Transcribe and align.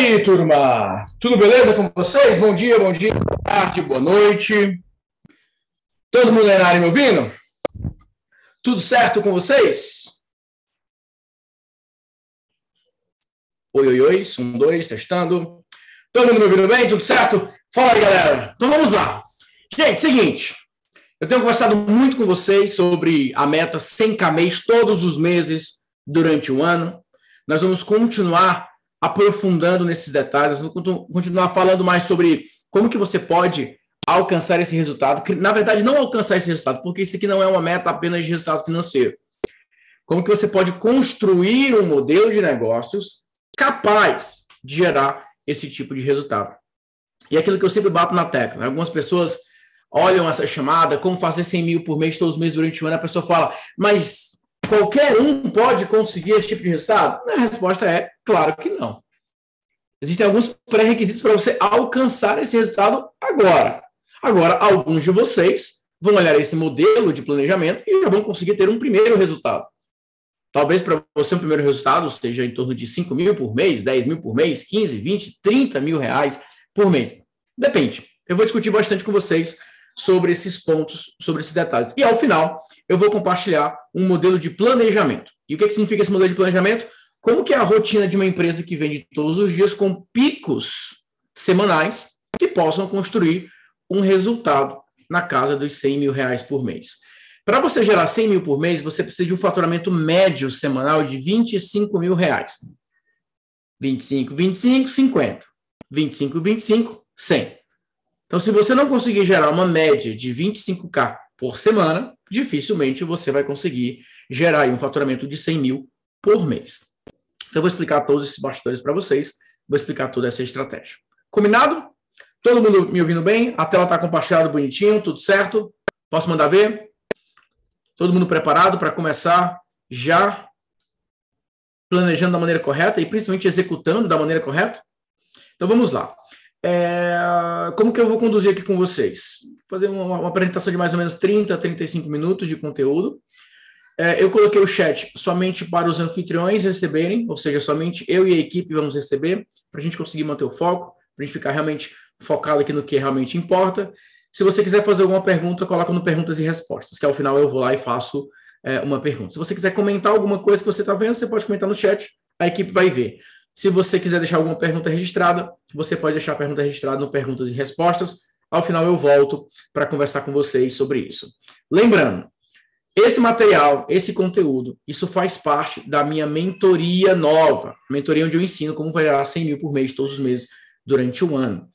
aí, 0.00 0.22
turma? 0.22 1.04
Tudo 1.20 1.36
beleza 1.36 1.74
com 1.74 1.90
vocês? 1.94 2.38
Bom 2.38 2.54
dia, 2.54 2.78
bom 2.78 2.90
dia, 2.90 3.12
boa 3.12 3.38
tarde, 3.44 3.82
boa 3.82 4.00
noite. 4.00 4.82
Todo 6.10 6.32
mundo 6.32 6.46
na 6.46 6.66
área 6.66 6.80
me 6.80 6.86
ouvindo? 6.86 7.30
Tudo 8.62 8.80
certo 8.80 9.20
com 9.20 9.30
vocês? 9.30 10.04
Oi, 13.74 13.86
oi, 13.88 14.00
oi, 14.00 14.22
um, 14.38 14.58
dois, 14.58 14.88
testando. 14.88 15.62
Todo 16.12 16.28
mundo 16.28 16.38
me 16.38 16.44
ouvindo 16.46 16.66
bem? 16.66 16.88
Tudo 16.88 17.04
certo? 17.04 17.52
Fala 17.74 17.92
aí, 17.92 18.00
galera. 18.00 18.54
Então 18.56 18.70
vamos 18.70 18.92
lá. 18.92 19.22
Gente, 19.76 20.00
seguinte. 20.00 20.56
Eu 21.20 21.28
tenho 21.28 21.42
conversado 21.42 21.76
muito 21.76 22.16
com 22.16 22.24
vocês 22.24 22.72
sobre 22.72 23.32
a 23.36 23.46
meta 23.46 23.76
100k 23.76 24.32
mês 24.32 24.64
todos 24.64 25.04
os 25.04 25.18
meses 25.18 25.78
durante 26.06 26.50
o 26.50 26.62
ano. 26.62 27.04
Nós 27.46 27.60
vamos 27.60 27.82
continuar 27.82 28.69
aprofundando 29.00 29.84
nesses 29.84 30.12
detalhes, 30.12 30.58
vamos 30.58 30.74
continuar 31.12 31.48
falando 31.50 31.82
mais 31.82 32.04
sobre 32.04 32.44
como 32.70 32.90
que 32.90 32.98
você 32.98 33.18
pode 33.18 33.76
alcançar 34.06 34.60
esse 34.60 34.74
resultado, 34.76 35.22
que 35.22 35.34
na 35.34 35.52
verdade 35.52 35.82
não 35.82 35.96
alcançar 35.96 36.36
esse 36.36 36.48
resultado, 36.48 36.82
porque 36.82 37.02
isso 37.02 37.16
aqui 37.16 37.26
não 37.26 37.42
é 37.42 37.46
uma 37.46 37.62
meta 37.62 37.90
apenas 37.90 38.24
de 38.24 38.30
resultado 38.30 38.64
financeiro. 38.64 39.16
Como 40.04 40.24
que 40.24 40.30
você 40.30 40.48
pode 40.48 40.72
construir 40.72 41.74
um 41.74 41.86
modelo 41.86 42.30
de 42.30 42.42
negócios 42.42 43.20
capaz 43.56 44.46
de 44.62 44.76
gerar 44.76 45.26
esse 45.46 45.70
tipo 45.70 45.94
de 45.94 46.00
resultado. 46.00 46.54
E 47.30 47.38
aquilo 47.38 47.58
que 47.58 47.64
eu 47.64 47.70
sempre 47.70 47.90
bato 47.90 48.14
na 48.14 48.24
tecla. 48.24 48.60
Né? 48.60 48.66
Algumas 48.66 48.90
pessoas 48.90 49.38
olham 49.90 50.28
essa 50.28 50.46
chamada, 50.46 50.98
como 50.98 51.18
fazer 51.18 51.44
100 51.44 51.62
mil 51.62 51.84
por 51.84 51.98
mês 51.98 52.18
todos 52.18 52.34
os 52.34 52.40
meses 52.40 52.54
durante 52.54 52.82
o 52.82 52.86
ano, 52.86 52.96
a 52.96 53.00
pessoa 53.00 53.26
fala, 53.26 53.54
mas 53.76 54.29
qualquer 54.70 55.20
um 55.20 55.50
pode 55.50 55.84
conseguir 55.86 56.32
esse 56.32 56.48
tipo 56.48 56.62
de 56.62 56.70
resultado? 56.70 57.28
A 57.28 57.40
resposta 57.40 57.84
é, 57.90 58.10
claro 58.24 58.56
que 58.56 58.70
não. 58.70 59.02
Existem 60.00 60.24
alguns 60.24 60.56
pré-requisitos 60.70 61.20
para 61.20 61.32
você 61.32 61.56
alcançar 61.60 62.40
esse 62.40 62.56
resultado 62.56 63.06
agora. 63.20 63.82
Agora, 64.22 64.54
alguns 64.54 65.02
de 65.02 65.10
vocês 65.10 65.80
vão 66.00 66.14
olhar 66.14 66.38
esse 66.38 66.56
modelo 66.56 67.12
de 67.12 67.20
planejamento 67.20 67.82
e 67.86 68.02
já 68.02 68.08
vão 68.08 68.22
conseguir 68.22 68.56
ter 68.56 68.68
um 68.68 68.78
primeiro 68.78 69.16
resultado. 69.16 69.66
Talvez 70.52 70.80
para 70.80 71.04
você 71.14 71.34
um 71.34 71.38
primeiro 71.38 71.62
resultado 71.62 72.10
seja 72.10 72.44
em 72.44 72.54
torno 72.54 72.74
de 72.74 72.86
5 72.86 73.14
mil 73.14 73.36
por 73.36 73.54
mês, 73.54 73.82
10 73.82 74.06
mil 74.06 74.22
por 74.22 74.34
mês, 74.34 74.64
15, 74.64 74.96
20, 74.98 75.38
30 75.42 75.80
mil 75.80 75.98
reais 75.98 76.40
por 76.74 76.90
mês. 76.90 77.24
Depende. 77.56 78.04
Eu 78.26 78.36
vou 78.36 78.44
discutir 78.44 78.70
bastante 78.70 79.04
com 79.04 79.12
vocês 79.12 79.56
sobre 80.00 80.32
esses 80.32 80.62
pontos, 80.62 81.14
sobre 81.20 81.40
esses 81.40 81.52
detalhes. 81.52 81.92
E 81.96 82.02
ao 82.02 82.16
final, 82.16 82.60
eu 82.88 82.96
vou 82.96 83.10
compartilhar 83.10 83.76
um 83.94 84.06
modelo 84.06 84.38
de 84.38 84.50
planejamento. 84.50 85.30
E 85.48 85.54
o 85.54 85.58
que, 85.58 85.66
que 85.66 85.74
significa 85.74 86.02
esse 86.02 86.10
modelo 86.10 86.30
de 86.30 86.36
planejamento? 86.36 86.86
Como 87.20 87.44
que 87.44 87.52
é 87.52 87.56
a 87.56 87.62
rotina 87.62 88.08
de 88.08 88.16
uma 88.16 88.24
empresa 88.24 88.62
que 88.62 88.76
vende 88.76 89.06
todos 89.14 89.38
os 89.38 89.52
dias 89.52 89.74
com 89.74 90.06
picos 90.12 91.02
semanais 91.34 92.12
que 92.38 92.48
possam 92.48 92.88
construir 92.88 93.50
um 93.90 94.00
resultado 94.00 94.78
na 95.08 95.20
casa 95.20 95.56
dos 95.56 95.74
100 95.74 95.98
mil 95.98 96.12
reais 96.12 96.42
por 96.42 96.64
mês. 96.64 96.92
Para 97.44 97.60
você 97.60 97.82
gerar 97.82 98.06
100 98.06 98.28
mil 98.28 98.42
por 98.42 98.60
mês, 98.60 98.80
você 98.80 99.02
precisa 99.02 99.26
de 99.26 99.34
um 99.34 99.36
faturamento 99.36 99.90
médio 99.90 100.50
semanal 100.50 101.02
de 101.02 101.18
25 101.18 101.98
mil 101.98 102.14
reais. 102.14 102.58
25, 103.80 104.34
25, 104.34 104.88
50. 104.88 105.46
25, 105.90 106.40
25, 106.40 107.04
100. 107.16 107.59
Então, 108.30 108.38
se 108.38 108.52
você 108.52 108.76
não 108.76 108.88
conseguir 108.88 109.26
gerar 109.26 109.50
uma 109.50 109.66
média 109.66 110.14
de 110.14 110.32
25k 110.32 111.18
por 111.36 111.58
semana, 111.58 112.16
dificilmente 112.30 113.02
você 113.02 113.32
vai 113.32 113.42
conseguir 113.42 114.04
gerar 114.30 114.68
um 114.68 114.78
faturamento 114.78 115.26
de 115.26 115.36
100 115.36 115.58
mil 115.58 115.90
por 116.22 116.46
mês. 116.46 116.78
Então, 117.48 117.56
eu 117.56 117.62
vou 117.62 117.66
explicar 117.66 118.02
todos 118.02 118.28
esses 118.28 118.38
bastidores 118.38 118.80
para 118.80 118.92
vocês, 118.92 119.32
vou 119.68 119.74
explicar 119.74 120.12
toda 120.12 120.28
essa 120.28 120.44
estratégia. 120.44 120.94
Combinado? 121.28 121.90
Todo 122.40 122.62
mundo 122.62 122.92
me 122.92 123.00
ouvindo 123.00 123.20
bem? 123.20 123.52
A 123.58 123.66
tela 123.66 123.82
está 123.82 123.98
compartilhada 123.98 124.48
bonitinho, 124.48 125.02
tudo 125.02 125.18
certo? 125.18 125.74
Posso 126.08 126.30
mandar 126.30 126.46
ver? 126.46 126.88
Todo 127.96 128.12
mundo 128.12 128.28
preparado 128.28 128.78
para 128.78 128.92
começar 128.92 129.60
já 129.90 130.48
planejando 131.88 132.30
da 132.30 132.38
maneira 132.38 132.60
correta 132.60 133.00
e 133.00 133.06
principalmente 133.06 133.48
executando 133.48 134.06
da 134.06 134.16
maneira 134.16 134.40
correta? 134.40 134.80
Então 135.56 135.66
vamos 135.66 135.90
lá. 135.90 136.14
É, 136.62 137.16
como 137.76 137.92
que 137.92 138.00
eu 138.00 138.08
vou 138.08 138.18
conduzir 138.18 138.50
aqui 138.50 138.62
com 138.62 138.76
vocês? 138.76 139.38
Vou 139.68 139.78
fazer 139.78 139.88
uma, 139.88 140.18
uma, 140.18 140.28
apresentação 140.28 140.70
de 140.70 140.76
mais 140.76 140.92
ou 140.92 140.98
menos 140.98 141.14
30 141.14 141.54
a 141.54 141.58
35 141.58 142.08
minutos 142.08 142.48
de 142.48 142.56
conteúdo. 142.56 143.20
É, 143.98 144.22
eu 144.22 144.30
coloquei 144.30 144.60
o 144.60 144.66
chat 144.66 145.10
somente 145.16 145.64
para 145.64 145.88
os 145.88 146.00
anfitriões 146.00 146.64
receberem, 146.64 147.26
ou 147.28 147.36
seja, 147.36 147.60
somente 147.60 148.04
eu 148.08 148.26
e 148.26 148.34
a 148.34 148.38
equipe 148.38 148.74
vamos 148.74 148.94
receber, 148.94 149.46
para 149.70 149.80
a 149.80 149.84
gente 149.84 149.96
conseguir 149.96 150.24
manter 150.24 150.44
o 150.44 150.50
foco, 150.50 150.94
para 151.16 151.22
a 151.22 151.26
gente 151.26 151.32
ficar 151.32 151.50
realmente 151.50 151.94
focado 152.20 152.60
aqui 152.60 152.72
no 152.72 152.82
que 152.82 152.98
realmente 152.98 153.36
importa. 153.36 153.92
Se 154.32 154.44
você 154.44 154.62
quiser 154.62 154.84
fazer 154.84 155.02
alguma 155.02 155.22
pergunta, 155.22 155.66
coloca 155.66 155.92
no 155.92 156.04
perguntas 156.04 156.38
e 156.38 156.42
respostas, 156.42 156.98
que 156.98 157.04
ao 157.04 157.12
final 157.12 157.38
eu 157.38 157.50
vou 157.50 157.60
lá 157.60 157.74
e 157.74 157.78
faço 157.78 158.28
é, 158.64 158.80
uma 158.80 159.00
pergunta. 159.00 159.32
Se 159.32 159.38
você 159.38 159.54
quiser 159.54 159.72
comentar 159.72 160.12
alguma 160.12 160.38
coisa 160.38 160.62
que 160.62 160.66
você 160.66 160.82
está 160.82 160.94
vendo, 160.94 161.14
você 161.14 161.26
pode 161.26 161.44
comentar 161.44 161.68
no 161.68 161.74
chat, 161.74 162.08
a 162.38 162.46
equipe 162.46 162.70
vai 162.70 162.88
ver. 162.88 163.18
Se 163.54 163.68
você 163.68 163.98
quiser 163.98 164.18
deixar 164.18 164.36
alguma 164.36 164.58
pergunta 164.58 164.88
registrada, 164.88 165.52
você 165.74 165.96
pode 165.96 166.14
deixar 166.14 166.32
a 166.32 166.36
pergunta 166.36 166.62
registrada 166.62 167.00
no 167.00 167.10
perguntas 167.10 167.50
e 167.50 167.54
respostas. 167.54 168.20
Ao 168.50 168.62
final 168.62 168.84
eu 168.84 168.96
volto 168.96 169.46
para 169.72 169.86
conversar 169.86 170.22
com 170.22 170.32
vocês 170.32 170.74
sobre 170.74 171.00
isso. 171.00 171.30
Lembrando, 171.70 172.28
esse 172.96 173.20
material, 173.20 173.86
esse 173.88 174.12
conteúdo, 174.12 174.76
isso 174.86 175.06
faz 175.06 175.38
parte 175.38 175.88
da 175.88 176.04
minha 176.04 176.26
mentoria 176.26 177.14
nova, 177.14 177.74
mentoria 177.88 178.26
onde 178.26 178.36
eu 178.36 178.40
ensino 178.40 178.74
como 178.74 178.98
gerar 178.98 179.24
100 179.24 179.44
mil 179.44 179.60
por 179.60 179.72
mês 179.72 179.94
todos 179.94 180.14
os 180.14 180.18
meses 180.18 180.48
durante 180.84 181.24
um 181.24 181.36
ano. 181.36 181.68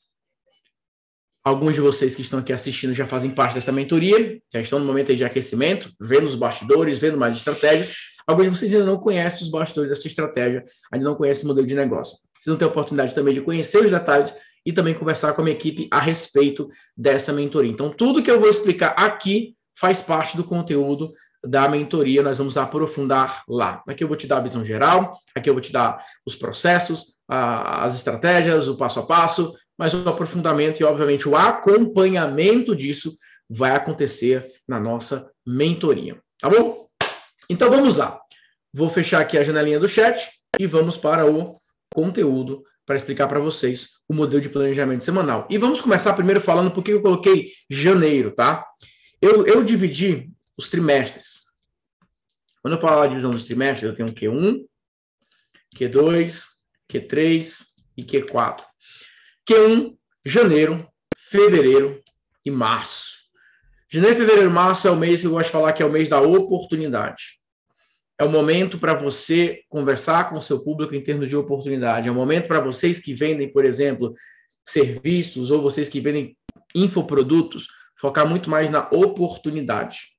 Alguns 1.42 1.74
de 1.74 1.80
vocês 1.80 2.14
que 2.14 2.22
estão 2.22 2.40
aqui 2.40 2.52
assistindo 2.52 2.92
já 2.92 3.06
fazem 3.06 3.30
parte 3.30 3.54
dessa 3.54 3.72
mentoria, 3.72 4.40
já 4.52 4.60
estão 4.60 4.78
no 4.78 4.84
momento 4.84 5.14
de 5.14 5.24
aquecimento, 5.24 5.92
vendo 6.00 6.26
os 6.26 6.34
bastidores, 6.34 6.98
vendo 6.98 7.16
mais 7.16 7.36
estratégias. 7.36 7.92
Alguns 8.26 8.44
de 8.44 8.50
vocês 8.50 8.72
ainda 8.72 8.86
não 8.86 8.98
conhecem 8.98 9.42
os 9.42 9.48
bastidores 9.48 9.90
dessa 9.90 10.06
estratégia, 10.06 10.64
ainda 10.92 11.04
não 11.04 11.14
conhecem 11.14 11.44
o 11.44 11.48
modelo 11.48 11.66
de 11.66 11.74
negócio. 11.74 12.18
Vocês 12.32 12.46
vão 12.46 12.56
ter 12.56 12.64
a 12.64 12.68
oportunidade 12.68 13.14
também 13.14 13.32
de 13.32 13.40
conhecer 13.40 13.84
os 13.84 13.90
detalhes 13.90 14.34
e 14.64 14.72
também 14.72 14.94
conversar 14.94 15.32
com 15.32 15.42
a 15.42 15.44
minha 15.44 15.56
equipe 15.56 15.86
a 15.90 16.00
respeito 16.00 16.68
dessa 16.96 17.32
mentoria. 17.32 17.70
Então, 17.70 17.90
tudo 17.90 18.22
que 18.22 18.30
eu 18.30 18.40
vou 18.40 18.48
explicar 18.48 18.94
aqui 18.96 19.54
faz 19.78 20.02
parte 20.02 20.36
do 20.36 20.42
conteúdo 20.42 21.12
da 21.46 21.68
mentoria, 21.68 22.22
nós 22.22 22.38
vamos 22.38 22.56
aprofundar 22.56 23.44
lá. 23.48 23.82
Aqui 23.86 24.02
eu 24.02 24.08
vou 24.08 24.16
te 24.16 24.26
dar 24.26 24.38
a 24.38 24.40
visão 24.40 24.64
geral, 24.64 25.16
aqui 25.34 25.48
eu 25.48 25.54
vou 25.54 25.60
te 25.60 25.72
dar 25.72 26.04
os 26.26 26.34
processos, 26.34 27.14
as 27.28 27.94
estratégias, 27.94 28.66
o 28.66 28.76
passo 28.76 28.98
a 28.98 29.06
passo, 29.06 29.54
mas 29.78 29.94
o 29.94 30.08
aprofundamento 30.08 30.80
e, 30.80 30.84
obviamente, 30.84 31.28
o 31.28 31.36
acompanhamento 31.36 32.74
disso 32.74 33.16
vai 33.48 33.72
acontecer 33.72 34.46
na 34.66 34.80
nossa 34.80 35.30
mentoria. 35.46 36.18
Tá 36.40 36.50
bom? 36.50 36.85
Então 37.48 37.70
vamos 37.70 37.96
lá. 37.96 38.20
Vou 38.72 38.90
fechar 38.90 39.20
aqui 39.20 39.38
a 39.38 39.44
janelinha 39.44 39.80
do 39.80 39.88
chat 39.88 40.30
e 40.58 40.66
vamos 40.66 40.96
para 40.96 41.30
o 41.30 41.60
conteúdo 41.92 42.62
para 42.84 42.96
explicar 42.96 43.26
para 43.26 43.40
vocês 43.40 43.90
o 44.08 44.14
modelo 44.14 44.40
de 44.40 44.48
planejamento 44.48 45.04
semanal. 45.04 45.46
E 45.50 45.58
vamos 45.58 45.80
começar 45.80 46.12
primeiro 46.14 46.40
falando 46.40 46.70
por 46.70 46.82
que 46.82 46.92
eu 46.92 47.02
coloquei 47.02 47.52
janeiro, 47.68 48.30
tá? 48.30 48.64
Eu, 49.20 49.46
eu 49.46 49.64
dividi 49.64 50.30
os 50.56 50.68
trimestres. 50.68 51.46
Quando 52.62 52.74
eu 52.74 52.80
falo 52.80 53.02
a 53.02 53.06
divisão 53.06 53.30
dos 53.30 53.44
trimestres, 53.44 53.84
eu 53.84 53.94
tenho 53.94 54.08
Q1, 54.08 54.64
Q2, 55.76 56.44
Q3 56.90 57.64
e 57.96 58.02
Q4. 58.04 58.64
Q1, 59.48 59.96
janeiro, 60.24 60.78
fevereiro 61.16 62.02
e 62.44 62.50
março. 62.50 63.16
Janeiro, 63.88 64.16
fevereiro 64.16 64.50
e 64.50 64.52
março 64.52 64.88
é 64.88 64.90
o 64.90 64.96
mês 64.96 65.20
que 65.20 65.26
eu 65.26 65.30
gosto 65.32 65.46
de 65.46 65.52
falar 65.52 65.72
que 65.72 65.82
é 65.82 65.86
o 65.86 65.92
mês 65.92 66.08
da 66.08 66.20
oportunidade. 66.20 67.35
É 68.18 68.24
o 68.24 68.30
momento 68.30 68.78
para 68.78 68.94
você 68.94 69.62
conversar 69.68 70.30
com 70.30 70.36
o 70.36 70.42
seu 70.42 70.64
público 70.64 70.94
em 70.94 71.02
termos 71.02 71.28
de 71.28 71.36
oportunidade. 71.36 72.08
É 72.08 72.10
o 72.10 72.14
momento 72.14 72.48
para 72.48 72.60
vocês 72.60 72.98
que 72.98 73.12
vendem, 73.12 73.52
por 73.52 73.64
exemplo, 73.64 74.14
serviços 74.64 75.50
ou 75.50 75.60
vocês 75.60 75.88
que 75.88 76.00
vendem 76.00 76.36
infoprodutos, 76.74 77.68
focar 77.98 78.26
muito 78.26 78.48
mais 78.48 78.70
na 78.70 78.88
oportunidade. 78.90 80.16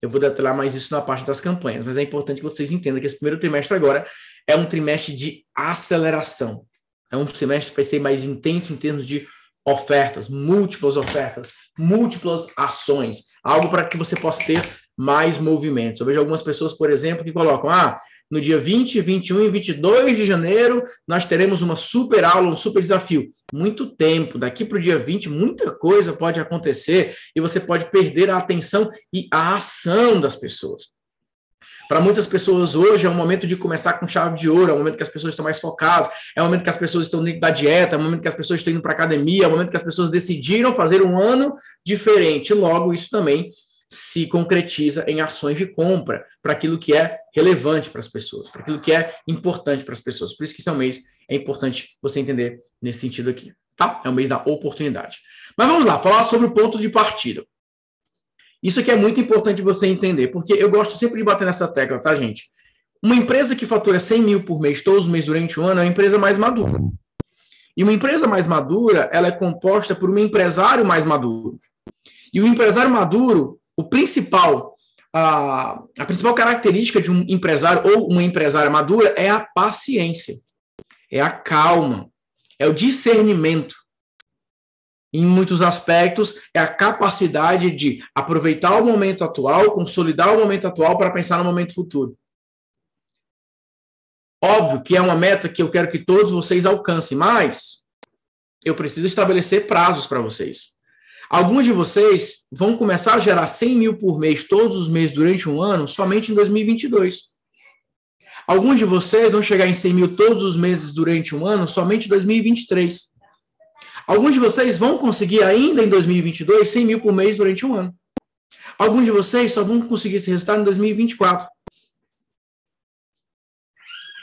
Eu 0.00 0.08
vou 0.08 0.20
detalhar 0.20 0.56
mais 0.56 0.74
isso 0.74 0.94
na 0.94 1.00
parte 1.00 1.26
das 1.26 1.40
campanhas, 1.40 1.84
mas 1.84 1.96
é 1.96 2.02
importante 2.02 2.38
que 2.38 2.44
vocês 2.44 2.70
entendam 2.70 3.00
que 3.00 3.06
esse 3.06 3.18
primeiro 3.18 3.40
trimestre 3.40 3.76
agora 3.76 4.06
é 4.46 4.54
um 4.54 4.66
trimestre 4.66 5.14
de 5.14 5.44
aceleração. 5.54 6.64
É 7.10 7.16
um 7.16 7.26
semestre 7.26 7.74
vai 7.74 7.84
ser 7.84 8.00
mais 8.00 8.24
intenso 8.24 8.72
em 8.72 8.76
termos 8.76 9.06
de 9.06 9.26
ofertas, 9.64 10.28
múltiplas 10.28 10.96
ofertas, 10.96 11.52
múltiplas 11.76 12.46
ações, 12.56 13.24
algo 13.42 13.68
para 13.68 13.84
que 13.84 13.96
você 13.96 14.14
possa 14.14 14.44
ter 14.44 14.62
mais 14.96 15.38
movimentos. 15.38 16.00
Eu 16.00 16.06
vejo 16.06 16.18
algumas 16.18 16.42
pessoas, 16.42 16.72
por 16.72 16.90
exemplo, 16.90 17.24
que 17.24 17.32
colocam: 17.32 17.68
ah, 17.68 17.98
no 18.30 18.40
dia 18.40 18.58
20, 18.58 19.00
21 19.00 19.42
e 19.42 19.50
22 19.50 20.16
de 20.16 20.26
janeiro, 20.26 20.82
nós 21.06 21.26
teremos 21.26 21.62
uma 21.62 21.76
super 21.76 22.24
aula, 22.24 22.48
um 22.48 22.56
super 22.56 22.82
desafio. 22.82 23.32
Muito 23.52 23.86
tempo, 23.86 24.38
daqui 24.38 24.64
para 24.64 24.78
o 24.78 24.80
dia 24.80 24.98
20, 24.98 25.28
muita 25.28 25.70
coisa 25.70 26.12
pode 26.12 26.40
acontecer 26.40 27.14
e 27.34 27.40
você 27.40 27.60
pode 27.60 27.90
perder 27.90 28.30
a 28.30 28.36
atenção 28.36 28.90
e 29.12 29.28
a 29.32 29.54
ação 29.54 30.20
das 30.20 30.34
pessoas. 30.34 30.96
Para 31.88 32.00
muitas 32.00 32.26
pessoas 32.26 32.74
hoje 32.74 33.06
é 33.06 33.10
um 33.10 33.14
momento 33.14 33.46
de 33.46 33.54
começar 33.54 33.92
com 33.92 34.08
chave 34.08 34.36
de 34.36 34.50
ouro, 34.50 34.72
é 34.72 34.74
um 34.74 34.78
momento 34.78 34.96
que 34.96 35.04
as 35.04 35.08
pessoas 35.08 35.32
estão 35.32 35.44
mais 35.44 35.60
focadas, 35.60 36.08
é 36.36 36.42
um 36.42 36.46
momento 36.46 36.64
que 36.64 36.70
as 36.70 36.76
pessoas 36.76 37.06
estão 37.06 37.22
dentro 37.22 37.38
da 37.38 37.50
dieta, 37.50 37.94
é 37.94 37.98
um 37.98 38.02
momento 38.02 38.22
que 38.22 38.28
as 38.28 38.34
pessoas 38.34 38.58
estão 38.58 38.72
indo 38.72 38.82
para 38.82 38.90
academia, 38.90 39.44
é 39.44 39.46
um 39.46 39.52
momento 39.52 39.70
que 39.70 39.76
as 39.76 39.84
pessoas 39.84 40.10
decidiram 40.10 40.74
fazer 40.74 41.00
um 41.00 41.16
ano 41.16 41.54
diferente. 41.84 42.52
Logo, 42.52 42.92
isso 42.92 43.08
também 43.08 43.52
se 43.88 44.26
concretiza 44.26 45.04
em 45.06 45.20
ações 45.20 45.58
de 45.58 45.66
compra 45.66 46.24
para 46.42 46.52
aquilo 46.52 46.78
que 46.78 46.94
é 46.94 47.18
relevante 47.34 47.90
para 47.90 48.00
as 48.00 48.08
pessoas, 48.08 48.50
para 48.50 48.62
aquilo 48.62 48.80
que 48.80 48.92
é 48.92 49.14
importante 49.26 49.84
para 49.84 49.94
as 49.94 50.00
pessoas. 50.00 50.36
Por 50.36 50.44
isso 50.44 50.54
que 50.54 50.60
esse 50.60 50.68
é 50.68 50.72
um 50.72 50.76
mês 50.76 51.02
é 51.28 51.36
importante 51.36 51.96
você 52.02 52.20
entender 52.20 52.60
nesse 52.80 53.00
sentido 53.00 53.30
aqui, 53.30 53.52
tá? 53.76 54.00
É 54.04 54.08
o 54.08 54.12
mês 54.12 54.28
da 54.28 54.38
oportunidade. 54.38 55.18
Mas 55.56 55.68
vamos 55.68 55.84
lá, 55.84 55.98
falar 55.98 56.24
sobre 56.24 56.46
o 56.46 56.52
ponto 56.52 56.78
de 56.78 56.88
partida. 56.88 57.44
Isso 58.62 58.80
aqui 58.80 58.90
é 58.90 58.96
muito 58.96 59.20
importante 59.20 59.62
você 59.62 59.86
entender, 59.86 60.28
porque 60.28 60.52
eu 60.52 60.70
gosto 60.70 60.98
sempre 60.98 61.18
de 61.18 61.24
bater 61.24 61.44
nessa 61.44 61.68
tecla, 61.68 62.00
tá, 62.00 62.14
gente? 62.14 62.50
Uma 63.02 63.14
empresa 63.14 63.54
que 63.54 63.66
fatura 63.66 64.00
100 64.00 64.22
mil 64.22 64.44
por 64.44 64.60
mês, 64.60 64.82
todos 64.82 65.04
os 65.04 65.10
meses 65.10 65.26
durante 65.26 65.60
o 65.60 65.62
ano, 65.62 65.80
é 65.80 65.84
uma 65.84 65.90
empresa 65.90 66.18
mais 66.18 66.38
madura. 66.38 66.80
E 67.76 67.82
uma 67.82 67.92
empresa 67.92 68.26
mais 68.26 68.46
madura, 68.46 69.10
ela 69.12 69.28
é 69.28 69.32
composta 69.32 69.94
por 69.94 70.10
um 70.10 70.18
empresário 70.18 70.84
mais 70.84 71.04
maduro. 71.04 71.60
E 72.32 72.40
o 72.40 72.46
empresário 72.46 72.90
maduro, 72.90 73.60
o 73.76 73.84
principal, 73.84 74.76
a, 75.12 75.82
a 75.98 76.04
principal 76.04 76.34
característica 76.34 77.00
de 77.00 77.10
um 77.10 77.24
empresário 77.28 77.90
ou 77.92 78.10
uma 78.10 78.22
empresária 78.22 78.70
madura 78.70 79.14
é 79.16 79.28
a 79.28 79.40
paciência, 79.40 80.34
é 81.10 81.20
a 81.20 81.30
calma, 81.30 82.10
é 82.58 82.66
o 82.66 82.74
discernimento 82.74 83.76
em 85.12 85.24
muitos 85.24 85.62
aspectos, 85.62 86.34
é 86.52 86.60
a 86.60 86.72
capacidade 86.72 87.70
de 87.70 88.02
aproveitar 88.14 88.80
o 88.80 88.84
momento 88.84 89.24
atual, 89.24 89.72
consolidar 89.72 90.34
o 90.34 90.38
momento 90.38 90.66
atual 90.66 90.98
para 90.98 91.12
pensar 91.12 91.38
no 91.38 91.44
momento 91.44 91.74
futuro. 91.74 92.18
Óbvio 94.42 94.82
que 94.82 94.96
é 94.96 95.00
uma 95.00 95.14
meta 95.14 95.48
que 95.48 95.62
eu 95.62 95.70
quero 95.70 95.90
que 95.90 95.98
todos 95.98 96.32
vocês 96.32 96.66
alcancem, 96.66 97.16
mas 97.16 97.86
eu 98.64 98.74
preciso 98.74 99.06
estabelecer 99.06 99.66
prazos 99.66 100.06
para 100.06 100.20
vocês. 100.20 100.74
Alguns 101.30 101.64
de 101.64 101.72
vocês 101.72 102.44
vão 102.56 102.76
começar 102.76 103.14
a 103.14 103.18
gerar 103.18 103.46
100 103.46 103.76
mil 103.76 103.96
por 103.98 104.18
mês, 104.18 104.44
todos 104.44 104.76
os 104.76 104.88
meses, 104.88 105.12
durante 105.12 105.48
um 105.48 105.62
ano, 105.62 105.86
somente 105.86 106.32
em 106.32 106.34
2022. 106.34 107.20
Alguns 108.46 108.78
de 108.78 108.84
vocês 108.84 109.32
vão 109.32 109.42
chegar 109.42 109.66
em 109.66 109.74
100 109.74 109.92
mil 109.92 110.16
todos 110.16 110.42
os 110.42 110.56
meses 110.56 110.92
durante 110.92 111.34
um 111.34 111.46
ano, 111.46 111.68
somente 111.68 112.06
em 112.06 112.08
2023. 112.08 113.12
Alguns 114.06 114.32
de 114.32 114.40
vocês 114.40 114.78
vão 114.78 114.96
conseguir 114.96 115.42
ainda 115.42 115.82
em 115.82 115.88
2022 115.88 116.68
100 116.68 116.84
mil 116.86 117.00
por 117.00 117.12
mês 117.12 117.36
durante 117.36 117.66
um 117.66 117.74
ano. 117.74 117.94
Alguns 118.78 119.04
de 119.04 119.10
vocês 119.10 119.52
só 119.52 119.62
vão 119.62 119.82
conseguir 119.82 120.16
esse 120.16 120.30
resultado 120.30 120.60
em 120.60 120.64
2024. 120.64 121.48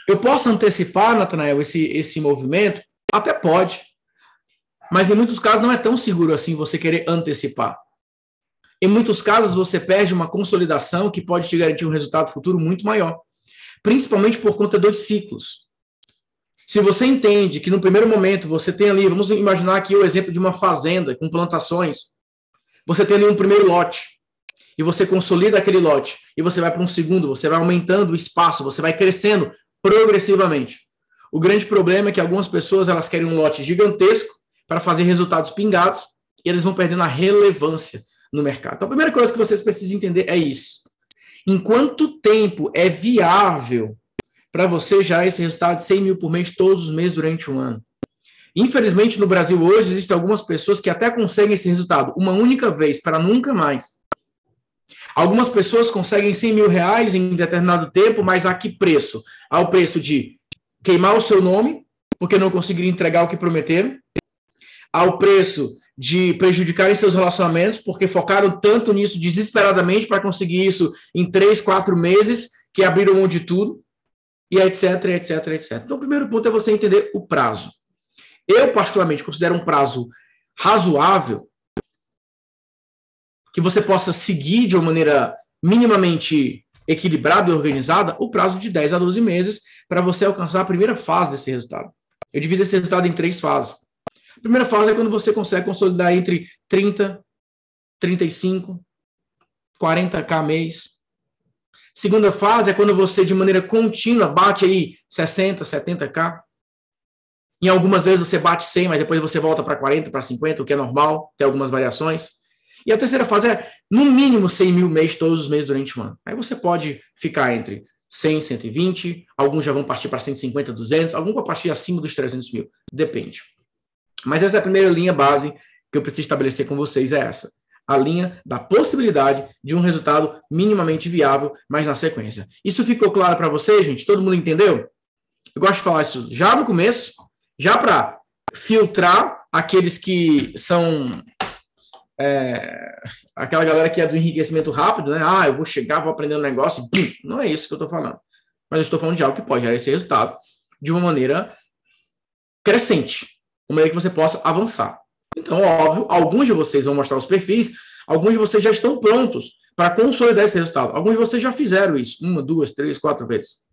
Eu 0.07 0.19
posso 0.19 0.50
antecipar, 0.50 1.18
Natanael, 1.18 1.62
esse, 1.62 1.86
esse 1.86 2.19
movimento? 2.19 2.81
Até 3.12 3.31
pode. 3.33 3.81
Mas 4.91 5.09
em 5.09 5.15
muitos 5.15 5.39
casos 5.39 5.62
não 5.62 5.71
é 5.71 5.77
tão 5.77 5.95
seguro 5.95 6.33
assim 6.33 6.56
você 6.56 6.77
querer 6.77 7.06
antecipar. 7.07 7.77
Em 8.83 8.88
muitos 8.88 9.21
casos 9.21 9.56
você 9.56 9.80
perde 9.80 10.13
uma 10.13 10.27
consolidação 10.27 11.09
que 11.09 11.21
pode 11.21 11.47
te 11.47 11.57
garantir 11.57 11.85
um 11.85 11.89
resultado 11.89 12.33
futuro 12.33 12.59
muito 12.59 12.85
maior. 12.85 13.18
Principalmente 13.81 14.38
por 14.38 14.57
conta 14.57 14.77
dos 14.77 15.07
ciclos. 15.07 15.68
Se 16.68 16.81
você 16.81 17.06
entende 17.06 17.62
que 17.62 17.69
no 17.69 17.80
primeiro 17.80 18.09
momento 18.09 18.45
você 18.45 18.74
tem 18.74 18.89
ali, 18.89 19.07
vamos 19.07 19.30
imaginar 19.30 19.77
aqui 19.77 19.95
o 19.95 20.03
exemplo 20.03 20.33
de 20.33 20.38
uma 20.38 20.51
fazenda 20.51 21.15
com 21.15 21.30
plantações. 21.30 22.12
Você 22.85 23.06
tem 23.06 23.15
ali 23.15 23.25
um 23.25 23.35
primeiro 23.35 23.65
lote 23.65 24.19
e 24.77 24.83
você 24.83 25.07
consolida 25.07 25.57
aquele 25.57 25.79
lote 25.79 26.18
e 26.36 26.41
você 26.41 26.59
vai 26.59 26.69
para 26.69 26.81
um 26.81 26.88
segundo, 26.88 27.29
você 27.29 27.47
vai 27.47 27.59
aumentando 27.59 28.12
o 28.12 28.15
espaço, 28.15 28.65
você 28.65 28.81
vai 28.81 28.91
crescendo 28.91 29.50
progressivamente. 29.81 30.81
O 31.31 31.39
grande 31.39 31.65
problema 31.65 32.09
é 32.09 32.12
que 32.12 32.19
algumas 32.19 32.50
pessoas 32.50 32.89
elas 32.89 33.07
querem 33.07 33.27
um 33.27 33.38
lote 33.38 33.63
gigantesco 33.63 34.36
para 34.68 34.81
fazer 34.81 35.03
resultados 35.03 35.51
pingados 35.51 36.03
e 36.44 36.50
eles 36.50 36.65
vão 36.65 36.74
perdendo 36.74 37.03
a 37.03 37.07
relevância 37.07 38.03
no 38.33 38.41
mercado. 38.41 38.75
Então, 38.75 38.88
a 38.88 38.89
primeira 38.89 39.12
coisa 39.12 39.31
que 39.31 39.38
vocês 39.38 39.62
precisam 39.62 39.95
entender 39.95 40.25
é 40.27 40.35
isso. 40.35 40.81
Em 41.45 41.59
quanto 41.59 42.19
tempo 42.19 42.71
é 42.74 42.89
viável 42.89 43.95
para 44.51 44.65
você 44.65 45.03
gerar 45.03 45.27
esse 45.27 45.41
resultado 45.41 45.77
de 45.77 45.83
100 45.83 46.01
mil 46.01 46.18
por 46.18 46.31
mês 46.31 46.51
todos 46.56 46.89
os 46.89 46.95
meses 46.95 47.13
durante 47.13 47.50
um 47.51 47.59
ano. 47.59 47.81
Infelizmente, 48.56 49.19
no 49.19 49.27
Brasil 49.27 49.62
hoje, 49.62 49.91
existem 49.91 50.13
algumas 50.13 50.41
pessoas 50.41 50.80
que 50.80 50.89
até 50.89 51.09
conseguem 51.09 51.53
esse 51.53 51.68
resultado 51.68 52.13
uma 52.18 52.31
única 52.31 52.69
vez, 52.69 53.01
para 53.01 53.19
nunca 53.19 53.53
mais. 53.53 54.00
Algumas 55.15 55.50
pessoas 55.50 55.89
conseguem 55.89 56.33
100 56.33 56.53
mil 56.53 56.69
reais 56.69 57.15
em 57.15 57.36
determinado 57.36 57.91
tempo, 57.91 58.24
mas 58.24 58.45
a 58.45 58.53
que 58.53 58.69
preço? 58.69 59.24
Ao 59.50 59.69
preço 59.69 60.00
de 60.00 60.39
queimar 60.83 61.15
o 61.15 61.21
seu 61.21 61.41
nome, 61.41 61.86
porque 62.19 62.38
não 62.38 62.51
conseguiram 62.51 62.89
entregar 62.89 63.24
o 63.24 63.27
que 63.27 63.38
prometeram, 63.38 63.97
ao 64.91 65.18
preço 65.18 65.75
de 65.98 66.34
prejudicarem 66.34 66.95
seus 66.95 67.13
relacionamentos, 67.13 67.80
porque 67.80 68.07
focaram 68.07 68.60
tanto 68.60 68.92
nisso 68.94 69.19
desesperadamente 69.19 70.07
para 70.07 70.22
conseguir 70.22 70.66
isso 70.66 70.92
em 71.13 71.30
três, 71.30 71.62
quatro 71.62 71.95
meses, 71.95 72.50
que 72.74 72.84
abriram 72.84 73.13
mão 73.13 73.28
de 73.28 73.42
tudo 73.42 73.84
e 74.51 74.60
etc, 74.60 75.06
etc, 75.06 75.48
etc. 75.48 75.72
Então, 75.84 75.98
o 75.98 76.00
primeiro 76.00 76.28
ponto 76.30 76.48
é 76.48 76.51
você 76.51 76.72
entender 76.72 77.12
o 77.13 77.25
prazo. 77.25 77.72
Eu, 78.48 78.74
particularmente, 78.74 79.24
considero 79.24 79.56
um 79.56 79.63
prazo 79.63 80.10
razoável 80.60 81.48
que 83.54 83.62
você 83.62 83.81
possa 83.81 84.12
seguir 84.12 84.68
de 84.68 84.75
uma 84.75 84.86
maneira 84.86 85.36
minimamente 85.62 86.66
equilibrada 86.88 87.50
e 87.50 87.54
organizada 87.54 88.18
o 88.19 88.30
prazo 88.30 88.60
de 88.60 88.69
10 88.69 88.94
a 88.94 89.00
12 89.00 89.22
meses 89.22 89.62
para 89.88 90.01
você 90.01 90.25
alcançar 90.25 90.62
a 90.62 90.66
primeira 90.66 90.96
fase 90.96 91.31
desse 91.31 91.51
resultado. 91.51 91.92
Eu 92.31 92.42
divido 92.42 92.63
esse 92.63 92.75
resultado 92.75 93.07
em 93.07 93.12
três 93.12 93.39
fases. 93.39 93.75
Primeira 94.43 94.65
fase 94.65 94.91
é 94.91 94.93
quando 94.93 95.09
você 95.09 95.31
consegue 95.31 95.65
consolidar 95.65 96.12
entre 96.12 96.50
30, 96.67 97.23
35, 97.97 98.77
40k 99.81 100.45
mês. 100.45 100.89
Segunda 101.95 102.29
fase 102.29 102.69
é 102.69 102.73
quando 102.73 102.93
você, 102.93 103.23
de 103.23 103.33
maneira 103.33 103.62
contínua, 103.62 104.27
bate 104.27 104.65
aí 104.65 104.97
60, 105.09 105.63
70K. 105.63 106.41
Em 107.62 107.69
algumas 107.69 108.03
vezes 108.03 108.27
você 108.27 108.38
bate 108.38 108.65
100, 108.65 108.89
mas 108.89 109.00
depois 109.00 109.21
você 109.21 109.39
volta 109.39 109.63
para 109.63 109.77
40, 109.77 110.12
para 110.12 110.21
50, 110.21 110.62
o 110.62 110.65
que 110.65 110.73
é 110.73 110.75
normal, 110.75 111.33
tem 111.38 111.45
algumas 111.45 111.71
variações. 111.71 112.31
E 112.85 112.91
a 112.91 112.97
terceira 112.97 113.23
fase 113.23 113.47
é, 113.47 113.71
no 113.89 114.03
mínimo, 114.03 114.50
100 114.50 114.73
mil 114.73 114.89
mês 114.89 115.15
todos 115.15 115.39
os 115.39 115.47
meses 115.47 115.67
durante 115.67 115.97
um 115.97 116.03
ano. 116.03 116.19
Aí 116.25 116.35
você 116.35 116.53
pode 116.53 117.00
ficar 117.15 117.55
entre 117.55 117.85
100, 118.09 118.41
120, 118.41 119.25
alguns 119.38 119.63
já 119.63 119.71
vão 119.71 119.85
partir 119.85 120.09
para 120.09 120.19
150, 120.19 120.73
200, 120.73 121.15
alguns 121.15 121.33
vão 121.33 121.45
partir 121.45 121.71
acima 121.71 122.01
dos 122.01 122.13
300 122.13 122.51
mil, 122.51 122.69
depende. 122.91 123.52
Mas 124.25 124.44
essa 124.44 124.58
é 124.58 124.60
a 124.60 124.63
primeira 124.63 124.89
linha 124.89 125.13
base 125.13 125.53
que 125.92 125.98
eu 125.98 126.01
preciso 126.01 126.22
estabelecer 126.22 126.65
com 126.65 126.75
vocês, 126.75 127.12
é 127.12 127.20
essa 127.20 127.50
a 127.88 127.98
linha 127.98 128.42
da 128.46 128.60
possibilidade 128.60 129.46
de 129.63 129.75
um 129.75 129.82
resultado 129.82 130.39
minimamente 130.50 131.10
viável, 131.10 131.53
mas 131.70 131.86
na 131.86 131.96
sequência. 131.96 132.48
Isso 132.63 132.84
ficou 132.84 133.12
claro 133.12 133.36
para 133.36 133.50
vocês, 133.50 133.86
gente? 133.86 134.06
Todo 134.06 134.22
mundo 134.22 134.36
entendeu? 134.36 134.89
Eu 135.56 135.60
gosto 135.60 135.75
de 135.75 135.82
falar 135.82 136.01
isso 136.01 136.27
já 136.32 136.56
no 136.56 136.65
começo, 136.65 137.13
já 137.60 137.77
para 137.77 138.20
filtrar 138.53 139.44
aqueles 139.51 139.98
que 139.98 140.53
são 140.58 141.22
é, 142.20 142.96
aquela 143.36 143.65
galera 143.65 143.89
que 143.89 144.01
é 144.01 144.08
do 144.08 144.15
enriquecimento 144.15 144.72
rápido, 144.72 145.12
né? 145.12 145.22
Ah, 145.24 145.48
eu 145.48 145.53
vou 145.53 145.65
chegar, 145.65 146.00
vou 146.00 146.12
aprender 146.12 146.36
um 146.36 146.42
negócio, 146.42 146.88
não 147.24 147.42
é 147.42 147.48
isso 147.48 147.68
que 147.68 147.74
eu 147.74 147.77
estou 147.77 147.89
falando. 147.89 148.18
Mas 148.72 148.80
eu 148.80 148.84
estou 148.84 149.00
falando 149.00 149.18
de 149.18 149.24
algo 149.24 149.36
que 149.36 149.42
pode 149.42 149.63
gerar 149.63 149.75
esse 149.75 149.92
resultado 149.92 150.38
de 150.82 150.92
uma 150.92 151.01
maneira 151.01 151.56
crescente, 152.63 153.27
uma 153.70 153.75
maneira 153.75 153.89
que 153.89 153.96
você 153.96 154.10
possa 154.10 154.41
avançar. 154.43 155.00
Então, 155.38 155.62
óbvio, 155.62 156.05
alguns 156.10 156.46
de 156.46 156.53
vocês 156.53 156.86
vão 156.86 156.96
mostrar 156.96 157.17
os 157.17 157.25
perfis, 157.25 157.72
alguns 158.08 158.32
de 158.32 158.38
vocês 158.38 158.63
já 158.63 158.72
estão 158.72 159.00
prontos 159.00 159.53
para 159.75 159.89
consolidar 159.89 160.46
esse 160.46 160.58
resultado. 160.58 160.96
Alguns 160.96 161.13
de 161.13 161.17
vocês 161.17 161.41
já 161.41 161.51
fizeram 161.51 161.98
isso, 161.98 162.24
uma, 162.24 162.41
duas, 162.41 162.72
três, 162.72 162.98
quatro 162.98 163.25
vezes. 163.25 163.63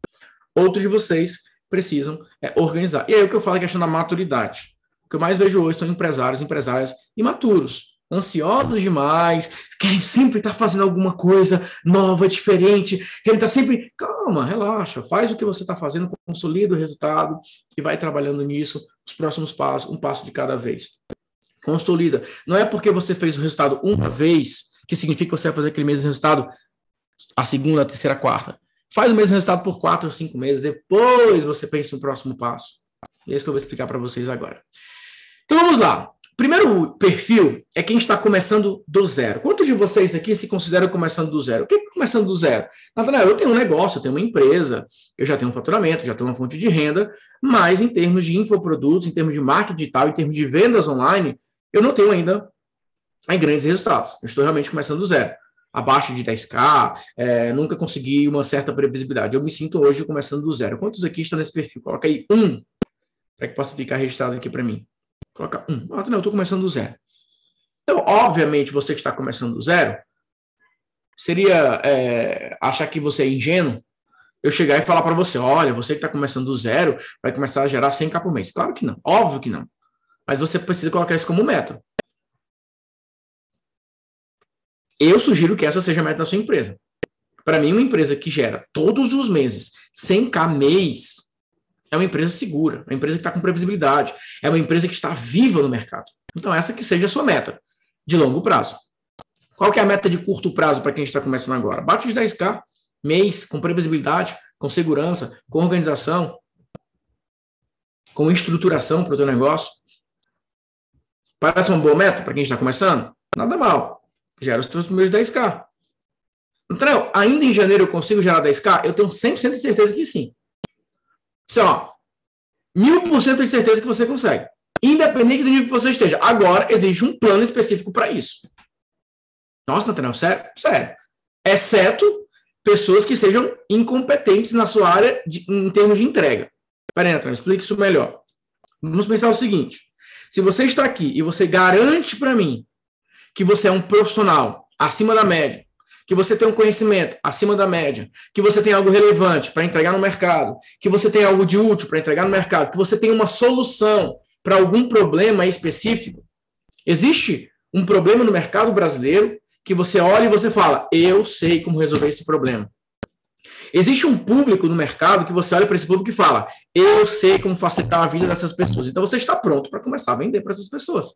Outros 0.54 0.82
de 0.82 0.88
vocês 0.88 1.38
precisam 1.68 2.20
é, 2.42 2.52
organizar. 2.56 3.04
E 3.08 3.14
aí 3.14 3.22
o 3.22 3.28
que 3.28 3.36
eu 3.36 3.40
falo 3.40 3.56
é 3.56 3.58
a 3.58 3.62
questão 3.62 3.80
da 3.80 3.86
maturidade. 3.86 4.74
O 5.04 5.08
que 5.08 5.16
eu 5.16 5.20
mais 5.20 5.38
vejo 5.38 5.62
hoje 5.62 5.78
são 5.78 5.88
empresários, 5.88 6.40
empresárias 6.40 6.94
imaturos, 7.16 7.90
ansiosos 8.12 8.82
demais, 8.82 9.50
querem 9.78 10.00
sempre 10.00 10.38
estar 10.38 10.54
fazendo 10.54 10.82
alguma 10.82 11.12
coisa 11.12 11.62
nova, 11.84 12.26
diferente, 12.26 12.98
querem 13.22 13.36
estar 13.36 13.48
sempre. 13.48 13.92
Calma, 13.96 14.44
relaxa, 14.44 15.02
faz 15.02 15.30
o 15.30 15.36
que 15.36 15.44
você 15.44 15.62
está 15.62 15.76
fazendo, 15.76 16.10
consolida 16.26 16.74
o 16.74 16.78
resultado 16.78 17.38
e 17.76 17.82
vai 17.82 17.96
trabalhando 17.96 18.44
nisso, 18.44 18.84
os 19.10 19.16
próximos 19.16 19.52
passos, 19.52 19.90
um 19.90 19.96
passo 19.96 20.24
de 20.24 20.32
cada 20.32 20.56
vez. 20.56 21.00
Consolida. 21.64 22.22
Não 22.46 22.56
é 22.56 22.64
porque 22.64 22.90
você 22.90 23.14
fez 23.14 23.36
o 23.38 23.42
resultado 23.42 23.80
uma 23.82 24.08
vez 24.08 24.70
que 24.88 24.96
significa 24.96 25.30
que 25.30 25.40
você 25.40 25.48
vai 25.48 25.56
fazer 25.56 25.68
aquele 25.68 25.86
mesmo 25.86 26.06
resultado 26.06 26.48
a 27.36 27.44
segunda, 27.44 27.82
a 27.82 27.84
terceira, 27.84 28.14
a 28.14 28.18
quarta. 28.18 28.58
Faz 28.92 29.12
o 29.12 29.14
mesmo 29.14 29.34
resultado 29.34 29.62
por 29.62 29.78
quatro 29.78 30.06
ou 30.06 30.10
cinco 30.10 30.36
meses, 30.36 30.62
depois 30.62 31.44
você 31.44 31.66
pensa 31.66 31.94
no 31.94 32.00
próximo 32.00 32.36
passo. 32.36 32.80
Esse 33.26 33.44
que 33.44 33.48
eu 33.48 33.52
vou 33.52 33.58
explicar 33.58 33.86
para 33.86 33.98
vocês 33.98 34.28
agora. 34.28 34.62
Então 35.44 35.58
vamos 35.58 35.78
lá. 35.78 36.10
Primeiro 36.40 36.96
perfil 36.96 37.62
é 37.74 37.82
quem 37.82 37.98
está 37.98 38.16
começando 38.16 38.82
do 38.88 39.06
zero. 39.06 39.40
Quantos 39.40 39.66
de 39.66 39.74
vocês 39.74 40.14
aqui 40.14 40.34
se 40.34 40.48
consideram 40.48 40.88
começando 40.88 41.30
do 41.30 41.38
zero? 41.38 41.64
O 41.64 41.66
que 41.66 41.78
começando 41.90 42.24
do 42.24 42.34
zero. 42.34 42.66
Natanael, 42.96 43.28
eu 43.28 43.36
tenho 43.36 43.50
um 43.50 43.54
negócio, 43.54 43.98
eu 43.98 44.02
tenho 44.02 44.14
uma 44.14 44.22
empresa, 44.22 44.86
eu 45.18 45.26
já 45.26 45.36
tenho 45.36 45.50
um 45.50 45.52
faturamento, 45.52 46.06
já 46.06 46.14
tenho 46.14 46.30
uma 46.30 46.34
fonte 46.34 46.56
de 46.56 46.66
renda, 46.66 47.12
mas 47.42 47.82
em 47.82 47.88
termos 47.88 48.24
de 48.24 48.38
infoprodutos, 48.38 49.06
em 49.06 49.10
termos 49.10 49.34
de 49.34 49.40
marketing 49.42 49.76
digital, 49.76 50.08
em 50.08 50.12
termos 50.12 50.34
de 50.34 50.46
vendas 50.46 50.88
online, 50.88 51.38
eu 51.74 51.82
não 51.82 51.92
tenho 51.92 52.10
ainda 52.10 52.48
grandes 53.38 53.66
resultados. 53.66 54.16
Eu 54.22 54.26
estou 54.26 54.42
realmente 54.42 54.70
começando 54.70 55.00
do 55.00 55.06
zero. 55.06 55.34
Abaixo 55.70 56.14
de 56.14 56.24
10k, 56.24 56.94
é, 57.18 57.52
nunca 57.52 57.76
consegui 57.76 58.26
uma 58.26 58.44
certa 58.44 58.72
previsibilidade. 58.72 59.36
Eu 59.36 59.42
me 59.42 59.50
sinto 59.50 59.78
hoje 59.78 60.06
começando 60.06 60.40
do 60.40 60.52
zero. 60.54 60.78
Quantos 60.78 61.04
aqui 61.04 61.20
estão 61.20 61.38
nesse 61.38 61.52
perfil? 61.52 61.82
Coloca 61.82 62.08
aí 62.08 62.24
um, 62.32 62.62
para 63.36 63.46
que 63.46 63.54
possa 63.54 63.76
ficar 63.76 63.96
registrado 63.96 64.36
aqui 64.36 64.48
para 64.48 64.64
mim. 64.64 64.86
Coloca 65.40 65.64
um. 65.70 65.88
Ah, 65.94 66.04
não, 66.04 66.12
eu 66.12 66.18
estou 66.18 66.32
começando 66.32 66.60
do 66.60 66.68
zero. 66.68 66.94
Então, 67.82 68.04
obviamente, 68.06 68.72
você 68.72 68.92
que 68.92 69.00
está 69.00 69.10
começando 69.10 69.54
do 69.54 69.62
zero, 69.62 69.96
seria 71.16 71.80
é, 71.82 72.58
achar 72.60 72.86
que 72.88 73.00
você 73.00 73.22
é 73.22 73.28
ingênuo 73.28 73.82
eu 74.42 74.50
chegar 74.50 74.76
e 74.76 74.82
falar 74.82 75.00
para 75.00 75.14
você: 75.14 75.38
olha, 75.38 75.72
você 75.72 75.94
que 75.94 75.96
está 75.96 76.10
começando 76.10 76.44
do 76.44 76.54
zero 76.54 76.98
vai 77.22 77.32
começar 77.32 77.62
a 77.62 77.66
gerar 77.66 77.88
100k 77.88 78.22
por 78.22 78.34
mês. 78.34 78.50
Claro 78.50 78.74
que 78.74 78.84
não, 78.84 79.00
óbvio 79.02 79.40
que 79.40 79.48
não. 79.48 79.66
Mas 80.26 80.38
você 80.38 80.58
precisa 80.58 80.90
colocar 80.90 81.14
isso 81.14 81.26
como 81.26 81.42
meta. 81.42 81.82
Eu 85.00 85.18
sugiro 85.18 85.56
que 85.56 85.64
essa 85.64 85.80
seja 85.80 86.02
a 86.02 86.04
meta 86.04 86.18
da 86.18 86.26
sua 86.26 86.36
empresa. 86.36 86.78
Para 87.46 87.58
mim, 87.58 87.72
uma 87.72 87.80
empresa 87.80 88.14
que 88.14 88.28
gera 88.28 88.68
todos 88.74 89.14
os 89.14 89.26
meses 89.26 89.70
100k 90.04 90.54
mês 90.54 91.29
é 91.90 91.96
uma 91.96 92.04
empresa 92.04 92.30
segura, 92.30 92.84
uma 92.86 92.94
empresa 92.94 93.16
que 93.16 93.20
está 93.20 93.30
com 93.30 93.40
previsibilidade, 93.40 94.14
é 94.42 94.48
uma 94.48 94.58
empresa 94.58 94.86
que 94.86 94.94
está 94.94 95.10
viva 95.10 95.60
no 95.60 95.68
mercado. 95.68 96.06
Então, 96.36 96.54
essa 96.54 96.72
que 96.72 96.84
seja 96.84 97.06
a 97.06 97.08
sua 97.08 97.22
meta 97.22 97.60
de 98.06 98.16
longo 98.16 98.40
prazo. 98.42 98.76
Qual 99.56 99.72
que 99.72 99.78
é 99.78 99.82
a 99.82 99.86
meta 99.86 100.08
de 100.08 100.18
curto 100.18 100.54
prazo 100.54 100.80
para 100.80 100.92
quem 100.92 101.04
está 101.04 101.20
começando 101.20 101.56
agora? 101.56 101.82
Bate 101.82 102.08
os 102.08 102.14
10K, 102.14 102.62
mês, 103.04 103.44
com 103.44 103.60
previsibilidade, 103.60 104.36
com 104.58 104.68
segurança, 104.68 105.38
com 105.50 105.58
organização, 105.58 106.38
com 108.14 108.30
estruturação 108.30 109.04
para 109.04 109.14
o 109.14 109.16
teu 109.16 109.26
negócio. 109.26 109.70
Parece 111.38 111.70
uma 111.70 111.80
boa 111.80 111.94
meta 111.94 112.22
para 112.22 112.34
quem 112.34 112.42
está 112.42 112.56
começando? 112.56 113.14
Nada 113.36 113.56
mal. 113.56 114.02
Gera 114.40 114.60
os 114.60 114.66
teus 114.66 114.86
primeiros 114.86 115.12
10K. 115.12 115.64
Então, 116.70 117.10
ainda 117.14 117.44
em 117.44 117.52
janeiro 117.52 117.84
eu 117.84 117.88
consigo 117.90 118.22
gerar 118.22 118.42
10K? 118.42 118.84
Eu 118.84 118.94
tenho 118.94 119.08
100% 119.08 119.50
de 119.50 119.58
certeza 119.58 119.92
que 119.92 120.06
sim. 120.06 120.34
Assim, 121.50 121.60
ó, 121.60 121.90
mil 122.76 123.02
por 123.02 123.20
cento 123.20 123.42
de 123.42 123.50
certeza 123.50 123.80
que 123.80 123.86
você 123.86 124.06
consegue. 124.06 124.46
Independente 124.82 125.42
do 125.42 125.50
nível 125.50 125.64
que 125.64 125.70
você 125.70 125.90
esteja. 125.90 126.18
Agora, 126.22 126.72
existe 126.72 127.04
um 127.04 127.18
plano 127.18 127.42
específico 127.42 127.92
para 127.92 128.10
isso. 128.10 128.48
Nossa, 129.68 129.88
Nathaniel, 129.88 130.14
sério? 130.14 130.48
Sério. 130.56 130.96
Exceto 131.44 132.28
pessoas 132.64 133.04
que 133.04 133.16
sejam 133.16 133.56
incompetentes 133.68 134.52
na 134.52 134.66
sua 134.66 134.88
área 134.88 135.22
de, 135.26 135.44
em 135.48 135.70
termos 135.70 135.98
de 135.98 136.04
entrega. 136.04 136.50
Peraí, 136.94 137.12
Nathaniel, 137.12 137.34
explique 137.34 137.62
isso 137.62 137.78
melhor. 137.78 138.20
Vamos 138.80 139.06
pensar 139.06 139.28
o 139.28 139.34
seguinte. 139.34 139.80
Se 140.30 140.40
você 140.40 140.64
está 140.64 140.84
aqui 140.84 141.12
e 141.16 141.22
você 141.22 141.46
garante 141.46 142.16
para 142.16 142.34
mim 142.34 142.64
que 143.34 143.44
você 143.44 143.68
é 143.68 143.72
um 143.72 143.82
profissional 143.82 144.68
acima 144.78 145.14
da 145.14 145.24
média, 145.24 145.66
que 146.10 146.14
você 146.16 146.34
tem 146.34 146.48
um 146.48 146.52
conhecimento 146.52 147.16
acima 147.22 147.54
da 147.54 147.68
média, 147.68 148.10
que 148.34 148.42
você 148.42 148.60
tem 148.60 148.72
algo 148.72 148.90
relevante 148.90 149.52
para 149.52 149.62
entregar 149.62 149.92
no 149.92 150.00
mercado, 150.00 150.56
que 150.80 150.88
você 150.88 151.08
tem 151.08 151.22
algo 151.22 151.46
de 151.46 151.56
útil 151.56 151.86
para 151.86 152.00
entregar 152.00 152.24
no 152.24 152.30
mercado, 152.30 152.72
que 152.72 152.76
você 152.76 152.98
tem 152.98 153.12
uma 153.12 153.28
solução 153.28 154.16
para 154.42 154.56
algum 154.56 154.88
problema 154.88 155.46
específico. 155.46 156.24
Existe 156.84 157.48
um 157.72 157.86
problema 157.86 158.24
no 158.24 158.32
mercado 158.32 158.72
brasileiro 158.72 159.38
que 159.64 159.72
você 159.72 160.00
olha 160.00 160.24
e 160.24 160.28
você 160.28 160.50
fala: 160.50 160.88
eu 160.92 161.24
sei 161.24 161.60
como 161.60 161.78
resolver 161.78 162.08
esse 162.08 162.24
problema. 162.24 162.68
Existe 163.72 164.04
um 164.04 164.18
público 164.18 164.66
no 164.66 164.74
mercado 164.74 165.24
que 165.24 165.32
você 165.32 165.54
olha 165.54 165.66
para 165.68 165.76
esse 165.76 165.86
público 165.86 166.10
e 166.10 166.12
fala: 166.12 166.48
eu 166.74 167.06
sei 167.06 167.38
como 167.38 167.56
facilitar 167.56 168.02
a 168.02 168.08
vida 168.08 168.26
dessas 168.26 168.52
pessoas. 168.52 168.88
Então 168.88 169.06
você 169.06 169.16
está 169.16 169.36
pronto 169.36 169.70
para 169.70 169.78
começar 169.78 170.14
a 170.14 170.16
vender 170.16 170.40
para 170.40 170.54
essas 170.54 170.68
pessoas. 170.68 171.14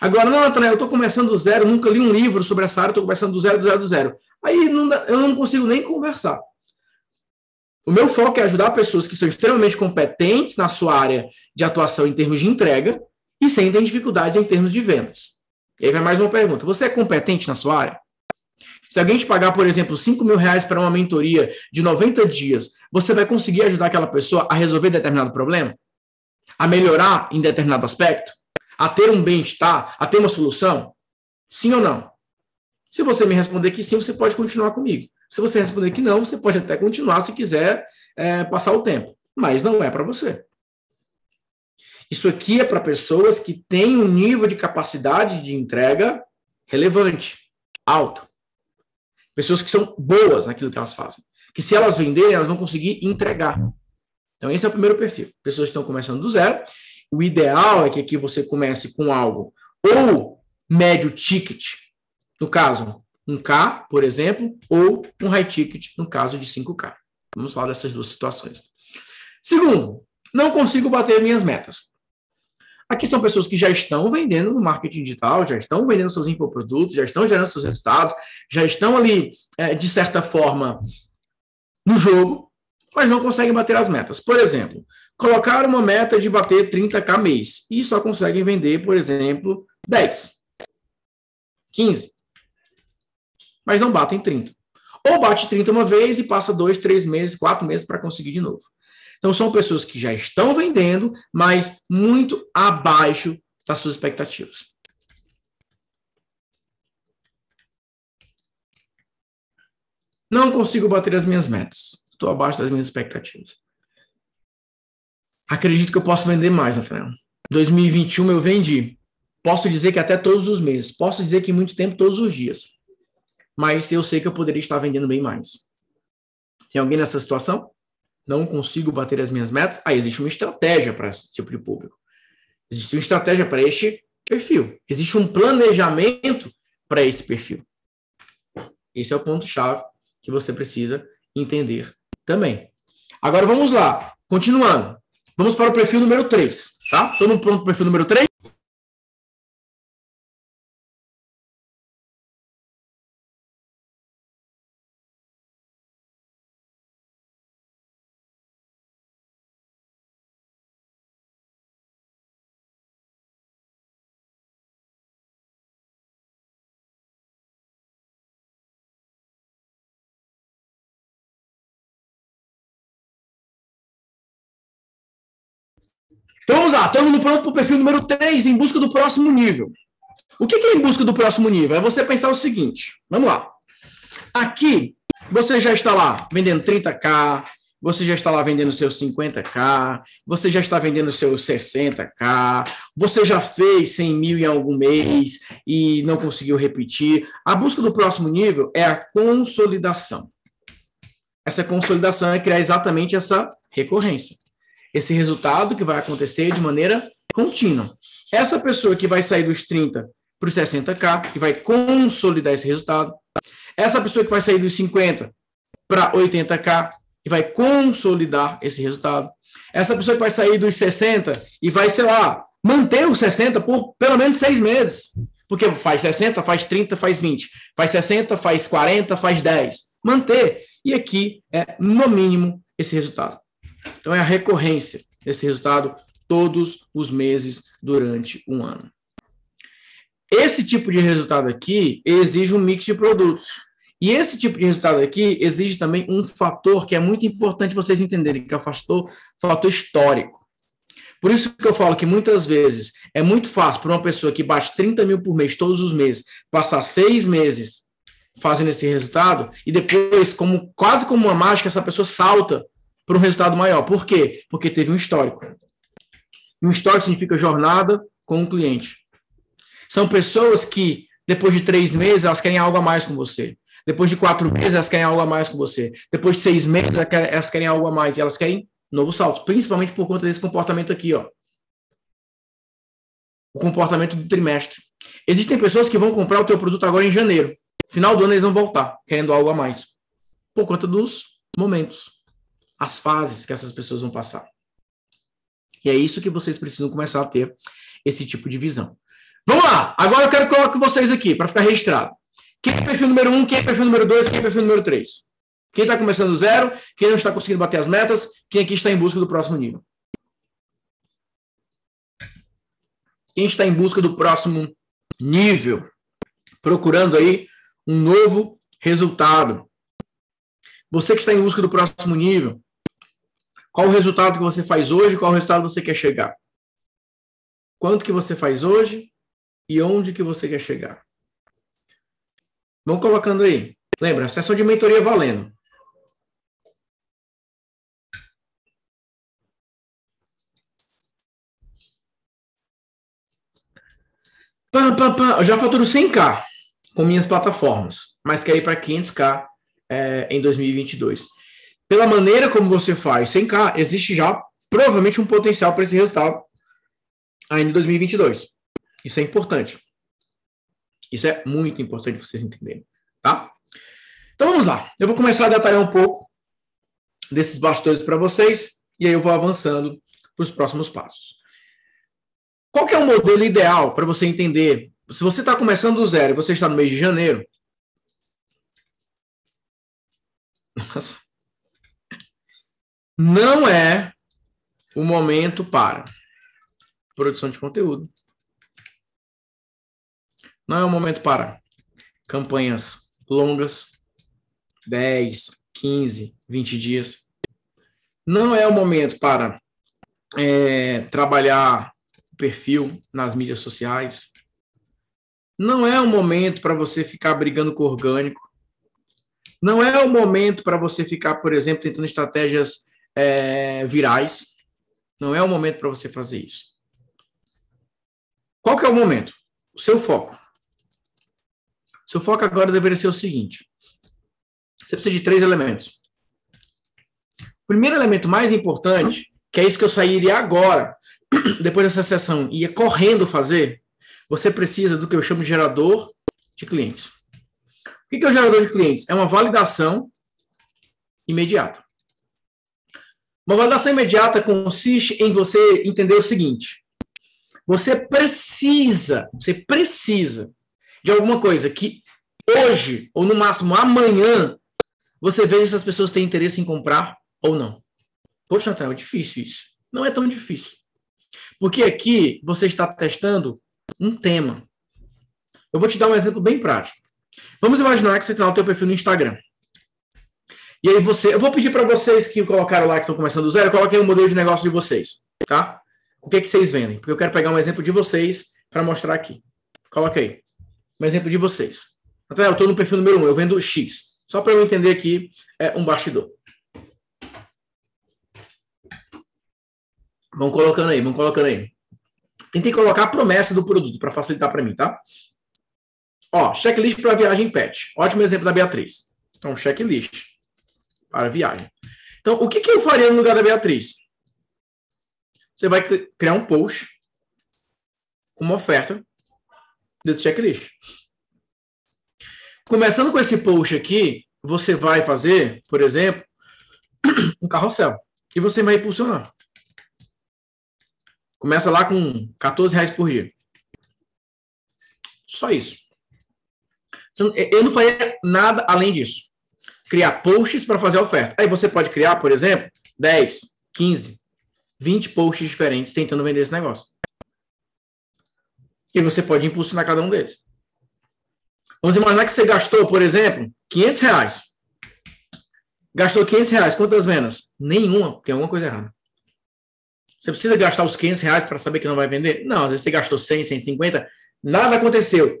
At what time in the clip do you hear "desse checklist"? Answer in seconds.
510.04-510.68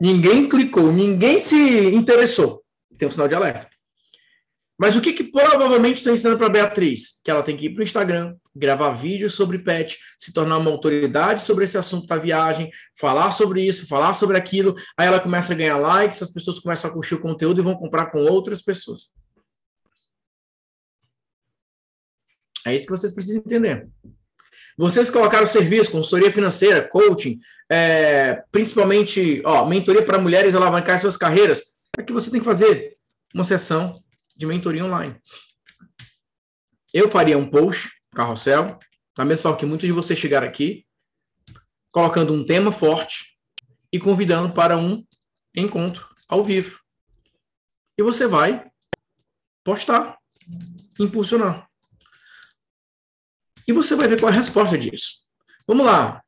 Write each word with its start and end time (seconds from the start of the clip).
Ninguém 0.00 0.48
clicou, 0.48 0.90
ninguém 0.90 1.40
se 1.40 1.94
interessou. 1.94 2.61
Tem 3.02 3.08
um 3.08 3.10
sinal 3.10 3.26
de 3.26 3.34
alerta. 3.34 3.68
Mas 4.78 4.94
o 4.94 5.00
que, 5.00 5.12
que 5.12 5.24
provavelmente 5.24 5.96
estou 5.96 6.12
ensinando 6.12 6.38
para 6.38 6.46
a 6.46 6.50
Beatriz? 6.50 7.20
Que 7.24 7.32
ela 7.32 7.42
tem 7.42 7.56
que 7.56 7.66
ir 7.66 7.70
para 7.70 7.80
o 7.80 7.82
Instagram, 7.82 8.36
gravar 8.54 8.92
vídeos 8.92 9.34
sobre 9.34 9.58
pet, 9.58 9.98
se 10.16 10.32
tornar 10.32 10.58
uma 10.58 10.70
autoridade 10.70 11.42
sobre 11.42 11.64
esse 11.64 11.76
assunto 11.76 12.06
da 12.06 12.16
viagem, 12.16 12.70
falar 12.96 13.32
sobre 13.32 13.66
isso, 13.66 13.88
falar 13.88 14.14
sobre 14.14 14.38
aquilo. 14.38 14.76
Aí 14.96 15.08
ela 15.08 15.18
começa 15.18 15.52
a 15.52 15.56
ganhar 15.56 15.78
likes, 15.78 16.22
as 16.22 16.32
pessoas 16.32 16.60
começam 16.60 16.88
a 16.88 16.94
curtir 16.94 17.16
o 17.16 17.20
conteúdo 17.20 17.60
e 17.60 17.64
vão 17.64 17.74
comprar 17.74 18.06
com 18.06 18.20
outras 18.20 18.62
pessoas. 18.62 19.10
É 22.64 22.72
isso 22.72 22.86
que 22.86 22.92
vocês 22.92 23.12
precisam 23.12 23.42
entender. 23.44 23.88
Vocês 24.78 25.10
colocaram 25.10 25.44
serviço, 25.48 25.90
consultoria 25.90 26.30
financeira, 26.30 26.86
coaching, 26.86 27.40
é, 27.68 28.44
principalmente 28.52 29.42
ó, 29.44 29.66
mentoria 29.66 30.06
para 30.06 30.20
mulheres 30.20 30.54
alavancar 30.54 31.00
suas 31.00 31.16
carreiras. 31.16 31.71
Aqui 31.98 32.12
você 32.12 32.30
tem 32.30 32.40
que 32.40 32.46
fazer 32.46 32.96
uma 33.34 33.44
sessão 33.44 34.02
de 34.36 34.46
mentoria 34.46 34.84
online. 34.84 35.20
Eu 36.92 37.08
faria 37.08 37.36
um 37.36 37.48
post, 37.48 37.90
carrossel, 38.14 38.78
da 39.16 39.24
mesma 39.24 39.42
forma 39.42 39.58
que 39.58 39.66
muitos 39.66 39.86
de 39.86 39.92
vocês 39.92 40.18
chegaram 40.18 40.46
aqui, 40.46 40.86
colocando 41.90 42.32
um 42.32 42.44
tema 42.44 42.72
forte 42.72 43.38
e 43.92 44.00
convidando 44.00 44.54
para 44.54 44.76
um 44.76 45.04
encontro 45.54 46.08
ao 46.28 46.42
vivo. 46.42 46.80
E 47.98 48.02
você 48.02 48.26
vai 48.26 48.70
postar, 49.62 50.18
impulsionar. 50.98 51.68
E 53.68 53.72
você 53.72 53.94
vai 53.94 54.08
ver 54.08 54.18
qual 54.18 54.32
é 54.32 54.34
a 54.34 54.38
resposta 54.38 54.78
disso. 54.78 55.18
Vamos 55.66 55.84
lá. 55.84 56.22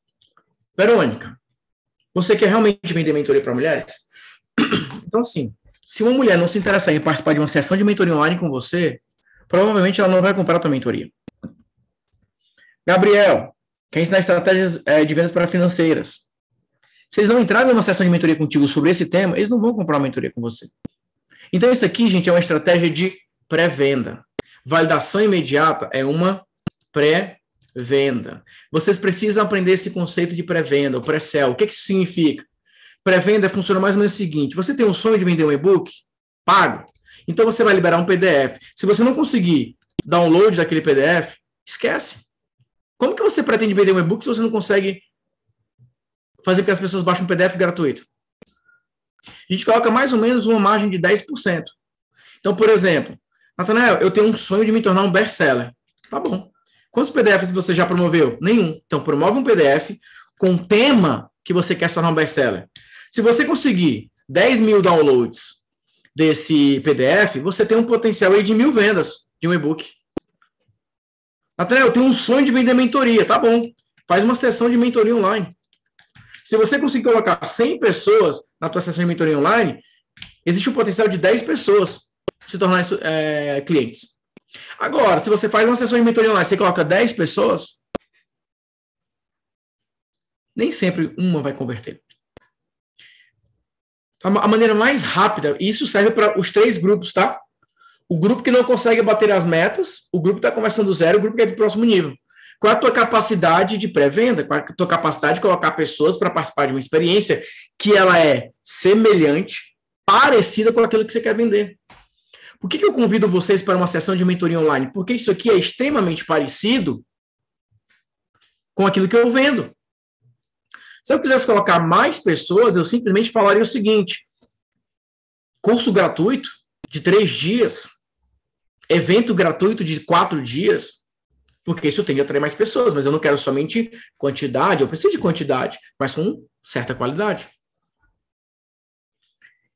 Verônica, 0.77 1.41
você 2.13 2.37
quer 2.37 2.49
realmente 2.49 2.93
vender 2.93 3.15
mentoria 3.15 3.43
para 3.43 3.55
mulheres? 3.55 4.05
Então, 5.15 5.21
assim, 5.21 5.55
se 5.87 6.03
uma 6.03 6.11
mulher 6.11 6.37
não 6.37 6.49
se 6.49 6.59
interessar 6.59 6.93
em 6.93 6.99
participar 6.99 7.35
de 7.35 7.39
uma 7.39 7.47
sessão 7.47 7.77
de 7.77 7.85
mentoria 7.85 8.17
online 8.17 8.37
com 8.37 8.51
você, 8.51 9.01
provavelmente 9.47 10.01
ela 10.01 10.13
não 10.13 10.21
vai 10.21 10.35
comprar 10.35 10.57
a 10.57 10.59
tua 10.59 10.71
mentoria. 10.73 11.09
Gabriel, 12.85 13.55
quer 13.93 14.01
ensinar 14.01 14.19
estratégias 14.19 14.83
é, 14.85 15.05
de 15.05 15.15
vendas 15.15 15.31
para 15.31 15.47
financeiras. 15.47 16.23
Se 17.09 17.21
eles 17.21 17.31
não 17.31 17.39
entrarem 17.39 17.69
numa 17.69 17.81
sessão 17.81 18.05
de 18.05 18.11
mentoria 18.11 18.35
contigo 18.35 18.67
sobre 18.67 18.91
esse 18.91 19.07
tema, 19.07 19.37
eles 19.37 19.49
não 19.49 19.61
vão 19.61 19.73
comprar 19.73 19.99
uma 19.99 20.03
mentoria 20.03 20.33
com 20.33 20.41
você. 20.41 20.67
Então, 21.53 21.71
isso 21.71 21.85
aqui, 21.85 22.11
gente, 22.11 22.29
é 22.29 22.33
uma 22.33 22.41
estratégia 22.41 22.91
de 22.91 23.17
pré-venda. 23.49 24.25
Validação 24.67 25.21
imediata 25.21 25.89
é 25.93 26.05
uma 26.05 26.45
pré-venda. 26.91 28.43
Vocês 28.73 28.99
precisam 28.99 29.45
aprender 29.45 29.75
esse 29.75 29.93
conceito 29.93 30.35
de 30.35 30.43
pré-venda, 30.43 30.99
o 30.99 31.03
pré-sell. 31.03 31.53
O 31.53 31.55
que, 31.55 31.69
que 31.69 31.73
isso 31.73 31.85
significa? 31.85 32.45
Pré-venda 33.05 33.51
funciona 33.51 33.79
mais 33.79 33.95
ou 33.95 34.01
menos 34.01 34.15
o 34.15 34.17
seguinte: 34.17 34.57
você 34.57 34.75
tem 34.75 34.87
um 34.87 34.95
sonho 34.95 35.19
de 35.19 35.25
vender 35.25 35.45
um 35.45 35.53
e-book? 35.53 35.93
Pago. 36.45 36.85
Então 37.29 37.45
você 37.45 37.63
vai 37.63 37.75
liberar 37.75 37.99
um 37.99 38.07
PDF. 38.07 38.59
Se 38.75 38.87
você 38.87 39.05
não 39.05 39.15
conseguir 39.15 39.77
download 40.05 40.57
daquele 40.57 40.81
PDF, 40.81 41.37
esquece. 41.67 42.17
Como 42.99 43.15
que 43.15 43.23
você 43.23 43.43
pretende 43.43 43.75
vender 43.75 43.93
um 43.93 43.99
e-book 43.99 44.25
se 44.25 44.29
você 44.29 44.41
não 44.41 44.51
consegue 44.51 45.03
fazer 46.45 46.63
com 46.63 46.67
que 46.67 46.71
as 46.71 46.81
pessoas 46.81 47.03
baixem 47.03 47.25
um 47.25 47.27
PDF 47.27 47.57
gratuito? 47.57 48.05
A 49.27 49.53
gente 49.53 49.65
coloca 49.65 49.91
mais 49.91 50.13
ou 50.13 50.19
menos 50.19 50.47
uma 50.47 50.59
margem 50.59 50.89
de 50.91 50.99
10%. 50.99 51.65
Então, 52.39 52.55
por 52.55 52.69
exemplo, 52.69 53.19
Nathanael, 53.57 53.97
eu 53.99 54.11
tenho 54.11 54.27
um 54.27 54.37
sonho 54.37 54.65
de 54.65 54.73
me 54.73 54.83
tornar 54.83 55.03
um 55.03 55.13
best-seller. 55.13 55.73
Tá 56.11 56.21
bom. 56.21 56.51
Quantos 56.91 57.11
PDFs 57.11 57.51
você 57.51 57.75
já 57.75 57.87
promoveu? 57.87 58.39
Nenhum. 58.41 58.81
Então, 58.87 59.03
promove 59.03 59.39
um 59.39 59.45
PDF 59.45 59.99
com 60.39 60.57
tema 60.57 61.31
que 61.43 61.53
você 61.53 61.75
quer 61.75 61.89
se 61.89 61.95
tornar 61.95 62.11
um 62.11 62.15
best-seller. 62.15 62.69
Se 63.15 63.23
você 63.23 63.45
conseguir 63.45 64.11
10 64.29 64.59
mil 64.59 64.83
downloads 64.83 65.63
desse 66.17 66.81
PDF, 66.81 67.37
você 67.41 67.65
tem 67.65 67.79
um 67.79 67.87
potencial 67.87 68.33
aí 68.33 68.43
de 68.43 68.53
mil 68.53 68.73
vendas 68.73 69.29
de 69.41 69.47
um 69.47 69.55
e-book. 69.55 69.89
Até 71.57 71.81
eu 71.81 71.93
tenho 71.93 72.07
um 72.07 72.13
sonho 72.13 72.45
de 72.45 72.51
vender 72.51 72.75
mentoria, 72.75 73.25
tá 73.25 73.39
bom. 73.39 73.71
Faz 74.09 74.25
uma 74.25 74.35
sessão 74.35 74.69
de 74.69 74.77
mentoria 74.77 75.15
online. 75.15 75.49
Se 76.45 76.57
você 76.57 76.77
conseguir 76.77 77.05
colocar 77.05 77.47
100 77.47 77.79
pessoas 77.79 78.43
na 78.61 78.69
tua 78.69 78.83
sessão 78.83 79.05
de 79.05 79.07
mentoria 79.07 79.39
online, 79.39 79.81
existe 80.45 80.69
um 80.69 80.75
potencial 80.75 81.07
de 81.07 81.17
10 81.17 81.43
pessoas 81.43 82.09
se 82.49 82.59
tornarem 82.59 82.85
é, 83.01 83.61
clientes. 83.61 84.19
Agora, 84.77 85.21
se 85.21 85.31
você 85.31 85.49
faz 85.49 85.65
uma 85.69 85.77
sessão 85.77 85.97
de 85.97 86.05
mentoria 86.05 86.33
online, 86.33 86.49
você 86.49 86.57
coloca 86.57 86.83
10 86.83 87.13
pessoas, 87.13 87.79
nem 90.57 90.73
sempre 90.73 91.15
uma 91.17 91.41
vai 91.41 91.55
converter. 91.55 92.04
A 94.25 94.49
maneira 94.49 94.75
mais 94.75 95.03
rápida, 95.03 95.55
isso 95.61 95.87
serve 95.87 96.11
para 96.11 96.39
os 96.41 96.51
três 96.51 96.79
grupos, 96.79 97.13
tá? 97.13 97.39
O 98.09 98.19
grupo 98.19 98.43
que 98.43 98.51
não 98.51 98.65
consegue 98.65 99.03
bater 99.03 99.31
as 99.31 99.45
metas, 99.45 100.09
o 100.11 100.19
grupo 100.19 100.41
que 100.41 100.47
está 100.47 100.51
conversando 100.51 100.95
zero, 100.95 101.19
o 101.19 101.21
grupo 101.21 101.37
que 101.37 101.43
é 101.43 101.47
do 101.47 101.55
próximo 101.55 101.85
nível. 101.85 102.15
Qual 102.59 102.73
é 102.73 102.77
a 102.77 102.79
tua 102.79 102.91
capacidade 102.91 103.77
de 103.77 103.87
pré-venda? 103.87 104.43
Qual 104.43 104.59
é 104.59 104.63
a 104.63 104.73
tua 104.73 104.87
capacidade 104.87 105.35
de 105.35 105.41
colocar 105.43 105.73
pessoas 105.73 106.17
para 106.17 106.31
participar 106.31 106.67
de 106.67 106.73
uma 106.73 106.81
experiência 106.81 107.43
que 107.79 107.95
ela 107.95 108.19
é 108.19 108.49
semelhante, 108.63 109.77
parecida 110.07 110.73
com 110.73 110.81
aquilo 110.81 111.05
que 111.05 111.13
você 111.13 111.21
quer 111.21 111.37
vender? 111.37 111.79
Por 112.59 112.71
que, 112.71 112.79
que 112.79 112.85
eu 112.87 112.95
convido 112.95 113.29
vocês 113.29 113.63
para 113.63 113.77
uma 113.77 113.87
sessão 113.87 114.17
de 114.17 114.25
mentoria 114.25 114.59
online? 114.59 114.91
Porque 114.91 115.13
isso 115.13 115.31
aqui 115.31 115.51
é 115.51 115.55
extremamente 115.55 116.25
parecido 116.25 117.05
com 118.75 118.87
aquilo 118.87 119.07
que 119.07 119.17
eu 119.17 119.31
vendo. 119.31 119.71
Se 121.05 121.13
eu 121.13 121.21
quisesse 121.21 121.47
colocar 121.47 121.79
mais 121.79 122.19
pessoas, 122.19 122.77
eu 122.77 122.85
simplesmente 122.85 123.31
falaria 123.31 123.63
o 123.63 123.67
seguinte: 123.67 124.27
curso 125.61 125.93
gratuito 125.93 126.49
de 126.89 127.03
três 127.03 127.31
dias, 127.31 127.89
evento 128.89 129.35
gratuito 129.35 129.85
de 129.85 130.01
quatro 130.01 130.43
dias, 130.43 131.05
porque 131.63 131.89
isso 131.89 132.05
tem 132.05 132.17
que 132.17 132.23
atrair 132.23 132.41
mais 132.41 132.55
pessoas, 132.55 132.95
mas 132.95 133.05
eu 133.05 133.13
não 133.13 133.19
quero 133.19 133.39
somente 133.39 133.91
quantidade, 134.17 134.83
eu 134.83 134.89
preciso 134.89 135.13
de 135.13 135.19
quantidade, 135.19 135.79
mas 136.01 136.15
com 136.15 136.47
certa 136.65 136.95
qualidade. 136.95 137.49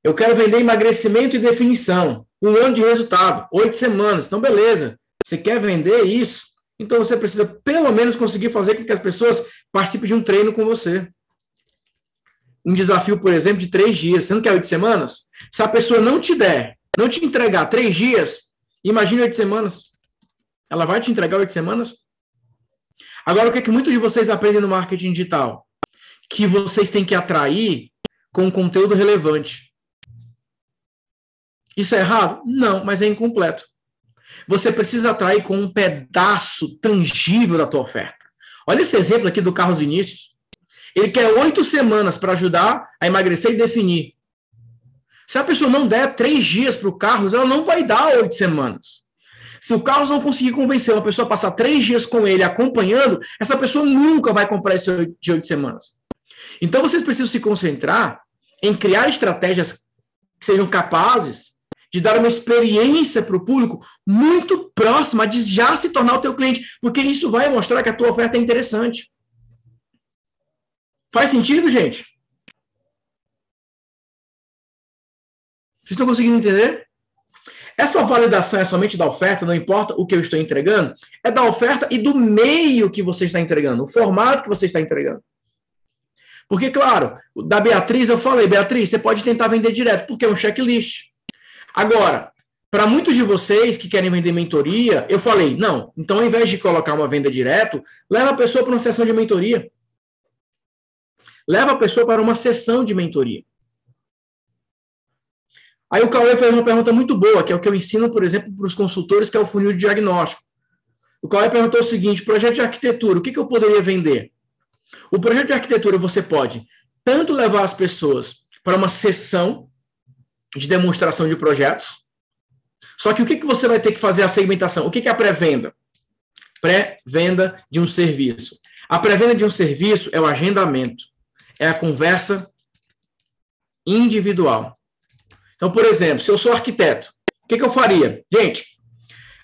Eu 0.03 0.15
quero 0.15 0.35
vender 0.35 0.61
emagrecimento 0.61 1.37
e 1.37 1.41
definição. 1.41 2.27
Um 2.41 2.57
ano 2.57 2.75
de 2.75 2.81
resultado, 2.81 3.49
oito 3.53 3.77
semanas. 3.77 4.27
Então, 4.27 4.41
beleza. 4.41 4.99
Você 5.27 5.37
quer 5.37 5.61
vender 5.61 6.05
isso? 6.05 6.47
Então, 6.79 6.99
você 6.99 7.17
precisa 7.17 7.45
pelo 7.45 7.93
menos 7.93 8.15
conseguir 8.15 8.51
fazer 8.51 8.77
com 8.77 8.85
que 8.85 8.93
as 8.93 9.01
pessoas 9.01 9.45
participem 9.73 10.07
de 10.07 10.15
um 10.15 10.23
treino 10.23 10.53
com 10.53 10.65
você. 10.65 11.11
Um 12.69 12.75
desafio, 12.75 13.19
por 13.19 13.33
exemplo, 13.33 13.61
de 13.61 13.69
três 13.69 13.97
dias. 13.97 14.27
Você 14.27 14.35
não 14.35 14.43
quer 14.43 14.53
oito 14.53 14.67
semanas? 14.69 15.27
Se 15.51 15.63
a 15.63 15.69
pessoa 15.69 16.03
não 16.03 16.21
te 16.21 16.35
der, 16.35 16.77
não 16.99 17.09
te 17.09 17.25
entregar 17.25 17.65
três 17.65 17.97
dias, 17.97 18.43
imagine 18.85 19.23
oito 19.23 19.35
semanas. 19.35 19.85
Ela 20.69 20.85
vai 20.85 21.01
te 21.01 21.11
entregar 21.11 21.39
oito 21.39 21.51
semanas? 21.51 21.95
Agora, 23.25 23.49
o 23.49 23.53
que, 23.53 23.61
é 23.61 23.63
que 23.63 23.71
muitos 23.71 23.91
de 23.91 23.99
vocês 23.99 24.29
aprendem 24.29 24.61
no 24.61 24.69
marketing 24.69 25.13
digital? 25.13 25.67
Que 26.29 26.47
vocês 26.47 26.91
têm 26.91 27.07
que 27.07 27.15
atrair 27.15 27.91
com 28.35 28.51
conteúdo 28.51 28.95
relevante. 28.95 29.73
Isso 31.75 31.95
é 31.95 32.01
errado? 32.01 32.43
Não, 32.45 32.85
mas 32.85 33.01
é 33.01 33.07
incompleto. 33.07 33.65
Você 34.47 34.71
precisa 34.71 35.13
atrair 35.13 35.43
com 35.43 35.57
um 35.57 35.73
pedaço 35.73 36.79
tangível 36.81 37.57
da 37.57 37.67
tua 37.67 37.81
oferta. 37.81 38.19
Olha 38.67 38.83
esse 38.83 38.95
exemplo 38.95 39.27
aqui 39.27 39.41
do 39.41 39.55
Carlos 39.55 39.79
Vinícius. 39.79 40.28
Ele 40.99 41.09
quer 41.09 41.27
oito 41.39 41.63
semanas 41.63 42.19
para 42.19 42.33
ajudar 42.33 42.89
a 43.01 43.07
emagrecer 43.07 43.53
e 43.53 43.57
definir. 43.57 44.15
Se 45.27 45.39
a 45.39 45.45
pessoa 45.45 45.71
não 45.71 45.87
der 45.87 46.15
três 46.17 46.45
dias 46.45 46.75
para 46.75 46.89
o 46.89 46.97
Carlos, 46.97 47.35
ela 47.35 47.45
não 47.45 47.65
vai 47.65 47.85
dar 47.85 48.09
oito 48.17 48.35
semanas. 48.35 49.03
Se 49.61 49.75
o 49.75 49.81
Carlos 49.81 50.09
não 50.09 50.21
conseguir 50.21 50.53
convencer 50.53 50.95
uma 50.95 51.03
pessoa 51.03 51.27
a 51.27 51.29
passar 51.29 51.51
três 51.53 51.85
dias 51.85 52.07
com 52.07 52.27
ele 52.27 52.43
acompanhando, 52.43 53.21
essa 53.41 53.57
pessoa 53.57 53.85
nunca 53.85 54.33
vai 54.33 54.49
comprar 54.49 54.75
esse 54.75 55.15
de 55.21 55.33
oito 55.33 55.47
semanas. 55.47 55.99
Então 56.61 56.83
vocês 56.83 57.03
precisam 57.03 57.31
se 57.31 57.41
concentrar 57.41 58.23
em 58.63 58.75
criar 58.75 59.09
estratégias 59.09 59.73
que 60.41 60.47
sejam 60.47 60.67
capazes 60.67 61.59
de 61.93 62.01
dar 62.01 62.19
uma 62.19 62.29
experiência 62.29 63.23
para 63.23 63.37
o 63.37 63.45
público 63.45 63.81
muito 64.07 64.71
próxima 64.75 65.27
de 65.27 65.43
já 65.43 65.77
se 65.77 65.91
tornar 65.91 66.17
o 66.17 66.21
teu 66.21 66.35
cliente, 66.35 66.63
porque 66.81 67.01
isso 67.01 67.31
vai 67.31 67.49
mostrar 67.49 67.83
que 67.83 67.89
a 67.89 67.95
tua 67.95 68.11
oferta 68.11 68.37
é 68.37 68.41
interessante. 68.41 69.11
Faz 71.13 71.31
sentido, 71.31 71.71
gente? 71.71 72.05
Vocês 75.83 75.93
estão 75.93 76.07
conseguindo 76.07 76.37
entender? 76.37 76.87
Essa 77.79 78.05
validação 78.05 78.61
é 78.61 78.65
somente 78.65 78.97
da 78.97 79.07
oferta, 79.07 79.47
não 79.47 79.55
importa 79.55 79.95
o 79.97 80.05
que 80.05 80.15
eu 80.15 80.21
estou 80.21 80.39
entregando, 80.39 80.95
é 81.25 81.31
da 81.31 81.45
oferta 81.45 81.89
e 81.91 81.97
do 81.97 82.15
meio 82.15 82.91
que 82.91 83.03
você 83.03 83.25
está 83.25 83.39
entregando, 83.39 83.85
o 83.85 83.89
formato 83.89 84.43
que 84.43 84.49
você 84.49 84.67
está 84.67 84.81
entregando. 84.81 85.23
Porque, 86.49 86.71
claro, 86.71 87.17
da 87.47 87.61
Beatriz 87.61 88.09
eu 88.09 88.19
falei, 88.19 88.47
Beatriz, 88.47 88.91
você 88.91 88.99
pode 88.99 89.23
tentar 89.23 89.49
vender 89.49 89.71
direto, 89.71 90.07
porque 90.09 90.25
é 90.25 90.29
um 90.29 90.35
checklist. 90.35 91.11
Agora, 91.75 92.33
para 92.71 92.87
muitos 92.87 93.15
de 93.15 93.23
vocês 93.23 93.79
que 93.79 93.89
querem 93.89 94.11
vender 94.11 94.33
mentoria, 94.33 95.07
eu 95.09 95.21
falei, 95.21 95.57
não, 95.57 95.93
então 95.97 96.19
ao 96.19 96.25
invés 96.25 96.51
de 96.51 96.59
colocar 96.59 96.95
uma 96.95 97.09
venda 97.09 97.31
direto, 97.31 97.83
leva 98.11 98.31
a 98.31 98.37
pessoa 98.37 98.65
para 98.65 98.73
uma 98.73 98.81
sessão 98.81 99.07
de 99.07 99.13
mentoria. 99.13 99.71
Leva 101.49 101.73
a 101.73 101.77
pessoa 101.77 102.07
para 102.07 102.21
uma 102.21 102.35
sessão 102.35 102.85
de 102.85 102.95
mentoria. 102.95 103.43
Aí 105.91 106.03
o 106.03 106.11
Cauê 106.11 106.37
fez 106.37 106.53
uma 106.53 106.65
pergunta 106.65 106.93
muito 106.93 107.17
boa, 107.17 107.43
que 107.43 107.51
é 107.51 107.57
o 107.57 107.61
que 107.61 107.67
eu 107.67 107.75
ensino, 107.75 108.11
por 108.11 108.23
exemplo, 108.23 108.55
para 108.55 108.67
os 108.67 108.75
consultores, 108.75 109.31
que 109.31 109.37
é 109.37 109.41
o 109.41 109.47
funil 109.47 109.73
de 109.73 109.79
diagnóstico. 109.79 110.43
O 111.23 111.29
Cauê 111.29 111.49
perguntou 111.49 111.81
o 111.81 111.85
seguinte: 111.85 112.25
projeto 112.25 112.55
de 112.55 112.61
arquitetura, 112.61 113.19
o 113.19 113.23
que, 113.23 113.33
que 113.33 113.39
eu 113.39 113.47
poderia 113.47 113.81
vender? 113.81 114.31
O 115.11 115.19
projeto 115.19 115.47
de 115.47 115.53
arquitetura 115.55 115.97
você 115.97 116.23
pode 116.23 116.67
tanto 117.05 117.33
levar 117.33 117.65
as 117.65 117.73
pessoas 117.73 118.47
para 118.63 118.77
uma 118.77 118.91
sessão 118.91 119.71
de 120.55 120.69
demonstração 120.69 121.27
de 121.27 121.37
projetos. 121.37 121.89
Só 122.99 123.15
que 123.15 123.23
o 123.23 123.27
que, 123.27 123.37
que 123.37 123.47
você 123.47 123.67
vai 123.67 123.81
ter 123.81 123.93
que 123.93 123.99
fazer 123.99 124.23
a 124.23 124.29
segmentação? 124.29 124.87
O 124.87 124.91
que, 124.91 125.01
que 125.01 125.09
é 125.09 125.11
a 125.11 125.15
pré-venda? 125.15 125.75
Pré-venda 126.61 127.57
de 127.71 127.81
um 127.81 127.87
serviço. 127.87 128.59
A 128.89 128.99
pré-venda 128.99 129.35
de 129.35 129.45
um 129.45 129.51
serviço 129.51 130.11
é 130.13 130.21
o 130.21 130.27
agendamento, 130.27 131.05
é 131.59 131.69
a 131.69 131.79
conversa 131.79 132.51
individual. 133.87 134.79
Então, 135.57 135.73
por 135.73 135.85
exemplo, 135.85 136.23
se 136.23 136.31
eu 136.31 136.39
sou 136.39 136.53
arquiteto, 136.53 137.13
o 137.43 137.49
que, 137.49 137.57
que 137.57 137.65
eu 137.65 137.73
faria? 137.73 138.25
Gente, 138.33 138.79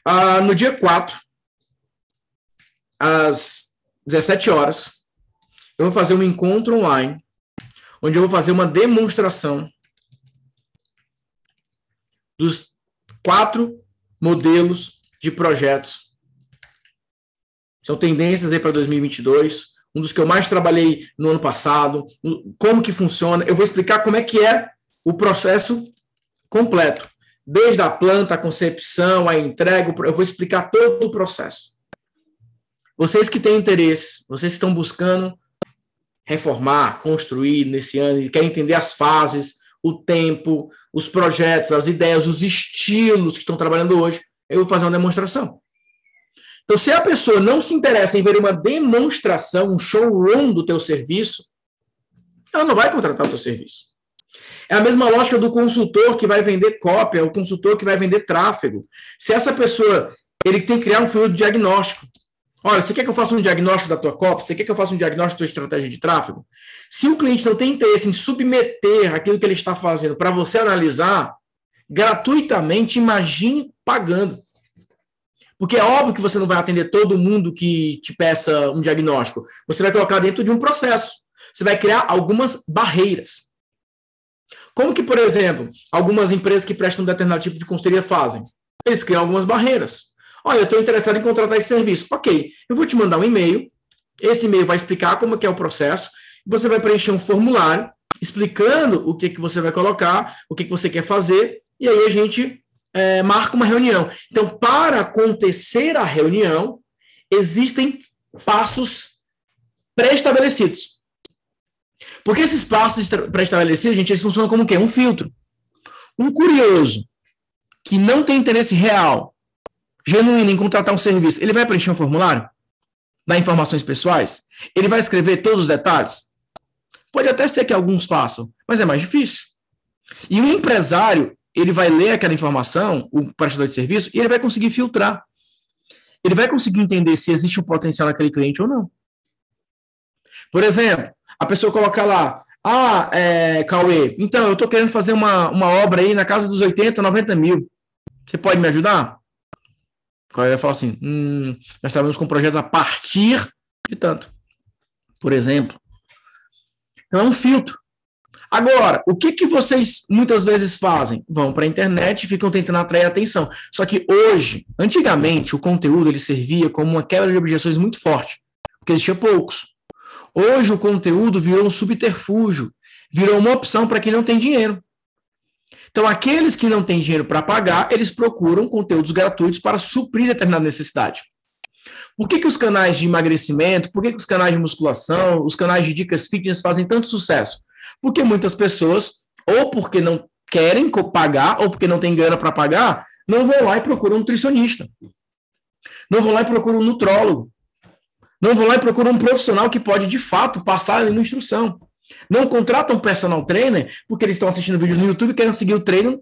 ah, 0.04 0.40
no 0.40 0.54
dia 0.54 0.76
4, 0.76 1.18
às 2.98 3.74
17 4.06 4.50
horas, 4.50 5.00
eu 5.78 5.86
vou 5.86 5.92
fazer 5.92 6.14
um 6.14 6.22
encontro 6.22 6.78
online, 6.78 7.24
onde 8.02 8.16
eu 8.16 8.22
vou 8.22 8.30
fazer 8.30 8.52
uma 8.52 8.66
demonstração 8.66 9.68
dos 12.38 12.76
quatro 13.24 13.82
modelos 14.20 15.00
de 15.20 15.30
projetos. 15.30 16.12
São 17.82 17.96
tendências 17.96 18.52
aí 18.52 18.60
para 18.60 18.72
2022, 18.72 19.73
um 19.94 20.00
dos 20.00 20.12
que 20.12 20.20
eu 20.20 20.26
mais 20.26 20.48
trabalhei 20.48 21.06
no 21.18 21.30
ano 21.30 21.40
passado, 21.40 22.06
como 22.58 22.82
que 22.82 22.92
funciona. 22.92 23.44
Eu 23.44 23.54
vou 23.54 23.64
explicar 23.64 24.00
como 24.02 24.16
é 24.16 24.22
que 24.22 24.44
é 24.44 24.68
o 25.04 25.14
processo 25.14 25.84
completo, 26.48 27.08
desde 27.46 27.82
a 27.82 27.90
planta, 27.90 28.34
a 28.34 28.38
concepção, 28.38 29.28
a 29.28 29.38
entrega, 29.38 29.94
eu 30.04 30.12
vou 30.12 30.22
explicar 30.22 30.70
todo 30.70 31.06
o 31.06 31.10
processo. 31.10 31.74
Vocês 32.96 33.28
que 33.28 33.40
têm 33.40 33.56
interesse, 33.56 34.24
vocês 34.28 34.52
que 34.52 34.56
estão 34.56 34.72
buscando 34.72 35.36
reformar, 36.26 37.00
construir 37.00 37.64
nesse 37.66 37.98
ano, 37.98 38.20
e 38.20 38.30
querem 38.30 38.48
entender 38.48 38.74
as 38.74 38.94
fases, 38.94 39.56
o 39.82 39.92
tempo, 39.92 40.70
os 40.92 41.08
projetos, 41.08 41.72
as 41.72 41.86
ideias, 41.86 42.26
os 42.26 42.40
estilos 42.40 43.34
que 43.34 43.40
estão 43.40 43.56
trabalhando 43.56 44.00
hoje, 44.00 44.22
eu 44.48 44.60
vou 44.60 44.68
fazer 44.68 44.84
uma 44.84 44.90
demonstração. 44.90 45.60
Então, 46.64 46.78
se 46.78 46.90
a 46.90 47.00
pessoa 47.00 47.40
não 47.40 47.60
se 47.60 47.74
interessa 47.74 48.18
em 48.18 48.22
ver 48.22 48.36
uma 48.36 48.52
demonstração, 48.52 49.74
um 49.74 49.78
showroom 49.78 50.52
do 50.52 50.64
teu 50.64 50.80
serviço, 50.80 51.44
ela 52.52 52.64
não 52.64 52.74
vai 52.74 52.90
contratar 52.90 53.26
o 53.26 53.28
teu 53.28 53.38
serviço. 53.38 53.94
É 54.68 54.76
a 54.76 54.80
mesma 54.80 55.08
lógica 55.10 55.38
do 55.38 55.50
consultor 55.50 56.16
que 56.16 56.26
vai 56.26 56.42
vender 56.42 56.78
cópia, 56.78 57.24
o 57.24 57.32
consultor 57.32 57.76
que 57.76 57.84
vai 57.84 57.96
vender 57.96 58.20
tráfego. 58.20 58.86
Se 59.18 59.32
essa 59.32 59.52
pessoa, 59.52 60.14
ele 60.44 60.62
tem 60.62 60.78
que 60.78 60.84
criar 60.84 61.00
um 61.00 61.28
de 61.28 61.34
diagnóstico. 61.34 62.06
Olha, 62.66 62.80
você 62.80 62.94
quer 62.94 63.04
que 63.04 63.10
eu 63.10 63.14
faça 63.14 63.34
um 63.34 63.42
diagnóstico 63.42 63.90
da 63.90 63.96
tua 63.96 64.16
cópia? 64.16 64.46
Você 64.46 64.54
quer 64.54 64.64
que 64.64 64.70
eu 64.70 64.76
faça 64.76 64.94
um 64.94 64.96
diagnóstico 64.96 65.34
da 65.34 65.38
tua 65.38 65.50
estratégia 65.50 65.90
de 65.90 66.00
tráfego? 66.00 66.46
Se 66.90 67.06
o 67.08 67.16
cliente 67.16 67.44
não 67.44 67.54
tem 67.54 67.72
interesse 67.72 68.08
em 68.08 68.12
submeter 68.12 69.14
aquilo 69.14 69.38
que 69.38 69.44
ele 69.44 69.52
está 69.52 69.76
fazendo 69.76 70.16
para 70.16 70.30
você 70.30 70.58
analisar, 70.58 71.34
gratuitamente, 71.90 72.98
imagine 72.98 73.70
pagando. 73.84 74.42
Porque 75.58 75.76
é 75.76 75.84
óbvio 75.84 76.14
que 76.14 76.20
você 76.20 76.38
não 76.38 76.46
vai 76.46 76.56
atender 76.56 76.90
todo 76.90 77.18
mundo 77.18 77.52
que 77.52 78.00
te 78.02 78.14
peça 78.14 78.70
um 78.70 78.80
diagnóstico. 78.80 79.44
Você 79.66 79.82
vai 79.82 79.92
colocar 79.92 80.18
dentro 80.18 80.42
de 80.42 80.50
um 80.50 80.58
processo. 80.58 81.12
Você 81.52 81.62
vai 81.62 81.78
criar 81.78 82.06
algumas 82.08 82.64
barreiras. 82.68 83.48
Como 84.74 84.92
que, 84.92 85.02
por 85.02 85.18
exemplo, 85.18 85.70
algumas 85.92 86.32
empresas 86.32 86.64
que 86.64 86.74
prestam 86.74 87.04
um 87.04 87.06
determinado 87.06 87.42
tipo 87.42 87.58
de 87.58 87.64
consultoria 87.64 88.02
fazem? 88.02 88.42
Eles 88.84 89.04
criam 89.04 89.20
algumas 89.20 89.44
barreiras. 89.44 90.12
Olha, 90.44 90.58
eu 90.58 90.64
estou 90.64 90.80
interessado 90.80 91.16
em 91.16 91.22
contratar 91.22 91.56
esse 91.56 91.68
serviço. 91.68 92.06
Ok, 92.10 92.50
eu 92.68 92.74
vou 92.76 92.84
te 92.84 92.96
mandar 92.96 93.18
um 93.18 93.24
e-mail. 93.24 93.70
Esse 94.20 94.46
e-mail 94.46 94.66
vai 94.66 94.76
explicar 94.76 95.16
como 95.18 95.38
que 95.38 95.46
é 95.46 95.48
o 95.50 95.54
processo. 95.54 96.10
Você 96.46 96.68
vai 96.68 96.80
preencher 96.80 97.12
um 97.12 97.18
formulário 97.18 97.90
explicando 98.20 99.08
o 99.08 99.16
que, 99.16 99.30
que 99.30 99.40
você 99.40 99.60
vai 99.60 99.72
colocar, 99.72 100.36
o 100.48 100.54
que, 100.54 100.64
que 100.64 100.70
você 100.70 100.88
quer 100.88 101.02
fazer, 101.02 101.62
e 101.78 101.88
aí 101.88 102.06
a 102.06 102.10
gente 102.10 102.63
é, 102.94 103.22
marca 103.22 103.56
uma 103.56 103.66
reunião. 103.66 104.08
Então, 104.30 104.48
para 104.48 105.00
acontecer 105.00 105.96
a 105.96 106.04
reunião, 106.04 106.80
existem 107.30 108.02
passos 108.44 109.18
pré-estabelecidos. 109.94 110.94
Porque 112.24 112.42
esses 112.42 112.64
passos 112.64 113.08
pré-estabelecidos, 113.08 113.96
gente, 113.96 114.10
eles 114.10 114.22
funcionam 114.22 114.48
como 114.48 114.62
o 114.62 114.66
quê? 114.66 114.78
Um 114.78 114.88
filtro. 114.88 115.30
Um 116.18 116.32
curioso 116.32 117.06
que 117.82 117.98
não 117.98 118.22
tem 118.22 118.36
interesse 118.36 118.74
real 118.74 119.34
genuíno 120.06 120.50
em 120.50 120.56
contratar 120.56 120.94
um 120.94 120.98
serviço, 120.98 121.42
ele 121.42 121.52
vai 121.52 121.66
preencher 121.66 121.90
um 121.90 121.96
formulário? 121.96 122.48
Dar 123.26 123.38
informações 123.38 123.82
pessoais? 123.82 124.42
Ele 124.76 124.88
vai 124.88 125.00
escrever 125.00 125.38
todos 125.38 125.62
os 125.62 125.66
detalhes? 125.66 126.24
Pode 127.10 127.28
até 127.28 127.48
ser 127.48 127.64
que 127.64 127.72
alguns 127.72 128.04
façam, 128.04 128.52
mas 128.68 128.80
é 128.80 128.84
mais 128.84 129.00
difícil. 129.00 129.40
E 130.28 130.40
o 130.40 130.46
empresário, 130.46 131.36
ele 131.54 131.72
vai 131.72 131.88
ler 131.88 132.12
aquela 132.12 132.34
informação, 132.34 133.08
o 133.12 133.32
prestador 133.32 133.68
de 133.68 133.74
serviço, 133.74 134.10
e 134.12 134.18
ele 134.18 134.28
vai 134.28 134.38
conseguir 134.38 134.70
filtrar. 134.70 135.24
Ele 136.24 136.34
vai 136.34 136.48
conseguir 136.48 136.80
entender 136.80 137.16
se 137.16 137.30
existe 137.30 137.60
um 137.60 137.64
potencial 137.64 138.08
naquele 138.08 138.30
cliente 138.30 138.60
ou 138.60 138.68
não. 138.68 138.90
Por 140.50 140.64
exemplo, 140.64 141.10
a 141.38 141.46
pessoa 141.46 141.72
coloca 141.72 142.02
lá, 142.02 142.42
ah, 142.64 143.10
é, 143.12 143.62
Cauê, 143.64 144.14
então 144.18 144.46
eu 144.46 144.54
estou 144.54 144.68
querendo 144.68 144.88
fazer 144.88 145.12
uma, 145.12 145.50
uma 145.50 145.66
obra 145.66 146.00
aí 146.00 146.14
na 146.14 146.24
casa 146.24 146.48
dos 146.48 146.60
80, 146.60 147.02
90 147.02 147.34
mil. 147.36 147.70
Você 148.26 148.38
pode 148.38 148.58
me 148.58 148.68
ajudar? 148.68 149.18
Qual 150.32 150.46
ia 150.46 150.58
falar 150.58 150.72
assim: 150.72 150.98
hum, 151.02 151.56
nós 151.82 151.92
trabalhamos 151.92 152.16
com 152.16 152.26
projetos 152.26 152.56
a 152.56 152.62
partir 152.62 153.48
de 153.88 153.94
tanto, 153.94 154.32
por 155.20 155.32
exemplo. 155.32 155.78
Então 157.06 157.20
é 157.20 157.22
um 157.22 157.32
filtro. 157.32 157.78
Agora, 158.54 159.02
o 159.04 159.16
que, 159.16 159.32
que 159.32 159.46
vocês 159.46 160.02
muitas 160.08 160.44
vezes 160.44 160.78
fazem? 160.78 161.24
Vão 161.28 161.52
para 161.52 161.64
a 161.64 161.66
internet 161.66 162.22
e 162.22 162.28
ficam 162.28 162.52
tentando 162.52 162.78
atrair 162.78 163.04
atenção. 163.04 163.50
Só 163.72 163.84
que 163.84 164.06
hoje, 164.08 164.64
antigamente, 164.78 165.56
o 165.56 165.58
conteúdo 165.58 166.08
ele 166.08 166.20
servia 166.20 166.70
como 166.70 166.92
uma 166.92 167.02
quebra 167.02 167.32
de 167.32 167.36
objeções 167.36 167.76
muito 167.76 167.98
forte, 167.98 168.40
porque 168.78 168.92
existia 168.92 169.16
poucos. 169.16 169.74
Hoje 170.32 170.72
o 170.72 170.78
conteúdo 170.78 171.40
virou 171.40 171.66
um 171.66 171.70
subterfúgio, 171.70 172.72
virou 173.12 173.38
uma 173.38 173.50
opção 173.50 173.88
para 173.88 173.98
quem 173.98 174.12
não 174.12 174.22
tem 174.22 174.38
dinheiro. 174.38 174.80
Então, 175.90 176.06
aqueles 176.06 176.54
que 176.54 176.68
não 176.68 176.80
têm 176.80 177.00
dinheiro 177.00 177.24
para 177.24 177.42
pagar, 177.42 177.88
eles 177.90 178.12
procuram 178.12 178.68
conteúdos 178.68 179.10
gratuitos 179.10 179.58
para 179.58 179.80
suprir 179.80 180.28
determinada 180.28 180.62
necessidade. 180.62 181.22
Por 182.16 182.28
que, 182.28 182.38
que 182.38 182.46
os 182.46 182.56
canais 182.56 182.98
de 182.98 183.06
emagrecimento, 183.06 183.90
por 183.90 184.00
que, 184.00 184.12
que 184.12 184.18
os 184.18 184.24
canais 184.24 184.52
de 184.52 184.60
musculação, 184.60 185.44
os 185.44 185.56
canais 185.56 185.84
de 185.84 185.92
dicas 185.92 186.28
fitness 186.28 186.60
fazem 186.60 186.84
tanto 186.84 187.08
sucesso? 187.08 187.64
Porque 188.00 188.22
muitas 188.22 188.54
pessoas, 188.54 189.22
ou 189.46 189.70
porque 189.70 190.00
não 190.00 190.28
querem 190.50 190.90
pagar, 190.90 191.60
ou 191.60 191.70
porque 191.70 191.86
não 191.86 191.98
tem 191.98 192.14
grana 192.14 192.36
para 192.36 192.52
pagar, 192.52 193.06
não 193.28 193.46
vão 193.46 193.64
lá 193.64 193.76
e 193.76 193.80
procuram 193.80 194.16
um 194.16 194.18
nutricionista. 194.20 194.88
Não 196.10 196.22
vão 196.22 196.32
lá 196.32 196.42
e 196.42 196.46
procuram 196.46 196.78
um 196.78 196.84
nutrólogo. 196.84 197.50
Não 198.40 198.54
vão 198.54 198.66
lá 198.66 198.76
e 198.76 198.78
procuram 198.78 199.12
um 199.12 199.18
profissional 199.18 199.70
que 199.70 199.80
pode, 199.80 200.06
de 200.06 200.18
fato, 200.18 200.62
passar 200.62 200.98
ali 200.98 201.10
na 201.10 201.20
instrução. 201.20 201.80
Não 202.28 202.46
contratam 202.46 202.98
personal 202.98 203.44
trainer 203.46 203.92
porque 204.06 204.24
eles 204.24 204.36
estão 204.36 204.48
assistindo 204.48 204.78
vídeos 204.78 204.98
no 204.98 205.06
YouTube 205.06 205.30
e 205.30 205.34
querem 205.34 205.52
seguir 205.52 205.74
o 205.74 205.80
treino 205.80 206.20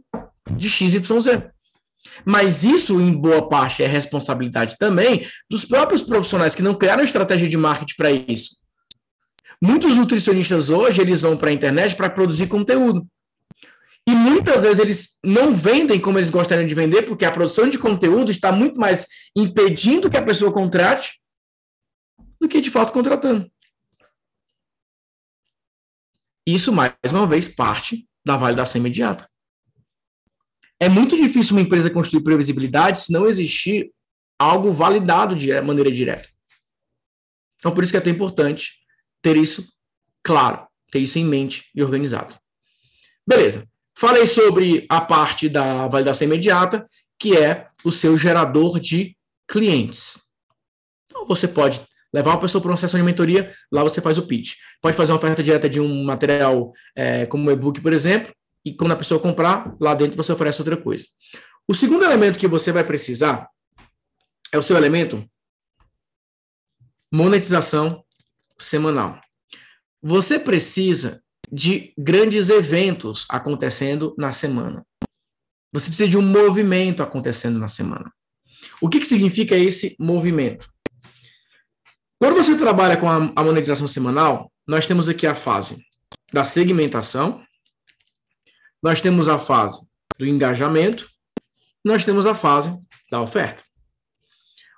de 0.50 0.70
XYZ. 0.70 1.02
Mas 2.24 2.62
isso, 2.62 3.00
em 3.00 3.12
boa 3.12 3.48
parte, 3.48 3.82
é 3.82 3.86
responsabilidade 3.86 4.76
também 4.78 5.26
dos 5.50 5.64
próprios 5.64 6.02
profissionais 6.02 6.54
que 6.54 6.62
não 6.62 6.74
criaram 6.74 7.02
estratégia 7.02 7.48
de 7.48 7.56
marketing 7.56 7.94
para 7.96 8.10
isso. 8.10 8.61
Muitos 9.62 9.94
nutricionistas 9.94 10.70
hoje, 10.70 11.00
eles 11.00 11.20
vão 11.20 11.36
para 11.36 11.50
a 11.50 11.52
internet 11.52 11.94
para 11.94 12.10
produzir 12.10 12.48
conteúdo. 12.48 13.06
E 14.04 14.10
muitas 14.10 14.62
vezes 14.62 14.80
eles 14.80 15.18
não 15.22 15.54
vendem 15.54 16.00
como 16.00 16.18
eles 16.18 16.30
gostariam 16.30 16.66
de 16.66 16.74
vender, 16.74 17.02
porque 17.02 17.24
a 17.24 17.30
produção 17.30 17.68
de 17.68 17.78
conteúdo 17.78 18.32
está 18.32 18.50
muito 18.50 18.80
mais 18.80 19.06
impedindo 19.36 20.10
que 20.10 20.16
a 20.16 20.24
pessoa 20.24 20.52
contrate 20.52 21.22
do 22.40 22.48
que 22.48 22.60
de 22.60 22.72
fato 22.72 22.92
contratando. 22.92 23.48
Isso, 26.44 26.72
mais 26.72 26.92
uma 27.12 27.28
vez, 27.28 27.48
parte 27.48 28.08
da 28.26 28.36
validação 28.36 28.80
imediata. 28.80 29.30
É 30.80 30.88
muito 30.88 31.16
difícil 31.16 31.54
uma 31.54 31.62
empresa 31.62 31.88
construir 31.88 32.24
previsibilidade 32.24 32.98
se 32.98 33.12
não 33.12 33.28
existir 33.28 33.92
algo 34.36 34.72
validado 34.72 35.36
de 35.36 35.52
maneira 35.60 35.92
direta. 35.92 36.28
Então, 37.60 37.72
por 37.72 37.84
isso 37.84 37.92
que 37.92 37.96
é 37.96 38.00
tão 38.00 38.12
importante 38.12 38.81
ter 39.22 39.36
isso 39.36 39.72
claro, 40.22 40.66
ter 40.90 40.98
isso 40.98 41.18
em 41.18 41.24
mente 41.24 41.70
e 41.74 41.82
organizado. 41.82 42.36
Beleza. 43.26 43.66
Falei 43.96 44.26
sobre 44.26 44.84
a 44.88 45.00
parte 45.00 45.48
da 45.48 45.86
validação 45.86 46.26
imediata, 46.26 46.84
que 47.18 47.36
é 47.36 47.68
o 47.84 47.92
seu 47.92 48.16
gerador 48.16 48.80
de 48.80 49.16
clientes. 49.46 50.18
Então, 51.06 51.24
você 51.24 51.46
pode 51.46 51.80
levar 52.12 52.30
uma 52.30 52.40
pessoa 52.40 52.60
para 52.60 52.70
uma 52.70 52.76
sessão 52.76 52.98
de 52.98 53.06
mentoria, 53.06 53.54
lá 53.70 53.82
você 53.82 54.00
faz 54.00 54.18
o 54.18 54.26
pitch. 54.26 54.54
Pode 54.80 54.96
fazer 54.96 55.12
uma 55.12 55.18
oferta 55.18 55.42
direta 55.42 55.68
de 55.68 55.80
um 55.80 56.04
material 56.04 56.72
é, 56.94 57.26
como 57.26 57.48
um 57.48 57.52
e-book, 57.52 57.80
por 57.80 57.92
exemplo, 57.92 58.34
e 58.64 58.74
quando 58.74 58.92
a 58.92 58.96
pessoa 58.96 59.20
comprar, 59.20 59.74
lá 59.80 59.94
dentro 59.94 60.16
você 60.16 60.32
oferece 60.32 60.60
outra 60.60 60.76
coisa. 60.76 61.04
O 61.66 61.74
segundo 61.74 62.04
elemento 62.04 62.38
que 62.38 62.48
você 62.48 62.72
vai 62.72 62.84
precisar 62.84 63.48
é 64.52 64.58
o 64.58 64.62
seu 64.62 64.76
elemento 64.76 65.24
monetização 67.12 68.04
semanal. 68.62 69.20
Você 70.02 70.38
precisa 70.38 71.22
de 71.50 71.92
grandes 71.98 72.48
eventos 72.48 73.26
acontecendo 73.28 74.14
na 74.16 74.32
semana. 74.32 74.84
Você 75.72 75.86
precisa 75.86 76.08
de 76.08 76.18
um 76.18 76.22
movimento 76.22 77.02
acontecendo 77.02 77.58
na 77.58 77.68
semana. 77.68 78.12
O 78.80 78.88
que, 78.88 79.00
que 79.00 79.06
significa 79.06 79.56
esse 79.56 79.96
movimento? 79.98 80.68
Quando 82.18 82.36
você 82.36 82.56
trabalha 82.56 82.96
com 82.96 83.08
a, 83.08 83.44
monetização 83.44 83.88
semanal, 83.88 84.52
nós 84.66 84.86
temos 84.86 85.08
aqui 85.08 85.26
a 85.26 85.34
fase 85.34 85.84
da 86.32 86.44
segmentação, 86.44 87.42
nós 88.82 89.00
temos 89.00 89.28
a 89.28 89.38
fase 89.38 89.84
do 90.18 90.26
engajamento, 90.26 91.08
nós 91.84 92.04
temos 92.04 92.26
a 92.26 92.34
fase 92.34 92.76
da 93.10 93.20
oferta. 93.20 93.62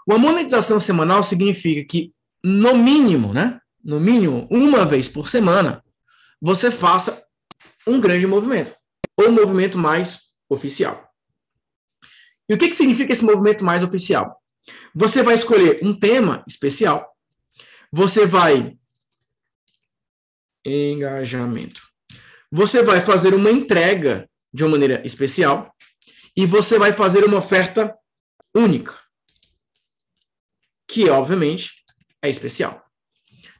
Uma 0.06 0.18
monetização 0.18 0.80
semanal 0.80 1.22
significa 1.22 1.86
que, 1.86 2.12
no 2.42 2.76
mínimo, 2.76 3.32
né? 3.32 3.60
No 3.84 4.00
mínimo, 4.00 4.48
uma 4.50 4.86
vez 4.86 5.08
por 5.08 5.28
semana, 5.28 5.84
você 6.40 6.70
faça 6.70 7.22
um 7.86 8.00
grande 8.00 8.26
movimento, 8.26 8.74
ou 9.16 9.28
um 9.28 9.32
movimento 9.32 9.76
mais 9.76 10.30
oficial. 10.48 11.06
E 12.48 12.54
o 12.54 12.58
que, 12.58 12.68
que 12.68 12.76
significa 12.76 13.12
esse 13.12 13.24
movimento 13.24 13.64
mais 13.64 13.84
oficial? 13.84 14.40
Você 14.94 15.22
vai 15.22 15.34
escolher 15.34 15.80
um 15.82 15.98
tema 15.98 16.42
especial, 16.48 17.14
você 17.92 18.26
vai. 18.26 18.76
Engajamento. 20.64 21.82
Você 22.50 22.82
vai 22.82 23.00
fazer 23.00 23.34
uma 23.34 23.50
entrega 23.50 24.28
de 24.52 24.64
uma 24.64 24.70
maneira 24.70 25.04
especial 25.04 25.74
e 26.36 26.46
você 26.46 26.78
vai 26.78 26.92
fazer 26.92 27.24
uma 27.24 27.38
oferta 27.38 27.94
única, 28.54 28.98
que 30.88 31.10
obviamente 31.10 31.84
é 32.22 32.30
especial. 32.30 32.83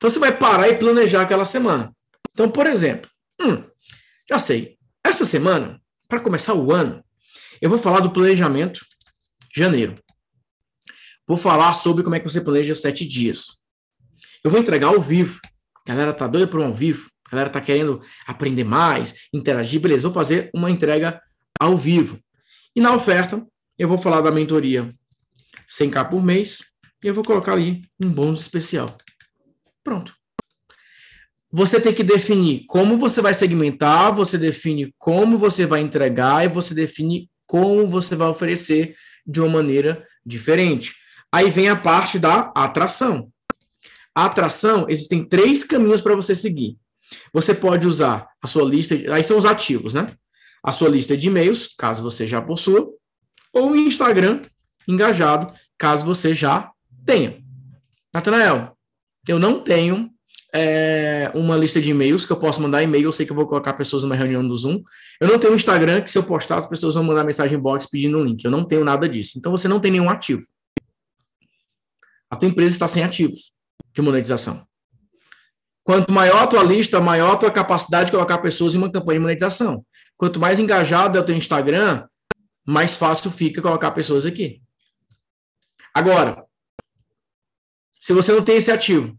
Então 0.04 0.10
você 0.10 0.18
vai 0.18 0.36
parar 0.36 0.68
e 0.68 0.76
planejar 0.76 1.22
aquela 1.22 1.46
semana. 1.46 1.90
Então, 2.30 2.50
por 2.50 2.66
exemplo, 2.66 3.10
hum, 3.40 3.64
já 4.28 4.38
sei, 4.38 4.76
essa 5.02 5.24
semana, 5.24 5.80
para 6.06 6.20
começar 6.20 6.52
o 6.52 6.70
ano, 6.70 7.02
eu 7.58 7.70
vou 7.70 7.78
falar 7.78 8.00
do 8.00 8.10
planejamento 8.10 8.84
janeiro. 9.56 9.94
Vou 11.26 11.38
falar 11.38 11.72
sobre 11.72 12.02
como 12.02 12.14
é 12.14 12.20
que 12.20 12.28
você 12.28 12.42
planeja 12.42 12.74
sete 12.74 13.06
dias. 13.06 13.46
Eu 14.44 14.50
vou 14.50 14.60
entregar 14.60 14.88
ao 14.88 15.00
vivo. 15.00 15.40
A 15.86 15.88
galera 15.88 16.12
tá 16.12 16.26
doida 16.26 16.46
por 16.46 16.60
um 16.60 16.66
ao 16.66 16.74
vivo. 16.74 17.08
A 17.26 17.30
galera 17.30 17.48
tá 17.48 17.62
querendo 17.62 18.02
aprender 18.26 18.64
mais, 18.64 19.14
interagir, 19.32 19.80
beleza, 19.80 20.06
vou 20.06 20.12
fazer 20.12 20.50
uma 20.54 20.70
entrega 20.70 21.18
ao 21.58 21.78
vivo. 21.78 22.20
E 22.76 22.80
na 22.82 22.94
oferta, 22.94 23.42
eu 23.78 23.88
vou 23.88 23.96
falar 23.96 24.20
da 24.20 24.30
mentoria 24.30 24.86
100k 25.66 26.10
por 26.10 26.22
mês 26.22 26.58
e 27.02 27.06
eu 27.06 27.14
vou 27.14 27.24
colocar 27.24 27.54
ali 27.54 27.80
um 27.98 28.10
bônus 28.10 28.42
especial. 28.42 28.94
Pronto. 29.84 30.14
Você 31.52 31.80
tem 31.80 31.94
que 31.94 32.02
definir 32.02 32.64
como 32.66 32.98
você 32.98 33.22
vai 33.22 33.32
segmentar, 33.32 34.12
você 34.12 34.36
define 34.36 34.92
como 34.98 35.38
você 35.38 35.64
vai 35.64 35.82
entregar 35.82 36.44
e 36.44 36.48
você 36.48 36.74
define 36.74 37.30
como 37.46 37.86
você 37.86 38.16
vai 38.16 38.26
oferecer 38.26 38.96
de 39.24 39.40
uma 39.40 39.50
maneira 39.50 40.04
diferente. 40.26 40.96
Aí 41.30 41.50
vem 41.50 41.68
a 41.68 41.76
parte 41.76 42.18
da 42.18 42.52
atração. 42.56 43.30
A 44.14 44.24
atração, 44.24 44.86
existem 44.88 45.24
três 45.24 45.62
caminhos 45.62 46.00
para 46.00 46.16
você 46.16 46.34
seguir. 46.34 46.76
Você 47.32 47.54
pode 47.54 47.86
usar 47.86 48.28
a 48.42 48.46
sua 48.46 48.64
lista, 48.64 48.96
de, 48.96 49.08
aí 49.10 49.22
são 49.22 49.36
os 49.36 49.44
ativos, 49.44 49.94
né? 49.94 50.06
A 50.62 50.72
sua 50.72 50.88
lista 50.88 51.16
de 51.16 51.28
e-mails, 51.28 51.74
caso 51.78 52.02
você 52.02 52.26
já 52.26 52.40
possua, 52.40 52.88
ou 53.52 53.72
o 53.72 53.76
Instagram 53.76 54.42
engajado, 54.88 55.52
caso 55.78 56.04
você 56.04 56.34
já 56.34 56.70
tenha. 57.04 57.42
Natanael, 58.12 58.76
eu 59.32 59.38
não 59.38 59.60
tenho 59.60 60.10
é, 60.54 61.32
uma 61.34 61.56
lista 61.56 61.80
de 61.80 61.90
e-mails 61.90 62.24
que 62.24 62.32
eu 62.32 62.36
posso 62.36 62.62
mandar 62.62 62.82
e-mail, 62.82 63.06
eu 63.06 63.12
sei 63.12 63.26
que 63.26 63.32
eu 63.32 63.36
vou 63.36 63.46
colocar 63.46 63.72
pessoas 63.72 64.04
numa 64.04 64.14
reunião 64.14 64.46
do 64.46 64.56
Zoom. 64.56 64.82
Eu 65.20 65.26
não 65.26 65.38
tenho 65.38 65.52
um 65.52 65.56
Instagram 65.56 66.00
que 66.00 66.10
se 66.10 66.16
eu 66.16 66.22
postar 66.22 66.58
as 66.58 66.66
pessoas 66.66 66.94
vão 66.94 67.02
mandar 67.02 67.24
mensagem 67.24 67.58
box 67.58 67.88
pedindo 67.90 68.18
um 68.18 68.24
link. 68.24 68.44
Eu 68.44 68.52
não 68.52 68.64
tenho 68.64 68.84
nada 68.84 69.08
disso. 69.08 69.36
Então 69.36 69.50
você 69.50 69.66
não 69.66 69.80
tem 69.80 69.90
nenhum 69.90 70.08
ativo. 70.08 70.42
A 72.30 72.36
tua 72.36 72.48
empresa 72.48 72.74
está 72.74 72.86
sem 72.86 73.02
ativos 73.02 73.52
de 73.92 74.00
monetização. 74.00 74.64
Quanto 75.82 76.12
maior 76.12 76.44
a 76.44 76.46
tua 76.46 76.62
lista, 76.62 77.00
maior 77.00 77.34
a 77.34 77.36
tua 77.36 77.50
capacidade 77.50 78.06
de 78.06 78.12
colocar 78.12 78.38
pessoas 78.38 78.74
em 78.74 78.78
uma 78.78 78.90
campanha 78.90 79.18
de 79.18 79.22
monetização. 79.22 79.84
Quanto 80.16 80.38
mais 80.40 80.58
engajado 80.58 81.18
é 81.18 81.20
o 81.20 81.24
teu 81.24 81.36
Instagram, 81.36 82.06
mais 82.66 82.96
fácil 82.96 83.30
fica 83.30 83.60
colocar 83.60 83.90
pessoas 83.90 84.24
aqui. 84.24 84.62
Agora, 85.92 86.44
se 88.00 88.12
você 88.12 88.32
não 88.32 88.42
tem 88.42 88.56
esse 88.56 88.70
ativo, 88.70 89.18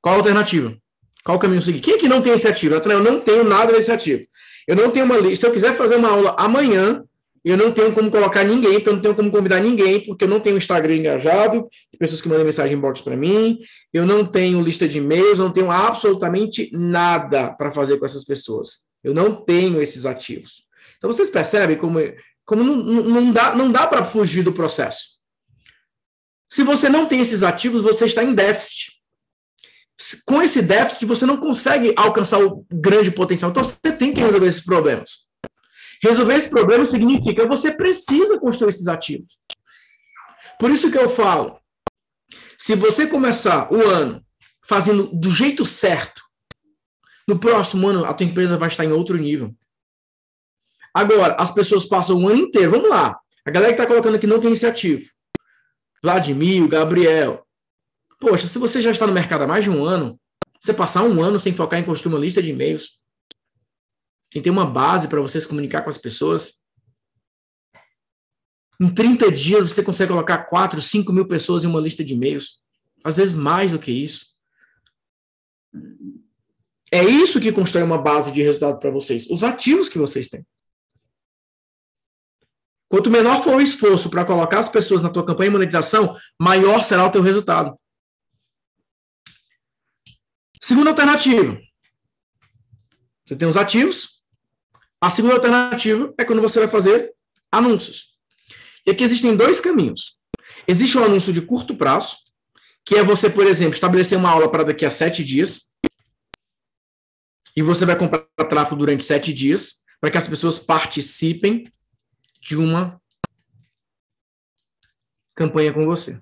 qual 0.00 0.14
a 0.14 0.18
alternativa? 0.18 0.76
Qual 1.24 1.36
o 1.36 1.40
caminho 1.40 1.60
seguir? 1.60 1.80
Quem 1.80 1.94
é 1.94 1.98
que 1.98 2.08
não 2.08 2.22
tem 2.22 2.32
ativo? 2.32 2.74
Eu 2.74 3.02
não 3.02 3.20
tenho 3.20 3.44
nada 3.44 3.72
desse 3.72 3.92
ativo. 3.92 4.24
Eu 4.66 4.76
não 4.76 4.90
tenho 4.90 5.04
uma 5.04 5.18
lista. 5.18 5.36
Se 5.36 5.46
eu 5.46 5.52
quiser 5.52 5.76
fazer 5.76 5.96
uma 5.96 6.08
aula 6.08 6.34
amanhã, 6.38 7.02
eu 7.44 7.56
não 7.56 7.72
tenho 7.72 7.92
como 7.92 8.10
colocar 8.10 8.44
ninguém, 8.44 8.74
porque 8.74 8.88
eu 8.88 8.94
não 8.94 9.00
tenho 9.00 9.14
como 9.14 9.30
convidar 9.30 9.60
ninguém, 9.60 10.04
porque 10.04 10.24
eu 10.24 10.28
não 10.28 10.40
tenho 10.40 10.56
Instagram 10.56 10.96
engajado, 10.96 11.68
pessoas 11.98 12.20
que 12.20 12.28
mandam 12.28 12.44
mensagem 12.44 12.76
inbox 12.76 13.00
para 13.00 13.16
mim, 13.16 13.58
eu 13.92 14.06
não 14.06 14.24
tenho 14.24 14.60
lista 14.60 14.86
de 14.86 14.98
e-mails, 14.98 15.38
não 15.38 15.50
tenho 15.50 15.70
absolutamente 15.70 16.70
nada 16.72 17.50
para 17.50 17.70
fazer 17.70 17.98
com 17.98 18.04
essas 18.04 18.24
pessoas. 18.24 18.88
Eu 19.02 19.14
não 19.14 19.34
tenho 19.34 19.80
esses 19.80 20.04
ativos. 20.04 20.64
Então 20.98 21.10
vocês 21.10 21.30
percebem 21.30 21.76
como, 21.76 21.98
como 22.44 22.62
não, 22.62 22.76
não 22.76 23.32
dá, 23.32 23.54
não 23.54 23.72
dá 23.72 23.86
para 23.86 24.04
fugir 24.04 24.42
do 24.42 24.52
processo. 24.52 25.20
Se 26.46 26.62
você 26.62 26.88
não 26.88 27.06
tem 27.06 27.20
esses 27.20 27.42
ativos, 27.42 27.82
você 27.82 28.04
está 28.04 28.22
em 28.22 28.34
déficit. 28.34 28.99
Com 30.26 30.40
esse 30.40 30.62
déficit, 30.62 31.04
você 31.04 31.26
não 31.26 31.36
consegue 31.36 31.92
alcançar 31.96 32.42
o 32.42 32.66
grande 32.72 33.10
potencial. 33.10 33.50
Então 33.50 33.62
você 33.62 33.92
tem 33.92 34.14
que 34.14 34.20
resolver 34.20 34.46
esses 34.46 34.64
problemas. 34.64 35.26
Resolver 36.02 36.34
esse 36.34 36.48
problema 36.48 36.84
significa 36.86 37.46
você 37.46 37.72
precisa 37.72 38.38
construir 38.38 38.70
esses 38.70 38.88
ativos. 38.88 39.38
Por 40.58 40.70
isso 40.70 40.90
que 40.90 40.98
eu 40.98 41.08
falo, 41.08 41.58
se 42.56 42.74
você 42.74 43.06
começar 43.06 43.72
o 43.72 43.82
ano 43.82 44.24
fazendo 44.66 45.08
do 45.08 45.30
jeito 45.30 45.66
certo, 45.66 46.22
no 47.28 47.38
próximo 47.38 47.88
ano 47.88 48.04
a 48.04 48.14
tua 48.14 48.26
empresa 48.26 48.56
vai 48.56 48.68
estar 48.68 48.84
em 48.84 48.92
outro 48.92 49.16
nível. 49.16 49.54
Agora, 50.94 51.34
as 51.34 51.52
pessoas 51.52 51.84
passam 51.84 52.16
o 52.16 52.28
ano 52.28 52.38
inteiro, 52.38 52.70
vamos 52.72 52.90
lá, 52.90 53.18
a 53.44 53.50
galera 53.50 53.72
que 53.72 53.80
está 53.80 53.86
colocando 53.86 54.16
aqui 54.16 54.26
não 54.26 54.40
tem 54.40 54.52
ativo. 54.66 55.04
Vladimir, 56.02 56.66
Gabriel. 56.68 57.46
Poxa, 58.20 58.46
se 58.46 58.58
você 58.58 58.82
já 58.82 58.90
está 58.90 59.06
no 59.06 59.14
mercado 59.14 59.42
há 59.42 59.46
mais 59.46 59.64
de 59.64 59.70
um 59.70 59.82
ano, 59.82 60.20
você 60.60 60.74
passar 60.74 61.02
um 61.04 61.22
ano 61.22 61.40
sem 61.40 61.54
focar 61.54 61.80
em 61.80 61.84
construir 61.84 62.14
uma 62.14 62.20
lista 62.20 62.42
de 62.42 62.50
e-mails, 62.50 63.00
sem 64.30 64.42
ter 64.42 64.50
uma 64.50 64.66
base 64.66 65.08
para 65.08 65.20
você 65.20 65.40
se 65.40 65.48
comunicar 65.48 65.82
com 65.82 65.88
as 65.88 65.96
pessoas, 65.96 66.60
em 68.78 68.88
30 68.88 69.32
dias 69.32 69.72
você 69.72 69.82
consegue 69.82 70.12
colocar 70.12 70.44
4, 70.44 70.80
5 70.80 71.12
mil 71.12 71.26
pessoas 71.26 71.64
em 71.64 71.66
uma 71.66 71.80
lista 71.80 72.04
de 72.04 72.12
e-mails. 72.12 72.60
Às 73.02 73.16
vezes 73.16 73.34
mais 73.34 73.72
do 73.72 73.78
que 73.78 73.90
isso. 73.90 74.26
É 76.92 77.02
isso 77.04 77.40
que 77.40 77.52
constrói 77.52 77.82
uma 77.82 77.98
base 77.98 78.32
de 78.32 78.42
resultado 78.42 78.78
para 78.78 78.90
vocês, 78.90 79.28
os 79.30 79.44
ativos 79.44 79.88
que 79.88 79.98
vocês 79.98 80.28
têm. 80.28 80.44
Quanto 82.88 83.10
menor 83.10 83.42
for 83.42 83.56
o 83.56 83.60
esforço 83.60 84.10
para 84.10 84.24
colocar 84.24 84.58
as 84.58 84.68
pessoas 84.68 85.00
na 85.00 85.08
tua 85.08 85.24
campanha 85.24 85.50
de 85.50 85.56
monetização, 85.56 86.16
maior 86.38 86.82
será 86.82 87.06
o 87.06 87.10
teu 87.10 87.22
resultado. 87.22 87.78
Segunda 90.60 90.90
alternativa. 90.90 91.58
Você 93.24 93.34
tem 93.34 93.48
os 93.48 93.56
ativos. 93.56 94.22
A 95.00 95.08
segunda 95.08 95.34
alternativa 95.34 96.12
é 96.18 96.24
quando 96.24 96.42
você 96.42 96.58
vai 96.58 96.68
fazer 96.68 97.14
anúncios. 97.50 98.10
E 98.86 98.90
aqui 98.90 99.02
existem 99.02 99.34
dois 99.34 99.60
caminhos. 99.60 100.18
Existe 100.68 100.98
um 100.98 101.04
anúncio 101.04 101.32
de 101.32 101.40
curto 101.40 101.74
prazo, 101.76 102.18
que 102.84 102.96
é 102.96 103.02
você, 103.02 103.30
por 103.30 103.46
exemplo, 103.46 103.74
estabelecer 103.74 104.18
uma 104.18 104.30
aula 104.30 104.50
para 104.50 104.64
daqui 104.64 104.84
a 104.84 104.90
sete 104.90 105.24
dias. 105.24 105.70
E 107.56 107.62
você 107.62 107.86
vai 107.86 107.96
comprar 107.96 108.26
tráfego 108.48 108.76
durante 108.76 109.04
sete 109.04 109.32
dias, 109.32 109.82
para 110.00 110.10
que 110.10 110.18
as 110.18 110.28
pessoas 110.28 110.58
participem 110.58 111.62
de 112.40 112.56
uma 112.56 113.00
campanha 115.34 115.72
com 115.72 115.86
você. 115.86 116.20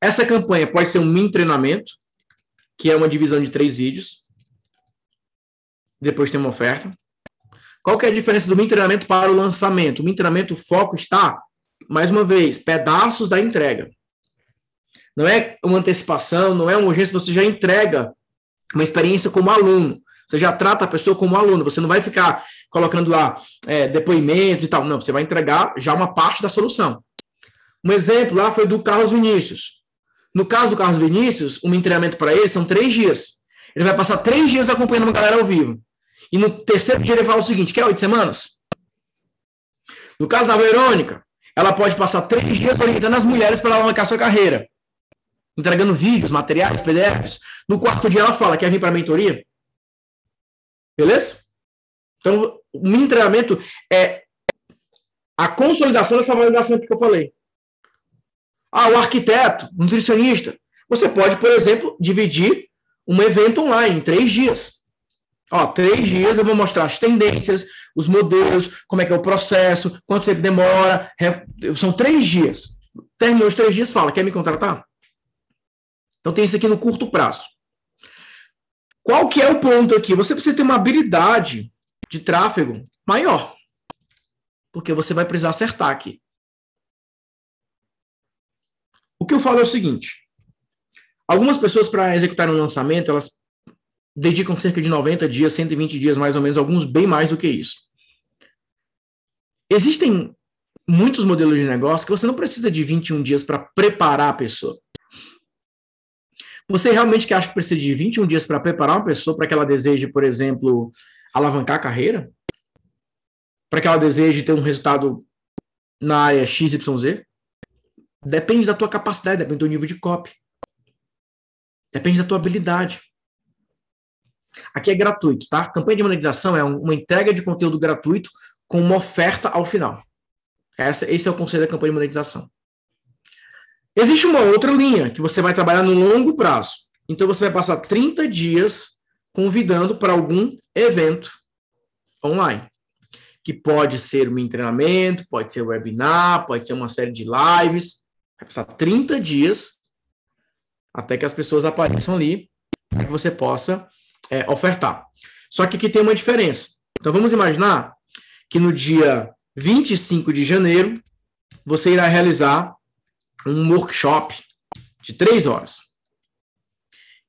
Essa 0.00 0.24
campanha 0.24 0.70
pode 0.70 0.90
ser 0.90 1.00
um 1.00 1.04
mini 1.04 1.30
treinamento, 1.30 1.92
que 2.78 2.90
é 2.90 2.96
uma 2.96 3.08
divisão 3.08 3.42
de 3.42 3.50
três 3.50 3.76
vídeos. 3.76 4.24
Depois 6.00 6.30
tem 6.30 6.38
uma 6.38 6.50
oferta. 6.50 6.90
Qual 7.82 7.98
que 7.98 8.06
é 8.06 8.08
a 8.08 8.14
diferença 8.14 8.48
do 8.48 8.54
mini 8.54 8.68
treinamento 8.68 9.06
para 9.06 9.30
o 9.30 9.34
lançamento? 9.34 10.00
O 10.00 10.04
mini 10.04 10.16
treinamento, 10.16 10.54
o 10.54 10.56
foco 10.56 10.94
está, 10.94 11.42
mais 11.88 12.10
uma 12.10 12.24
vez, 12.24 12.58
pedaços 12.58 13.28
da 13.28 13.40
entrega. 13.40 13.90
Não 15.16 15.26
é 15.26 15.58
uma 15.64 15.78
antecipação, 15.78 16.54
não 16.54 16.70
é 16.70 16.76
uma 16.76 16.86
urgência, 16.86 17.12
você 17.12 17.32
já 17.32 17.42
entrega 17.42 18.12
uma 18.72 18.84
experiência 18.84 19.30
como 19.30 19.50
aluno. 19.50 20.00
Você 20.28 20.38
já 20.38 20.52
trata 20.52 20.84
a 20.84 20.88
pessoa 20.88 21.16
como 21.16 21.36
aluno, 21.36 21.64
você 21.64 21.80
não 21.80 21.88
vai 21.88 22.02
ficar 22.02 22.44
colocando 22.70 23.10
lá 23.10 23.40
é, 23.66 23.88
depoimento 23.88 24.64
e 24.64 24.68
tal. 24.68 24.84
Não, 24.84 25.00
você 25.00 25.10
vai 25.10 25.22
entregar 25.22 25.74
já 25.78 25.94
uma 25.94 26.14
parte 26.14 26.42
da 26.42 26.50
solução. 26.50 27.02
Um 27.82 27.92
exemplo 27.92 28.36
lá 28.36 28.52
foi 28.52 28.66
do 28.66 28.82
Carlos 28.82 29.10
Vinícius. 29.10 29.77
No 30.38 30.46
caso 30.46 30.70
do 30.70 30.76
Carlos 30.76 30.98
Vinícius, 30.98 31.58
um 31.64 31.82
treinamento 31.82 32.16
para 32.16 32.32
ele 32.32 32.48
são 32.48 32.64
três 32.64 32.94
dias. 32.94 33.40
Ele 33.74 33.84
vai 33.84 33.96
passar 33.96 34.18
três 34.18 34.48
dias 34.48 34.70
acompanhando 34.70 35.08
uma 35.08 35.12
galera 35.12 35.34
ao 35.34 35.44
vivo. 35.44 35.82
E 36.30 36.38
no 36.38 36.64
terceiro 36.64 37.02
dia 37.02 37.14
ele 37.16 37.24
fala 37.24 37.40
o 37.40 37.42
seguinte: 37.42 37.74
quer 37.74 37.84
oito 37.84 37.98
semanas? 37.98 38.50
No 40.20 40.28
caso 40.28 40.46
da 40.46 40.56
Verônica, 40.56 41.24
ela 41.56 41.72
pode 41.72 41.96
passar 41.96 42.22
três 42.22 42.56
dias 42.56 42.78
orientando 42.78 43.14
as 43.14 43.24
mulheres 43.24 43.60
para 43.60 43.74
alavancar 43.74 44.06
sua 44.06 44.16
carreira. 44.16 44.68
Entregando 45.58 45.92
vídeos, 45.92 46.30
materiais, 46.30 46.82
PDFs. 46.82 47.40
No 47.68 47.80
quarto 47.80 48.08
dia 48.08 48.20
ela 48.20 48.32
fala: 48.32 48.56
quer 48.56 48.70
vir 48.70 48.78
para 48.78 48.90
a 48.90 48.92
mentoria? 48.92 49.44
Beleza? 50.96 51.38
Então, 52.20 52.60
o 52.72 52.88
mini 52.88 53.08
treinamento 53.08 53.58
é 53.92 54.22
a 55.36 55.48
consolidação 55.48 56.16
dessa 56.16 56.36
validação 56.36 56.78
que 56.78 56.92
eu 56.92 56.96
falei. 56.96 57.32
Ah, 58.70 58.88
o 58.88 58.96
arquiteto, 58.96 59.68
nutricionista. 59.76 60.58
Você 60.88 61.08
pode, 61.08 61.36
por 61.36 61.50
exemplo, 61.50 61.96
dividir 62.00 62.66
um 63.06 63.22
evento 63.22 63.62
online 63.62 63.98
em 63.98 64.02
três 64.02 64.30
dias. 64.30 64.78
Ó, 65.50 65.66
três 65.66 66.06
dias 66.06 66.36
eu 66.36 66.44
vou 66.44 66.54
mostrar 66.54 66.84
as 66.84 66.98
tendências, 66.98 67.64
os 67.96 68.06
modelos, 68.06 68.82
como 68.86 69.00
é 69.00 69.06
que 69.06 69.12
é 69.12 69.16
o 69.16 69.22
processo, 69.22 69.98
quanto 70.06 70.26
tempo 70.26 70.42
demora. 70.42 71.10
São 71.74 71.92
três 71.92 72.26
dias. 72.26 72.76
Terminou 73.18 73.48
os 73.48 73.54
três 73.54 73.74
dias, 73.74 73.92
fala, 73.92 74.12
quer 74.12 74.24
me 74.24 74.30
contratar? 74.30 74.84
Então 76.20 76.32
tem 76.32 76.44
isso 76.44 76.56
aqui 76.56 76.68
no 76.68 76.78
curto 76.78 77.10
prazo. 77.10 77.42
Qual 79.02 79.26
que 79.28 79.40
é 79.40 79.50
o 79.50 79.58
ponto 79.58 79.96
aqui? 79.96 80.14
Você 80.14 80.34
precisa 80.34 80.54
ter 80.54 80.62
uma 80.62 80.74
habilidade 80.74 81.72
de 82.10 82.20
tráfego 82.20 82.84
maior. 83.06 83.56
Porque 84.70 84.92
você 84.92 85.14
vai 85.14 85.24
precisar 85.24 85.50
acertar 85.50 85.88
aqui. 85.88 86.20
O 89.20 89.26
que 89.26 89.34
eu 89.34 89.40
falo 89.40 89.58
é 89.58 89.62
o 89.62 89.66
seguinte: 89.66 90.22
algumas 91.26 91.56
pessoas, 91.56 91.88
para 91.88 92.14
executar 92.14 92.48
um 92.48 92.56
lançamento, 92.56 93.10
elas 93.10 93.40
dedicam 94.16 94.58
cerca 94.58 94.80
de 94.80 94.88
90 94.88 95.28
dias, 95.28 95.52
120 95.52 95.98
dias 95.98 96.18
mais 96.18 96.34
ou 96.34 96.42
menos, 96.42 96.58
alguns 96.58 96.84
bem 96.84 97.06
mais 97.06 97.30
do 97.30 97.36
que 97.36 97.48
isso. 97.48 97.76
Existem 99.70 100.34
muitos 100.88 101.24
modelos 101.24 101.58
de 101.58 101.64
negócio 101.64 102.06
que 102.06 102.10
você 102.10 102.26
não 102.26 102.34
precisa 102.34 102.70
de 102.70 102.82
21 102.82 103.22
dias 103.22 103.42
para 103.42 103.58
preparar 103.58 104.30
a 104.30 104.32
pessoa. 104.32 104.80
Você 106.70 106.90
realmente 106.90 107.32
acha 107.32 107.48
que 107.48 107.54
precisa 107.54 107.80
de 107.80 107.94
21 107.94 108.26
dias 108.26 108.46
para 108.46 108.60
preparar 108.60 108.96
uma 108.96 109.04
pessoa 109.04 109.36
para 109.36 109.46
que 109.46 109.54
ela 109.54 109.64
deseje, 109.64 110.06
por 110.06 110.24
exemplo, 110.24 110.90
alavancar 111.34 111.76
a 111.76 111.80
carreira? 111.80 112.30
Para 113.70 113.80
que 113.80 113.88
ela 113.88 113.96
deseje 113.96 114.42
ter 114.42 114.52
um 114.52 114.62
resultado 114.62 115.24
na 116.00 116.18
área 116.24 116.44
XYZ? 116.44 117.22
Depende 118.24 118.66
da 118.66 118.74
tua 118.74 118.88
capacidade, 118.88 119.38
depende 119.38 119.58
do 119.58 119.66
nível 119.66 119.86
de 119.86 119.98
copy. 119.98 120.32
Depende 121.92 122.18
da 122.18 122.24
tua 122.24 122.38
habilidade. 122.38 123.00
Aqui 124.74 124.90
é 124.90 124.94
gratuito, 124.94 125.46
tá? 125.48 125.70
Campanha 125.70 125.96
de 125.96 126.02
monetização 126.02 126.56
é 126.56 126.62
uma 126.62 126.94
entrega 126.94 127.32
de 127.32 127.42
conteúdo 127.42 127.78
gratuito 127.78 128.30
com 128.66 128.80
uma 128.80 128.96
oferta 128.96 129.48
ao 129.48 129.64
final. 129.64 130.02
Essa, 130.78 131.10
esse 131.10 131.26
é 131.26 131.30
o 131.30 131.36
conceito 131.36 131.62
da 131.62 131.68
campanha 131.68 131.92
de 131.92 131.94
monetização. 131.94 132.50
Existe 133.96 134.26
uma 134.26 134.40
outra 134.40 134.70
linha 134.70 135.10
que 135.10 135.20
você 135.20 135.42
vai 135.42 135.52
trabalhar 135.52 135.82
no 135.82 135.92
longo 135.92 136.36
prazo. 136.36 136.72
Então 137.08 137.26
você 137.26 137.46
vai 137.46 137.54
passar 137.54 137.78
30 137.78 138.28
dias 138.28 138.98
convidando 139.32 139.96
para 139.96 140.12
algum 140.12 140.50
evento 140.74 141.30
online, 142.24 142.68
que 143.42 143.52
pode 143.52 143.98
ser 143.98 144.28
um 144.28 144.48
treinamento, 144.48 145.24
pode 145.28 145.52
ser 145.52 145.62
um 145.62 145.68
webinar, 145.68 146.46
pode 146.46 146.66
ser 146.66 146.74
uma 146.74 146.88
série 146.88 147.12
de 147.12 147.24
lives. 147.24 148.04
Vai 148.38 148.46
passar 148.46 148.64
30 148.64 149.20
dias 149.20 149.78
até 150.94 151.16
que 151.16 151.24
as 151.24 151.32
pessoas 151.32 151.64
apareçam 151.64 152.14
ali 152.14 152.50
para 152.88 153.04
que 153.04 153.10
você 153.10 153.30
possa 153.30 153.88
é, 154.30 154.48
ofertar. 154.50 155.06
Só 155.50 155.66
que 155.66 155.76
aqui 155.76 155.88
tem 155.88 156.02
uma 156.02 156.14
diferença. 156.14 156.68
Então 157.00 157.12
vamos 157.12 157.32
imaginar 157.32 157.94
que 158.48 158.58
no 158.58 158.72
dia 158.72 159.30
25 159.56 160.32
de 160.32 160.44
janeiro 160.44 161.02
você 161.64 161.92
irá 161.92 162.06
realizar 162.06 162.74
um 163.46 163.72
workshop 163.72 164.34
de 165.02 165.12
três 165.12 165.46
horas. 165.46 165.88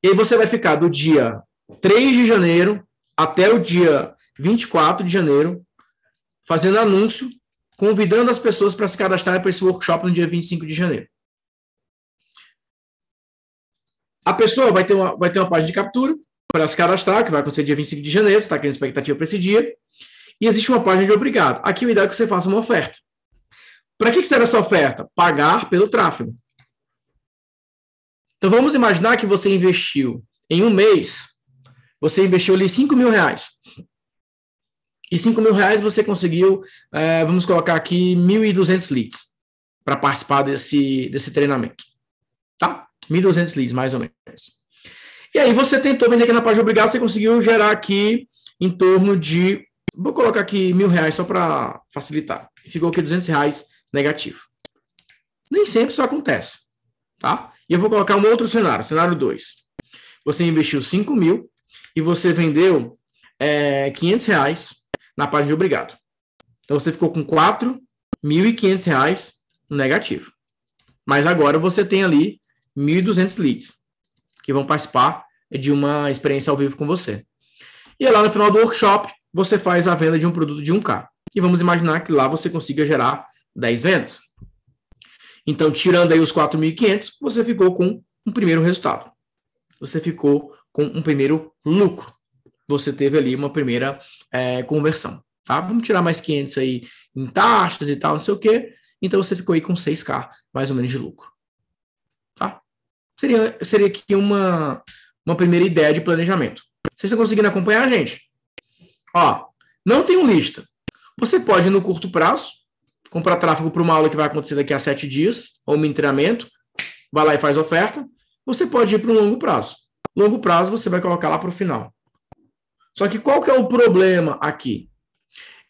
E 0.02 0.10
aí 0.10 0.16
você 0.16 0.38
vai 0.38 0.48
ficar 0.48 0.76
do 0.76 0.90
dia 0.90 1.42
3 1.82 2.12
de 2.12 2.26
janeiro 2.26 2.86
até 3.16 3.50
o 3.50 3.60
dia 3.60 4.16
24 4.38 5.06
de 5.06 5.12
janeiro 5.12 5.66
fazendo 6.48 6.80
anúncio, 6.80 7.30
convidando 7.80 8.30
as 8.30 8.38
pessoas 8.38 8.76
para 8.76 8.90
se 8.90 8.98
cadastrarem 8.98 9.40
para 9.40 9.50
esse 9.50 9.64
workshop 9.64 10.06
no 10.06 10.12
dia 10.12 10.28
25 10.28 10.66
de 10.66 10.74
janeiro. 10.74 11.08
A 14.26 14.34
pessoa 14.34 14.70
vai 14.70 14.86
ter 14.86 14.94
uma, 14.94 15.16
vai 15.16 15.32
ter 15.32 15.40
uma 15.40 15.50
página 15.50 15.68
de 15.68 15.74
captura 15.74 16.14
para 16.52 16.68
se 16.68 16.76
cadastrar, 16.76 17.24
que 17.24 17.32
vai 17.32 17.40
acontecer 17.40 17.64
dia 17.64 17.78
25 17.78 18.02
de 18.02 18.10
janeiro, 18.10 18.38
você 18.38 18.46
está 18.46 18.60
criando 18.60 18.74
expectativa 18.74 19.16
para 19.16 19.24
esse 19.24 19.40
dia. 19.40 19.74
E 20.42 20.46
existe 20.46 20.70
uma 20.70 20.84
página 20.84 21.06
de 21.06 21.14
obrigado. 21.14 21.62
Aqui 21.64 21.86
o 21.86 21.90
ideal 21.90 22.06
é 22.06 22.10
que 22.10 22.16
você 22.18 22.28
faça 22.28 22.50
uma 22.50 22.58
oferta. 22.58 23.00
Para 23.98 24.12
que 24.12 24.26
serve 24.26 24.44
essa 24.44 24.60
oferta? 24.60 25.10
Pagar 25.16 25.70
pelo 25.70 25.88
tráfego. 25.88 26.32
Então 28.38 28.50
vamos 28.50 28.76
imaginar 28.76 29.16
que 29.16 29.26
você 29.26 29.50
investiu 29.56 30.22
em 30.50 30.64
um 30.64 30.70
mês, 30.70 31.30
você 32.02 32.26
investiu 32.26 32.56
ali 32.56 32.68
5 32.68 32.94
mil 32.94 33.10
reais. 33.10 33.52
E 35.12 35.18
5 35.18 35.42
mil 35.42 35.54
reais 35.54 35.82
você 35.82 36.04
conseguiu, 36.04 36.62
é, 36.94 37.26
vamos 37.26 37.46
colocar 37.46 37.76
aqui, 37.76 38.16
1.200 38.16 38.94
leads 38.94 39.26
para 39.84 39.96
participar 39.96 40.44
desse, 40.44 41.10
desse 41.10 41.32
treinamento. 41.32 41.84
Tá? 42.58 42.88
1.200 43.10 43.56
leads, 43.56 43.74
mais 43.74 43.94
ou 43.94 44.00
menos. 44.00 44.60
E 45.34 45.40
aí 45.40 45.54
você 45.54 45.80
tentou 45.80 46.10
vender 46.10 46.24
aqui 46.24 46.34
na 46.34 46.42
página 46.42 46.62
obrigada, 46.62 46.92
você 46.92 47.00
conseguiu 47.00 47.42
gerar 47.42 47.72
aqui 47.72 48.28
em 48.60 48.70
torno 48.70 49.16
de, 49.18 49.66
vou 49.96 50.14
colocar 50.14 50.42
aqui 50.42 50.74
mil 50.74 50.88
reais 50.88 51.16
só 51.16 51.24
para 51.24 51.82
facilitar. 51.92 52.50
Ficou 52.68 52.90
aqui 52.90 53.02
200 53.02 53.28
reais 53.28 53.66
negativo. 53.92 54.40
Nem 55.52 55.66
sempre 55.66 55.92
isso 55.92 56.04
acontece, 56.04 56.60
tá? 57.18 57.52
E 57.68 57.74
eu 57.74 57.80
vou 57.80 57.90
colocar 57.90 58.16
um 58.16 58.26
outro 58.28 58.48
cenário, 58.48 58.84
cenário 58.84 59.16
2. 59.16 59.44
Você 60.26 60.44
investiu 60.44 60.82
5 60.82 61.16
mil 61.16 61.50
e 61.96 62.02
você 62.02 62.32
vendeu 62.34 63.00
é, 63.40 63.90
500 63.92 64.28
reais 64.28 64.76
na 65.20 65.28
página 65.28 65.48
de 65.48 65.54
obrigado. 65.54 65.98
Então 66.64 66.80
você 66.80 66.94
ficou 66.94 67.12
com 67.12 67.26
4.500 67.26 68.86
reais 68.86 69.34
no 69.70 69.76
negativo. 69.76 70.32
Mas 71.06 71.28
agora 71.28 71.60
você 71.60 71.84
tem 71.84 72.06
ali 72.06 72.40
1.200 72.78 73.38
leads 73.38 73.74
que 74.42 74.54
vão 74.54 74.66
participar 74.66 75.26
de 75.52 75.74
uma 75.74 76.10
experiência 76.10 76.50
ao 76.50 76.56
vivo 76.56 76.78
com 76.78 76.88
você. 76.88 77.26
E 78.00 78.10
lá 78.10 78.24
no 78.24 78.32
final 78.32 78.50
do 78.50 78.60
workshop, 78.60 79.12
você 79.34 79.60
faz 79.60 79.90
a 79.90 79.96
venda 79.96 80.18
de 80.18 80.26
um 80.26 80.32
produto 80.32 80.64
de 80.64 80.74
1K. 80.74 81.06
E 81.36 81.42
vamos 81.42 81.60
imaginar 81.60 82.00
que 82.00 82.14
lá 82.14 82.30
você 82.30 82.50
consiga 82.50 82.86
gerar 82.86 83.28
10 83.54 83.84
vendas. 83.84 84.22
Então, 85.46 85.70
tirando 85.70 86.14
aí 86.14 86.20
os 86.22 86.32
4.500, 86.32 87.12
você 87.20 87.44
ficou 87.44 87.74
com 87.76 88.02
um 88.26 88.32
primeiro 88.32 88.62
resultado. 88.62 89.12
Você 89.82 90.00
ficou 90.00 90.56
com 90.72 90.84
um 90.84 91.02
primeiro 91.02 91.54
lucro. 91.66 92.14
Você 92.70 92.94
teve 92.94 93.18
ali 93.18 93.36
uma 93.36 93.52
primeira 93.52 94.00
é, 94.32 94.62
conversão. 94.62 95.24
Tá? 95.44 95.60
Vamos 95.60 95.86
tirar 95.86 96.04
mais 96.04 96.22
500 96.22 96.58
aí 96.60 96.88
em 97.16 97.26
taxas 97.26 97.90
e 97.90 97.96
tal, 97.96 98.14
não 98.14 98.20
sei 98.20 98.34
o 98.36 98.40
quê. 98.40 98.76
Então, 99.02 99.22
você 99.22 99.36
ficou 99.36 99.54
aí 99.54 99.62
com 99.62 99.74
6K, 99.74 100.30
mais 100.54 100.70
ou 100.70 100.76
menos, 100.76 100.92
de 100.92 100.98
lucro. 101.00 101.32
Tá? 102.36 102.62
Seria, 103.20 103.58
seria 103.64 103.88
aqui 103.88 104.14
uma, 104.14 104.84
uma 105.26 105.36
primeira 105.36 105.66
ideia 105.66 105.92
de 105.92 106.02
planejamento. 106.02 106.62
Vocês 106.96 107.12
estão 107.12 107.18
conseguindo 107.18 107.48
acompanhar, 107.48 107.90
gente? 107.90 108.22
Ó, 109.16 109.48
não 109.84 110.04
tenho 110.04 110.28
lista. 110.28 110.64
Você 111.18 111.40
pode, 111.40 111.72
no 111.72 111.82
curto 111.82 112.12
prazo, 112.12 112.52
comprar 113.10 113.38
tráfego 113.38 113.72
para 113.72 113.82
uma 113.82 113.96
aula 113.96 114.10
que 114.10 114.16
vai 114.16 114.28
acontecer 114.28 114.54
daqui 114.54 114.74
a 114.74 114.80
sete 114.80 115.08
dias, 115.08 115.60
ou 115.66 115.76
um 115.76 115.94
treinamento, 115.94 116.48
vai 117.12 117.26
lá 117.26 117.34
e 117.34 117.40
faz 117.40 117.58
oferta. 117.58 118.06
Você 118.46 118.68
pode 118.68 118.94
ir 118.94 119.00
para 119.00 119.12
um 119.12 119.16
longo 119.16 119.40
prazo. 119.40 119.76
Longo 120.16 120.40
prazo 120.40 120.70
você 120.70 120.90
vai 120.90 121.02
colocar 121.02 121.30
lá 121.30 121.40
para 121.40 121.50
o 121.50 121.52
final. 121.52 121.92
Só 123.00 123.08
que 123.08 123.18
qual 123.18 123.42
que 123.42 123.50
é 123.50 123.54
o 123.54 123.66
problema 123.66 124.38
aqui? 124.42 124.90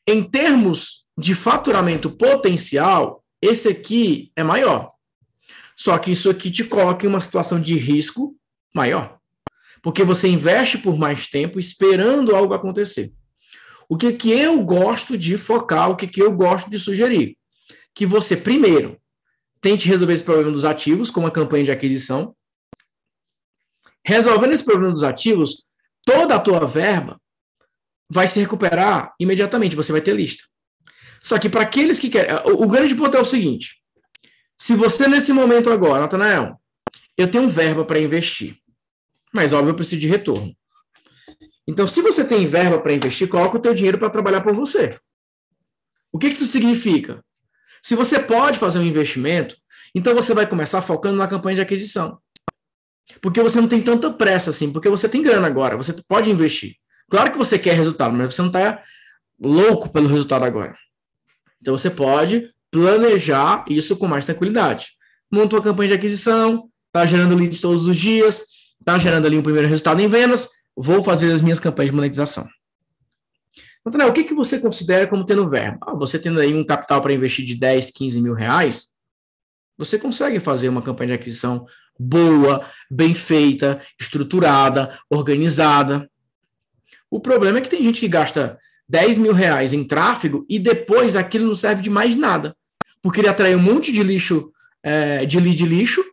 Em 0.07 0.23
termos 0.23 1.05
de 1.15 1.35
faturamento 1.35 2.09
potencial, 2.09 3.23
esse 3.39 3.67
aqui 3.67 4.31
é 4.35 4.43
maior. 4.43 4.93
Só 5.77 5.95
que 5.99 6.09
isso 6.09 6.27
aqui 6.27 6.49
te 6.49 6.63
coloca 6.63 7.05
em 7.05 7.07
uma 7.07 7.21
situação 7.21 7.61
de 7.61 7.77
risco 7.77 8.35
maior. 8.73 9.19
Porque 9.83 10.03
você 10.03 10.27
investe 10.27 10.79
por 10.79 10.97
mais 10.97 11.27
tempo 11.27 11.59
esperando 11.59 12.35
algo 12.35 12.55
acontecer. 12.55 13.13
O 13.87 13.95
que, 13.95 14.11
que 14.13 14.31
eu 14.31 14.63
gosto 14.63 15.15
de 15.15 15.37
focar, 15.37 15.91
o 15.91 15.95
que, 15.95 16.07
que 16.07 16.23
eu 16.23 16.31
gosto 16.31 16.67
de 16.67 16.79
sugerir? 16.79 17.37
Que 17.93 18.07
você, 18.07 18.35
primeiro, 18.35 18.99
tente 19.61 19.87
resolver 19.87 20.13
esse 20.13 20.23
problema 20.23 20.51
dos 20.51 20.65
ativos 20.65 21.11
com 21.11 21.19
uma 21.19 21.29
campanha 21.29 21.65
de 21.65 21.71
aquisição. 21.71 22.35
Resolvendo 24.03 24.53
esse 24.53 24.65
problema 24.65 24.91
dos 24.91 25.03
ativos, 25.03 25.68
toda 26.09 26.35
a 26.35 26.39
tua 26.39 26.65
verba 26.65 27.21
vai 28.09 28.27
se 28.27 28.39
recuperar 28.39 29.13
imediatamente, 29.19 29.75
você 29.75 29.91
vai 29.91 30.01
ter 30.01 30.15
lista. 30.15 30.43
Só 31.21 31.37
que 31.37 31.49
para 31.49 31.61
aqueles 31.61 31.99
que 31.99 32.09
querem. 32.09 32.33
O, 32.45 32.63
o 32.63 32.67
grande 32.67 32.95
ponto 32.95 33.15
é 33.15 33.19
o 33.19 33.25
seguinte: 33.25 33.75
se 34.57 34.73
você, 34.73 35.07
nesse 35.07 35.31
momento 35.31 35.69
agora, 35.69 36.01
Natanael, 36.01 36.59
eu 37.15 37.29
tenho 37.29 37.49
verba 37.49 37.85
para 37.85 37.99
investir, 37.99 38.57
mas 39.33 39.53
óbvio 39.53 39.71
eu 39.71 39.75
preciso 39.75 40.01
de 40.01 40.07
retorno. 40.07 40.55
Então, 41.67 41.87
se 41.87 42.01
você 42.01 42.25
tem 42.25 42.47
verba 42.47 42.79
para 42.79 42.93
investir, 42.93 43.29
coloca 43.29 43.57
o 43.57 43.61
teu 43.61 43.75
dinheiro 43.75 43.99
para 43.99 44.09
trabalhar 44.09 44.41
por 44.41 44.55
você. 44.55 44.97
O 46.11 46.17
que 46.17 46.27
isso 46.27 46.47
significa? 46.47 47.23
Se 47.83 47.95
você 47.95 48.19
pode 48.19 48.57
fazer 48.57 48.79
um 48.79 48.83
investimento, 48.83 49.55
então 49.93 50.15
você 50.15 50.33
vai 50.33 50.47
começar 50.47 50.81
focando 50.81 51.17
na 51.17 51.27
campanha 51.27 51.57
de 51.57 51.61
aquisição. 51.61 52.19
Porque 53.21 53.41
você 53.41 53.59
não 53.59 53.67
tem 53.67 53.81
tanta 53.81 54.11
pressa 54.11 54.49
assim, 54.51 54.71
porque 54.71 54.89
você 54.89 55.09
tem 55.09 55.21
grana 55.21 55.47
agora, 55.47 55.75
você 55.75 55.93
pode 56.07 56.29
investir. 56.29 56.75
Claro 57.09 57.31
que 57.31 57.37
você 57.37 57.57
quer 57.57 57.75
resultado, 57.75 58.13
mas 58.15 58.33
você 58.33 58.41
não 58.41 58.49
está 58.49 58.83
louco 59.39 59.89
pelo 59.89 60.07
resultado 60.07 60.45
agora. 60.45 60.75
Então 61.61 61.77
você 61.77 61.89
pode 61.89 62.49
planejar 62.71 63.65
isso 63.67 63.95
com 63.97 64.07
mais 64.07 64.25
tranquilidade. 64.25 64.89
Monta 65.31 65.55
uma 65.55 65.61
campanha 65.61 65.89
de 65.89 65.95
aquisição, 65.95 66.69
está 66.87 67.05
gerando 67.05 67.35
leads 67.35 67.61
todos 67.61 67.87
os 67.87 67.97
dias, 67.97 68.43
está 68.79 68.97
gerando 68.97 69.25
ali 69.25 69.37
um 69.37 69.43
primeiro 69.43 69.67
resultado 69.67 70.01
em 70.01 70.07
vendas, 70.07 70.47
vou 70.75 71.03
fazer 71.03 71.31
as 71.31 71.41
minhas 71.41 71.59
campanhas 71.59 71.91
de 71.91 71.95
monetização. 71.95 72.47
Então, 73.85 74.07
o 74.07 74.13
que, 74.13 74.23
que 74.23 74.33
você 74.33 74.59
considera 74.59 75.07
como 75.07 75.25
tendo 75.25 75.49
verba? 75.49 75.77
Ah, 75.81 75.95
você 75.95 76.19
tendo 76.19 76.39
aí 76.39 76.53
um 76.53 76.65
capital 76.65 77.01
para 77.01 77.13
investir 77.13 77.45
de 77.45 77.55
10, 77.55 77.91
15 77.91 78.21
mil 78.21 78.33
reais, 78.33 78.87
você 79.77 79.97
consegue 79.97 80.39
fazer 80.39 80.69
uma 80.69 80.81
campanha 80.81 81.09
de 81.09 81.13
aquisição 81.13 81.65
boa, 81.99 82.65
bem 82.89 83.13
feita, 83.13 83.81
estruturada, 83.99 84.97
organizada. 85.09 86.09
O 87.11 87.19
problema 87.19 87.57
é 87.57 87.61
que 87.61 87.69
tem 87.69 87.83
gente 87.83 87.99
que 87.99 88.07
gasta 88.07 88.57
10 88.87 89.17
mil 89.17 89.33
reais 89.33 89.73
em 89.73 89.83
tráfego 89.83 90.45
e 90.47 90.57
depois 90.57 91.15
aquilo 91.15 91.47
não 91.47 91.55
serve 91.55 91.81
de 91.81 91.89
mais 91.89 92.15
nada. 92.15 92.55
Porque 93.01 93.19
ele 93.19 93.27
atraiu 93.27 93.57
um 93.57 93.61
monte 93.61 93.91
de 93.91 94.01
lixo, 94.01 94.51
é, 94.81 95.25
de 95.25 95.39
lead 95.39 95.65
lixo, 95.65 96.03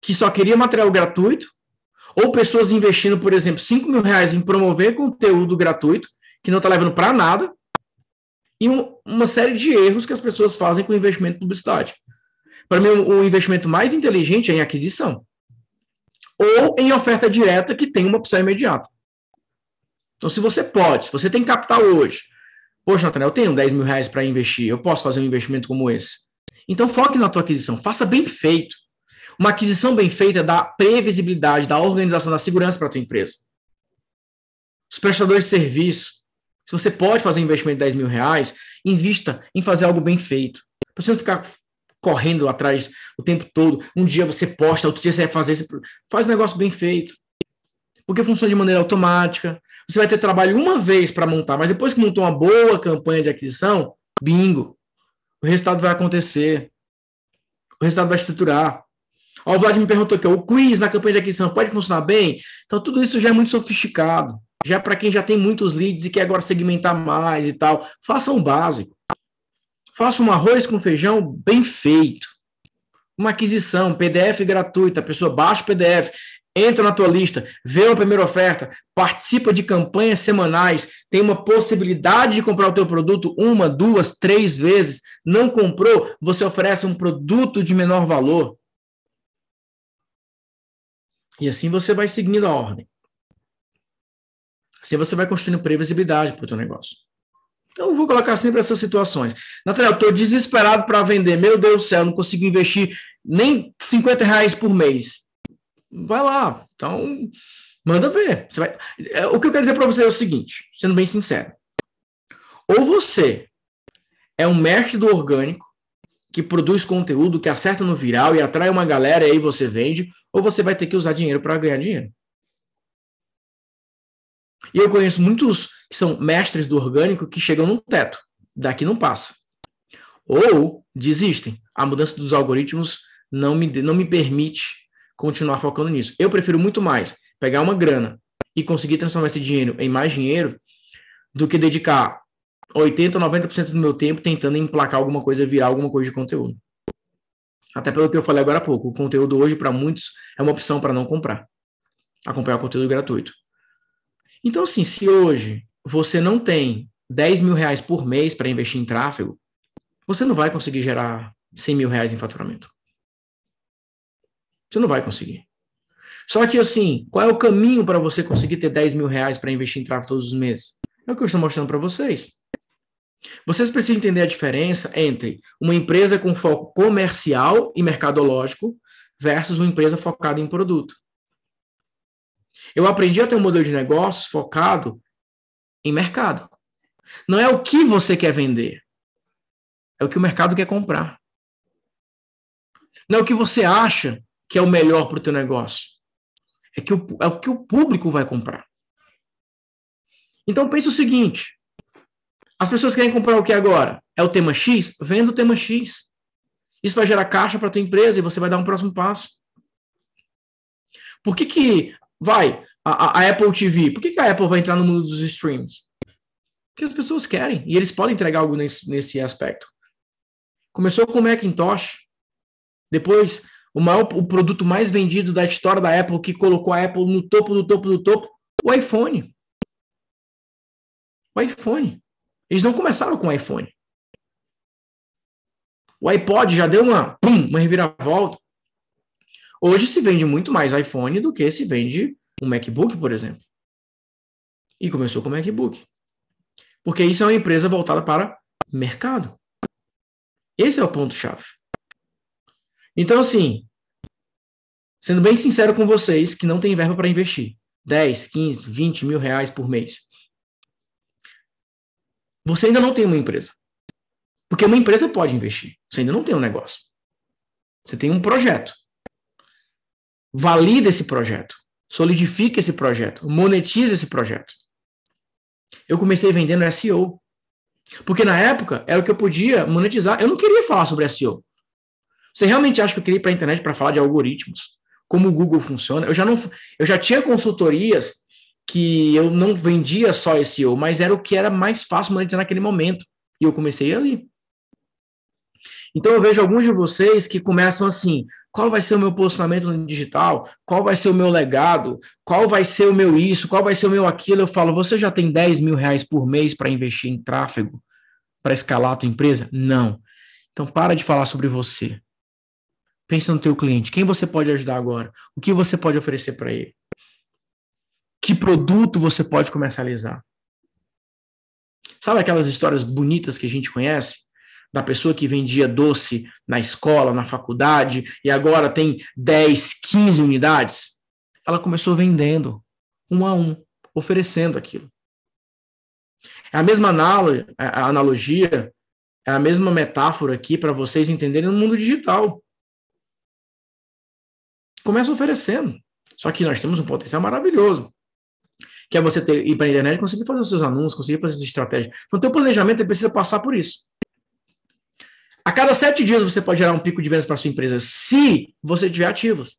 que 0.00 0.14
só 0.14 0.30
queria 0.30 0.56
material 0.56 0.90
gratuito, 0.90 1.46
ou 2.14 2.32
pessoas 2.32 2.72
investindo, 2.72 3.18
por 3.18 3.32
exemplo, 3.34 3.60
5 3.60 3.90
mil 3.90 4.00
reais 4.00 4.32
em 4.32 4.40
promover 4.40 4.94
conteúdo 4.94 5.56
gratuito, 5.56 6.08
que 6.42 6.50
não 6.50 6.58
está 6.58 6.68
levando 6.68 6.92
para 6.92 7.12
nada, 7.12 7.52
e 8.58 8.68
um, 8.68 8.94
uma 9.04 9.26
série 9.26 9.56
de 9.56 9.72
erros 9.72 10.06
que 10.06 10.12
as 10.12 10.20
pessoas 10.20 10.56
fazem 10.56 10.84
com 10.84 10.94
investimento 10.94 11.36
em 11.36 11.40
publicidade. 11.40 11.94
Para 12.68 12.80
mim, 12.80 12.88
o 12.88 13.24
investimento 13.24 13.68
mais 13.68 13.92
inteligente 13.92 14.50
é 14.50 14.54
em 14.54 14.60
aquisição. 14.60 15.24
Ou 16.38 16.76
em 16.78 16.92
oferta 16.92 17.30
direta 17.30 17.74
que 17.74 17.86
tem 17.86 18.06
uma 18.06 18.18
opção 18.18 18.40
imediata. 18.40 18.88
Então, 20.16 20.28
se 20.28 20.40
você 20.40 20.64
pode, 20.64 21.06
se 21.06 21.12
você 21.12 21.30
tem 21.30 21.44
capital 21.44 21.82
hoje, 21.82 22.22
poxa, 22.84 23.06
Nathanael, 23.06 23.28
eu 23.28 23.34
tenho 23.34 23.54
10 23.54 23.72
mil 23.72 23.82
reais 23.82 24.08
para 24.08 24.24
investir, 24.24 24.68
eu 24.68 24.78
posso 24.78 25.02
fazer 25.02 25.20
um 25.20 25.24
investimento 25.24 25.68
como 25.68 25.90
esse. 25.90 26.26
Então, 26.68 26.88
foque 26.88 27.18
na 27.18 27.28
tua 27.28 27.42
aquisição, 27.42 27.80
faça 27.80 28.04
bem 28.04 28.26
feito. 28.26 28.76
Uma 29.38 29.50
aquisição 29.50 29.94
bem 29.94 30.08
feita 30.08 30.42
dá 30.42 30.64
previsibilidade, 30.64 31.66
dá 31.66 31.78
organização, 31.78 32.32
dá 32.32 32.38
segurança 32.38 32.78
para 32.78 32.88
a 32.88 32.90
tua 32.90 33.00
empresa. 33.00 33.34
Os 34.90 34.98
prestadores 34.98 35.44
de 35.44 35.50
serviço, 35.50 36.14
se 36.64 36.72
você 36.72 36.90
pode 36.90 37.22
fazer 37.22 37.40
um 37.40 37.44
investimento 37.44 37.76
de 37.76 37.84
10 37.84 37.94
mil 37.94 38.06
reais, 38.06 38.54
invista 38.84 39.44
em 39.54 39.60
fazer 39.60 39.84
algo 39.84 40.00
bem 40.00 40.16
feito. 40.16 40.62
Para 40.94 41.04
você 41.04 41.10
não 41.10 41.18
ficar 41.18 41.46
correndo 42.06 42.48
atrás 42.48 42.88
o 43.18 43.22
tempo 43.24 43.44
todo. 43.52 43.84
Um 43.96 44.04
dia 44.04 44.24
você 44.24 44.46
posta, 44.46 44.86
outro 44.86 45.02
dia 45.02 45.12
você 45.12 45.24
vai 45.24 45.32
fazer. 45.32 45.66
Faz 46.08 46.24
um 46.24 46.28
negócio 46.28 46.56
bem 46.56 46.70
feito. 46.70 47.12
Porque 48.06 48.22
funciona 48.22 48.48
de 48.48 48.54
maneira 48.54 48.80
automática. 48.80 49.60
Você 49.90 49.98
vai 49.98 50.06
ter 50.06 50.16
trabalho 50.16 50.56
uma 50.56 50.78
vez 50.78 51.10
para 51.10 51.26
montar, 51.26 51.56
mas 51.56 51.66
depois 51.66 51.94
que 51.94 52.00
montou 52.00 52.22
uma 52.22 52.30
boa 52.30 52.78
campanha 52.78 53.24
de 53.24 53.28
aquisição, 53.28 53.94
bingo. 54.22 54.78
O 55.42 55.48
resultado 55.48 55.80
vai 55.80 55.90
acontecer. 55.90 56.70
O 57.82 57.84
resultado 57.84 58.08
vai 58.08 58.18
estruturar. 58.18 58.84
Ó, 59.44 59.56
o 59.56 59.58
Vlad 59.58 59.76
me 59.76 59.86
perguntou 59.86 60.14
aqui, 60.14 60.28
o 60.28 60.42
quiz 60.42 60.78
na 60.78 60.88
campanha 60.88 61.14
de 61.14 61.18
aquisição 61.18 61.52
pode 61.52 61.72
funcionar 61.72 62.02
bem? 62.02 62.38
Então, 62.66 62.80
tudo 62.80 63.02
isso 63.02 63.18
já 63.18 63.30
é 63.30 63.32
muito 63.32 63.50
sofisticado. 63.50 64.38
Já 64.64 64.78
para 64.78 64.94
quem 64.94 65.10
já 65.10 65.24
tem 65.24 65.36
muitos 65.36 65.74
leads 65.74 66.04
e 66.04 66.10
quer 66.10 66.22
agora 66.22 66.40
segmentar 66.40 66.94
mais 66.94 67.48
e 67.48 67.52
tal, 67.52 67.84
faça 68.00 68.30
um 68.30 68.40
básico. 68.40 68.95
Faça 69.96 70.22
um 70.22 70.30
arroz 70.30 70.66
com 70.66 70.78
feijão 70.78 71.22
bem 71.22 71.64
feito. 71.64 72.28
Uma 73.16 73.30
aquisição, 73.30 73.94
PDF 73.94 74.40
gratuita, 74.44 75.00
a 75.00 75.02
pessoa 75.02 75.34
baixa 75.34 75.62
o 75.62 75.64
PDF, 75.64 76.10
entra 76.54 76.84
na 76.84 76.92
tua 76.92 77.08
lista, 77.08 77.48
vê 77.64 77.86
uma 77.86 77.96
primeira 77.96 78.22
oferta, 78.22 78.70
participa 78.94 79.54
de 79.54 79.62
campanhas 79.62 80.20
semanais, 80.20 80.90
tem 81.08 81.22
uma 81.22 81.42
possibilidade 81.42 82.34
de 82.34 82.42
comprar 82.42 82.68
o 82.68 82.74
teu 82.74 82.86
produto 82.86 83.34
uma, 83.38 83.70
duas, 83.70 84.14
três 84.18 84.58
vezes, 84.58 85.00
não 85.24 85.48
comprou, 85.48 86.14
você 86.20 86.44
oferece 86.44 86.84
um 86.84 86.94
produto 86.94 87.64
de 87.64 87.74
menor 87.74 88.04
valor. 88.04 88.58
E 91.40 91.48
assim 91.48 91.70
você 91.70 91.94
vai 91.94 92.06
seguindo 92.06 92.46
a 92.46 92.52
ordem. 92.52 92.86
Assim 94.82 94.98
você 94.98 95.16
vai 95.16 95.26
construindo 95.26 95.62
previsibilidade 95.62 96.34
para 96.34 96.44
o 96.44 96.48
teu 96.48 96.56
negócio. 96.56 97.06
Então, 97.76 97.90
eu 97.90 97.94
vou 97.94 98.06
colocar 98.06 98.38
sempre 98.38 98.58
essas 98.58 98.78
situações. 98.78 99.34
Nathaniel, 99.64 99.92
eu 99.92 99.96
estou 99.96 100.10
desesperado 100.10 100.86
para 100.86 101.02
vender. 101.02 101.36
Meu 101.36 101.58
Deus 101.58 101.82
do 101.82 101.86
céu, 101.86 102.06
não 102.06 102.12
consigo 102.14 102.46
investir 102.46 102.98
nem 103.22 103.74
50 103.78 104.24
reais 104.24 104.54
por 104.54 104.72
mês. 104.72 105.26
Vai 105.92 106.22
lá. 106.22 106.66
Então, 106.74 107.30
manda 107.84 108.08
ver. 108.08 108.46
Você 108.48 108.60
vai... 108.60 108.78
É, 109.10 109.26
o 109.26 109.38
que 109.38 109.48
eu 109.48 109.52
quero 109.52 109.60
dizer 109.62 109.74
para 109.74 109.84
você 109.84 110.02
é 110.02 110.06
o 110.06 110.10
seguinte, 110.10 110.70
sendo 110.74 110.94
bem 110.94 111.06
sincero. 111.06 111.52
Ou 112.66 112.86
você 112.86 113.46
é 114.38 114.46
um 114.46 114.54
mestre 114.54 114.96
do 114.96 115.14
orgânico, 115.14 115.66
que 116.32 116.42
produz 116.42 116.82
conteúdo, 116.82 117.38
que 117.38 117.48
acerta 117.50 117.84
no 117.84 117.94
viral 117.94 118.34
e 118.34 118.40
atrai 118.40 118.70
uma 118.70 118.86
galera 118.86 119.28
e 119.28 119.32
aí 119.32 119.38
você 119.38 119.68
vende, 119.68 120.10
ou 120.32 120.42
você 120.42 120.62
vai 120.62 120.74
ter 120.74 120.86
que 120.86 120.96
usar 120.96 121.12
dinheiro 121.12 121.42
para 121.42 121.58
ganhar 121.58 121.76
dinheiro. 121.76 122.10
E 124.72 124.78
eu 124.78 124.88
conheço 124.88 125.20
muitos 125.20 125.75
que 125.88 125.96
são 125.96 126.18
mestres 126.20 126.66
do 126.66 126.76
orgânico 126.76 127.26
que 127.26 127.40
chegam 127.40 127.66
no 127.66 127.80
teto, 127.80 128.18
daqui 128.54 128.84
não 128.84 128.96
passa. 128.96 129.34
Ou 130.26 130.84
desistem. 130.94 131.60
A 131.74 131.86
mudança 131.86 132.16
dos 132.16 132.32
algoritmos 132.32 133.00
não 133.30 133.54
me, 133.54 133.66
não 133.82 133.94
me 133.94 134.04
permite 134.04 134.86
continuar 135.16 135.58
focando 135.58 135.90
nisso. 135.90 136.14
Eu 136.18 136.30
prefiro 136.30 136.58
muito 136.58 136.80
mais 136.80 137.16
pegar 137.38 137.60
uma 137.60 137.74
grana 137.74 138.20
e 138.54 138.62
conseguir 138.62 138.98
transformar 138.98 139.28
esse 139.28 139.40
dinheiro 139.40 139.76
em 139.78 139.88
mais 139.88 140.12
dinheiro 140.12 140.58
do 141.34 141.46
que 141.46 141.58
dedicar 141.58 142.20
80, 142.74 143.18
90% 143.18 143.70
do 143.70 143.76
meu 143.76 143.94
tempo 143.94 144.20
tentando 144.20 144.56
emplacar 144.56 144.98
alguma 144.98 145.22
coisa, 145.22 145.46
virar 145.46 145.66
alguma 145.66 145.90
coisa 145.90 146.10
de 146.10 146.14
conteúdo. 146.14 146.56
Até 147.74 147.92
pelo 147.92 148.08
que 148.08 148.16
eu 148.16 148.24
falei 148.24 148.40
agora 148.40 148.58
há 148.58 148.60
pouco, 148.60 148.88
o 148.88 148.94
conteúdo 148.94 149.36
hoje, 149.38 149.54
para 149.54 149.70
muitos, 149.70 150.12
é 150.38 150.42
uma 150.42 150.52
opção 150.52 150.80
para 150.80 150.94
não 150.94 151.04
comprar. 151.04 151.46
Acompanhar 152.26 152.56
o 152.56 152.60
conteúdo 152.60 152.88
gratuito. 152.88 153.32
Então, 154.42 154.62
assim, 154.62 154.82
se 154.82 155.08
hoje 155.08 155.65
você 155.88 156.20
não 156.20 156.38
tem 156.38 156.90
10 157.08 157.42
mil 157.42 157.54
reais 157.54 157.80
por 157.80 158.04
mês 158.04 158.34
para 158.34 158.48
investir 158.48 158.80
em 158.80 158.84
tráfego, 158.84 159.38
você 160.04 160.24
não 160.24 160.34
vai 160.34 160.50
conseguir 160.50 160.82
gerar 160.82 161.32
100 161.54 161.76
mil 161.76 161.88
reais 161.88 162.12
em 162.12 162.18
faturamento. 162.18 162.68
Você 164.68 164.80
não 164.80 164.88
vai 164.88 165.04
conseguir. 165.04 165.46
Só 166.28 166.44
que, 166.44 166.58
assim, 166.58 167.06
qual 167.08 167.28
é 167.28 167.32
o 167.32 167.38
caminho 167.38 167.86
para 167.86 168.00
você 168.00 168.24
conseguir 168.24 168.56
ter 168.56 168.68
10 168.68 168.94
mil 168.94 169.06
reais 169.06 169.38
para 169.38 169.52
investir 169.52 169.80
em 169.80 169.84
tráfego 169.84 170.08
todos 170.08 170.26
os 170.26 170.32
meses? 170.32 170.76
É 171.06 171.12
o 171.12 171.16
que 171.16 171.22
eu 171.22 171.26
estou 171.26 171.40
mostrando 171.40 171.68
para 171.68 171.78
vocês. 171.78 172.32
Vocês 173.46 173.70
precisam 173.70 173.98
entender 173.98 174.22
a 174.22 174.26
diferença 174.26 174.90
entre 174.98 175.40
uma 175.60 175.74
empresa 175.74 176.18
com 176.18 176.34
foco 176.34 176.72
comercial 176.74 177.72
e 177.76 177.82
mercadológico 177.82 178.76
versus 179.20 179.60
uma 179.60 179.68
empresa 179.68 179.96
focada 179.96 180.40
em 180.40 180.48
produto. 180.48 180.96
Eu 182.74 182.88
aprendi 182.88 183.20
a 183.20 183.26
ter 183.26 183.36
um 183.36 183.40
modelo 183.40 183.64
de 183.64 183.72
negócios 183.72 184.26
focado 184.26 185.00
em 185.88 185.92
mercado. 185.92 186.50
Não 187.28 187.38
é 187.38 187.48
o 187.48 187.62
que 187.62 187.84
você 187.84 188.16
quer 188.16 188.32
vender, 188.32 188.82
é 190.00 190.04
o 190.04 190.08
que 190.08 190.18
o 190.18 190.20
mercado 190.20 190.56
quer 190.56 190.66
comprar. 190.66 191.20
Não 193.08 193.20
é 193.20 193.22
o 193.22 193.24
que 193.24 193.34
você 193.34 193.64
acha 193.64 194.22
que 194.48 194.58
é 194.58 194.62
o 194.62 194.66
melhor 194.66 195.06
para 195.06 195.18
o 195.18 195.22
teu 195.22 195.32
negócio. 195.32 195.86
É, 196.76 196.80
que 196.80 196.92
o, 196.92 197.06
é 197.22 197.26
o 197.26 197.38
que 197.38 197.48
o 197.48 197.64
público 197.64 198.10
vai 198.10 198.26
comprar. 198.26 198.66
Então 200.46 200.68
pense 200.68 200.88
o 200.88 200.92
seguinte: 200.92 201.56
as 202.58 202.68
pessoas 202.68 202.94
querem 202.94 203.12
comprar 203.12 203.36
o 203.36 203.44
que 203.44 203.52
agora? 203.52 204.02
É 204.16 204.22
o 204.22 204.28
tema 204.28 204.52
X? 204.52 204.96
Venda 205.00 205.30
o 205.30 205.34
tema 205.34 205.54
X. 205.54 206.10
Isso 206.82 206.96
vai 206.96 207.06
gerar 207.06 207.24
caixa 207.26 207.58
para 207.58 207.70
tua 207.70 207.80
empresa 207.80 208.18
e 208.18 208.22
você 208.22 208.40
vai 208.40 208.50
dar 208.50 208.58
um 208.58 208.64
próximo 208.64 208.92
passo. 208.92 209.40
Por 211.22 211.36
que, 211.36 211.46
que 211.46 211.96
vai 212.20 212.65
a, 212.88 213.20
a, 213.20 213.30
Apple 213.30 213.52
TV? 213.52 213.90
Por 213.90 214.00
que, 214.00 214.12
que 214.12 214.20
a 214.20 214.30
Apple 214.30 214.46
vai 214.46 214.60
entrar 214.60 214.76
no 214.76 214.84
mundo 214.84 215.02
dos 215.02 215.18
streams? 215.18 215.84
Porque 216.72 216.84
as 216.84 216.92
pessoas 216.92 217.26
querem 217.26 217.64
e 217.66 217.76
eles 217.76 217.90
podem 217.90 218.14
entregar 218.14 218.40
algo 218.40 218.54
nesse, 218.54 218.88
nesse 218.88 219.20
aspecto. 219.20 219.66
Começou 220.72 221.04
com 221.06 221.18
o 221.18 221.22
Macintosh, 221.22 222.06
depois 222.92 223.42
o 223.74 223.80
maior 223.80 224.02
o 224.14 224.26
produto 224.26 224.64
mais 224.64 224.88
vendido 224.88 225.32
da 225.32 225.44
história 225.44 225.82
da 225.82 225.98
Apple 225.98 226.20
que 226.20 226.32
colocou 226.32 226.72
a 226.72 226.84
Apple 226.84 227.04
no 227.04 227.28
topo 227.28 227.54
do 227.54 227.66
topo 227.66 227.88
do 227.88 228.02
topo, 228.02 228.28
o 228.62 228.72
iPhone. 228.72 229.34
O 231.34 231.40
iPhone. 231.40 232.00
Eles 232.48 232.62
não 232.62 232.72
começaram 232.72 233.18
com 233.18 233.26
o 233.26 233.32
iPhone. 233.32 233.68
O 236.00 236.08
iPod 236.08 236.54
já 236.54 236.68
deu 236.68 236.82
uma, 236.82 237.18
pum, 237.18 237.48
uma 237.48 237.58
reviravolta. 237.58 238.38
Hoje 239.60 239.86
se 239.86 240.00
vende 240.00 240.24
muito 240.24 240.52
mais 240.52 240.72
iPhone 240.72 241.18
do 241.18 241.32
que 241.32 241.50
se 241.50 241.64
vende 241.64 242.16
um 242.42 242.48
MacBook, 242.48 242.96
por 242.96 243.12
exemplo. 243.12 243.42
E 244.80 244.90
começou 244.90 245.22
com 245.22 245.28
o 245.28 245.32
MacBook. 245.32 245.86
Porque 246.82 247.04
isso 247.04 247.22
é 247.22 247.26
uma 247.26 247.34
empresa 247.34 247.68
voltada 247.68 248.02
para 248.02 248.38
mercado. 248.72 249.38
Esse 250.58 250.80
é 250.80 250.84
o 250.84 250.92
ponto-chave. 250.92 251.44
Então, 252.96 253.20
assim, 253.20 253.68
sendo 255.00 255.20
bem 255.20 255.36
sincero 255.36 255.74
com 255.74 255.86
vocês 255.86 256.34
que 256.34 256.46
não 256.46 256.60
tem 256.60 256.74
verba 256.74 256.96
para 256.96 257.08
investir 257.08 257.56
10, 257.84 258.28
15, 258.28 258.70
20 258.70 259.06
mil 259.06 259.18
reais 259.18 259.50
por 259.50 259.68
mês. 259.68 260.08
Você 262.44 262.66
ainda 262.66 262.80
não 262.80 262.94
tem 262.94 263.04
uma 263.04 263.16
empresa. 263.16 263.52
Porque 264.48 264.64
uma 264.64 264.76
empresa 264.76 265.08
pode 265.08 265.34
investir. 265.34 265.76
Você 265.90 266.00
ainda 266.00 266.12
não 266.12 266.22
tem 266.22 266.34
um 266.34 266.40
negócio. 266.40 266.80
Você 267.84 267.96
tem 267.96 268.10
um 268.10 268.22
projeto. 268.22 268.72
Valida 270.32 270.88
esse 270.88 271.04
projeto. 271.04 271.56
Solidifica 271.88 272.60
esse 272.60 272.72
projeto. 272.72 273.28
Monetiza 273.28 273.94
esse 273.94 274.06
projeto. 274.06 274.52
Eu 275.88 275.98
comecei 275.98 276.32
vendendo 276.32 276.70
SEO. 276.72 277.20
Porque 278.04 278.24
na 278.24 278.38
época 278.38 278.84
era 278.86 279.00
o 279.00 279.04
que 279.04 279.10
eu 279.10 279.16
podia 279.16 279.66
monetizar. 279.66 280.20
Eu 280.20 280.28
não 280.28 280.36
queria 280.36 280.64
falar 280.64 280.86
sobre 280.86 281.08
SEO. 281.08 281.44
Você 282.34 282.46
realmente 282.46 282.82
acha 282.82 282.92
que 282.92 283.00
eu 283.00 283.04
queria 283.04 283.18
ir 283.18 283.22
para 283.22 283.30
a 283.30 283.34
internet 283.34 283.62
para 283.62 283.74
falar 283.74 283.92
de 283.92 283.98
algoritmos? 283.98 284.76
Como 285.08 285.28
o 285.28 285.32
Google 285.32 285.60
funciona? 285.60 286.06
Eu 286.06 286.14
já, 286.14 286.24
não, 286.24 286.38
eu 286.78 286.84
já 286.84 286.98
tinha 286.98 287.22
consultorias 287.22 288.26
que 288.66 289.14
eu 289.14 289.30
não 289.30 289.54
vendia 289.54 290.12
só 290.12 290.42
SEO, 290.42 290.76
mas 290.76 291.00
era 291.00 291.14
o 291.14 291.22
que 291.22 291.36
era 291.36 291.48
mais 291.48 291.84
fácil 291.84 292.14
monetizar 292.14 292.38
naquele 292.38 292.60
momento. 292.60 293.04
E 293.40 293.44
eu 293.44 293.52
comecei 293.52 293.94
ali. 293.94 294.26
Então 295.96 296.12
eu 296.12 296.20
vejo 296.20 296.42
alguns 296.42 296.62
de 296.62 296.70
vocês 296.70 297.26
que 297.26 297.40
começam 297.40 297.86
assim: 297.86 298.26
qual 298.52 298.70
vai 298.70 298.82
ser 298.82 298.96
o 298.96 298.98
meu 298.98 299.14
posicionamento 299.14 299.72
no 299.72 299.86
digital? 299.86 300.46
Qual 300.66 300.84
vai 300.84 300.94
ser 300.94 301.08
o 301.08 301.14
meu 301.14 301.30
legado? 301.30 301.98
Qual 302.22 302.46
vai 302.46 302.66
ser 302.66 302.86
o 302.86 302.92
meu 302.92 303.16
isso? 303.16 303.48
Qual 303.48 303.64
vai 303.64 303.74
ser 303.74 303.86
o 303.86 303.90
meu 303.90 304.06
aquilo? 304.06 304.42
Eu 304.42 304.46
falo: 304.46 304.74
você 304.74 304.98
já 304.98 305.10
tem 305.10 305.32
10 305.32 305.60
mil 305.60 305.74
reais 305.74 306.04
por 306.04 306.26
mês 306.26 306.52
para 306.52 306.68
investir 306.68 307.10
em 307.10 307.22
tráfego 307.22 307.82
para 308.42 308.52
escalar 308.52 308.92
a 308.92 308.96
tua 308.96 309.08
empresa? 309.08 309.48
Não. 309.50 309.98
Então 310.52 310.66
para 310.66 310.94
de 310.94 311.02
falar 311.02 311.24
sobre 311.24 311.48
você. 311.48 311.98
Pensa 313.08 313.32
no 313.32 313.40
teu 313.40 313.56
cliente. 313.56 313.90
Quem 313.90 314.04
você 314.04 314.26
pode 314.26 314.50
ajudar 314.50 314.76
agora? 314.76 315.10
O 315.34 315.40
que 315.40 315.52
você 315.52 315.78
pode 315.78 315.96
oferecer 315.96 316.32
para 316.34 316.52
ele? 316.52 316.74
Que 318.20 318.34
produto 318.34 319.00
você 319.00 319.24
pode 319.24 319.50
comercializar? 319.50 320.22
Sabe 322.00 322.20
aquelas 322.20 322.46
histórias 322.46 322.82
bonitas 322.82 323.38
que 323.38 323.46
a 323.46 323.48
gente 323.48 323.72
conhece? 323.72 324.25
Da 324.72 324.82
pessoa 324.82 325.14
que 325.14 325.28
vendia 325.28 325.68
doce 325.68 326.28
na 326.46 326.58
escola, 326.58 327.12
na 327.12 327.24
faculdade, 327.24 328.04
e 328.24 328.30
agora 328.30 328.68
tem 328.68 328.98
10, 329.16 329.74
15 329.80 330.22
unidades? 330.22 331.00
Ela 331.46 331.58
começou 331.58 331.94
vendendo, 331.94 332.62
um 333.10 333.24
a 333.24 333.34
um, 333.34 333.56
oferecendo 333.94 334.58
aquilo. 334.58 334.90
É 336.52 336.58
a 336.58 336.62
mesma 336.62 336.88
analogia, 337.58 338.72
é 339.26 339.30
a 339.30 339.38
mesma 339.38 339.70
metáfora 339.70 340.34
aqui 340.34 340.58
para 340.58 340.72
vocês 340.72 341.08
entenderem 341.08 341.50
no 341.50 341.56
mundo 341.56 341.76
digital. 341.76 342.42
Começa 344.84 345.10
oferecendo. 345.10 345.78
Só 346.16 346.30
que 346.32 346.44
nós 346.44 346.60
temos 346.60 346.80
um 346.80 346.86
potencial 346.86 347.20
maravilhoso 347.20 347.92
que 348.90 348.96
é 348.96 349.00
você 349.00 349.20
ter, 349.20 349.46
ir 349.46 349.56
para 349.56 349.66
a 349.66 349.68
internet 349.68 349.98
conseguir 349.98 350.24
fazer 350.24 350.40
os 350.40 350.48
seus 350.48 350.62
anúncios, 350.62 350.94
conseguir 350.94 351.20
fazer 351.20 351.36
as 351.36 351.42
estratégias. 351.42 351.96
Então, 352.06 352.18
o 352.18 352.20
teu 352.20 352.30
planejamento 352.30 352.84
precisa 352.86 353.10
passar 353.10 353.40
por 353.40 353.54
isso. 353.54 353.86
A 355.46 355.52
cada 355.52 355.72
sete 355.74 356.02
dias 356.02 356.24
você 356.24 356.42
pode 356.42 356.58
gerar 356.58 356.72
um 356.72 356.78
pico 356.80 357.00
de 357.00 357.08
vendas 357.08 357.24
para 357.24 357.36
sua 357.36 357.48
empresa, 357.48 357.78
se 357.78 358.52
você 358.60 358.90
tiver 358.90 359.06
ativos. 359.06 359.56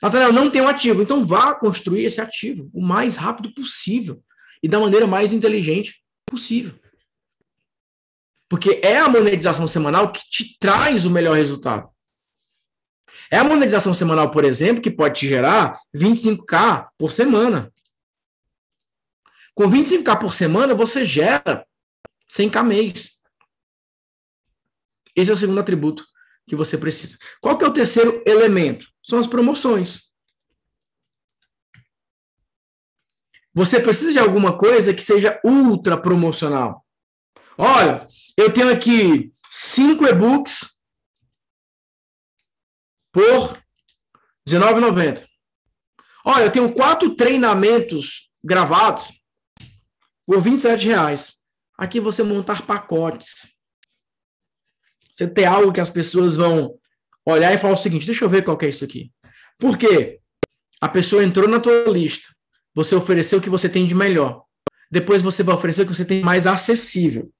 Nathanael, 0.00 0.32
não 0.32 0.48
tem 0.48 0.62
um 0.62 0.68
ativo, 0.68 1.02
então 1.02 1.26
vá 1.26 1.52
construir 1.52 2.04
esse 2.04 2.20
ativo 2.20 2.70
o 2.72 2.80
mais 2.80 3.16
rápido 3.16 3.52
possível 3.52 4.22
e 4.62 4.68
da 4.68 4.78
maneira 4.78 5.04
mais 5.04 5.32
inteligente 5.32 6.00
possível. 6.24 6.78
Porque 8.48 8.80
é 8.80 8.98
a 8.98 9.08
monetização 9.08 9.66
semanal 9.66 10.12
que 10.12 10.20
te 10.30 10.56
traz 10.60 11.04
o 11.04 11.10
melhor 11.10 11.34
resultado. 11.34 11.90
É 13.32 13.38
a 13.38 13.44
monetização 13.44 13.92
semanal, 13.92 14.30
por 14.30 14.44
exemplo, 14.44 14.80
que 14.80 14.92
pode 14.92 15.18
te 15.18 15.26
gerar 15.26 15.76
25k 15.92 16.86
por 16.96 17.10
semana. 17.10 17.72
Com 19.56 19.68
25k 19.68 20.20
por 20.20 20.32
semana, 20.32 20.72
você 20.72 21.04
gera 21.04 21.66
100k 22.30 22.62
mês. 22.62 23.17
Esse 25.18 25.32
é 25.32 25.34
o 25.34 25.36
segundo 25.36 25.58
atributo 25.58 26.06
que 26.46 26.54
você 26.54 26.78
precisa. 26.78 27.18
Qual 27.40 27.58
que 27.58 27.64
é 27.64 27.68
o 27.68 27.72
terceiro 27.72 28.22
elemento? 28.24 28.86
São 29.02 29.18
as 29.18 29.26
promoções. 29.26 30.12
Você 33.52 33.80
precisa 33.80 34.12
de 34.12 34.20
alguma 34.20 34.56
coisa 34.56 34.94
que 34.94 35.02
seja 35.02 35.40
ultra 35.44 36.00
promocional. 36.00 36.86
Olha, 37.56 38.06
eu 38.36 38.52
tenho 38.52 38.72
aqui 38.72 39.34
cinco 39.50 40.06
e-books 40.06 40.78
por 43.10 43.52
R$19,90. 43.52 45.26
Olha, 46.24 46.44
eu 46.44 46.52
tenho 46.52 46.72
quatro 46.72 47.16
treinamentos 47.16 48.30
gravados 48.44 49.08
por 50.24 50.40
27 50.40 50.86
reais. 50.86 51.38
Aqui 51.76 51.98
você 51.98 52.22
montar 52.22 52.64
pacotes. 52.64 53.57
Você 55.18 55.26
ter 55.26 55.46
algo 55.46 55.72
que 55.72 55.80
as 55.80 55.90
pessoas 55.90 56.36
vão 56.36 56.78
olhar 57.26 57.52
e 57.52 57.58
falar 57.58 57.74
o 57.74 57.76
seguinte: 57.76 58.06
deixa 58.06 58.24
eu 58.24 58.28
ver 58.28 58.44
qual 58.44 58.56
é 58.62 58.68
isso 58.68 58.84
aqui. 58.84 59.10
Por 59.58 59.76
quê? 59.76 60.20
A 60.80 60.88
pessoa 60.88 61.24
entrou 61.24 61.48
na 61.48 61.58
tua 61.58 61.86
lista. 61.88 62.28
Você 62.72 62.94
ofereceu 62.94 63.40
o 63.40 63.42
que 63.42 63.50
você 63.50 63.68
tem 63.68 63.84
de 63.84 63.96
melhor. 63.96 64.44
Depois 64.88 65.20
você 65.20 65.42
vai 65.42 65.56
oferecer 65.56 65.82
o 65.82 65.86
que 65.86 65.92
você 65.92 66.04
tem 66.04 66.22
mais 66.22 66.46
acessível. 66.46 67.32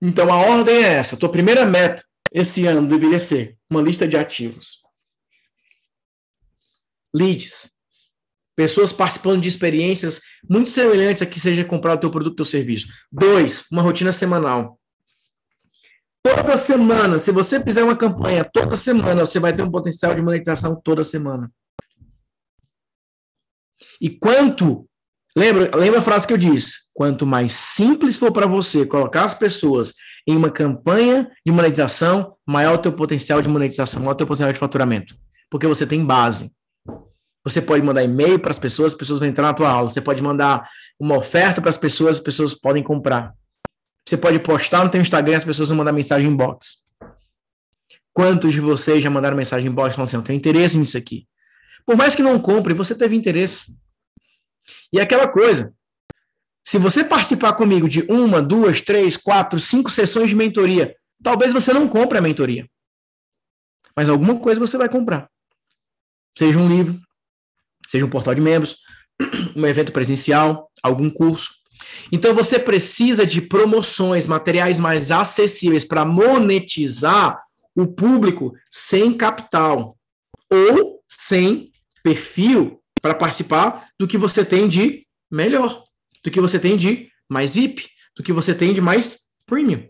Então 0.00 0.32
a 0.32 0.36
ordem 0.36 0.76
é 0.76 0.94
essa. 0.94 1.16
Tua 1.16 1.28
primeira 1.28 1.66
meta 1.66 2.04
esse 2.32 2.64
ano 2.66 2.88
deveria 2.88 3.18
ser 3.18 3.56
uma 3.68 3.82
lista 3.82 4.06
de 4.06 4.16
ativos. 4.16 4.76
Leads. 7.12 7.68
Pessoas 8.54 8.92
participando 8.92 9.42
de 9.42 9.48
experiências 9.48 10.20
muito 10.48 10.70
semelhantes 10.70 11.20
a 11.20 11.26
que 11.26 11.40
seja 11.40 11.64
comprar 11.64 11.94
o 11.94 11.98
teu 11.98 12.12
produto 12.12 12.38
ou 12.38 12.46
serviço. 12.46 12.86
Dois, 13.10 13.64
uma 13.72 13.82
rotina 13.82 14.12
semanal. 14.12 14.78
Toda 16.24 16.56
semana. 16.56 17.18
Se 17.18 17.30
você 17.30 17.62
fizer 17.62 17.84
uma 17.84 17.96
campanha 17.96 18.42
toda 18.44 18.74
semana, 18.74 19.26
você 19.26 19.38
vai 19.38 19.54
ter 19.54 19.62
um 19.62 19.70
potencial 19.70 20.14
de 20.14 20.22
monetização 20.22 20.80
toda 20.82 21.04
semana. 21.04 21.52
E 24.00 24.08
quanto 24.10 24.88
Lembra, 25.36 25.68
lembra 25.76 25.98
a 25.98 26.02
frase 26.02 26.28
que 26.28 26.32
eu 26.32 26.38
disse? 26.38 26.74
Quanto 26.92 27.26
mais 27.26 27.50
simples 27.50 28.16
for 28.16 28.30
para 28.30 28.46
você 28.46 28.86
colocar 28.86 29.24
as 29.24 29.34
pessoas 29.34 29.92
em 30.28 30.36
uma 30.36 30.48
campanha 30.48 31.28
de 31.44 31.52
monetização, 31.52 32.36
maior 32.46 32.74
o 32.74 32.78
teu 32.78 32.92
potencial 32.92 33.42
de 33.42 33.48
monetização, 33.48 34.00
maior 34.00 34.12
o 34.12 34.16
teu 34.16 34.28
potencial 34.28 34.52
de 34.52 34.58
faturamento. 34.60 35.16
Porque 35.50 35.66
você 35.66 35.84
tem 35.84 36.04
base. 36.04 36.52
Você 37.44 37.60
pode 37.60 37.82
mandar 37.82 38.04
e-mail 38.04 38.38
para 38.38 38.52
as 38.52 38.58
pessoas, 38.60 38.92
as 38.92 38.98
pessoas 38.98 39.18
vão 39.18 39.28
entrar 39.28 39.48
na 39.48 39.54
tua 39.54 39.68
aula. 39.68 39.90
Você 39.90 40.00
pode 40.00 40.22
mandar 40.22 40.68
uma 41.00 41.18
oferta 41.18 41.60
para 41.60 41.70
as 41.70 41.76
pessoas, 41.76 42.16
as 42.16 42.22
pessoas 42.22 42.54
podem 42.54 42.82
comprar. 42.82 43.34
Você 44.06 44.16
pode 44.16 44.38
postar 44.38 44.84
no 44.84 44.90
teu 44.90 45.00
Instagram, 45.00 45.36
as 45.36 45.44
pessoas 45.44 45.68
vão 45.68 45.78
mandar 45.78 45.92
mensagem 45.92 46.28
inbox. 46.28 46.84
Quantos 48.12 48.52
de 48.52 48.60
vocês 48.60 49.02
já 49.02 49.10
mandaram 49.10 49.36
mensagem 49.36 49.70
inbox 49.70 49.94
falando 49.94 50.08
assim, 50.08 50.16
eu 50.16 50.22
tenho 50.22 50.36
interesse 50.36 50.78
nisso 50.78 50.96
aqui? 50.96 51.26
Por 51.86 51.96
mais 51.96 52.14
que 52.14 52.22
não 52.22 52.38
compre, 52.38 52.74
você 52.74 52.94
teve 52.94 53.16
interesse. 53.16 53.74
E 54.92 55.00
aquela 55.00 55.26
coisa, 55.26 55.74
se 56.64 56.78
você 56.78 57.04
participar 57.04 57.54
comigo 57.54 57.88
de 57.88 58.02
uma, 58.02 58.40
duas, 58.40 58.80
três, 58.80 59.16
quatro, 59.16 59.58
cinco 59.58 59.90
sessões 59.90 60.30
de 60.30 60.36
mentoria, 60.36 60.96
talvez 61.22 61.52
você 61.52 61.72
não 61.72 61.88
compre 61.88 62.18
a 62.18 62.22
mentoria. 62.22 62.68
Mas 63.96 64.08
alguma 64.08 64.38
coisa 64.38 64.60
você 64.60 64.78
vai 64.78 64.88
comprar. 64.88 65.28
Seja 66.36 66.58
um 66.58 66.68
livro, 66.68 67.00
seja 67.88 68.04
um 68.04 68.10
portal 68.10 68.34
de 68.34 68.40
membros, 68.40 68.78
um 69.54 69.66
evento 69.66 69.92
presencial, 69.92 70.70
algum 70.82 71.10
curso. 71.10 71.63
Então 72.12 72.34
você 72.34 72.58
precisa 72.58 73.26
de 73.26 73.40
promoções, 73.40 74.26
materiais 74.26 74.78
mais 74.78 75.10
acessíveis 75.10 75.84
para 75.84 76.04
monetizar 76.04 77.42
o 77.74 77.86
público 77.86 78.54
sem 78.70 79.16
capital 79.16 79.96
ou 80.50 81.00
sem 81.08 81.72
perfil 82.02 82.80
para 83.02 83.14
participar 83.14 83.88
do 83.98 84.06
que 84.06 84.16
você 84.16 84.44
tem 84.44 84.68
de 84.68 85.06
melhor, 85.30 85.82
do 86.22 86.30
que 86.30 86.40
você 86.40 86.58
tem 86.58 86.76
de 86.76 87.10
mais 87.28 87.54
VIP, 87.54 87.88
do 88.16 88.22
que 88.22 88.32
você 88.32 88.54
tem 88.54 88.72
de 88.72 88.80
mais 88.80 89.28
premium. 89.46 89.88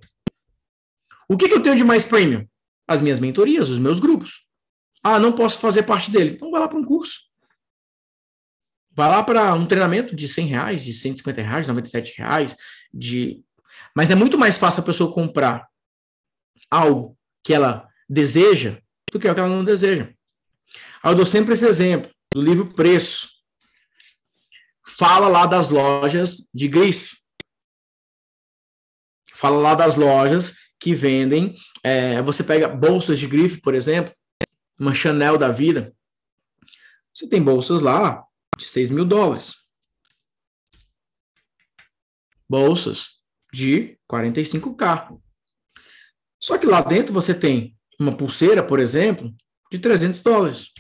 O 1.28 1.36
que, 1.36 1.48
que 1.48 1.54
eu 1.54 1.62
tenho 1.62 1.76
de 1.76 1.84
mais 1.84 2.04
premium? 2.04 2.46
As 2.88 3.00
minhas 3.00 3.20
mentorias, 3.20 3.68
os 3.68 3.78
meus 3.78 4.00
grupos. 4.00 4.44
Ah, 5.02 5.18
não 5.18 5.32
posso 5.32 5.58
fazer 5.58 5.82
parte 5.82 6.10
dele. 6.10 6.34
Então 6.34 6.50
vai 6.50 6.60
lá 6.60 6.68
para 6.68 6.78
um 6.78 6.84
curso. 6.84 7.20
Vai 8.94 9.08
lá 9.08 9.22
para 9.22 9.54
um 9.54 9.66
treinamento 9.66 10.14
de 10.14 10.28
100 10.28 10.46
reais, 10.46 10.84
de 10.84 10.94
150 10.94 11.42
reais, 11.42 11.66
97 11.66 12.18
reais, 12.18 12.56
de... 12.92 13.42
Mas 13.94 14.10
é 14.10 14.14
muito 14.14 14.38
mais 14.38 14.56
fácil 14.56 14.82
a 14.82 14.86
pessoa 14.86 15.12
comprar 15.12 15.66
algo 16.70 17.16
que 17.42 17.52
ela 17.52 17.88
deseja 18.08 18.78
do 19.12 19.18
que 19.18 19.28
o 19.28 19.34
que 19.34 19.40
ela 19.40 19.48
não 19.48 19.64
deseja. 19.64 20.12
Eu 21.02 21.14
dou 21.14 21.26
sempre 21.26 21.54
esse 21.54 21.66
exemplo 21.66 22.10
do 22.32 22.40
livro 22.40 22.72
Preço, 22.72 23.28
fala 24.96 25.28
lá 25.28 25.46
das 25.46 25.68
lojas 25.68 26.48
de 26.52 26.68
grife. 26.68 27.16
Fala 29.32 29.56
lá 29.56 29.74
das 29.74 29.96
lojas 29.96 30.54
que 30.78 30.94
vendem. 30.94 31.54
É, 31.82 32.22
você 32.22 32.42
pega 32.42 32.68
bolsas 32.68 33.18
de 33.18 33.26
grife, 33.26 33.60
por 33.60 33.74
exemplo, 33.74 34.14
uma 34.78 34.94
Chanel 34.94 35.36
da 35.36 35.50
vida. 35.50 35.94
Você 37.12 37.28
tem 37.28 37.42
bolsas 37.42 37.80
lá 37.80 38.24
de 38.56 38.66
6 38.66 38.90
mil 38.90 39.04
dólares. 39.04 39.54
Bolsas 42.48 43.14
de 43.52 43.96
45K. 44.10 45.18
Só 46.40 46.58
que 46.58 46.66
lá 46.66 46.82
dentro 46.82 47.14
você 47.14 47.34
tem 47.34 47.76
uma 47.98 48.16
pulseira, 48.16 48.62
por 48.62 48.78
exemplo, 48.78 49.34
de 49.70 49.78
300 49.78 50.20
dólares. 50.20 50.72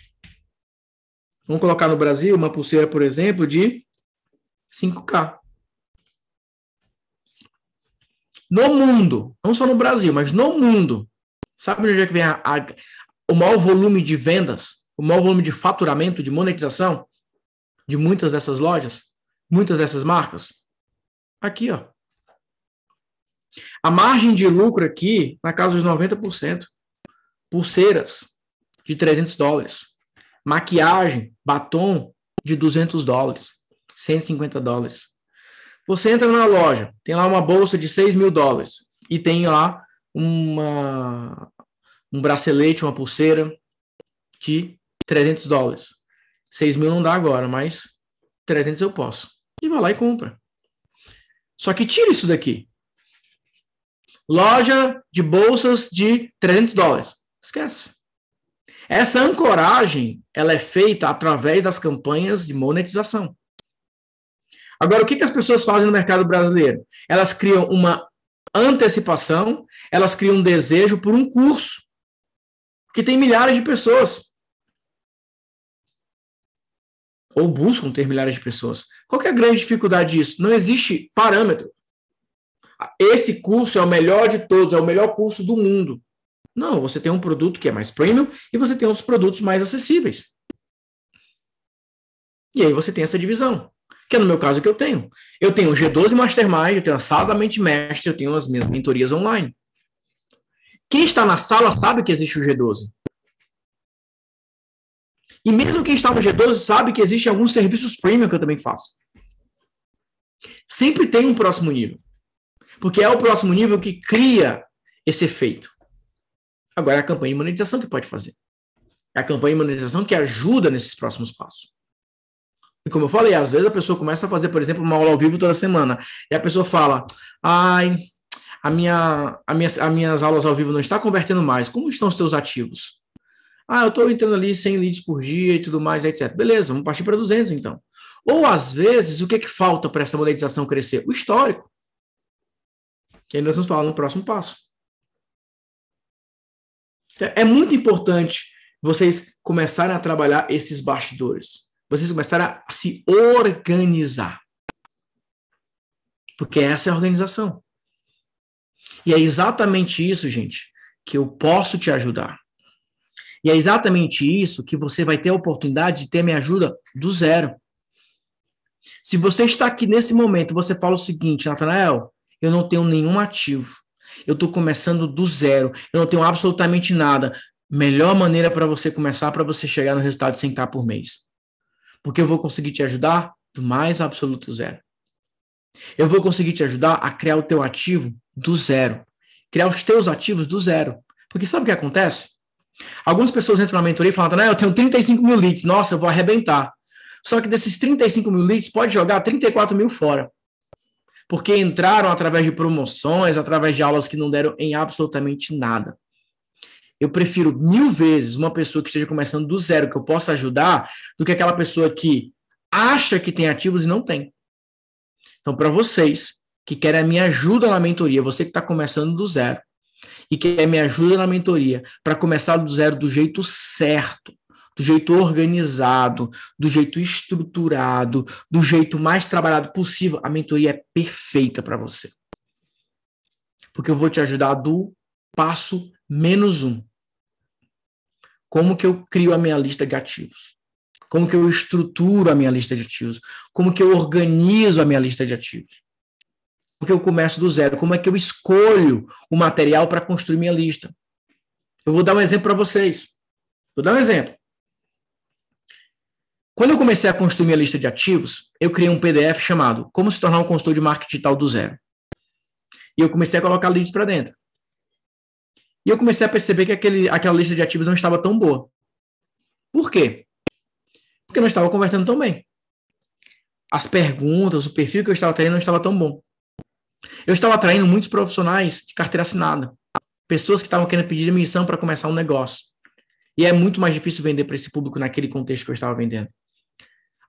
Vamos 1.46 1.60
colocar 1.60 1.88
no 1.88 1.96
Brasil 1.96 2.34
uma 2.34 2.52
pulseira, 2.52 2.86
por 2.86 3.02
exemplo, 3.02 3.46
de 3.46 3.86
5K. 4.70 5.38
No 8.50 8.74
mundo, 8.74 9.36
não 9.44 9.54
só 9.54 9.66
no 9.66 9.74
Brasil, 9.74 10.12
mas 10.12 10.32
no 10.32 10.58
mundo, 10.58 11.08
sabe 11.56 11.90
onde 11.90 12.00
é 12.00 12.06
que 12.06 12.12
vem 12.12 12.22
a, 12.22 12.42
a, 12.44 12.66
o 13.30 13.34
maior 13.34 13.58
volume 13.58 14.02
de 14.02 14.16
vendas, 14.16 14.86
o 14.96 15.02
maior 15.02 15.22
volume 15.22 15.42
de 15.42 15.50
faturamento, 15.50 16.22
de 16.22 16.30
monetização 16.30 17.06
de 17.86 17.96
muitas 17.96 18.32
dessas 18.32 18.58
lojas, 18.58 19.04
muitas 19.50 19.78
dessas 19.78 20.04
marcas? 20.04 20.62
Aqui, 21.40 21.70
ó. 21.70 21.86
A 23.82 23.90
margem 23.90 24.34
de 24.34 24.48
lucro 24.48 24.84
aqui, 24.84 25.38
na 25.42 25.52
casa 25.52 25.74
dos 25.74 25.84
90%. 25.84 26.66
Pulseiras 27.50 28.34
de 28.84 28.96
300 28.96 29.36
dólares 29.36 29.94
maquiagem, 30.44 31.34
batom 31.44 32.12
de 32.44 32.54
200 32.54 33.04
dólares, 33.04 33.54
150 33.96 34.60
dólares. 34.60 35.08
Você 35.88 36.10
entra 36.10 36.30
na 36.30 36.44
loja, 36.44 36.92
tem 37.02 37.14
lá 37.14 37.26
uma 37.26 37.40
bolsa 37.40 37.78
de 37.78 37.88
6 37.88 38.14
mil 38.14 38.30
dólares 38.30 38.86
e 39.08 39.18
tem 39.18 39.46
lá 39.46 39.82
uma, 40.14 41.50
um 42.12 42.20
bracelete, 42.20 42.84
uma 42.84 42.94
pulseira 42.94 43.56
de 44.40 44.78
300 45.06 45.46
dólares. 45.46 45.94
6 46.54 46.76
mil 46.76 46.90
não 46.90 47.02
dá 47.02 47.12
agora, 47.12 47.48
mas 47.48 47.98
300 48.46 48.80
eu 48.80 48.92
posso. 48.92 49.28
E 49.60 49.68
vai 49.68 49.80
lá 49.80 49.90
e 49.90 49.94
compra. 49.94 50.40
Só 51.58 51.74
que 51.74 51.84
tira 51.84 52.10
isso 52.10 52.28
daqui. 52.28 52.68
Loja 54.28 55.02
de 55.12 55.20
bolsas 55.20 55.88
de 55.90 56.32
300 56.38 56.72
dólares. 56.72 57.16
Esquece. 57.42 57.90
Essa 58.88 59.20
ancoragem, 59.20 60.22
ela 60.32 60.52
é 60.52 60.58
feita 60.58 61.08
através 61.08 61.60
das 61.60 61.78
campanhas 61.78 62.46
de 62.46 62.54
monetização. 62.54 63.36
Agora, 64.78 65.02
o 65.02 65.06
que, 65.06 65.16
que 65.16 65.24
as 65.24 65.30
pessoas 65.30 65.64
fazem 65.64 65.86
no 65.86 65.92
mercado 65.92 66.24
brasileiro? 66.24 66.86
Elas 67.08 67.32
criam 67.32 67.64
uma 67.64 68.08
antecipação, 68.54 69.66
elas 69.90 70.14
criam 70.14 70.36
um 70.36 70.42
desejo 70.42 71.00
por 71.00 71.14
um 71.14 71.28
curso, 71.28 71.82
que 72.94 73.02
tem 73.02 73.18
milhares 73.18 73.56
de 73.56 73.62
pessoas. 73.62 74.33
Ou 77.36 77.48
buscam 77.48 77.90
ter 77.90 78.06
milhares 78.06 78.34
de 78.34 78.40
pessoas. 78.40 78.84
Qual 79.08 79.20
é 79.22 79.28
a 79.28 79.32
grande 79.32 79.58
dificuldade 79.58 80.16
disso? 80.16 80.40
Não 80.40 80.52
existe 80.52 81.10
parâmetro. 81.14 81.70
Esse 82.98 83.40
curso 83.40 83.78
é 83.78 83.82
o 83.82 83.88
melhor 83.88 84.28
de 84.28 84.46
todos, 84.46 84.74
é 84.74 84.78
o 84.78 84.84
melhor 84.84 85.14
curso 85.14 85.44
do 85.44 85.56
mundo. 85.56 86.00
Não, 86.54 86.80
você 86.80 87.00
tem 87.00 87.10
um 87.10 87.20
produto 87.20 87.58
que 87.58 87.68
é 87.68 87.72
mais 87.72 87.90
premium 87.90 88.28
e 88.52 88.58
você 88.58 88.76
tem 88.76 88.86
outros 88.86 89.04
produtos 89.04 89.40
mais 89.40 89.62
acessíveis. 89.62 90.32
E 92.54 92.62
aí 92.62 92.72
você 92.72 92.92
tem 92.92 93.02
essa 93.02 93.18
divisão, 93.18 93.70
que 94.08 94.14
é 94.14 94.18
no 94.18 94.26
meu 94.26 94.38
caso 94.38 94.62
que 94.62 94.68
eu 94.68 94.74
tenho. 94.74 95.10
Eu 95.40 95.52
tenho 95.52 95.70
o 95.70 95.74
G12 95.74 96.14
Mastermind, 96.14 96.76
eu 96.76 96.82
tenho 96.82 96.96
a 96.96 97.00
sala 97.00 97.26
da 97.26 97.34
mente 97.34 97.60
mestre, 97.60 98.10
eu 98.10 98.16
tenho 98.16 98.32
as 98.34 98.48
minhas 98.48 98.68
mentorias 98.68 99.10
online. 99.10 99.54
Quem 100.88 101.04
está 101.04 101.26
na 101.26 101.36
sala 101.36 101.72
sabe 101.72 102.04
que 102.04 102.12
existe 102.12 102.38
o 102.38 102.42
G12. 102.42 102.92
E 105.44 105.52
mesmo 105.52 105.84
quem 105.84 105.94
está 105.94 106.12
no 106.12 106.20
G12 106.20 106.54
sabe 106.54 106.92
que 106.92 107.02
existem 107.02 107.30
alguns 107.30 107.52
serviços 107.52 107.96
premium 107.96 108.28
que 108.28 108.34
eu 108.34 108.40
também 108.40 108.58
faço. 108.58 108.94
Sempre 110.66 111.06
tem 111.06 111.26
um 111.26 111.34
próximo 111.34 111.70
nível. 111.70 111.98
Porque 112.80 113.02
é 113.02 113.08
o 113.08 113.18
próximo 113.18 113.52
nível 113.52 113.78
que 113.78 114.00
cria 114.00 114.64
esse 115.06 115.26
efeito. 115.26 115.70
Agora 116.74 116.96
é 116.96 117.00
a 117.00 117.04
campanha 117.04 117.32
de 117.32 117.38
monetização 117.38 117.80
que 117.80 117.86
pode 117.86 118.06
fazer. 118.06 118.34
É 119.14 119.20
a 119.20 119.24
campanha 119.24 119.54
de 119.54 119.62
monetização 119.62 120.04
que 120.04 120.14
ajuda 120.14 120.70
nesses 120.70 120.94
próximos 120.94 121.30
passos. 121.30 121.72
E 122.86 122.90
como 122.90 123.04
eu 123.04 123.08
falei, 123.08 123.34
às 123.34 123.52
vezes 123.52 123.66
a 123.66 123.70
pessoa 123.70 123.98
começa 123.98 124.26
a 124.26 124.28
fazer, 124.28 124.48
por 124.48 124.60
exemplo, 124.60 124.82
uma 124.82 124.96
aula 124.96 125.12
ao 125.12 125.18
vivo 125.18 125.38
toda 125.38 125.54
semana. 125.54 125.98
E 126.30 126.34
a 126.34 126.40
pessoa 126.40 126.64
fala: 126.64 127.06
ai, 127.42 127.96
a 128.62 128.70
minha, 128.70 129.38
a 129.46 129.54
minha, 129.54 129.66
as 129.66 129.92
minhas 129.92 130.22
aulas 130.22 130.44
ao 130.44 130.54
vivo 130.54 130.72
não 130.72 130.80
está 130.80 130.98
convertendo 130.98 131.42
mais. 131.42 131.68
Como 131.68 131.88
estão 131.88 132.08
os 132.08 132.14
teus 132.14 132.34
ativos? 132.34 132.98
Ah, 133.66 133.84
eu 133.84 133.88
estou 133.88 134.10
entrando 134.10 134.34
ali 134.34 134.54
100 134.54 134.76
leads 134.78 135.04
por 135.04 135.20
dia 135.22 135.54
e 135.54 135.62
tudo 135.62 135.80
mais, 135.80 136.04
etc. 136.04 136.34
Beleza, 136.34 136.72
vamos 136.72 136.84
partir 136.84 137.02
para 137.02 137.16
200 137.16 137.52
então. 137.52 137.82
Ou 138.26 138.46
às 138.46 138.72
vezes, 138.72 139.20
o 139.20 139.28
que, 139.28 139.38
que 139.38 139.48
falta 139.48 139.88
para 139.88 140.02
essa 140.02 140.16
monetização 140.16 140.66
crescer? 140.66 141.04
O 141.06 141.12
histórico. 141.12 141.70
Que 143.28 143.40
nós 143.40 143.56
vamos 143.56 143.68
falar 143.68 143.82
no 143.82 143.94
próximo 143.94 144.24
passo. 144.24 144.56
É 147.18 147.44
muito 147.44 147.74
importante 147.74 148.52
vocês 148.82 149.34
começarem 149.42 149.94
a 149.94 150.00
trabalhar 150.00 150.50
esses 150.50 150.80
bastidores. 150.80 151.68
Vocês 151.88 152.10
começarem 152.10 152.46
a 152.46 152.64
se 152.70 153.04
organizar. 153.06 154.40
Porque 156.36 156.60
essa 156.60 156.90
é 156.90 156.92
a 156.92 156.96
organização. 156.96 157.62
E 159.06 159.12
é 159.12 159.18
exatamente 159.18 160.08
isso, 160.08 160.28
gente, 160.28 160.72
que 161.04 161.16
eu 161.16 161.26
posso 161.26 161.78
te 161.78 161.90
ajudar. 161.90 162.43
E 163.44 163.50
é 163.50 163.56
exatamente 163.56 164.24
isso 164.24 164.64
que 164.64 164.76
você 164.76 165.04
vai 165.04 165.18
ter 165.18 165.28
a 165.28 165.34
oportunidade 165.34 166.04
de 166.04 166.10
ter 166.10 166.22
minha 166.22 166.38
ajuda 166.38 166.74
do 166.94 167.10
zero. 167.10 167.54
Se 169.02 169.18
você 169.18 169.44
está 169.44 169.66
aqui 169.66 169.86
nesse 169.86 170.14
momento, 170.14 170.54
você 170.54 170.74
fala 170.74 170.94
o 170.94 170.98
seguinte, 170.98 171.46
Natanael, 171.46 172.12
eu 172.40 172.50
não 172.50 172.66
tenho 172.66 172.84
nenhum 172.84 173.20
ativo. 173.20 173.76
Eu 174.26 174.34
estou 174.34 174.50
começando 174.50 175.06
do 175.06 175.26
zero. 175.26 175.72
Eu 175.92 176.00
não 176.00 176.06
tenho 176.06 176.22
absolutamente 176.22 176.94
nada. 176.94 177.32
Melhor 177.70 178.14
maneira 178.14 178.50
para 178.50 178.66
você 178.66 178.90
começar, 178.90 179.30
para 179.30 179.44
você 179.44 179.66
chegar 179.66 179.94
no 179.94 180.00
resultado 180.00 180.32
de 180.32 180.38
100k 180.38 180.70
por 180.70 180.86
mês. 180.86 181.24
Porque 182.02 182.20
eu 182.20 182.26
vou 182.26 182.38
conseguir 182.38 182.72
te 182.72 182.82
ajudar 182.82 183.32
do 183.54 183.62
mais 183.62 184.00
absoluto 184.00 184.52
zero. 184.52 184.78
Eu 185.98 186.08
vou 186.08 186.22
conseguir 186.22 186.52
te 186.52 186.62
ajudar 186.62 186.94
a 186.94 187.10
criar 187.10 187.36
o 187.36 187.42
teu 187.42 187.62
ativo 187.62 188.14
do 188.36 188.56
zero. 188.56 189.04
Criar 189.50 189.68
os 189.68 189.82
teus 189.82 190.08
ativos 190.08 190.46
do 190.46 190.60
zero. 190.60 190.96
Porque 191.28 191.46
sabe 191.46 191.64
o 191.64 191.66
que 191.66 191.72
acontece? 191.72 192.33
Algumas 193.04 193.30
pessoas 193.30 193.60
entram 193.60 193.78
na 193.80 193.84
mentoria 193.84 194.10
e 194.10 194.14
falam, 194.14 194.36
né, 194.36 194.48
eu 194.48 194.54
tenho 194.54 194.72
35 194.72 195.22
mil 195.22 195.36
leads, 195.36 195.64
nossa, 195.64 195.94
eu 195.94 195.98
vou 195.98 196.08
arrebentar. 196.08 196.72
Só 197.24 197.40
que 197.40 197.48
desses 197.48 197.78
35 197.78 198.30
mil 198.30 198.42
leads, 198.42 198.70
pode 198.70 198.92
jogar 198.92 199.20
34 199.20 199.76
mil 199.76 199.88
fora. 199.88 200.30
Porque 201.28 201.56
entraram 201.56 202.10
através 202.10 202.44
de 202.44 202.52
promoções, 202.52 203.36
através 203.36 203.74
de 203.74 203.82
aulas 203.82 204.08
que 204.08 204.16
não 204.16 204.30
deram 204.30 204.54
em 204.58 204.74
absolutamente 204.74 205.56
nada. 205.56 205.96
Eu 207.00 207.10
prefiro 207.10 207.56
mil 207.58 207.90
vezes 207.90 208.36
uma 208.36 208.52
pessoa 208.52 208.82
que 208.82 208.88
esteja 208.88 209.06
começando 209.06 209.46
do 209.46 209.58
zero, 209.58 209.90
que 209.90 209.96
eu 209.96 210.04
possa 210.04 210.32
ajudar, 210.32 210.90
do 211.18 211.24
que 211.24 211.32
aquela 211.32 211.52
pessoa 211.52 211.90
que 211.90 212.32
acha 212.70 213.18
que 213.18 213.32
tem 213.32 213.48
ativos 213.48 213.84
e 213.84 213.86
não 213.86 214.02
tem. 214.02 214.32
Então, 215.40 215.56
para 215.56 215.70
vocês 215.70 216.40
que 216.64 216.76
querem 216.76 217.00
a 217.00 217.04
minha 217.04 217.24
ajuda 217.24 217.68
na 217.68 217.80
mentoria, 217.80 218.22
você 218.22 218.44
que 218.44 218.50
está 218.50 218.60
começando 218.60 219.16
do 219.16 219.26
zero 219.26 219.60
e 220.30 220.36
quer 220.36 220.66
me 220.66 220.78
ajuda 220.78 221.16
na 221.16 221.26
mentoria 221.26 221.82
para 222.02 222.14
começar 222.14 222.56
do 222.56 222.72
zero 222.72 222.96
do 222.96 223.08
jeito 223.08 223.42
certo, 223.42 224.34
do 224.76 224.82
jeito 224.82 225.14
organizado, 225.14 226.30
do 226.58 226.68
jeito 226.68 226.98
estruturado, 226.98 228.24
do 228.50 228.62
jeito 228.62 228.98
mais 228.98 229.24
trabalhado 229.24 229.72
possível, 229.72 230.20
a 230.22 230.28
mentoria 230.28 230.70
é 230.70 230.82
perfeita 230.92 231.62
para 231.62 231.76
você. 231.76 232.10
Porque 233.72 233.90
eu 233.90 233.96
vou 233.96 234.10
te 234.10 234.20
ajudar 234.20 234.54
do 234.54 234.92
passo 235.36 235.92
menos 236.08 236.62
um. 236.62 236.82
Como 238.48 238.76
que 238.76 238.86
eu 238.86 239.04
crio 239.06 239.34
a 239.34 239.38
minha 239.38 239.58
lista 239.58 239.86
de 239.86 239.96
ativos? 239.96 240.54
Como 241.08 241.28
que 241.28 241.36
eu 241.36 241.48
estruturo 241.48 242.30
a 242.30 242.34
minha 242.34 242.50
lista 242.50 242.74
de 242.74 242.82
ativos? 242.82 243.20
Como 243.52 243.72
que 243.72 243.82
eu 243.82 243.96
organizo 243.96 244.80
a 244.80 244.84
minha 244.84 244.98
lista 244.98 245.24
de 245.24 245.34
ativos? 245.34 245.83
Como 246.84 246.86
que 246.86 246.92
eu 246.92 247.00
começo 247.00 247.40
do 247.40 247.48
zero? 247.48 247.78
Como 247.78 247.94
é 247.94 247.98
que 247.98 248.06
eu 248.06 248.14
escolho 248.14 249.06
o 249.30 249.36
material 249.36 249.88
para 249.88 250.02
construir 250.02 250.36
minha 250.36 250.52
lista? 250.52 250.94
Eu 251.86 251.94
vou 251.94 252.02
dar 252.02 252.14
um 252.14 252.20
exemplo 252.20 252.42
para 252.42 252.52
vocês. 252.52 253.16
Vou 253.74 253.82
dar 253.82 253.94
um 253.94 253.98
exemplo. 253.98 254.34
Quando 256.54 256.72
eu 256.72 256.78
comecei 256.78 257.08
a 257.08 257.14
construir 257.14 257.46
minha 257.46 257.56
lista 257.56 257.78
de 257.78 257.86
ativos, 257.86 258.52
eu 258.60 258.70
criei 258.70 258.90
um 258.90 259.00
PDF 259.00 259.40
chamado 259.40 259.88
Como 259.94 260.12
se 260.12 260.20
tornar 260.20 260.40
um 260.40 260.44
consultor 260.44 260.74
de 260.74 260.80
marketing 260.80 261.10
digital 261.10 261.34
do 261.34 261.48
zero. 261.48 261.78
E 262.98 263.02
eu 263.02 263.08
comecei 263.08 263.38
a 263.38 263.42
colocar 263.42 263.70
leads 263.70 263.90
para 263.90 264.04
dentro. 264.04 264.36
E 265.86 265.90
eu 265.90 265.96
comecei 265.96 266.26
a 266.26 266.30
perceber 266.30 266.66
que 266.66 266.72
aquele, 266.72 267.08
aquela 267.08 267.36
lista 267.36 267.54
de 267.54 267.62
ativos 267.62 267.86
não 267.86 267.94
estava 267.94 268.20
tão 268.20 268.38
boa. 268.38 268.68
Por 269.72 269.90
quê? 269.90 270.26
Porque 271.26 271.40
não 271.40 271.48
estava 271.48 271.70
convertendo 271.70 272.04
tão 272.04 272.18
bem. 272.18 272.46
As 273.72 273.86
perguntas, 273.86 274.66
o 274.66 274.74
perfil 274.74 275.02
que 275.02 275.08
eu 275.08 275.14
estava 275.14 275.32
tendo 275.32 275.52
não 275.52 275.58
estava 275.58 275.80
tão 275.80 275.96
bom. 275.96 276.22
Eu 277.26 277.34
estava 277.34 277.54
atraindo 277.54 277.86
muitos 277.86 278.08
profissionais 278.08 278.82
de 278.86 278.94
carteira 278.94 279.22
assinada. 279.22 279.72
Pessoas 280.28 280.60
que 280.60 280.66
estavam 280.66 280.86
querendo 280.86 281.08
pedir 281.08 281.26
demissão 281.26 281.66
para 281.66 281.76
começar 281.76 282.08
um 282.08 282.14
negócio. 282.14 282.64
E 283.36 283.44
é 283.44 283.52
muito 283.52 283.80
mais 283.80 283.94
difícil 283.94 284.22
vender 284.22 284.44
para 284.44 284.54
esse 284.54 284.70
público 284.70 284.98
naquele 284.98 285.28
contexto 285.28 285.64
que 285.64 285.70
eu 285.70 285.74
estava 285.74 285.94
vendendo. 285.94 286.28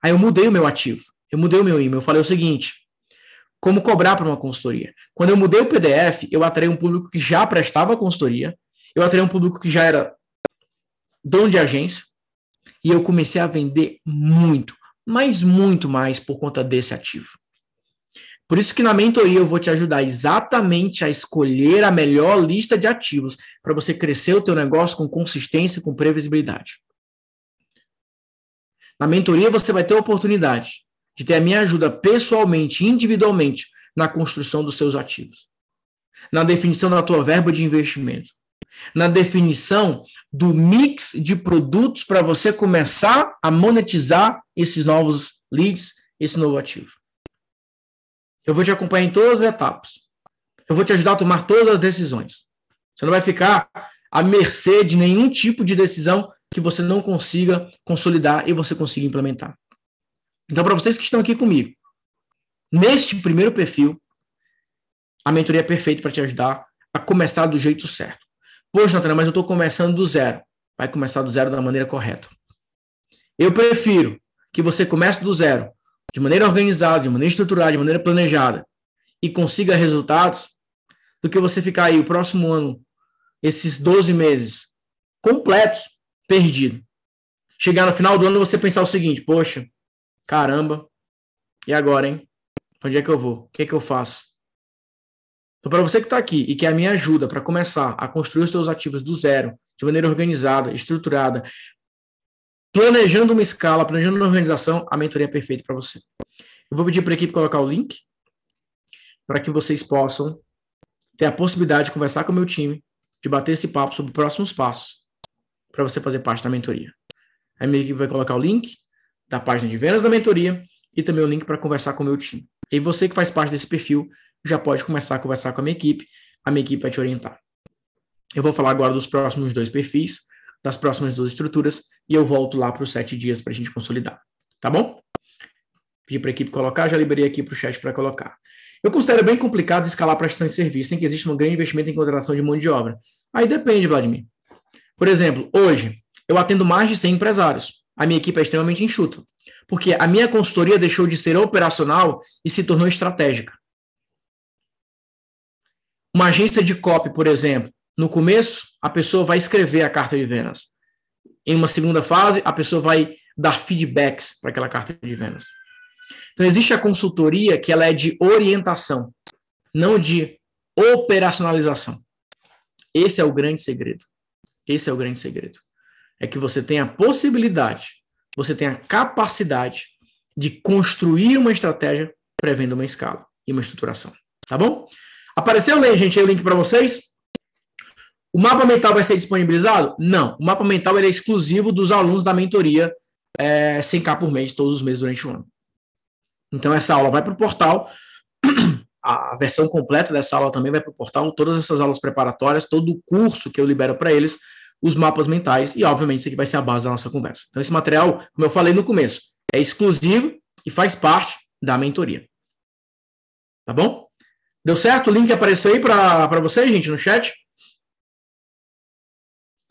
Aí 0.04 0.12
eu 0.12 0.20
mudei 0.20 0.48
o 0.48 0.52
meu 0.52 0.68
ativo, 0.68 1.04
eu 1.32 1.40
mudei 1.40 1.60
o 1.60 1.64
meu 1.64 1.82
e-mail. 1.82 1.98
Eu 1.98 2.02
falei 2.02 2.22
o 2.22 2.26
seguinte: 2.26 2.74
como 3.60 3.82
cobrar 3.82 4.16
para 4.16 4.26
uma 4.26 4.38
consultoria? 4.38 4.94
Quando 5.14 5.32
eu 5.32 5.38
mudei 5.38 5.60
o 5.60 5.66
PDF, 5.66 6.28
eu 6.32 6.44
atraí 6.44 6.68
um 6.68 6.76
público 6.76 7.10
que 7.10 7.20
já 7.20 7.46
prestava 7.48 7.98
consultoria, 7.98 8.56
eu 8.96 9.04
atraí 9.04 9.22
um 9.22 9.28
público 9.28 9.60
que 9.60 9.70
já 9.70 9.84
era 9.84 10.14
dono 11.24 11.50
de 11.50 11.58
agência, 11.58 12.04
e 12.84 12.92
eu 12.92 13.02
comecei 13.02 13.42
a 13.42 13.48
vender 13.48 13.98
muito, 14.06 14.76
mas 15.04 15.42
muito 15.42 15.90
mais 15.90 16.20
por 16.20 16.38
conta 16.38 16.64
desse 16.64 16.94
ativo. 16.94 17.30
Por 18.48 18.60
isso 18.60 18.76
que 18.76 18.84
na 18.84 18.93
mentoria 18.93 19.39
eu 19.39 19.48
vou 19.48 19.58
te 19.58 19.70
ajudar 19.70 20.04
exatamente 20.04 21.04
a 21.04 21.10
escolher 21.10 21.84
a 21.84 21.91
melhor 21.91 22.39
lista 22.39 22.78
de 22.78 22.86
ativos 22.86 23.36
para 23.64 23.74
você 23.74 23.93
crescer 23.93 24.36
o 24.36 24.41
teu 24.41 24.54
negócio 24.54 24.96
com 24.98 25.08
consistência, 25.08 25.82
com 25.82 25.96
previsibilidade. 25.96 26.80
Na 29.00 29.08
mentoria 29.08 29.50
você 29.50 29.74
vai 29.74 29.84
ter 29.84 29.96
a 29.96 30.00
oportunidade 30.00 30.86
de 31.18 31.24
ter 31.24 31.36
a 31.36 31.41
minha 31.41 31.62
ajuda 31.62 31.89
pessoalmente, 31.89 32.86
individualmente, 32.86 33.68
na 33.96 34.08
construção 34.08 34.64
dos 34.64 34.76
seus 34.76 34.93
ativos, 34.93 35.48
na 36.32 36.43
definição 36.43 36.89
da 36.89 37.02
tua 37.02 37.24
verba 37.24 37.52
de 37.52 37.64
investimento, 37.64 38.34
na 38.93 39.08
definição 39.08 40.04
do 40.32 40.54
mix 40.54 41.12
de 41.16 41.36
produtos 41.36 42.04
para 42.04 42.22
você 42.22 42.52
começar 42.52 43.34
a 43.41 43.50
monetizar 43.50 44.41
esses 44.56 44.86
novos 44.86 45.36
leads, 45.52 45.93
esse 46.20 46.38
novo 46.38 46.58
ativo. 46.58 46.91
Eu 48.46 48.54
vou 48.54 48.64
te 48.64 48.72
acompanhar 48.72 49.06
em 49.06 49.12
todas 49.12 49.41
as 49.41 49.54
etapas. 49.54 50.02
Eu 50.68 50.76
vou 50.76 50.86
te 50.86 50.93
ajudar 50.93 51.14
a 51.14 51.16
tomar 51.16 51.48
todas 51.48 51.76
as 51.76 51.80
decisões. 51.80 52.48
Você 52.96 53.06
não 53.06 53.12
vai 53.12 53.22
ficar 53.22 53.70
à 54.12 54.24
mercê 54.24 54.84
de 54.84 54.96
nenhum 54.96 55.30
tipo 55.30 55.64
de 55.64 55.76
decisão 55.76 56.32
que 56.52 56.62
você 56.62 56.82
não 56.82 57.02
consiga 57.02 57.70
consolidar 57.84 58.48
e 58.48 58.54
você 58.54 58.74
consiga 58.74 59.06
implementar. 59.06 59.58
Então, 60.50 60.64
para 60.64 60.74
vocês 60.74 60.98
que 60.98 61.04
estão 61.04 61.20
aqui 61.20 61.36
comigo, 61.36 61.76
neste 62.72 63.16
primeiro 63.18 63.52
perfil, 63.52 64.02
a 65.24 65.32
mentoria 65.32 65.62
é 65.62 65.64
perfeita 65.64 66.02
para 66.02 66.12
te 66.12 66.22
ajudar 66.22 66.66
a 66.93 67.00
começar 67.00 67.48
do 67.48 67.58
jeito 67.58 67.88
certo. 67.88 68.26
Poxa, 68.72 68.96
Natana, 68.96 69.16
mas 69.16 69.26
eu 69.26 69.32
estou 69.32 69.43
começando 69.43 69.96
do 69.96 70.06
zero. 70.06 70.41
Vai 70.78 70.88
começar 70.88 71.22
do 71.22 71.32
zero 71.32 71.50
da 71.50 71.62
maneira 71.62 71.88
correta. 71.88 72.28
Eu 73.38 73.52
prefiro 73.54 74.20
que 74.54 74.62
você 74.62 74.86
comece 74.86 75.24
do 75.24 75.34
zero, 75.34 75.72
de 76.16 76.22
maneira 76.22 76.47
organizada, 76.47 77.03
de 77.03 77.09
maneira 77.09 77.30
estruturada, 77.30 77.74
de 77.74 77.78
maneira 77.78 77.99
planejada, 77.99 78.66
e 79.22 79.30
consiga 79.30 79.76
resultados, 79.76 80.47
do 81.22 81.30
que 81.30 81.38
você 81.38 81.61
ficar 81.61 81.86
aí 81.86 81.99
o 81.99 82.05
próximo 82.05 82.53
ano, 82.53 82.82
esses 83.43 83.78
12 83.78 84.13
meses, 84.13 84.70
completos, 85.22 85.82
perdido. 86.26 86.82
Chegar 87.59 87.86
no 87.86 87.91
final 87.91 88.18
do 88.18 88.28
ano 88.28 88.39
você 88.39 88.57
pensar 88.57 88.82
o 88.82 88.88
seguinte: 88.88 89.24
poxa, 89.24 89.68
caramba, 90.26 90.88
e 91.68 91.74
agora, 91.74 92.07
hein? 92.07 92.30
Onde 92.82 92.95
é 92.95 93.01
que 93.01 93.09
eu 93.09 93.20
vou? 93.20 93.34
O 93.34 93.49
que 93.49 93.63
é 93.63 93.66
que 93.66 93.74
eu 93.74 93.82
faço? 93.82 94.24
Então, 95.59 95.70
para 95.70 95.82
você 95.82 95.99
que 95.99 96.05
está 96.05 96.18
aqui 96.18 96.45
e 96.47 96.55
que 96.55 96.66
é 96.66 96.70
a 96.70 96.74
minha 96.74 96.91
ajuda 96.91 97.28
para 97.28 97.41
começar 97.41 97.89
a 97.97 98.07
construir 98.07 98.43
os 98.43 98.51
seus 98.51 98.70
ativos 98.70 99.03
do 99.03 99.18
zero, 99.18 99.53
de 99.78 99.84
maneira 99.84 100.07
organizada, 100.07 100.72
estruturada, 100.72 101.43
planejando 102.76 103.32
uma 103.32 103.42
escala, 103.42 103.86
planejando 103.86 104.18
uma 104.18 104.26
organização, 104.26 104.86
a 104.92 104.98
mentoria 104.98 105.28
é 105.28 105.32
perfeita 105.32 105.64
para 105.66 105.74
você. 105.74 105.98
Eu 106.70 106.76
vou 106.76 106.86
pedir 106.86 107.02
para 107.02 107.14
a 107.14 107.16
equipe 107.16 107.32
colocar 107.32 107.62
o 107.62 107.70
link 107.70 108.00
para 109.26 109.40
que 109.40 109.50
vocês 109.50 109.82
possam 109.82 110.38
ter 111.18 111.24
a 111.24 111.32
possibilidade 111.32 111.86
de 111.86 111.94
conversar 111.94 112.26
com 112.26 112.34
o 112.34 112.36
meu 112.36 112.46
time, 112.46 112.84
de 113.24 113.30
bater 113.30 113.54
esse 113.54 113.70
papo 113.70 113.96
sobre 113.96 114.12
próximos 114.12 114.52
passos 114.52 115.06
para 115.72 115.84
você 115.84 116.02
fazer 116.02 116.20
parte 116.20 116.44
da 116.44 116.50
mentoria. 116.50 116.92
A 117.58 117.66
minha 117.66 117.82
equipe 117.82 117.98
vai 117.98 118.10
colocar 118.10 118.36
o 118.36 118.40
link 118.40 118.76
da 119.30 119.40
página 119.40 119.72
de 119.72 119.78
vendas 119.78 120.04
da 120.04 120.10
mentoria 120.10 120.62
e 120.94 121.02
também 121.02 121.24
o 121.24 121.28
link 121.28 121.46
para 121.46 121.58
conversar 121.58 121.94
com 121.94 122.04
o 122.04 122.06
meu 122.06 122.18
time. 122.18 122.46
E 122.70 122.78
você 122.78 123.08
que 123.08 123.16
faz 123.16 123.32
parte 123.32 123.52
desse 123.52 123.68
perfil 123.68 124.10
já 124.44 124.60
pode 124.60 124.84
começar 124.84 125.16
a 125.16 125.20
conversar 125.20 125.54
com 125.54 125.62
a 125.62 125.64
minha 125.64 125.78
equipe, 125.78 126.06
a 126.44 126.52
minha 126.52 126.62
equipe 126.62 126.82
vai 126.82 126.92
te 126.92 127.00
orientar. 127.00 127.40
Eu 128.36 128.44
vou 128.44 128.52
falar 128.52 128.72
agora 128.72 128.92
dos 128.92 129.08
próximos 129.08 129.54
dois 129.54 129.70
perfis, 129.70 130.25
das 130.66 130.76
próximas 130.76 131.13
duas 131.13 131.30
estruturas, 131.30 131.84
e 132.09 132.16
eu 132.16 132.26
volto 132.26 132.57
lá 132.57 132.72
para 132.72 132.82
os 132.82 132.91
sete 132.91 133.16
dias 133.16 133.39
para 133.39 133.53
a 133.53 133.55
gente 133.55 133.72
consolidar. 133.72 134.20
Tá 134.59 134.68
bom? 134.68 134.99
Pedi 136.07 136.20
para 136.20 136.32
a 136.32 136.34
equipe 136.34 136.49
colocar, 136.49 136.88
já 136.88 136.97
liberei 136.97 137.24
aqui 137.24 137.43
para 137.43 137.53
o 137.53 137.55
chat 137.55 137.80
para 137.80 137.93
colocar. 137.93 138.36
Eu 138.84 138.89
considero 138.89 139.24
bem 139.24 139.38
complicado 139.38 139.86
escalar 139.86 140.18
prestação 140.18 140.47
de 140.47 140.53
serviço 140.53 140.89
sem 140.89 140.97
que 140.97 141.05
exista 141.05 141.32
um 141.32 141.38
grande 141.38 141.53
investimento 141.53 141.91
em 141.91 141.93
contratação 141.93 142.36
de 142.36 142.41
mão 142.41 142.57
de 142.57 142.68
obra. 142.68 142.97
Aí 143.32 143.47
depende, 143.47 143.86
Vladimir. 143.86 144.26
Por 144.97 145.07
exemplo, 145.07 145.49
hoje 145.53 145.99
eu 146.28 146.36
atendo 146.36 146.66
mais 146.66 146.89
de 146.89 146.97
100 146.97 147.13
empresários. 147.13 147.84
A 147.95 148.07
minha 148.07 148.18
equipe 148.18 148.39
é 148.39 148.41
extremamente 148.41 148.84
enxuta, 148.84 149.24
porque 149.68 149.93
a 149.93 150.07
minha 150.07 150.28
consultoria 150.28 150.80
deixou 150.80 151.05
de 151.05 151.16
ser 151.16 151.38
operacional 151.38 152.22
e 152.43 152.49
se 152.49 152.63
tornou 152.63 152.88
estratégica. 152.88 153.53
Uma 156.16 156.28
agência 156.28 156.63
de 156.63 156.74
copy, 156.74 157.13
por 157.13 157.28
exemplo, 157.28 157.72
no 157.95 158.09
começo 158.09 158.75
a 158.86 158.90
pessoa 158.92 159.26
vai 159.26 159.40
escrever 159.40 159.82
a 159.82 159.90
carta 159.90 160.16
de 160.16 160.28
vendas. 160.28 160.68
Em 161.44 161.56
uma 161.56 161.68
segunda 161.68 162.04
fase, 162.04 162.40
a 162.46 162.54
pessoa 162.54 162.80
vai 162.80 163.16
dar 163.36 163.60
feedbacks 163.60 164.40
para 164.40 164.52
aquela 164.52 164.70
carta 164.70 164.96
de 165.02 165.16
vendas. 165.16 165.48
Então 166.34 166.46
existe 166.46 166.72
a 166.72 166.78
consultoria 166.78 167.60
que 167.60 167.72
ela 167.72 167.88
é 167.88 167.94
de 167.94 168.16
orientação, 168.20 169.12
não 169.74 169.98
de 169.98 170.40
operacionalização. 170.78 172.00
Esse 172.94 173.20
é 173.20 173.24
o 173.24 173.34
grande 173.34 173.60
segredo. 173.60 174.06
Esse 174.68 174.88
é 174.88 174.94
o 174.94 174.98
grande 174.98 175.18
segredo. 175.18 175.58
É 176.22 176.28
que 176.28 176.38
você 176.38 176.62
tem 176.62 176.80
a 176.80 176.86
possibilidade, 176.86 178.04
você 178.38 178.54
tem 178.54 178.68
a 178.68 178.76
capacidade 178.76 179.88
de 180.38 180.52
construir 180.62 181.40
uma 181.40 181.52
estratégia 181.52 182.14
prevendo 182.40 182.74
uma 182.74 182.86
escala 182.86 183.26
e 183.48 183.52
uma 183.52 183.62
estruturação. 183.62 184.14
Tá 184.48 184.60
bom? 184.60 184.86
Apareceu, 185.36 185.80
né, 185.80 185.98
gente, 185.98 186.20
aí 186.20 186.26
o 186.26 186.28
link 186.28 186.44
para 186.44 186.54
vocês? 186.54 187.14
O 188.36 188.38
mapa 188.38 188.66
mental 188.66 188.94
vai 188.94 189.02
ser 189.02 189.16
disponibilizado? 189.16 189.96
Não. 189.98 190.36
O 190.38 190.46
mapa 190.46 190.62
mental 190.62 191.00
é 191.00 191.06
exclusivo 191.08 191.72
dos 191.72 191.90
alunos 191.90 192.22
da 192.22 192.34
mentoria 192.34 192.94
é, 193.40 193.80
100k 193.80 194.20
por 194.20 194.30
mês, 194.30 194.52
todos 194.52 194.76
os 194.76 194.82
meses 194.82 195.00
durante 195.00 195.26
o 195.26 195.30
ano. 195.30 195.48
Então, 196.54 196.74
essa 196.74 196.94
aula 196.94 197.10
vai 197.10 197.24
para 197.24 197.32
o 197.32 197.38
portal. 197.38 197.90
A 199.02 199.38
versão 199.40 199.70
completa 199.70 200.12
dessa 200.12 200.36
aula 200.36 200.52
também 200.52 200.70
vai 200.70 200.82
para 200.82 200.92
o 200.92 200.94
portal. 200.94 201.32
Todas 201.32 201.58
essas 201.58 201.80
aulas 201.80 201.98
preparatórias, 201.98 202.68
todo 202.68 202.92
o 202.92 203.02
curso 203.06 203.50
que 203.50 203.62
eu 203.62 203.66
libero 203.66 203.96
para 203.96 204.12
eles, 204.12 204.38
os 204.82 204.96
mapas 204.96 205.28
mentais, 205.28 205.74
e 205.74 205.86
obviamente 205.86 206.20
isso 206.20 206.28
aqui 206.28 206.36
vai 206.36 206.46
ser 206.46 206.58
a 206.58 206.62
base 206.62 206.84
da 206.84 206.92
nossa 206.92 207.10
conversa. 207.10 207.46
Então, 207.50 207.62
esse 207.62 207.72
material, 207.72 208.22
como 208.34 208.46
eu 208.46 208.50
falei 208.50 208.74
no 208.74 208.84
começo, 208.84 209.22
é 209.54 209.62
exclusivo 209.62 210.38
e 210.66 210.70
faz 210.70 210.94
parte 210.94 211.38
da 211.64 211.78
mentoria. 211.78 212.28
Tá 213.66 213.72
bom? 213.72 214.08
Deu 214.66 214.76
certo? 214.76 215.10
O 215.10 215.14
link 215.14 215.32
apareceu 215.32 215.74
aí 215.74 215.80
para 215.80 216.42
vocês, 216.42 216.70
gente, 216.70 216.90
no 216.90 216.98
chat? 216.98 217.34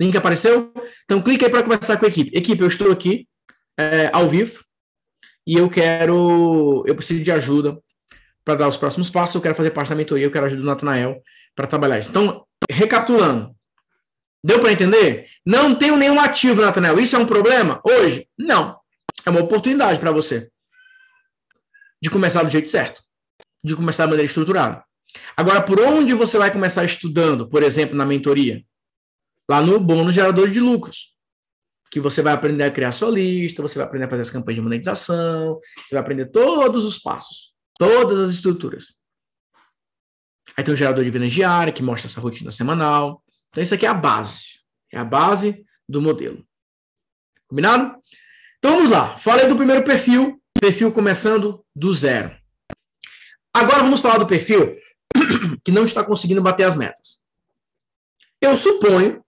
Link 0.01 0.17
apareceu? 0.17 0.73
Então, 1.05 1.23
clique 1.23 1.45
aí 1.45 1.51
para 1.51 1.63
conversar 1.63 1.97
com 1.97 2.05
a 2.05 2.09
equipe. 2.09 2.37
Equipe, 2.37 2.61
eu 2.61 2.69
estou 2.69 2.91
aqui 2.91 3.29
é, 3.79 4.11
ao 4.13 4.29
vivo 4.29 4.65
e 5.47 5.57
eu 5.57 5.69
quero, 5.71 6.85
eu 6.87 6.95
preciso 6.95 7.23
de 7.23 7.31
ajuda 7.31 7.79
para 8.45 8.55
dar 8.57 8.69
os 8.69 8.77
próximos 8.77 9.11
passos, 9.11 9.35
eu 9.35 9.41
quero 9.41 9.55
fazer 9.55 9.71
parte 9.71 9.89
da 9.89 9.95
mentoria, 9.95 10.27
eu 10.27 10.31
quero 10.31 10.47
ajuda 10.47 10.61
do 10.61 10.67
Natanael 10.67 11.23
para 11.55 11.67
trabalhar 11.67 11.99
isso. 11.99 12.11
Então, 12.11 12.45
recapitulando, 12.71 13.55
deu 14.45 14.61
para 14.61 14.73
entender? 14.73 15.27
Não 15.47 15.75
tenho 15.75 15.97
nenhum 15.97 16.21
ativo, 16.21 16.61
Natanael. 16.61 16.99
Isso 16.99 17.17
é 17.17 17.19
um 17.19 17.27
problema 17.27 17.81
hoje? 17.85 18.27
Não. 18.37 18.79
É 19.25 19.31
uma 19.31 19.41
oportunidade 19.41 19.99
para 20.01 20.11
você 20.11 20.51
de 22.03 22.11
começar 22.11 22.43
do 22.43 22.51
jeito 22.51 22.69
certo, 22.69 23.03
de 23.65 23.75
começar 23.75 24.05
da 24.05 24.11
maneira 24.11 24.27
estruturada. 24.27 24.85
Agora, 25.37 25.63
por 25.63 25.81
onde 25.81 26.13
você 26.13 26.37
vai 26.37 26.51
começar 26.51 26.85
estudando, 26.85 27.49
por 27.49 27.63
exemplo, 27.63 27.97
na 27.97 28.05
mentoria? 28.05 28.63
Lá 29.49 29.61
no 29.61 29.79
bônus 29.79 30.15
gerador 30.15 30.51
de 30.51 30.61
lucros 30.61 31.15
que 31.95 32.01
você 32.01 32.23
vai 32.23 32.33
aprender 32.33 32.65
a 32.65 32.73
criar 32.73 32.91
sua 32.91 33.09
lista, 33.09 33.63
você 33.63 33.79
vai 33.79 33.87
aprender 33.87 34.07
a 34.07 34.11
fazer 34.11 34.23
as 34.23 34.31
campanhas 34.31 34.57
de 34.57 34.63
monetização, 34.63 35.61
você 35.77 35.95
vai 35.95 36.01
aprender 36.01 36.27
todos 36.27 36.85
os 36.85 36.99
passos, 36.99 37.55
todas 37.79 38.19
as 38.19 38.31
estruturas. 38.33 38.97
Aí 40.57 40.65
tem 40.65 40.75
o 40.75 40.77
gerador 40.77 41.05
de 41.05 41.11
vendas 41.11 41.33
diária, 41.33 41.73
que 41.73 41.85
mostra 41.85 42.11
essa 42.11 42.21
rotina 42.21 42.51
semanal. 42.51 43.23
Então, 43.49 43.63
isso 43.63 43.75
aqui 43.75 43.87
é 43.87 43.89
a 43.89 43.95
base. 43.95 44.61
É 44.93 44.99
a 44.99 45.05
base 45.05 45.65
do 45.89 46.03
modelo. 46.03 46.45
Combinado? 47.47 47.97
Então, 48.59 48.77
vamos 48.77 48.91
lá. 48.91 49.17
Falei 49.17 49.47
do 49.47 49.55
primeiro 49.55 49.85
perfil, 49.85 50.43
perfil 50.61 50.91
começando 50.91 51.65
do 51.77 51.93
zero. 51.93 52.37
Agora, 53.53 53.85
vamos 53.85 54.01
falar 54.01 54.19
do 54.19 54.27
perfil 54.27 54.77
que 55.65 55.71
não 55.71 55.85
está 55.85 56.03
conseguindo 56.03 56.43
bater 56.43 56.65
as 56.65 56.75
metas. 56.75 57.23
Eu 58.41 58.57
suponho 58.57 59.24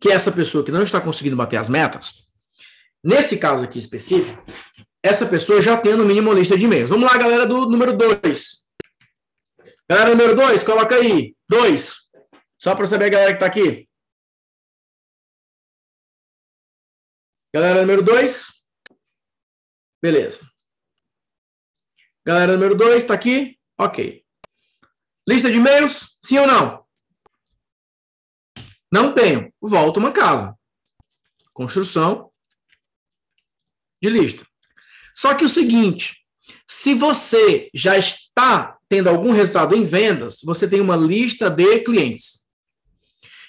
que 0.00 0.10
essa 0.10 0.30
pessoa 0.30 0.64
que 0.64 0.70
não 0.70 0.82
está 0.82 1.00
conseguindo 1.00 1.36
bater 1.36 1.56
as 1.56 1.68
metas, 1.68 2.26
nesse 3.02 3.38
caso 3.38 3.64
aqui 3.64 3.78
específico, 3.78 4.44
essa 5.02 5.26
pessoa 5.26 5.62
já 5.62 5.76
tem 5.80 5.96
no 5.96 6.04
mínimo 6.04 6.30
uma 6.30 6.38
lista 6.38 6.56
de 6.56 6.64
e-mails. 6.64 6.90
Vamos 6.90 7.10
lá, 7.10 7.16
galera 7.16 7.46
do 7.46 7.68
número 7.68 7.96
2. 7.96 8.66
Galera 9.88 10.10
número 10.10 10.36
2, 10.36 10.64
coloca 10.64 10.94
aí. 10.96 11.36
2. 11.48 11.96
Só 12.58 12.74
para 12.74 12.86
saber 12.86 13.06
a 13.06 13.08
galera 13.08 13.30
que 13.30 13.36
está 13.36 13.46
aqui. 13.46 13.88
Galera 17.54 17.80
número 17.80 18.02
2. 18.02 18.48
Beleza. 20.02 20.46
Galera 22.26 22.52
número 22.52 22.74
2, 22.74 23.02
está 23.02 23.14
aqui? 23.14 23.58
Ok. 23.78 24.24
Lista 25.26 25.50
de 25.50 25.56
e-mails? 25.56 26.18
Sim 26.22 26.38
ou 26.38 26.46
não? 26.46 26.77
Não 28.90 29.12
tenho. 29.12 29.52
Volto 29.60 29.98
uma 29.98 30.12
casa. 30.12 30.56
Construção 31.52 32.30
de 34.00 34.08
lista. 34.08 34.46
Só 35.14 35.34
que 35.34 35.44
o 35.44 35.48
seguinte, 35.48 36.16
se 36.66 36.94
você 36.94 37.68
já 37.74 37.98
está 37.98 38.78
tendo 38.88 39.08
algum 39.08 39.32
resultado 39.32 39.74
em 39.74 39.84
vendas, 39.84 40.38
você 40.44 40.68
tem 40.68 40.80
uma 40.80 40.96
lista 40.96 41.50
de 41.50 41.80
clientes. 41.80 42.46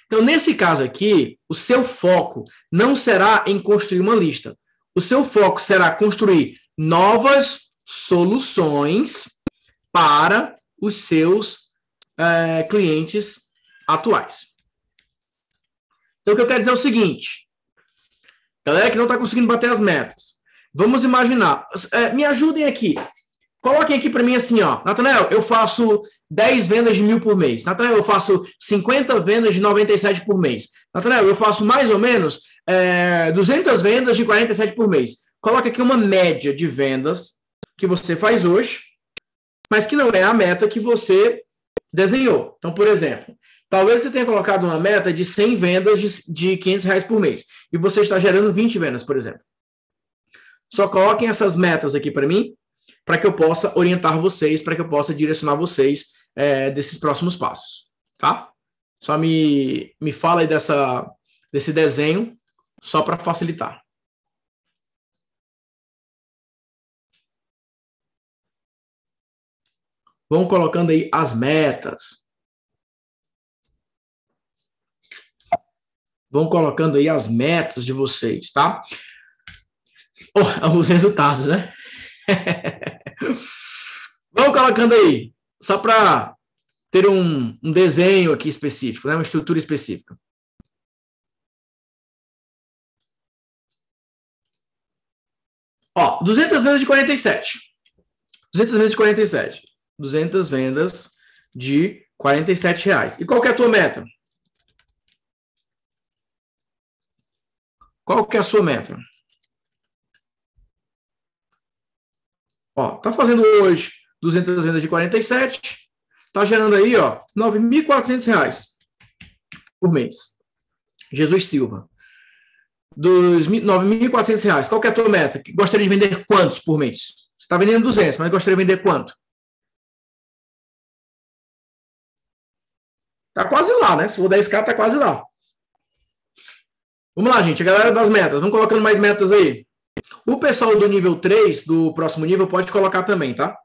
Então, 0.06 0.24
nesse 0.24 0.56
caso 0.56 0.84
aqui, 0.84 1.38
o 1.48 1.54
seu 1.54 1.84
foco 1.86 2.44
não 2.72 2.96
será 2.96 3.44
em 3.46 3.62
construir 3.62 4.00
uma 4.00 4.16
lista. 4.16 4.58
O 4.96 5.02
seu 5.02 5.24
foco 5.24 5.62
será 5.62 5.92
construir 5.92 6.60
novas 6.76 7.70
soluções 7.86 9.26
para 9.92 10.56
os 10.82 10.96
seus 10.96 11.70
é, 12.18 12.64
clientes 12.64 13.50
atuais. 13.88 14.48
Então, 16.22 16.34
o 16.34 16.38
que 16.38 16.42
eu 16.42 16.48
quero 16.48 16.60
dizer 16.60 16.72
é 16.72 16.74
o 16.74 16.78
seguinte: 16.78 17.48
galera 18.66 18.90
que 18.90 18.98
não 18.98 19.06
está 19.06 19.18
conseguindo 19.18 19.48
bater 19.48 19.70
as 19.70 19.80
metas, 19.80 20.36
vamos 20.74 21.04
imaginar, 21.04 21.68
é, 21.92 22.14
me 22.14 22.26
ajudem 22.26 22.66
aqui. 22.66 22.96
Coloquem 23.62 23.98
aqui 23.98 24.10
para 24.10 24.24
mim 24.24 24.36
assim, 24.36 24.62
ó, 24.62 24.82
Natanael, 24.86 25.28
eu 25.32 25.42
faço 25.42 26.04
10 26.30 26.68
vendas 26.68 26.96
de 26.96 27.04
mil 27.04 27.20
por 27.20 27.36
mês. 27.36 27.64
Natanael, 27.64 27.98
eu 27.98 28.04
faço 28.04 28.46
50 28.60 29.20
vendas 29.20 29.54
de 29.54 29.60
97 29.60 30.26
por 30.26 30.40
mês. 30.40 30.70
Natanael, 30.94 31.28
eu 31.28 31.36
faço 31.36 31.66
mais 31.66 31.90
ou 31.90 32.00
menos 32.00 32.44
é, 32.68 33.32
200 33.34 33.82
vendas 33.82 34.16
de 34.16 34.24
47 34.24 34.74
por 34.76 34.88
mês. 34.88 35.30
Coloque 35.42 35.70
aqui 35.70 35.82
uma 35.82 35.98
média 35.98 36.56
de 36.56 36.68
vendas 36.68 37.40
que 37.78 37.88
você 37.88 38.16
faz 38.16 38.46
hoje, 38.46 38.82
mas 39.72 39.86
que 39.86 39.96
não 39.96 40.10
é 40.10 40.24
a 40.24 40.34
meta 40.34 40.68
que 40.68 40.80
você 40.80 41.42
desenhou. 41.92 42.56
Então, 42.58 42.74
por 42.74 42.88
exemplo, 42.88 43.36
Talvez 43.70 44.02
você 44.02 44.12
tenha 44.12 44.26
colocado 44.26 44.64
uma 44.64 44.80
meta 44.80 45.14
de 45.14 45.24
100 45.24 45.56
vendas 45.56 46.02
de, 46.02 46.34
de 46.34 46.58
500 46.58 46.86
reais 46.86 47.04
por 47.04 47.20
mês 47.20 47.46
e 47.72 47.78
você 47.78 48.02
está 48.02 48.20
gerando 48.20 48.52
20 48.52 48.80
vendas, 48.80 49.04
por 49.04 49.16
exemplo. 49.16 49.42
Só 50.68 50.88
coloquem 50.88 51.30
essas 51.30 51.56
metas 51.56 51.94
aqui 51.94 52.10
para 52.12 52.28
mim, 52.28 52.56
para 53.06 53.18
que 53.18 53.28
eu 53.28 53.34
possa 53.34 53.78
orientar 53.78 54.20
vocês, 54.20 54.62
para 54.62 54.76
que 54.76 54.82
eu 54.82 54.90
possa 54.90 55.14
direcionar 55.14 55.56
vocês 55.56 56.14
é, 56.36 56.72
desses 56.72 56.98
próximos 56.98 57.36
passos, 57.36 57.88
tá? 58.18 58.52
Só 59.02 59.18
me, 59.18 59.96
me 60.00 60.12
fala 60.12 60.42
aí 60.42 60.48
dessa, 60.48 61.10
desse 61.52 61.72
desenho, 61.72 62.38
só 62.82 63.02
para 63.02 63.18
facilitar. 63.18 63.82
Vão 70.30 70.48
colocando 70.48 70.92
aí 70.92 71.10
as 71.12 71.34
metas. 71.34 72.19
Vão 76.30 76.48
colocando 76.48 76.98
aí 76.98 77.10
as 77.10 77.28
metas 77.28 77.84
de 77.84 77.92
vocês, 77.92 78.52
tá? 78.52 78.82
Oh, 80.36 80.78
os 80.78 80.88
resultados, 80.90 81.46
né? 81.46 81.74
Vão 84.32 84.54
colocando 84.54 84.94
aí, 84.94 85.34
só 85.62 85.78
para 85.78 86.36
ter 86.92 87.08
um, 87.08 87.58
um, 87.64 87.72
desenho 87.72 88.32
aqui 88.32 88.48
específico, 88.48 89.08
né? 89.08 89.16
uma 89.16 89.24
estrutura 89.24 89.58
específica. 89.58 90.18
Ó, 95.96 96.24
200 96.24 96.64
vendas 96.64 96.80
de 96.80 96.86
47. 96.86 97.60
200 98.54 98.74
vendas 98.74 98.92
de 98.92 98.98
47. 98.98 99.64
200 99.98 100.50
vendas 100.50 101.10
de 101.54 102.06
47 102.18 102.86
reais. 102.86 103.20
E 103.20 103.26
qual 103.26 103.44
é 103.44 103.50
a 103.50 103.54
tua 103.54 103.68
meta? 103.68 104.06
Qual 108.10 108.26
que 108.26 108.38
é 108.38 108.40
a 108.40 108.44
sua 108.44 108.64
meta? 108.64 108.98
Ó, 112.76 112.98
tá 112.98 113.14
fazendo 113.14 113.44
hoje 113.44 113.92
200 114.20 114.66
vendas 114.66 114.82
de 114.82 114.88
47, 114.88 115.92
tá 116.34 116.44
gerando 116.44 116.76
aí, 116.76 116.96
ó, 116.96 117.20
R$ 117.20 117.24
9.400 117.38 118.66
por 119.80 119.92
mês. 119.92 120.40
Jesus 121.14 121.46
Silva. 121.46 121.88
Dos 122.98 123.46
R$ 123.46 123.62
9.400. 123.62 124.68
Qual 124.68 124.82
que 124.82 124.88
é 124.88 124.90
a 124.90 124.94
tua 124.94 125.08
meta? 125.08 125.40
Gostaria 125.54 125.88
de 125.88 125.96
vender 125.96 126.26
quantos 126.26 126.60
por 126.60 126.80
mês? 126.80 127.14
Você 127.38 127.44
está 127.44 127.60
vendendo 127.60 127.84
200, 127.84 128.18
mas 128.18 128.32
gostaria 128.32 128.58
de 128.58 128.66
vender 128.66 128.82
quanto? 128.82 129.16
Tá 133.36 133.48
quase 133.48 133.72
lá, 133.74 133.96
né? 133.96 134.08
Se 134.08 134.16
for 134.16 134.28
10k, 134.28 134.66
tá 134.66 134.74
quase 134.74 134.96
lá. 134.96 135.29
Vamos 137.16 137.34
lá, 137.34 137.42
gente. 137.42 137.62
A 137.62 137.66
galera 137.66 137.92
das 137.92 138.10
metas. 138.10 138.40
Vamos 138.40 138.52
colocando 138.52 138.82
mais 138.82 139.00
metas 139.00 139.32
aí. 139.32 139.66
O 140.26 140.40
pessoal 140.40 140.78
do 140.78 140.88
nível 140.88 141.20
3, 141.20 141.66
do 141.66 141.94
próximo 141.94 142.26
nível, 142.26 142.48
pode 142.48 142.72
colocar 142.72 143.04
também, 143.04 143.34
tá? 143.34 143.58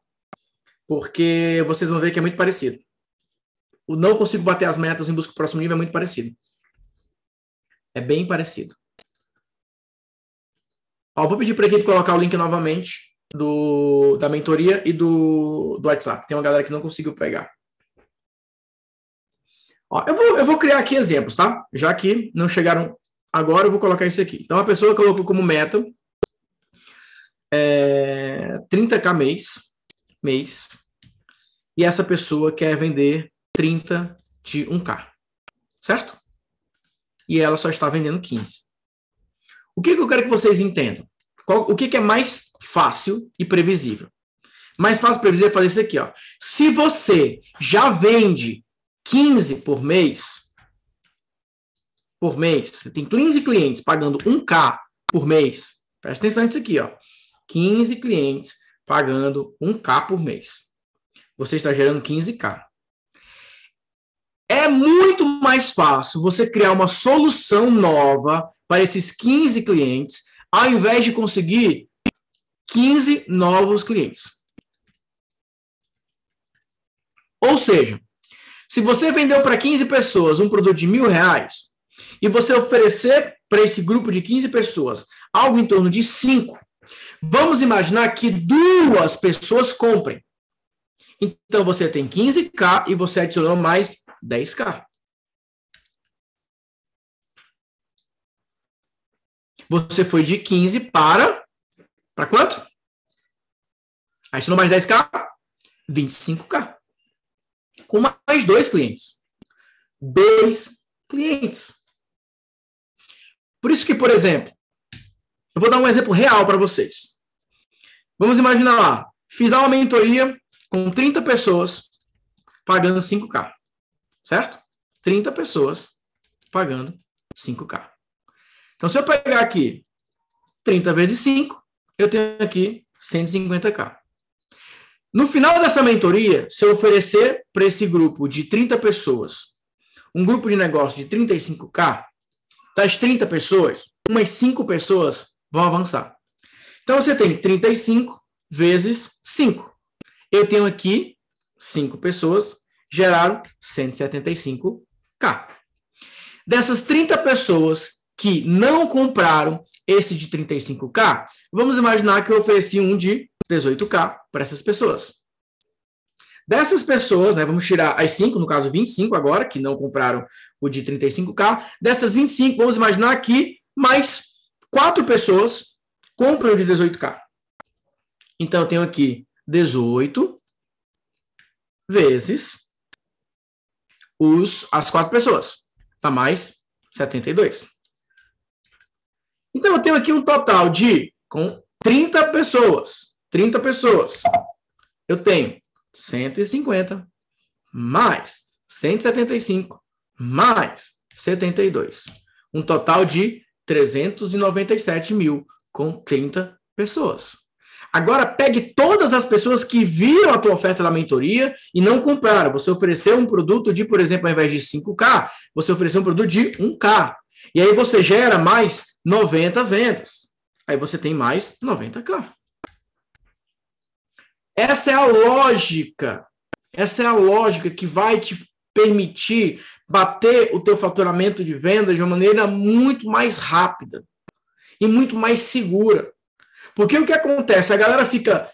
Porque 0.87 1.65
vocês 1.67 1.91
vão 1.91 2.01
ver 2.01 2.11
que 2.11 2.19
é 2.19 2.23
muito 2.23 2.37
parecido. 2.37 2.79
O 3.87 3.97
não 3.97 4.17
consigo 4.17 4.43
bater 4.43 4.67
as 4.67 4.77
metas 4.77 5.09
em 5.09 5.15
busca 5.15 5.33
do 5.33 5.37
próximo 5.37 5.61
nível 5.61 5.75
é 5.75 5.79
muito 5.79 5.93
parecido. 5.93 6.35
É 7.95 8.01
bem 8.01 8.27
parecido. 8.27 8.75
Ó, 11.17 11.29
vou 11.29 11.39
pedir 11.39 11.55
para 11.55 11.67
a 11.67 11.69
equipe 11.69 11.85
colocar 11.85 12.15
o 12.15 12.19
link 12.19 12.37
novamente 12.37 13.15
do, 13.33 14.17
da 14.17 14.29
mentoria 14.29 14.83
e 14.87 14.93
do, 14.93 15.79
do 15.79 15.89
WhatsApp. 15.89 16.27
Tem 16.27 16.37
uma 16.37 16.43
galera 16.43 16.65
que 16.65 16.73
não 16.73 16.81
conseguiu 16.81 17.15
pegar. 17.15 17.51
Ó, 19.89 20.05
eu, 20.09 20.15
vou, 20.15 20.39
eu 20.39 20.47
vou 20.47 20.59
criar 20.59 20.79
aqui 20.79 20.97
exemplos, 20.97 21.37
tá? 21.37 21.65
Já 21.73 21.95
que 21.95 22.33
não 22.35 22.49
chegaram 22.49 22.99
agora, 23.35 23.67
eu 23.67 23.71
vou 23.73 23.81
colocar 23.81 24.07
isso 24.07 24.21
aqui. 24.21 24.39
Então, 24.43 24.59
a 24.59 24.65
pessoa 24.65 24.95
colocou 24.95 25.25
como 25.25 25.43
meta 25.43 25.85
é, 27.53 28.59
30k 28.73 29.13
mês, 29.13 29.73
mês, 30.23 30.69
e 31.77 31.85
essa 31.85 32.05
pessoa 32.05 32.53
quer 32.53 32.77
vender 32.77 33.33
30 33.53 34.17
de 34.41 34.65
1k, 34.67 35.09
certo? 35.81 36.17
E 37.29 37.41
ela 37.41 37.57
só 37.57 37.69
está 37.69 37.89
vendendo 37.89 38.21
15. 38.21 38.63
O 39.75 39.83
que, 39.83 39.97
que 39.97 40.01
eu 40.01 40.09
quero 40.09 40.23
que 40.23 40.29
vocês 40.29 40.61
entendam? 40.61 41.05
Qual, 41.45 41.69
o 41.69 41.75
que, 41.75 41.89
que 41.89 41.97
é 41.97 42.01
mais 42.01 42.53
fácil 42.63 43.31
e 43.37 43.45
previsível? 43.45 44.09
Mais 44.79 45.01
fácil 45.01 45.19
e 45.19 45.23
previsível 45.23 45.51
é 45.51 45.53
fazer 45.53 45.67
isso 45.67 45.81
aqui, 45.81 45.99
ó. 45.99 46.13
Se 46.41 46.71
você 46.71 47.41
já 47.61 47.91
vende 47.91 48.65
15 49.05 49.63
por 49.63 49.83
mês, 49.83 50.44
por 52.25 52.39
mês, 52.39 52.71
você 52.71 52.91
tem 52.91 53.05
15 53.05 53.43
clientes 53.43 53.83
pagando 53.83 54.17
1K 54.17 54.79
por 55.09 55.27
mês. 55.27 55.75
Presta 56.01 56.25
atenção 56.25 56.45
nisso 56.45 56.57
aqui, 56.57 56.81
ó. 56.81 56.91
15 57.49 57.97
clientes 57.97 58.55
pagando 58.87 59.55
1K 59.63 60.07
por 60.07 60.19
mês. 60.19 60.71
Você 61.37 61.57
está 61.57 61.71
gerando 61.75 62.01
15K. 62.01 62.65
É 64.49 64.69
muito 64.69 65.27
mais 65.27 65.73
fácil 65.73 66.23
você 66.23 66.49
criar 66.49 66.73
uma 66.73 66.89
solução 66.89 67.71
nova 67.71 68.49
para 68.67 68.83
esses 68.83 69.13
15 69.13 69.63
clientes, 69.63 70.23
ao 70.51 70.71
invés 70.71 71.05
de 71.05 71.13
conseguir 71.13 71.91
15 72.69 73.27
novos 73.29 73.85
clientes. 73.85 74.31
Ou 77.39 77.59
seja, 77.59 78.01
se 78.67 78.81
você 78.81 79.13
vendeu 79.13 79.43
para 79.43 79.59
15 79.59 79.85
pessoas 79.85 80.41
um 80.41 80.49
produto 80.49 80.79
de 80.79 80.87
mil 80.87 81.07
reais 81.07 81.74
e 82.21 82.29
você 82.29 82.55
oferecer 82.55 83.37
para 83.49 83.63
esse 83.63 83.83
grupo 83.83 84.11
de 84.11 84.23
15 84.23 84.49
pessoas 84.49 85.07
algo 85.33 85.59
em 85.59 85.67
torno 85.67 85.91
de 85.91 86.03
5, 86.03 86.59
vamos 87.23 87.63
imaginar 87.63 88.09
que 88.15 88.31
duas 88.31 89.17
pessoas 89.17 89.73
comprem. 89.73 90.25
Então 91.21 91.65
você 91.65 91.89
tem 91.89 92.09
15K 92.09 92.89
e 92.89 92.95
você 92.95 93.21
adicionou 93.21 93.57
mais 93.57 94.05
10K. 94.25 94.85
Você 99.69 100.05
foi 100.05 100.23
de 100.23 100.39
15 100.39 100.81
para. 100.91 101.43
Para 102.15 102.27
quanto? 102.27 102.65
Adicionou 104.33 104.57
mais 104.57 104.71
10K? 104.71 105.09
25K 105.91 106.75
com 107.87 108.01
mais 108.01 108.45
dois 108.45 108.69
clientes. 108.69 109.21
Dois 110.01 110.83
clientes. 111.09 111.84
Por 113.65 113.71
isso 113.71 113.87
que, 113.87 113.95
por 113.95 114.11
exemplo, 114.11 114.53
eu 115.55 115.59
vou 115.59 115.71
dar 115.71 115.79
um 115.79 115.89
exemplo 115.89 116.13
real 116.13 116.45
para 116.45 116.59
vocês. 116.59 117.15
Vamos 118.19 118.39
imaginar 118.39 118.79
lá, 118.79 119.07
fiz 119.27 119.53
uma 119.53 119.67
mentoria 119.71 120.39
com 120.69 120.91
30 120.91 121.23
pessoas 121.23 121.89
pagando 122.63 123.01
5K. 123.01 123.51
Certo? 124.23 124.59
30 125.01 125.33
pessoas 125.33 125.89
pagando 126.51 126.93
5K. 127.35 127.89
Então, 128.77 128.91
se 128.91 128.99
eu 128.99 129.03
pegar 129.03 129.41
aqui 129.41 129.87
30 130.63 130.93
vezes 130.93 131.21
5, 131.21 131.59
eu 131.97 132.11
tenho 132.11 132.37
aqui 132.43 132.87
150K. 133.01 133.97
No 135.11 135.27
final 135.27 135.59
dessa 135.63 135.83
mentoria, 135.83 136.47
se 136.51 136.67
eu 136.67 136.73
oferecer 136.73 137.43
para 137.51 137.65
esse 137.65 137.87
grupo 137.87 138.29
de 138.29 138.45
30 138.45 138.77
pessoas 138.77 139.55
um 140.15 140.23
grupo 140.23 140.51
de 140.51 140.57
negócio 140.57 141.03
de 141.03 141.17
35K, 141.17 142.05
das 142.77 142.97
30 142.97 143.27
pessoas, 143.27 143.85
umas 144.09 144.31
5 144.31 144.65
pessoas 144.65 145.29
vão 145.51 145.65
avançar. 145.65 146.17
Então 146.83 147.01
você 147.01 147.15
tem 147.15 147.37
35 147.41 148.21
vezes 148.51 149.21
5. 149.25 149.73
Eu 150.31 150.47
tenho 150.47 150.67
aqui 150.67 151.17
5 151.59 151.97
pessoas, 151.99 152.57
geraram 152.93 153.43
175K. 153.63 155.49
Dessas 156.47 156.83
30 156.83 157.17
pessoas 157.19 158.01
que 158.17 158.45
não 158.45 158.87
compraram 158.87 159.65
esse 159.87 160.15
de 160.15 160.29
35K, 160.29 161.25
vamos 161.53 161.77
imaginar 161.77 162.25
que 162.25 162.33
eu 162.33 162.39
ofereci 162.39 162.81
um 162.81 162.97
de 162.97 163.31
18K 163.51 164.19
para 164.31 164.43
essas 164.43 164.63
pessoas. 164.63 165.24
Dessas 166.47 166.83
pessoas, 166.83 167.37
né, 167.37 167.45
vamos 167.45 167.67
tirar 167.67 167.99
as 167.99 168.13
5, 168.13 168.39
no 168.39 168.47
caso 168.47 168.71
25 168.71 169.15
agora, 169.17 169.47
que 169.47 169.59
não 169.59 169.77
compraram 169.77 170.27
o 170.61 170.69
de 170.69 170.83
35K. 170.85 171.65
Dessas 171.81 172.15
25, 172.15 172.59
vamos 172.59 172.77
imaginar 172.77 173.17
que 173.23 173.59
mais 173.75 174.35
4 174.71 175.05
pessoas 175.05 175.77
compram 176.17 176.53
o 176.53 176.57
de 176.57 176.67
18K. 176.67 177.19
Então, 178.39 178.63
eu 178.63 178.69
tenho 178.69 178.83
aqui 178.83 179.27
18 179.47 180.41
vezes 181.89 182.71
os, 184.19 184.69
as 184.71 184.91
4 184.91 185.11
pessoas. 185.11 185.65
Tá 186.01 186.11
mais 186.11 186.65
72. 186.91 187.69
Então, 189.55 189.77
eu 189.77 189.83
tenho 189.83 189.95
aqui 189.95 190.13
um 190.13 190.23
total 190.23 190.69
de, 190.69 191.15
com 191.27 191.63
30 191.83 192.33
pessoas, 192.33 193.17
30 193.31 193.61
pessoas. 193.61 194.23
Eu 195.09 195.23
tenho 195.23 195.61
150 195.95 197.07
mais 197.73 198.43
175 198.69 199.81
mais 200.19 200.93
72. 201.15 202.05
Um 202.53 202.63
total 202.63 203.05
de 203.05 203.43
397 203.67 205.15
mil 205.15 205.47
com 205.73 205.93
30 205.93 206.57
pessoas. 206.77 207.45
Agora 207.93 208.27
pegue 208.27 208.75
todas 208.75 209.15
as 209.15 209.25
pessoas 209.25 209.63
que 209.63 209.85
viram 209.85 210.31
a 210.31 210.39
tua 210.39 210.55
oferta 210.55 210.83
da 210.83 210.91
mentoria 210.91 211.55
e 211.73 211.81
não 211.81 212.01
compraram. 212.01 212.53
Você 212.53 212.71
ofereceu 212.71 213.17
um 213.17 213.27
produto 213.27 213.73
de, 213.73 213.85
por 213.85 214.01
exemplo, 214.01 214.27
ao 214.27 214.33
invés 214.33 214.51
de 214.51 214.59
5K, 214.59 215.31
você 215.55 215.71
ofereceu 215.71 216.01
um 216.01 216.05
produto 216.05 216.29
de 216.29 216.53
1K. 216.53 217.15
E 217.55 217.61
aí 217.61 217.73
você 217.73 218.03
gera 218.03 218.37
mais 218.37 218.87
90 219.05 219.63
vendas. 219.63 220.31
Aí 220.67 220.77
você 220.77 220.99
tem 220.99 221.15
mais 221.15 221.57
90K. 221.63 222.33
Essa 224.57 224.91
é 224.93 224.95
a 224.95 225.07
lógica. 225.07 226.27
Essa 226.73 227.03
é 227.03 227.07
a 227.07 227.13
lógica 227.13 227.71
que 227.71 227.87
vai 227.87 228.21
te 228.21 228.49
permitir 228.73 229.65
bater 229.89 230.55
o 230.55 230.61
teu 230.61 230.77
faturamento 230.77 231.45
de 231.45 231.55
venda 231.55 231.95
de 231.95 232.01
uma 232.01 232.11
maneira 232.11 232.47
muito 232.47 233.07
mais 233.07 233.39
rápida 233.39 234.05
e 234.81 234.87
muito 234.87 235.15
mais 235.15 235.41
segura. 235.41 236.13
Porque 236.75 236.99
o 236.99 237.07
que 237.07 237.13
acontece? 237.13 237.73
A 237.73 237.77
galera 237.77 238.05
fica 238.05 238.51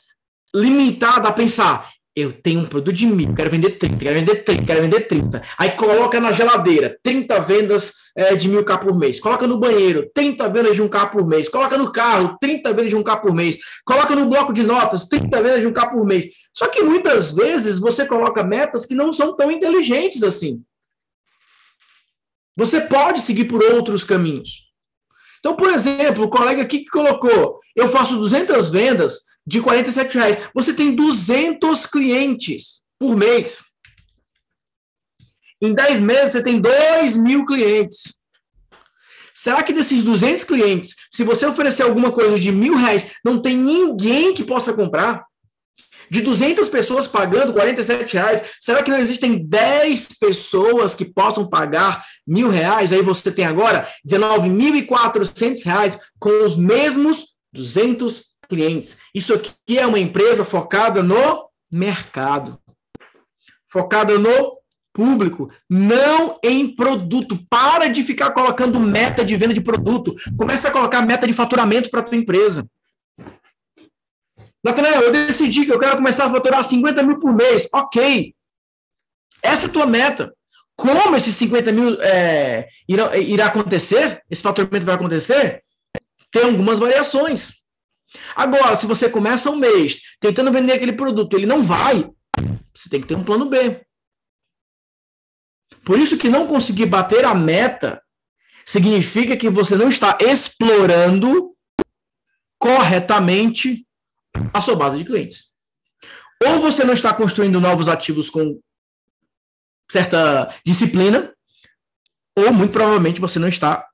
limitada 0.54 1.28
a 1.28 1.32
pensar: 1.32 1.89
eu 2.14 2.32
tenho 2.32 2.60
um 2.60 2.66
produto 2.66 2.94
de 2.94 3.06
mil, 3.06 3.32
quero 3.34 3.50
vender 3.50 3.78
30, 3.78 3.96
quero 3.96 4.14
vender 4.14 4.44
30, 4.44 4.64
quero 4.64 4.82
vender 4.82 5.00
30. 5.06 5.42
Aí 5.56 5.70
coloca 5.70 6.18
na 6.18 6.32
geladeira, 6.32 6.98
30 7.02 7.40
vendas 7.40 7.94
é, 8.16 8.34
de 8.34 8.48
mil 8.48 8.64
K 8.64 8.78
por 8.78 8.98
mês. 8.98 9.20
Coloca 9.20 9.46
no 9.46 9.58
banheiro, 9.58 10.10
30 10.12 10.48
vendas 10.48 10.74
de 10.74 10.82
um 10.82 10.88
K 10.88 11.06
por 11.06 11.26
mês. 11.26 11.48
Coloca 11.48 11.78
no 11.78 11.92
carro, 11.92 12.36
30 12.40 12.70
vendas 12.72 12.90
de 12.90 12.96
um 12.96 13.02
K 13.02 13.16
por 13.16 13.32
mês. 13.32 13.58
Coloca 13.84 14.14
no 14.16 14.26
bloco 14.26 14.52
de 14.52 14.62
notas, 14.62 15.04
30 15.06 15.42
vendas 15.42 15.60
de 15.60 15.66
um 15.68 15.72
K 15.72 15.86
por 15.86 16.04
mês. 16.04 16.26
Só 16.52 16.66
que 16.66 16.82
muitas 16.82 17.32
vezes 17.32 17.78
você 17.78 18.04
coloca 18.04 18.42
metas 18.42 18.84
que 18.84 18.94
não 18.94 19.12
são 19.12 19.36
tão 19.36 19.50
inteligentes 19.50 20.22
assim. 20.24 20.62
Você 22.56 22.80
pode 22.80 23.20
seguir 23.20 23.44
por 23.44 23.62
outros 23.62 24.02
caminhos. 24.02 24.68
Então, 25.38 25.56
por 25.56 25.70
exemplo, 25.70 26.24
o 26.24 26.28
colega 26.28 26.62
aqui 26.62 26.80
que 26.80 26.90
colocou, 26.90 27.60
eu 27.74 27.88
faço 27.88 28.16
200 28.16 28.68
vendas, 28.68 29.29
de 29.46 29.60
47 29.60 30.16
reais. 30.16 30.38
Você 30.54 30.72
tem 30.72 30.94
200 30.94 31.86
clientes 31.86 32.82
por 32.98 33.16
mês. 33.16 33.62
Em 35.62 35.74
10 35.74 36.00
meses, 36.00 36.32
você 36.32 36.42
tem 36.42 36.60
2 36.60 37.16
mil 37.16 37.44
clientes. 37.44 38.18
Será 39.34 39.62
que 39.62 39.72
desses 39.72 40.04
200 40.04 40.44
clientes, 40.44 40.94
se 41.10 41.24
você 41.24 41.46
oferecer 41.46 41.82
alguma 41.82 42.12
coisa 42.12 42.38
de 42.38 42.52
mil 42.52 42.76
reais, 42.76 43.10
não 43.24 43.40
tem 43.40 43.56
ninguém 43.56 44.34
que 44.34 44.44
possa 44.44 44.72
comprar? 44.72 45.24
De 46.10 46.20
200 46.20 46.68
pessoas 46.68 47.06
pagando 47.06 47.52
47 47.52 48.14
reais, 48.14 48.42
será 48.60 48.82
que 48.82 48.90
não 48.90 48.98
existem 48.98 49.46
10 49.46 50.18
pessoas 50.18 50.94
que 50.94 51.04
possam 51.04 51.48
pagar 51.48 52.04
mil 52.26 52.50
reais? 52.50 52.92
Aí 52.92 53.00
você 53.00 53.30
tem 53.30 53.44
agora 53.44 53.88
19.400 54.06 55.64
reais 55.64 55.98
com 56.18 56.44
os 56.44 56.56
mesmos 56.56 57.26
200 57.52 58.29
clientes. 58.50 58.98
Isso 59.14 59.32
aqui 59.32 59.78
é 59.78 59.86
uma 59.86 59.98
empresa 59.98 60.44
focada 60.44 61.02
no 61.02 61.48
mercado, 61.72 62.60
focada 63.66 64.18
no 64.18 64.58
público, 64.92 65.50
não 65.68 66.38
em 66.42 66.74
produto. 66.74 67.38
Para 67.48 67.88
de 67.88 68.02
ficar 68.02 68.32
colocando 68.32 68.78
meta 68.78 69.24
de 69.24 69.36
venda 69.36 69.54
de 69.54 69.60
produto. 69.60 70.14
Começa 70.36 70.68
a 70.68 70.72
colocar 70.72 71.00
meta 71.02 71.26
de 71.26 71.32
faturamento 71.32 71.90
para 71.90 72.00
a 72.00 72.02
tua 72.02 72.18
empresa. 72.18 72.68
Natanael, 74.62 75.02
eu 75.02 75.12
decidi 75.12 75.64
que 75.64 75.72
eu 75.72 75.78
quero 75.78 75.96
começar 75.96 76.26
a 76.26 76.30
faturar 76.30 76.62
50 76.62 77.02
mil 77.02 77.18
por 77.18 77.34
mês. 77.34 77.68
Ok. 77.72 78.34
Essa 79.42 79.66
é 79.66 79.70
a 79.70 79.72
tua 79.72 79.86
meta. 79.86 80.34
Como 80.76 81.16
esses 81.16 81.34
50 81.34 81.72
mil 81.72 82.00
é, 82.00 82.68
irá 82.88 83.46
acontecer? 83.46 84.22
Esse 84.30 84.42
faturamento 84.42 84.86
vai 84.86 84.94
acontecer? 84.94 85.62
Tem 86.32 86.44
algumas 86.44 86.78
variações. 86.78 87.59
Agora, 88.34 88.76
se 88.76 88.86
você 88.86 89.08
começa 89.08 89.50
um 89.50 89.56
mês 89.56 90.00
tentando 90.20 90.52
vender 90.52 90.72
aquele 90.72 90.92
produto, 90.92 91.36
ele 91.36 91.46
não 91.46 91.62
vai, 91.62 92.08
você 92.74 92.88
tem 92.88 93.00
que 93.00 93.06
ter 93.06 93.14
um 93.14 93.24
plano 93.24 93.48
B. 93.48 93.84
Por 95.84 95.98
isso 95.98 96.18
que 96.18 96.28
não 96.28 96.46
conseguir 96.46 96.86
bater 96.86 97.24
a 97.24 97.34
meta 97.34 98.02
significa 98.64 99.36
que 99.36 99.48
você 99.48 99.76
não 99.76 99.88
está 99.88 100.18
explorando 100.20 101.54
corretamente 102.58 103.86
a 104.52 104.60
sua 104.60 104.76
base 104.76 104.98
de 104.98 105.04
clientes. 105.04 105.50
Ou 106.42 106.58
você 106.60 106.84
não 106.84 106.94
está 106.94 107.12
construindo 107.12 107.60
novos 107.60 107.88
ativos 107.88 108.30
com 108.30 108.60
certa 109.90 110.54
disciplina, 110.64 111.34
ou 112.36 112.52
muito 112.52 112.72
provavelmente 112.72 113.20
você 113.20 113.38
não 113.38 113.48
está 113.48 113.86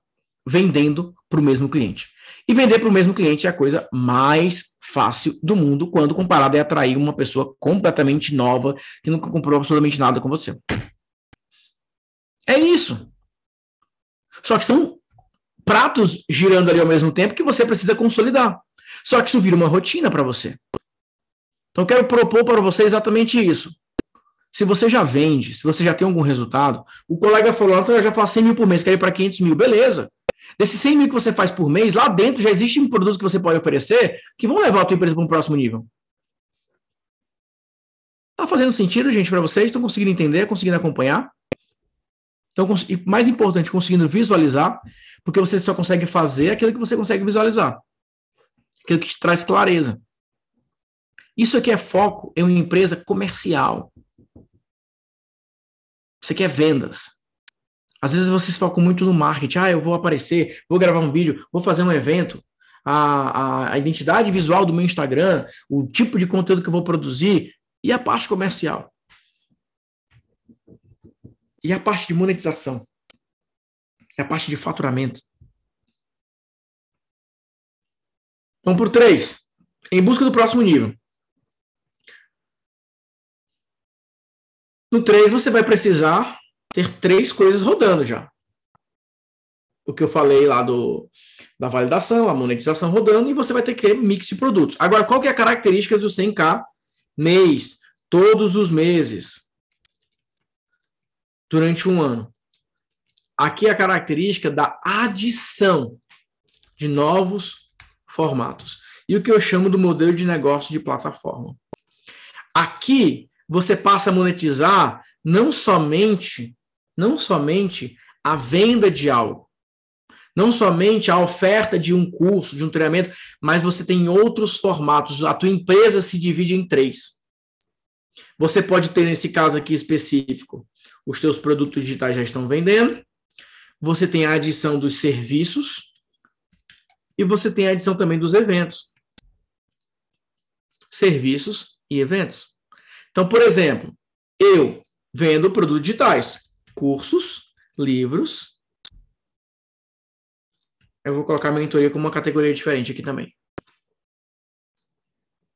vendendo 0.47 1.15
para 1.29 1.41
o 1.41 1.43
mesmo 1.43 1.69
cliente. 1.69 2.13
E 2.49 2.55
vender 2.55 2.79
para 2.79 2.89
o 2.89 2.93
mesmo 2.93 3.13
cliente 3.13 3.47
é 3.47 3.51
a 3.51 3.53
coisa 3.53 3.89
mais 3.93 4.77
fácil 4.81 5.39
do 5.43 5.57
mundo 5.57 5.91
quando 5.91 6.15
comparado 6.15 6.57
a 6.57 6.61
atrair 6.61 6.97
uma 6.97 7.13
pessoa 7.13 7.55
completamente 7.59 8.35
nova 8.35 8.75
que 9.03 9.11
nunca 9.11 9.31
comprou 9.31 9.57
absolutamente 9.57 9.99
nada 9.99 10.21
com 10.21 10.29
você. 10.29 10.57
É 12.47 12.57
isso. 12.57 13.11
Só 14.43 14.57
que 14.59 14.65
são 14.65 14.99
pratos 15.65 16.25
girando 16.31 16.71
ali 16.71 16.79
ao 16.79 16.87
mesmo 16.87 17.11
tempo 17.11 17.35
que 17.35 17.43
você 17.43 17.67
precisa 17.67 17.97
consolidar. 17.97 18.61
Só 19.05 19.21
que 19.21 19.29
isso 19.29 19.41
vira 19.41 19.57
uma 19.57 19.67
rotina 19.67 20.11
para 20.11 20.23
você. 20.23 20.57
Então 21.71 21.83
eu 21.83 21.87
quero 21.87 22.07
propor 22.07 22.45
para 22.45 22.61
você 22.61 22.85
exatamente 22.85 23.45
isso. 23.45 23.75
Se 24.57 24.65
você 24.65 24.89
já 24.89 25.05
vende, 25.05 25.53
se 25.53 25.65
você 25.65 25.85
já 25.85 25.93
tem 25.93 26.09
algum 26.09 26.23
resultado, 26.23 26.83
o 27.07 27.19
colega 27.19 27.53
falou, 27.53 27.77
eu 27.77 28.03
já 28.03 28.11
faço 28.11 28.33
100 28.33 28.43
mil 28.43 28.55
por 28.55 28.67
mês, 28.67 28.83
quero 28.83 28.97
ir 28.97 28.99
para 28.99 29.13
500 29.13 29.41
mil, 29.41 29.55
beleza. 29.55 30.11
Desses 30.59 30.81
100 30.81 30.97
mil 30.97 31.09
que 31.09 31.13
você 31.13 31.31
faz 31.31 31.51
por 31.51 31.69
mês, 31.69 31.93
lá 31.93 32.09
dentro 32.09 32.43
já 32.43 32.49
existe 32.49 32.81
um 32.81 32.89
produto 32.89 33.19
que 33.19 33.23
você 33.23 33.39
pode 33.39 33.59
oferecer 33.59 34.19
que 34.39 34.49
vão 34.49 34.57
levar 34.57 34.81
a 34.81 34.85
tua 34.87 34.95
empresa 34.95 35.15
para 35.15 35.23
um 35.23 35.29
próximo 35.29 35.57
nível. 35.57 35.87
Tá 38.35 38.47
fazendo 38.47 38.73
sentido, 38.73 39.11
gente, 39.11 39.29
para 39.29 39.43
vocês? 39.43 39.67
Estão 39.67 39.83
conseguindo 39.83 40.11
entender, 40.11 40.47
conseguindo 40.47 40.79
acompanhar? 40.79 41.31
Então, 42.53 42.67
mais 43.05 43.29
importante, 43.29 43.71
conseguindo 43.71 44.09
visualizar, 44.09 44.81
porque 45.23 45.39
você 45.39 45.59
só 45.59 45.75
consegue 45.75 46.07
fazer 46.07 46.53
aquilo 46.53 46.73
que 46.73 46.79
você 46.79 46.97
consegue 46.97 47.23
visualizar. 47.23 47.79
Aquilo 48.85 49.01
que 49.01 49.09
te 49.09 49.21
traz 49.21 49.45
clareza. 49.45 50.01
Isso 51.37 51.59
aqui 51.59 51.71
é 51.71 51.77
foco 51.77 52.33
em 52.35 52.43
uma 52.43 52.53
empresa 52.53 52.97
comercial. 53.05 53.93
Você 56.23 56.35
quer 56.35 56.49
vendas. 56.49 57.17
Às 58.01 58.15
vezes 58.15 58.29
vocês 58.29 58.57
focam 58.57 58.83
muito 58.83 59.05
no 59.05 59.15
marketing. 59.15 59.59
Ah, 59.59 59.71
eu 59.71 59.83
vou 59.83 59.95
aparecer, 59.95 60.63
vou 60.69 60.79
gravar 60.79 61.01
um 61.01 61.13
vídeo, 61.13 61.47
vou 61.53 61.63
fazer 61.63 61.83
um 61.83 61.93
evento. 61.93 62.43
A, 62.85 62.93
a, 62.93 63.73
a 63.73 63.79
identidade 63.79 64.31
visual 64.31 64.65
do 64.65 64.73
meu 64.73 64.85
Instagram, 64.85 65.47
o 65.69 65.87
tipo 65.87 66.19
de 66.19 66.27
conteúdo 66.27 66.63
que 66.63 66.69
eu 66.69 66.73
vou 66.73 66.85
produzir 66.85 67.55
e 67.83 67.91
a 67.91 67.99
parte 67.99 68.29
comercial. 68.29 68.93
E 71.65 71.73
a 71.73 71.81
parte 71.81 72.07
de 72.07 72.15
monetização. 72.15 72.87
E 74.17 74.23
a 74.23 74.25
parte 74.25 74.49
de 74.49 74.57
faturamento. 74.57 75.21
Vamos 78.65 78.79
por 78.79 78.89
três. 78.89 79.49
Em 79.91 80.03
busca 80.03 80.25
do 80.25 80.33
próximo 80.33 80.63
nível. 80.63 80.95
No 84.97 85.03
3, 85.03 85.31
você 85.31 85.51
vai 85.51 85.63
precisar 85.63 86.41
ter 86.73 86.91
três 86.91 87.31
coisas 87.31 87.61
rodando 87.61 88.03
já. 88.03 88.31
O 89.87 89.93
que 89.93 90.03
eu 90.03 90.09
falei 90.09 90.47
lá 90.47 90.63
do, 90.63 91.11
da 91.61 91.69
validação, 91.69 92.31
a 92.31 92.35
monetização 92.35 92.91
rodando, 92.91 93.29
e 93.29 93.35
você 93.35 93.53
vai 93.53 93.63
ter 93.63 93.75
que 93.75 93.89
ter 93.89 93.95
mix 93.95 94.27
de 94.27 94.37
produtos. 94.37 94.75
Agora, 94.81 95.05
qual 95.05 95.21
que 95.21 95.29
é 95.29 95.31
a 95.31 95.37
característica 95.37 95.99
do 95.99 96.07
100K 96.07 96.65
mês, 97.15 97.81
todos 98.09 98.57
os 98.57 98.71
meses, 98.71 99.51
durante 101.51 101.87
um 101.91 102.01
ano? 102.01 102.31
Aqui 103.37 103.67
é 103.67 103.71
a 103.73 103.77
característica 103.77 104.51
da 104.51 104.81
adição 104.83 106.01
de 106.75 106.89
novos 106.89 107.67
formatos. 108.09 108.79
E 109.07 109.15
o 109.15 109.23
que 109.23 109.31
eu 109.31 109.39
chamo 109.39 109.69
do 109.69 109.79
modelo 109.79 110.15
de 110.15 110.25
negócio 110.25 110.73
de 110.73 110.81
plataforma. 110.81 111.55
Aqui 112.55 113.29
você 113.49 113.77
passa 113.77 114.11
a 114.11 114.13
monetizar 114.13 115.03
não 115.25 115.51
somente, 115.51 116.57
não 116.97 117.19
somente 117.19 117.97
a 118.23 118.37
venda 118.37 118.91
de 118.91 119.11
algo, 119.11 119.49
não 120.35 120.53
somente 120.53 121.11
a 121.11 121.19
oferta 121.19 121.79
de 121.79 121.95
um 121.95 122.11
curso, 122.11 122.57
de 122.57 122.65
um 122.65 122.69
treinamento, 122.69 123.17
mas 123.41 123.63
você 123.63 123.85
tem 123.85 124.09
outros 124.09 124.59
formatos. 124.59 125.25
A 125.25 125.33
tua 125.33 125.49
empresa 125.49 126.03
se 126.03 126.19
divide 126.19 126.55
em 126.55 126.67
três. 126.67 127.17
Você 128.39 128.63
pode 128.63 128.91
ter, 128.91 129.05
nesse 129.05 129.31
caso 129.31 129.57
aqui 129.57 129.73
específico, 129.73 130.69
os 131.07 131.21
teus 131.21 131.39
produtos 131.39 131.85
digitais 131.85 132.17
já 132.17 132.23
estão 132.23 132.47
vendendo, 132.47 133.03
você 133.81 134.07
tem 134.07 134.27
a 134.27 134.33
adição 134.33 134.79
dos 134.79 134.97
serviços 134.97 135.93
e 137.17 137.25
você 137.25 137.51
tem 137.51 137.69
a 137.69 137.71
adição 137.71 137.97
também 137.97 138.19
dos 138.19 138.35
eventos. 138.35 138.93
Serviços 140.91 141.79
e 141.91 142.01
eventos. 142.01 142.56
Então, 143.17 143.27
por 143.27 143.41
exemplo, 143.41 143.97
eu 144.39 144.83
vendo 145.11 145.51
produtos 145.51 145.81
digitais, 145.81 146.53
cursos, 146.75 147.55
livros. 147.79 148.61
Eu 151.03 151.15
vou 151.15 151.25
colocar 151.25 151.49
a 151.49 151.53
mentoria 151.53 151.89
como 151.89 152.05
uma 152.05 152.13
categoria 152.13 152.53
diferente 152.53 152.93
aqui 152.93 153.03
também. 153.03 153.35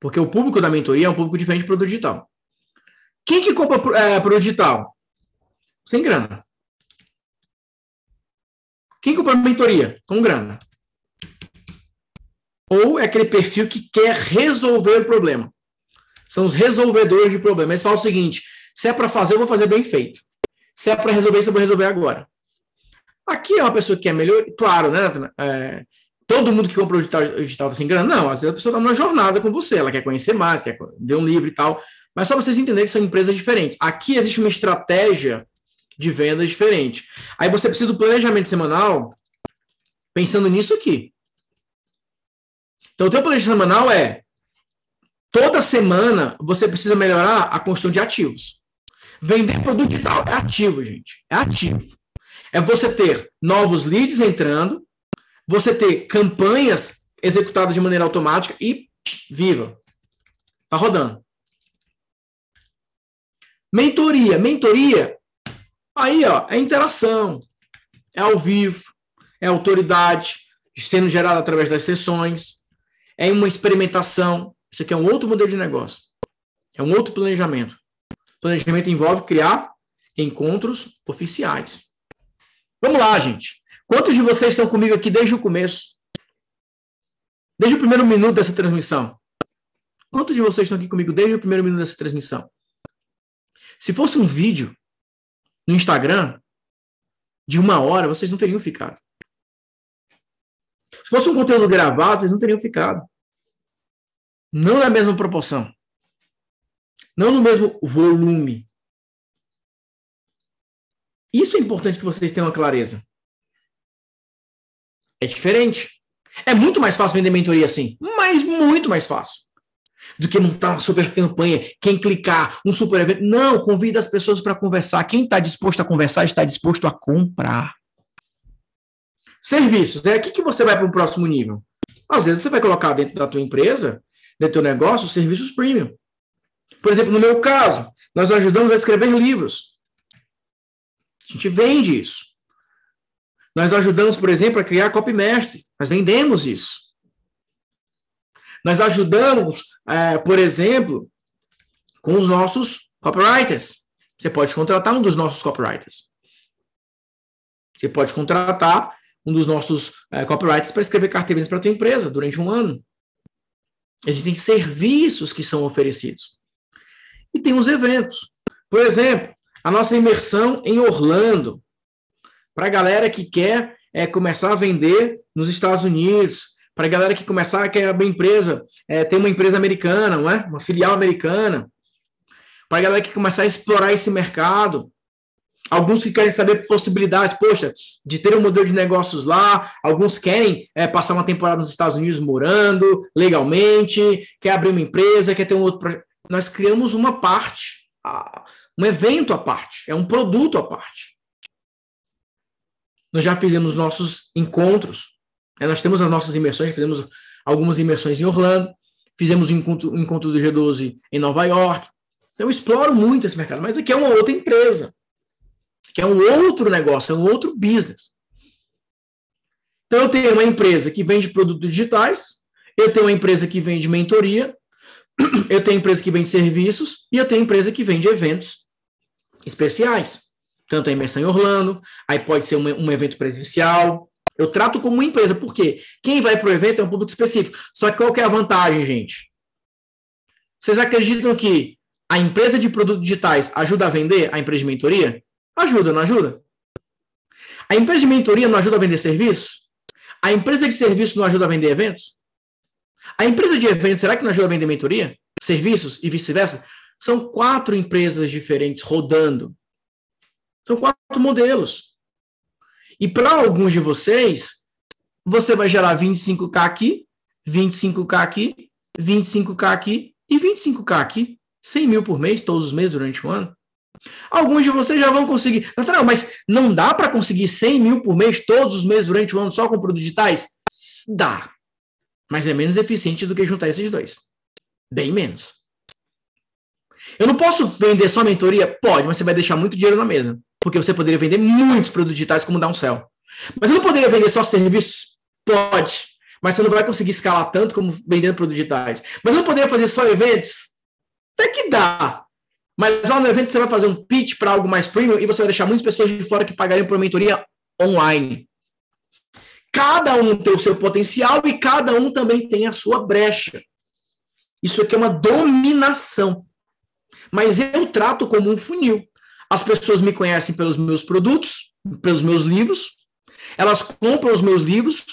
Porque 0.01 0.19
o 0.19 0.31
público 0.31 0.59
da 0.59 0.71
mentoria 0.71 1.05
é 1.05 1.11
um 1.11 1.15
público 1.15 1.37
diferente 1.37 1.61
de 1.61 1.67
produto 1.67 1.87
digital. 1.87 2.31
Quem 3.27 3.43
que 3.43 3.53
compra 3.53 3.77
é, 3.99 4.19
produto 4.21 4.41
digital? 4.41 4.97
Sem 5.87 6.03
grana. 6.03 6.43
Quem 9.03 9.15
compra 9.15 9.37
mentoria? 9.37 10.01
Com 10.07 10.23
grana. 10.23 10.59
Ou 12.71 12.99
é 12.99 13.05
aquele 13.05 13.27
perfil 13.27 13.69
que 13.69 13.87
quer 13.91 14.17
resolver 14.17 15.03
o 15.03 15.05
problema. 15.05 15.53
São 16.31 16.47
os 16.47 16.55
resolvedores 16.55 17.33
de 17.33 17.41
problemas. 17.41 17.73
Eles 17.73 17.83
falam 17.83 17.99
o 17.99 18.01
seguinte: 18.01 18.45
se 18.73 18.87
é 18.87 18.93
para 18.93 19.09
fazer, 19.09 19.35
eu 19.35 19.39
vou 19.39 19.49
fazer 19.49 19.67
bem 19.67 19.83
feito. 19.83 20.21
Se 20.77 20.89
é 20.89 20.95
para 20.97 21.13
resolver 21.13 21.41
isso, 21.41 21.49
eu 21.49 21.53
vou 21.53 21.61
resolver 21.61 21.85
agora. 21.85 22.29
Aqui 23.27 23.59
é 23.59 23.63
uma 23.63 23.73
pessoa 23.73 23.99
que 23.99 24.09
é 24.09 24.13
melhor, 24.13 24.45
claro, 24.57 24.91
né, 24.91 25.31
é, 25.39 25.85
todo 26.27 26.53
mundo 26.53 26.69
que 26.69 26.75
compra 26.75 26.97
o 26.97 27.01
digital, 27.01 27.23
o 27.23 27.45
digital 27.45 27.71
tá 27.71 27.85
grana? 27.85 28.17
Não, 28.17 28.31
às 28.31 28.43
vezes 28.43 28.51
a 28.51 28.57
pessoa 28.57 28.71
está 28.71 28.81
numa 28.81 28.95
jornada 28.95 29.41
com 29.41 29.53
você, 29.53 29.79
ela 29.79 29.91
quer 29.91 30.03
conhecer 30.03 30.33
mais, 30.33 30.63
quer 30.63 30.79
ler 31.01 31.17
um 31.17 31.25
livro 31.25 31.49
e 31.49 31.55
tal. 31.55 31.83
Mas 32.15 32.29
só 32.29 32.37
vocês 32.37 32.59
entenderem 32.59 32.87
que 32.87 32.93
são 32.93 33.03
empresas 33.03 33.35
diferentes. 33.35 33.77
Aqui 33.81 34.17
existe 34.17 34.41
uma 34.41 34.49
estratégia 34.49 35.47
de 35.99 36.11
vendas 36.11 36.49
diferente. 36.49 37.07
Aí 37.39 37.51
você 37.51 37.69
precisa 37.69 37.93
do 37.93 37.99
planejamento 37.99 38.49
semanal 38.49 39.17
pensando 40.15 40.49
nisso 40.49 40.75
aqui. 40.75 41.13
Então, 42.95 43.09
o 43.09 43.11
teu 43.11 43.23
planejamento 43.23 43.61
semanal 43.61 43.91
é 43.91 44.23
Toda 45.31 45.63
semana 45.63 46.37
você 46.41 46.67
precisa 46.67 46.97
melhorar 46.97 47.43
a 47.45 47.61
construção 47.61 47.91
de 47.91 48.01
ativos. 48.01 48.61
Vender 49.23 49.63
produto 49.63 49.91
digital 49.91 50.25
é 50.27 50.33
ativo, 50.33 50.83
gente. 50.83 51.25
É 51.31 51.37
ativo. 51.37 51.83
É 52.53 52.61
você 52.61 52.93
ter 52.93 53.31
novos 53.41 53.85
leads 53.85 54.19
entrando, 54.19 54.85
você 55.47 55.75
ter 55.75 56.07
campanhas 56.07 57.07
executadas 57.23 57.75
de 57.75 57.81
maneira 57.81 58.05
automática 58.05 58.57
e 58.61 58.89
viva. 59.31 59.79
Tá 60.69 60.77
rodando. 60.77 61.25
Mentoria. 63.73 64.39
Mentoria, 64.39 65.17
aí, 65.97 66.25
ó, 66.25 66.47
é 66.49 66.57
interação, 66.57 67.41
é 68.15 68.21
ao 68.21 68.39
vivo, 68.39 68.83
é 69.41 69.47
autoridade, 69.47 70.41
sendo 70.77 71.09
gerada 71.09 71.39
através 71.39 71.69
das 71.69 71.83
sessões, 71.83 72.59
é 73.17 73.31
uma 73.31 73.47
experimentação, 73.47 74.55
isso 74.73 74.83
aqui 74.83 74.95
é 74.95 74.97
um 74.97 75.11
outro 75.11 75.29
modelo 75.29 75.51
de 75.51 75.57
negócio. 75.57 76.03
É 76.75 76.83
um 76.83 76.93
outro 76.93 77.13
planejamento. 77.13 77.77
Planejamento 78.41 78.89
envolve 78.89 79.27
criar 79.27 79.73
encontros 80.17 81.01
oficiais. 81.07 81.91
Vamos 82.81 82.99
lá, 82.99 83.19
gente. 83.19 83.61
Quantos 83.87 84.15
de 84.15 84.23
vocês 84.23 84.53
estão 84.53 84.69
comigo 84.69 84.95
aqui 84.95 85.11
desde 85.11 85.35
o 85.35 85.41
começo? 85.41 85.97
Desde 87.59 87.77
o 87.77 87.79
primeiro 87.79 88.07
minuto 88.07 88.35
dessa 88.35 88.55
transmissão? 88.55 89.19
Quantos 90.11 90.35
de 90.35 90.43
vocês 90.43 90.67
estão 90.67 90.79
aqui 90.79 90.89
comigo 90.89 91.13
desde 91.13 91.35
o 91.35 91.39
primeiro 91.39 91.65
minuto 91.65 91.81
dessa 91.81 91.97
transmissão? 91.97 92.51
Se 93.79 93.93
fosse 93.93 94.19
um 94.19 94.27
vídeo 94.27 94.77
no 95.67 95.75
Instagram 95.75 96.41
de 97.49 97.59
uma 97.59 97.81
hora, 97.81 98.09
vocês 98.09 98.31
não 98.31 98.39
teriam 98.39 98.61
ficado. 98.61 98.99
Se 100.93 101.09
fosse 101.09 101.29
um 101.29 101.35
conteúdo 101.35 101.69
gravado, 101.69 102.21
vocês 102.21 102.33
não 102.33 102.39
teriam 102.39 102.61
ficado. 102.61 103.05
Não 104.53 104.79
na 104.79 104.91
mesma 104.91 105.17
proporção. 105.17 105.73
Não 107.17 107.31
no 107.31 107.43
mesmo 107.43 107.79
volume. 107.83 108.69
Isso 111.33 111.57
é 111.57 111.61
importante 111.61 111.99
que 111.99 112.05
vocês 112.05 112.33
tenham 112.33 112.51
clareza. 112.51 113.03
É 115.21 115.27
diferente. 115.27 116.01
É 116.47 116.55
muito 116.55 116.81
mais 116.81 116.97
fácil 116.97 117.17
vender 117.17 117.31
mentoria 117.31 117.67
assim, 117.67 117.97
mas 118.01 118.43
muito 118.43 118.89
mais 118.89 119.07
fácil. 119.07 119.43
Do 120.19 120.29
que 120.29 120.41
montar 120.41 120.71
uma 120.71 120.81
super 120.81 121.13
campanha, 121.13 121.63
quem 121.81 122.01
clicar, 122.01 122.59
um 122.65 122.73
super 122.73 123.01
evento. 123.03 123.23
Não, 123.23 123.63
convida 123.63 124.01
as 124.01 124.09
pessoas 124.09 124.41
para 124.41 124.55
conversar. 124.55 125.05
Quem 125.05 125.25
está 125.25 125.39
disposto 125.39 125.81
a 125.81 125.85
conversar 125.85 126.25
está 126.25 126.45
disposto 126.45 126.87
a 126.87 126.91
comprar. 126.91 127.75
Serviços, 129.43 130.05
é 130.05 130.15
aqui 130.15 130.31
que 130.31 130.43
você 130.43 130.65
vai 130.65 130.77
para 130.77 130.87
o 130.87 130.93
próximo 130.93 131.27
nível. 131.27 131.63
Às 132.09 132.27
vezes 132.27 132.43
você 132.43 132.51
vai 132.51 132.61
colocar 132.61 132.93
dentro 132.93 133.15
da 133.15 133.29
tua 133.29 133.41
empresa, 133.41 134.03
do 134.41 134.51
teu 134.51 134.63
negócio, 134.63 135.09
serviços 135.09 135.53
premium. 135.53 135.95
Por 136.81 136.91
exemplo, 136.91 137.13
no 137.13 137.21
meu 137.21 137.41
caso, 137.41 137.93
nós 138.15 138.31
ajudamos 138.31 138.73
a 138.73 138.75
escrever 138.75 139.11
livros. 139.11 139.79
A 141.29 141.33
gente 141.33 141.49
vende 141.49 142.01
isso. 142.01 142.25
Nós 143.55 143.73
ajudamos, 143.73 144.17
por 144.17 144.31
exemplo, 144.31 144.61
a 144.61 144.65
criar 144.65 144.91
copy 144.91 145.13
mestre. 145.13 145.65
Nós 145.79 145.89
vendemos 145.89 146.47
isso. 146.47 146.91
Nós 148.65 148.81
ajudamos, 148.81 149.65
é, 149.87 150.19
por 150.19 150.39
exemplo, 150.39 151.11
com 152.01 152.15
os 152.15 152.29
nossos 152.29 152.91
copywriters. 153.01 153.85
Você 154.19 154.31
pode 154.31 154.55
contratar 154.55 154.95
um 154.95 155.03
dos 155.03 155.17
nossos 155.17 155.43
copywriters. 155.43 156.11
Você 157.77 157.89
pode 157.89 158.13
contratar 158.13 158.97
um 159.25 159.33
dos 159.33 159.47
nossos 159.47 159.93
é, 160.11 160.25
copywriters 160.25 160.73
para 160.73 160.83
escrever 160.83 161.09
carteirinhas 161.09 161.49
para 161.49 161.59
a 161.59 161.61
tua 161.61 161.71
empresa 161.71 162.11
durante 162.11 162.41
um 162.41 162.51
ano. 162.51 162.83
Existem 164.07 164.35
serviços 164.35 165.33
que 165.33 165.43
são 165.43 165.65
oferecidos. 165.65 166.39
E 167.35 167.41
tem 167.41 167.53
os 167.53 167.67
eventos. 167.67 168.31
Por 168.69 168.81
exemplo, 168.81 169.33
a 169.63 169.71
nossa 169.71 169.97
imersão 169.97 170.63
em 170.65 170.79
Orlando, 170.79 171.63
para 172.55 172.67
a 172.67 172.71
galera 172.71 173.11
que 173.11 173.25
quer 173.25 173.77
é, 173.93 174.07
começar 174.07 174.53
a 174.53 174.57
vender 174.57 175.21
nos 175.35 175.51
Estados 175.51 175.85
Unidos, 175.85 176.55
para 176.75 176.87
a 176.87 176.91
galera 176.91 177.15
que 177.15 177.25
começar 177.25 177.65
a 177.65 177.69
quer 177.69 177.89
abrir 177.89 178.07
empresa, 178.07 178.65
é, 178.89 179.05
ter 179.05 179.17
uma 179.17 179.29
empresa 179.29 179.57
americana, 179.57 180.17
não 180.17 180.31
é? 180.31 180.47
uma 180.47 180.61
filial 180.61 180.93
americana, 180.93 181.71
para 182.69 182.79
a 182.79 182.83
galera 182.83 183.03
que 183.03 183.13
começar 183.13 183.43
a 183.43 183.47
explorar 183.47 183.93
esse 183.93 184.11
mercado, 184.11 184.91
Alguns 185.71 186.03
que 186.03 186.11
querem 186.11 186.33
saber 186.33 186.67
possibilidades, 186.67 187.33
poxa, 187.39 187.73
de 188.05 188.19
ter 188.19 188.37
um 188.37 188.41
modelo 188.41 188.67
de 188.67 188.73
negócios 188.73 189.23
lá. 189.23 189.73
Alguns 189.85 190.19
querem 190.19 190.69
é, 190.75 190.89
passar 190.89 191.15
uma 191.15 191.23
temporada 191.23 191.61
nos 191.61 191.71
Estados 191.71 191.97
Unidos 191.97 192.19
morando 192.19 193.07
legalmente, 193.17 194.29
quer 194.41 194.51
abrir 194.51 194.71
uma 194.71 194.81
empresa, 194.81 195.35
quer 195.35 195.45
ter 195.45 195.55
um 195.55 195.61
outro 195.61 195.79
projeto. 195.79 196.05
Nós 196.29 196.49
criamos 196.49 196.93
uma 196.93 197.21
parte, 197.21 197.89
um 198.77 198.85
evento 198.85 199.33
à 199.33 199.39
parte, 199.39 199.89
é 199.89 199.95
um 199.95 200.05
produto 200.05 200.59
à 200.59 200.67
parte. 200.67 201.17
Nós 203.13 203.23
já 203.23 203.37
fizemos 203.37 203.75
nossos 203.77 204.31
encontros, 204.35 205.05
né? 205.61 205.67
nós 205.67 205.83
temos 205.83 206.01
as 206.01 206.11
nossas 206.11 206.35
imersões, 206.35 206.75
fizemos 206.75 207.07
algumas 207.45 207.79
imersões 207.79 208.21
em 208.21 208.25
Orlando, 208.25 208.73
fizemos 209.17 209.51
o 209.51 209.53
um 209.53 209.57
encontro, 209.57 209.93
um 209.93 209.99
encontro 209.99 210.33
do 210.33 210.39
G12 210.39 210.97
em 211.13 211.19
Nova 211.19 211.45
York. 211.45 211.89
Então, 212.35 212.47
eu 212.47 212.51
exploro 212.51 212.95
muito 212.95 213.27
esse 213.27 213.37
mercado, 213.37 213.61
mas 213.61 213.77
aqui 213.77 213.93
é 213.93 213.97
uma 213.97 214.09
outra 214.09 214.33
empresa 214.33 214.95
que 215.95 216.01
é 216.01 216.07
um 216.07 216.19
outro 216.45 216.71
negócio, 216.71 217.15
é 217.15 217.19
um 217.19 217.23
outro 217.23 217.57
business. 217.57 218.13
Então, 219.87 220.03
eu 220.03 220.09
tenho 220.09 220.33
uma 220.33 220.45
empresa 220.45 220.91
que 220.91 221.03
vende 221.03 221.31
produtos 221.31 221.69
digitais, 221.69 222.41
eu 222.77 222.93
tenho 222.93 223.07
uma 223.07 223.13
empresa 223.13 223.47
que 223.47 223.61
vende 223.61 223.89
mentoria, 223.89 224.57
eu 225.51 225.63
tenho 225.63 225.79
empresa 225.79 226.03
que 226.03 226.11
vende 226.11 226.29
serviços 226.29 227.07
e 227.11 227.19
eu 227.19 227.27
tenho 227.27 227.43
empresa 227.43 227.73
que 227.73 227.85
vende 227.85 228.09
eventos 228.09 228.67
especiais. 229.45 230.31
Tanto 230.69 230.89
a 230.89 230.93
imersão 230.93 231.21
em 231.21 231.27
Orlando, 231.27 231.81
aí 232.09 232.21
pode 232.21 232.47
ser 232.47 232.57
um, 232.57 232.63
um 232.63 232.93
evento 232.93 233.19
presencial. 233.19 234.09
Eu 234.39 234.47
trato 234.47 234.81
como 234.81 234.95
uma 234.95 235.05
empresa, 235.05 235.35
porque 235.35 235.83
quem 236.03 236.21
vai 236.21 236.39
para 236.39 236.49
o 236.49 236.53
evento 236.53 236.81
é 236.81 236.85
um 236.85 236.89
público 236.89 237.11
específico. 237.11 237.59
Só 237.75 237.91
que 237.91 237.97
qual 237.97 238.13
que 238.13 238.21
é 238.21 238.25
a 238.25 238.29
vantagem, 238.29 238.85
gente? 238.87 239.31
Vocês 240.61 240.79
acreditam 240.79 241.35
que 241.35 241.79
a 242.09 242.19
empresa 242.19 242.59
de 242.59 242.69
produtos 242.69 243.03
digitais 243.03 243.51
ajuda 243.55 243.87
a 243.87 243.91
vender 243.91 244.33
a 244.33 244.39
empresa 244.39 244.61
de 244.61 244.67
mentoria? 244.67 245.23
Ajuda, 245.57 245.93
não 245.93 246.01
ajuda? 246.01 246.43
A 247.69 247.77
empresa 247.77 248.01
de 248.01 248.07
mentoria 248.07 248.49
não 248.49 248.59
ajuda 248.59 248.77
a 248.77 248.81
vender 248.81 248.99
serviços? 248.99 249.69
A 250.23 250.33
empresa 250.33 250.69
de 250.69 250.75
serviços 250.75 251.17
não 251.17 251.25
ajuda 251.25 251.45
a 251.45 251.49
vender 251.49 251.71
eventos? 251.71 252.17
A 253.17 253.25
empresa 253.25 253.59
de 253.59 253.67
eventos, 253.67 254.01
será 254.01 254.17
que 254.17 254.23
não 254.23 254.31
ajuda 254.31 254.47
a 254.47 254.51
vender 254.51 254.67
mentoria? 254.67 255.17
Serviços 255.43 255.99
e 256.03 256.11
vice-versa? 256.11 256.65
São 256.99 257.31
quatro 257.31 257.75
empresas 257.75 258.31
diferentes 258.31 258.83
rodando. 258.83 259.55
São 260.67 260.77
quatro 260.77 261.19
modelos. 261.19 261.95
E 262.99 263.09
para 263.09 263.31
alguns 263.31 263.73
de 263.73 263.81
vocês, 263.81 264.65
você 265.25 265.57
vai 265.57 265.69
gerar 265.69 265.99
25K 265.99 266.57
aqui, 266.57 267.07
25K 267.49 268.15
aqui, 268.15 268.71
25K 268.99 269.73
aqui 269.73 270.15
e 270.29 270.39
25K 270.39 271.01
aqui. 271.01 271.41
100 271.63 271.87
mil 271.87 272.03
por 272.03 272.19
mês, 272.19 272.43
todos 272.43 272.67
os 272.67 272.73
meses, 272.73 272.93
durante 272.93 273.27
um 273.27 273.31
ano. 273.31 273.57
Alguns 274.31 274.65
de 274.65 274.71
vocês 274.71 275.01
já 275.01 275.11
vão 275.11 275.27
conseguir. 275.27 275.73
Nathanael, 275.77 276.05
mas 276.05 276.39
não 276.49 276.73
dá 276.73 276.95
para 276.95 277.11
conseguir 277.11 277.49
100 277.49 277.81
mil 277.81 278.03
por 278.03 278.17
mês 278.17 278.45
todos 278.45 278.77
os 278.77 278.85
meses 278.85 279.07
durante 279.07 279.37
o 279.37 279.39
ano 279.39 279.53
só 279.53 279.69
com 279.69 279.79
produtos 279.79 280.03
digitais? 280.03 280.49
Dá. 281.07 281.51
Mas 282.31 282.47
é 282.47 282.55
menos 282.55 282.77
eficiente 282.77 283.27
do 283.27 283.35
que 283.35 283.47
juntar 283.47 283.69
esses 283.69 283.91
dois. 283.91 284.17
Bem 284.93 285.13
menos. 285.13 285.55
Eu 287.19 287.27
não 287.27 287.35
posso 287.35 287.67
vender 287.67 288.09
só 288.09 288.23
mentoria? 288.23 288.79
Pode, 288.81 289.07
mas 289.07 289.17
você 289.17 289.25
vai 289.25 289.35
deixar 289.35 289.57
muito 289.57 289.77
dinheiro 289.77 289.97
na 289.97 290.05
mesa. 290.05 290.39
Porque 290.61 290.79
você 290.79 290.95
poderia 290.95 291.19
vender 291.19 291.39
muitos 291.39 291.91
produtos 291.91 292.17
digitais 292.17 292.45
como 292.45 292.61
dar 292.61 292.69
um 292.69 292.75
céu. 292.75 293.11
Mas 293.61 293.71
eu 293.71 293.77
não 293.77 293.83
poderia 293.83 294.09
vender 294.09 294.29
só 294.29 294.45
serviços? 294.45 295.19
Pode. 295.45 296.05
Mas 296.43 296.55
você 296.55 296.63
não 296.63 296.71
vai 296.71 296.85
conseguir 296.85 297.11
escalar 297.11 297.51
tanto 297.51 297.75
como 297.75 297.97
vendendo 298.07 298.35
produtos 298.35 298.57
digitais. 298.57 299.03
Mas 299.25 299.35
eu 299.35 299.41
não 299.41 299.47
poderia 299.47 299.69
fazer 299.69 299.89
só 299.89 300.07
eventos? 300.07 300.71
Até 301.39 301.49
que 301.49 301.69
dá. 301.69 302.25
Mas 302.81 303.07
lá 303.11 303.21
no 303.21 303.27
evento 303.27 303.53
você 303.53 303.59
vai 303.59 303.69
fazer 303.69 303.87
um 303.87 303.95
pitch 303.95 304.39
para 304.39 304.53
algo 304.53 304.67
mais 304.67 304.87
premium 304.87 305.19
e 305.19 305.27
você 305.27 305.43
vai 305.43 305.49
deixar 305.49 305.67
muitas 305.67 305.85
pessoas 305.85 306.09
de 306.09 306.25
fora 306.25 306.47
que 306.47 306.57
pagariam 306.57 306.87
por 306.87 306.99
mentoria 306.99 307.45
online. 307.79 308.49
Cada 309.71 310.15
um 310.15 310.35
tem 310.35 310.55
o 310.55 310.59
seu 310.59 310.75
potencial 310.75 311.43
e 311.45 311.59
cada 311.59 311.93
um 311.93 312.11
também 312.11 312.49
tem 312.49 312.67
a 312.67 312.73
sua 312.73 313.07
brecha. 313.07 313.63
Isso 314.63 314.81
aqui 314.81 314.95
é 314.95 314.99
uma 314.99 315.11
dominação. 315.11 316.47
Mas 317.31 317.59
eu 317.59 317.87
trato 317.87 318.27
como 318.27 318.51
um 318.51 318.57
funil. 318.57 319.07
As 319.51 319.63
pessoas 319.63 320.01
me 320.01 320.15
conhecem 320.15 320.55
pelos 320.55 320.79
meus 320.79 321.05
produtos, 321.05 321.75
pelos 322.01 322.23
meus 322.23 322.45
livros, 322.45 322.93
elas 323.59 323.83
compram 323.83 324.33
os 324.33 324.41
meus 324.41 324.63
livros, 324.63 325.05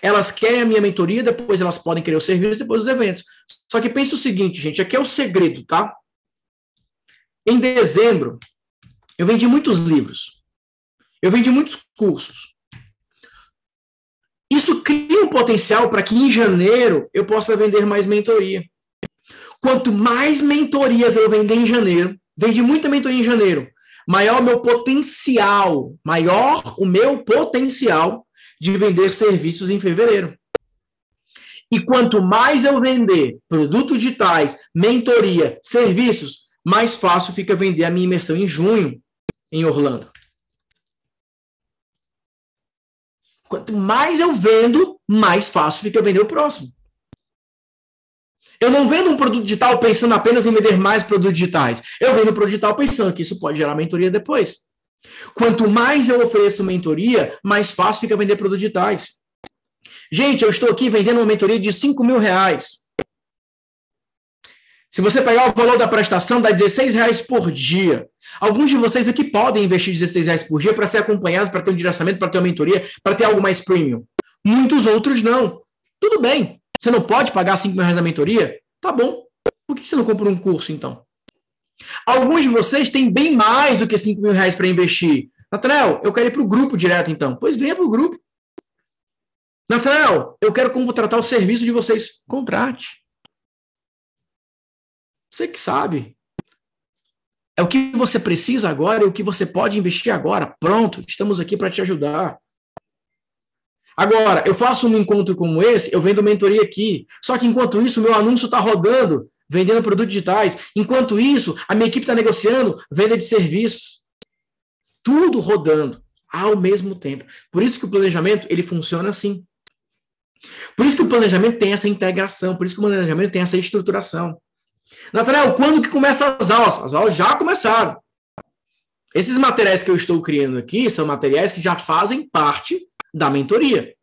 elas 0.00 0.30
querem 0.30 0.62
a 0.62 0.64
minha 0.64 0.80
mentoria, 0.80 1.24
depois 1.24 1.60
elas 1.60 1.76
podem 1.76 2.04
querer 2.04 2.16
o 2.16 2.20
serviço, 2.20 2.60
depois 2.60 2.82
os 2.82 2.88
eventos. 2.88 3.24
Só 3.68 3.80
que 3.80 3.90
pensa 3.90 4.14
o 4.14 4.18
seguinte, 4.18 4.60
gente, 4.60 4.80
aqui 4.80 4.94
é 4.94 5.00
o 5.00 5.04
segredo, 5.04 5.64
tá? 5.64 5.92
Em 7.50 7.58
dezembro, 7.58 8.38
eu 9.18 9.26
vendi 9.26 9.44
muitos 9.44 9.80
livros. 9.80 10.40
Eu 11.20 11.32
vendi 11.32 11.50
muitos 11.50 11.84
cursos. 11.96 12.54
Isso 14.48 14.84
cria 14.84 15.24
um 15.24 15.28
potencial 15.28 15.90
para 15.90 16.00
que 16.00 16.14
em 16.14 16.30
janeiro 16.30 17.10
eu 17.12 17.24
possa 17.24 17.56
vender 17.56 17.84
mais 17.84 18.06
mentoria. 18.06 18.62
Quanto 19.60 19.90
mais 19.90 20.40
mentorias 20.40 21.16
eu 21.16 21.28
vender 21.28 21.56
em 21.56 21.66
janeiro, 21.66 22.16
vendi 22.38 22.62
muita 22.62 22.88
mentoria 22.88 23.18
em 23.18 23.24
janeiro, 23.24 23.68
maior 24.06 24.40
o 24.40 24.44
meu 24.44 24.60
potencial, 24.60 25.92
maior 26.04 26.76
o 26.78 26.86
meu 26.86 27.24
potencial 27.24 28.24
de 28.60 28.76
vender 28.76 29.10
serviços 29.10 29.70
em 29.70 29.80
fevereiro. 29.80 30.38
E 31.72 31.80
quanto 31.80 32.22
mais 32.22 32.64
eu 32.64 32.80
vender 32.80 33.38
produtos 33.48 33.98
digitais, 33.98 34.56
mentoria, 34.72 35.58
serviços, 35.64 36.39
mais 36.66 36.96
fácil 36.96 37.32
fica 37.34 37.56
vender 37.56 37.84
a 37.84 37.90
minha 37.90 38.04
imersão 38.04 38.36
em 38.36 38.46
junho 38.46 39.00
em 39.52 39.64
Orlando. 39.64 40.10
Quanto 43.48 43.72
mais 43.72 44.20
eu 44.20 44.32
vendo, 44.32 45.00
mais 45.08 45.48
fácil 45.48 45.82
fica 45.82 46.00
vender 46.00 46.20
o 46.20 46.26
próximo. 46.26 46.68
Eu 48.60 48.70
não 48.70 48.88
vendo 48.88 49.10
um 49.10 49.16
produto 49.16 49.42
digital 49.42 49.78
pensando 49.78 50.14
apenas 50.14 50.46
em 50.46 50.52
vender 50.52 50.76
mais 50.76 51.02
produtos 51.02 51.32
digitais. 51.32 51.82
Eu 52.00 52.14
vendo 52.14 52.30
um 52.30 52.34
produto 52.34 52.50
digital 52.50 52.76
pensando 52.76 53.12
que 53.12 53.22
isso 53.22 53.40
pode 53.40 53.58
gerar 53.58 53.74
mentoria 53.74 54.10
depois. 54.10 54.66
Quanto 55.34 55.68
mais 55.68 56.08
eu 56.08 56.24
ofereço 56.24 56.62
mentoria, 56.62 57.38
mais 57.42 57.70
fácil 57.70 58.02
fica 58.02 58.16
vender 58.16 58.36
produtos 58.36 58.60
digitais. 58.60 59.18
Gente, 60.12 60.42
eu 60.42 60.50
estou 60.50 60.70
aqui 60.70 60.90
vendendo 60.90 61.18
uma 61.18 61.26
mentoria 61.26 61.58
de 61.58 61.72
5 61.72 62.04
mil 62.04 62.18
reais. 62.18 62.79
Se 64.90 65.00
você 65.00 65.22
pegar 65.22 65.48
o 65.48 65.54
valor 65.54 65.78
da 65.78 65.86
prestação, 65.86 66.40
dá 66.40 66.50
16 66.50 66.94
reais 66.94 67.20
por 67.20 67.52
dia. 67.52 68.08
Alguns 68.40 68.70
de 68.70 68.76
vocês 68.76 69.08
aqui 69.08 69.22
podem 69.22 69.64
investir 69.64 69.92
16 69.92 70.26
reais 70.26 70.42
por 70.42 70.60
dia 70.60 70.74
para 70.74 70.86
ser 70.86 70.98
acompanhado, 70.98 71.50
para 71.50 71.62
ter 71.62 71.70
um 71.70 71.76
direcionamento, 71.76 72.18
para 72.18 72.28
ter 72.28 72.38
uma 72.38 72.44
mentoria, 72.44 72.88
para 73.02 73.14
ter 73.14 73.24
algo 73.24 73.40
mais 73.40 73.60
premium. 73.60 74.04
Muitos 74.44 74.86
outros 74.86 75.22
não. 75.22 75.62
Tudo 76.00 76.20
bem. 76.20 76.60
Você 76.80 76.90
não 76.90 77.00
pode 77.00 77.30
pagar 77.30 77.56
5 77.56 77.72
mil 77.72 77.82
reais 77.82 77.94
na 77.94 78.02
mentoria? 78.02 78.58
Tá 78.80 78.90
bom. 78.90 79.22
Por 79.64 79.76
que 79.76 79.86
você 79.86 79.94
não 79.94 80.04
compra 80.04 80.28
um 80.28 80.36
curso, 80.36 80.72
então? 80.72 81.04
Alguns 82.04 82.42
de 82.42 82.48
vocês 82.48 82.88
têm 82.88 83.10
bem 83.10 83.36
mais 83.36 83.78
do 83.78 83.86
que 83.86 83.96
5 83.96 84.20
mil 84.20 84.32
reais 84.32 84.56
para 84.56 84.66
investir. 84.66 85.28
Nathanael, 85.52 86.00
eu 86.02 86.12
quero 86.12 86.26
ir 86.26 86.30
para 86.32 86.42
o 86.42 86.48
grupo 86.48 86.76
direto, 86.76 87.10
então. 87.12 87.36
Pois 87.36 87.56
venha 87.56 87.76
para 87.76 87.84
o 87.84 87.90
grupo. 87.90 88.18
Nathanael, 89.68 90.36
eu 90.40 90.52
quero 90.52 90.70
contratar 90.72 91.18
o 91.18 91.22
serviço 91.22 91.64
de 91.64 91.70
vocês. 91.70 92.22
Contrate. 92.26 93.00
Você 95.30 95.46
que 95.46 95.60
sabe. 95.60 96.16
É 97.56 97.62
o 97.62 97.68
que 97.68 97.92
você 97.94 98.18
precisa 98.18 98.68
agora 98.68 99.04
e 99.04 99.06
o 99.06 99.12
que 99.12 99.22
você 99.22 99.44
pode 99.44 99.78
investir 99.78 100.12
agora. 100.12 100.54
Pronto, 100.58 101.04
estamos 101.06 101.38
aqui 101.38 101.56
para 101.56 101.70
te 101.70 101.80
ajudar. 101.82 102.38
Agora, 103.96 104.42
eu 104.46 104.54
faço 104.54 104.88
um 104.88 104.96
encontro 104.96 105.36
como 105.36 105.62
esse, 105.62 105.92
eu 105.92 106.00
vendo 106.00 106.22
mentoria 106.22 106.62
aqui. 106.62 107.06
Só 107.22 107.36
que 107.36 107.46
enquanto 107.46 107.82
isso, 107.82 108.00
meu 108.00 108.14
anúncio 108.14 108.46
está 108.46 108.58
rodando, 108.58 109.30
vendendo 109.48 109.82
produtos 109.82 110.12
digitais. 110.12 110.70
Enquanto 110.74 111.20
isso, 111.20 111.54
a 111.68 111.74
minha 111.74 111.86
equipe 111.86 112.04
está 112.04 112.14
negociando 112.14 112.82
venda 112.90 113.16
de 113.18 113.24
serviços. 113.24 114.00
Tudo 115.02 115.38
rodando 115.38 116.02
ao 116.32 116.56
mesmo 116.56 116.94
tempo. 116.94 117.24
Por 117.50 117.62
isso 117.62 117.78
que 117.78 117.84
o 117.84 117.90
planejamento 117.90 118.46
ele 118.48 118.62
funciona 118.62 119.10
assim. 119.10 119.44
Por 120.76 120.86
isso 120.86 120.96
que 120.96 121.02
o 121.02 121.08
planejamento 121.08 121.58
tem 121.58 121.72
essa 121.72 121.88
integração, 121.88 122.56
por 122.56 122.64
isso 122.64 122.74
que 122.74 122.80
o 122.80 122.84
planejamento 122.84 123.32
tem 123.32 123.42
essa 123.42 123.58
estruturação. 123.58 124.40
Nathanael, 125.12 125.54
quando 125.54 125.82
que 125.82 125.88
começam 125.88 126.36
as 126.38 126.50
aulas? 126.50 126.78
As 126.78 126.94
aulas 126.94 127.14
já 127.14 127.34
começaram. 127.36 128.00
Esses 129.14 129.36
materiais 129.36 129.82
que 129.82 129.90
eu 129.90 129.96
estou 129.96 130.22
criando 130.22 130.58
aqui 130.58 130.88
são 130.88 131.06
materiais 131.06 131.52
que 131.52 131.60
já 131.60 131.76
fazem 131.76 132.28
parte 132.28 132.78
da 133.12 133.28
mentoria. 133.28 133.94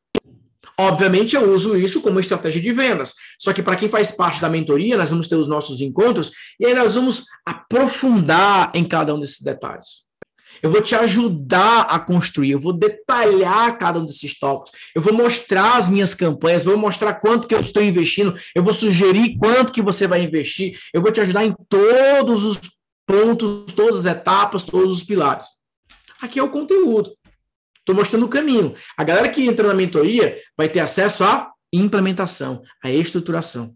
Obviamente, 0.79 1.35
eu 1.35 1.51
uso 1.53 1.75
isso 1.75 2.01
como 2.01 2.19
estratégia 2.19 2.61
de 2.61 2.71
vendas. 2.71 3.13
Só 3.39 3.51
que 3.51 3.63
para 3.63 3.75
quem 3.75 3.89
faz 3.89 4.11
parte 4.11 4.39
da 4.39 4.49
mentoria, 4.49 4.97
nós 4.97 5.09
vamos 5.09 5.27
ter 5.27 5.35
os 5.35 5.47
nossos 5.47 5.81
encontros 5.81 6.31
e 6.59 6.67
aí 6.67 6.75
nós 6.75 6.95
vamos 6.95 7.25
aprofundar 7.45 8.71
em 8.75 8.83
cada 8.83 9.15
um 9.15 9.19
desses 9.19 9.41
detalhes. 9.41 10.06
Eu 10.61 10.71
vou 10.71 10.81
te 10.81 10.95
ajudar 10.95 11.81
a 11.81 11.99
construir, 11.99 12.51
eu 12.51 12.59
vou 12.59 12.73
detalhar 12.73 13.77
cada 13.77 13.99
um 13.99 14.05
desses 14.05 14.37
tópicos, 14.37 14.79
eu 14.95 15.01
vou 15.01 15.13
mostrar 15.13 15.77
as 15.77 15.87
minhas 15.87 16.13
campanhas, 16.13 16.65
vou 16.65 16.77
mostrar 16.77 17.15
quanto 17.15 17.47
que 17.47 17.55
eu 17.55 17.59
estou 17.59 17.83
investindo, 17.83 18.33
eu 18.55 18.63
vou 18.63 18.73
sugerir 18.73 19.37
quanto 19.37 19.71
que 19.71 19.81
você 19.81 20.07
vai 20.07 20.21
investir, 20.23 20.77
eu 20.93 21.01
vou 21.01 21.11
te 21.11 21.21
ajudar 21.21 21.45
em 21.45 21.55
todos 21.69 22.43
os 22.43 22.59
pontos, 23.05 23.73
todas 23.73 24.05
as 24.05 24.05
etapas, 24.05 24.63
todos 24.63 24.97
os 24.97 25.03
pilares. 25.03 25.47
Aqui 26.21 26.39
é 26.39 26.43
o 26.43 26.49
conteúdo. 26.49 27.11
Estou 27.79 27.95
mostrando 27.95 28.25
o 28.25 28.29
caminho. 28.29 28.73
A 28.97 29.03
galera 29.03 29.29
que 29.29 29.45
entra 29.45 29.65
na 29.65 29.73
mentoria 29.73 30.37
vai 30.57 30.67
ter 30.67 30.81
acesso 30.81 31.23
à 31.23 31.51
implementação, 31.71 32.61
à 32.83 32.91
estruturação, 32.91 33.73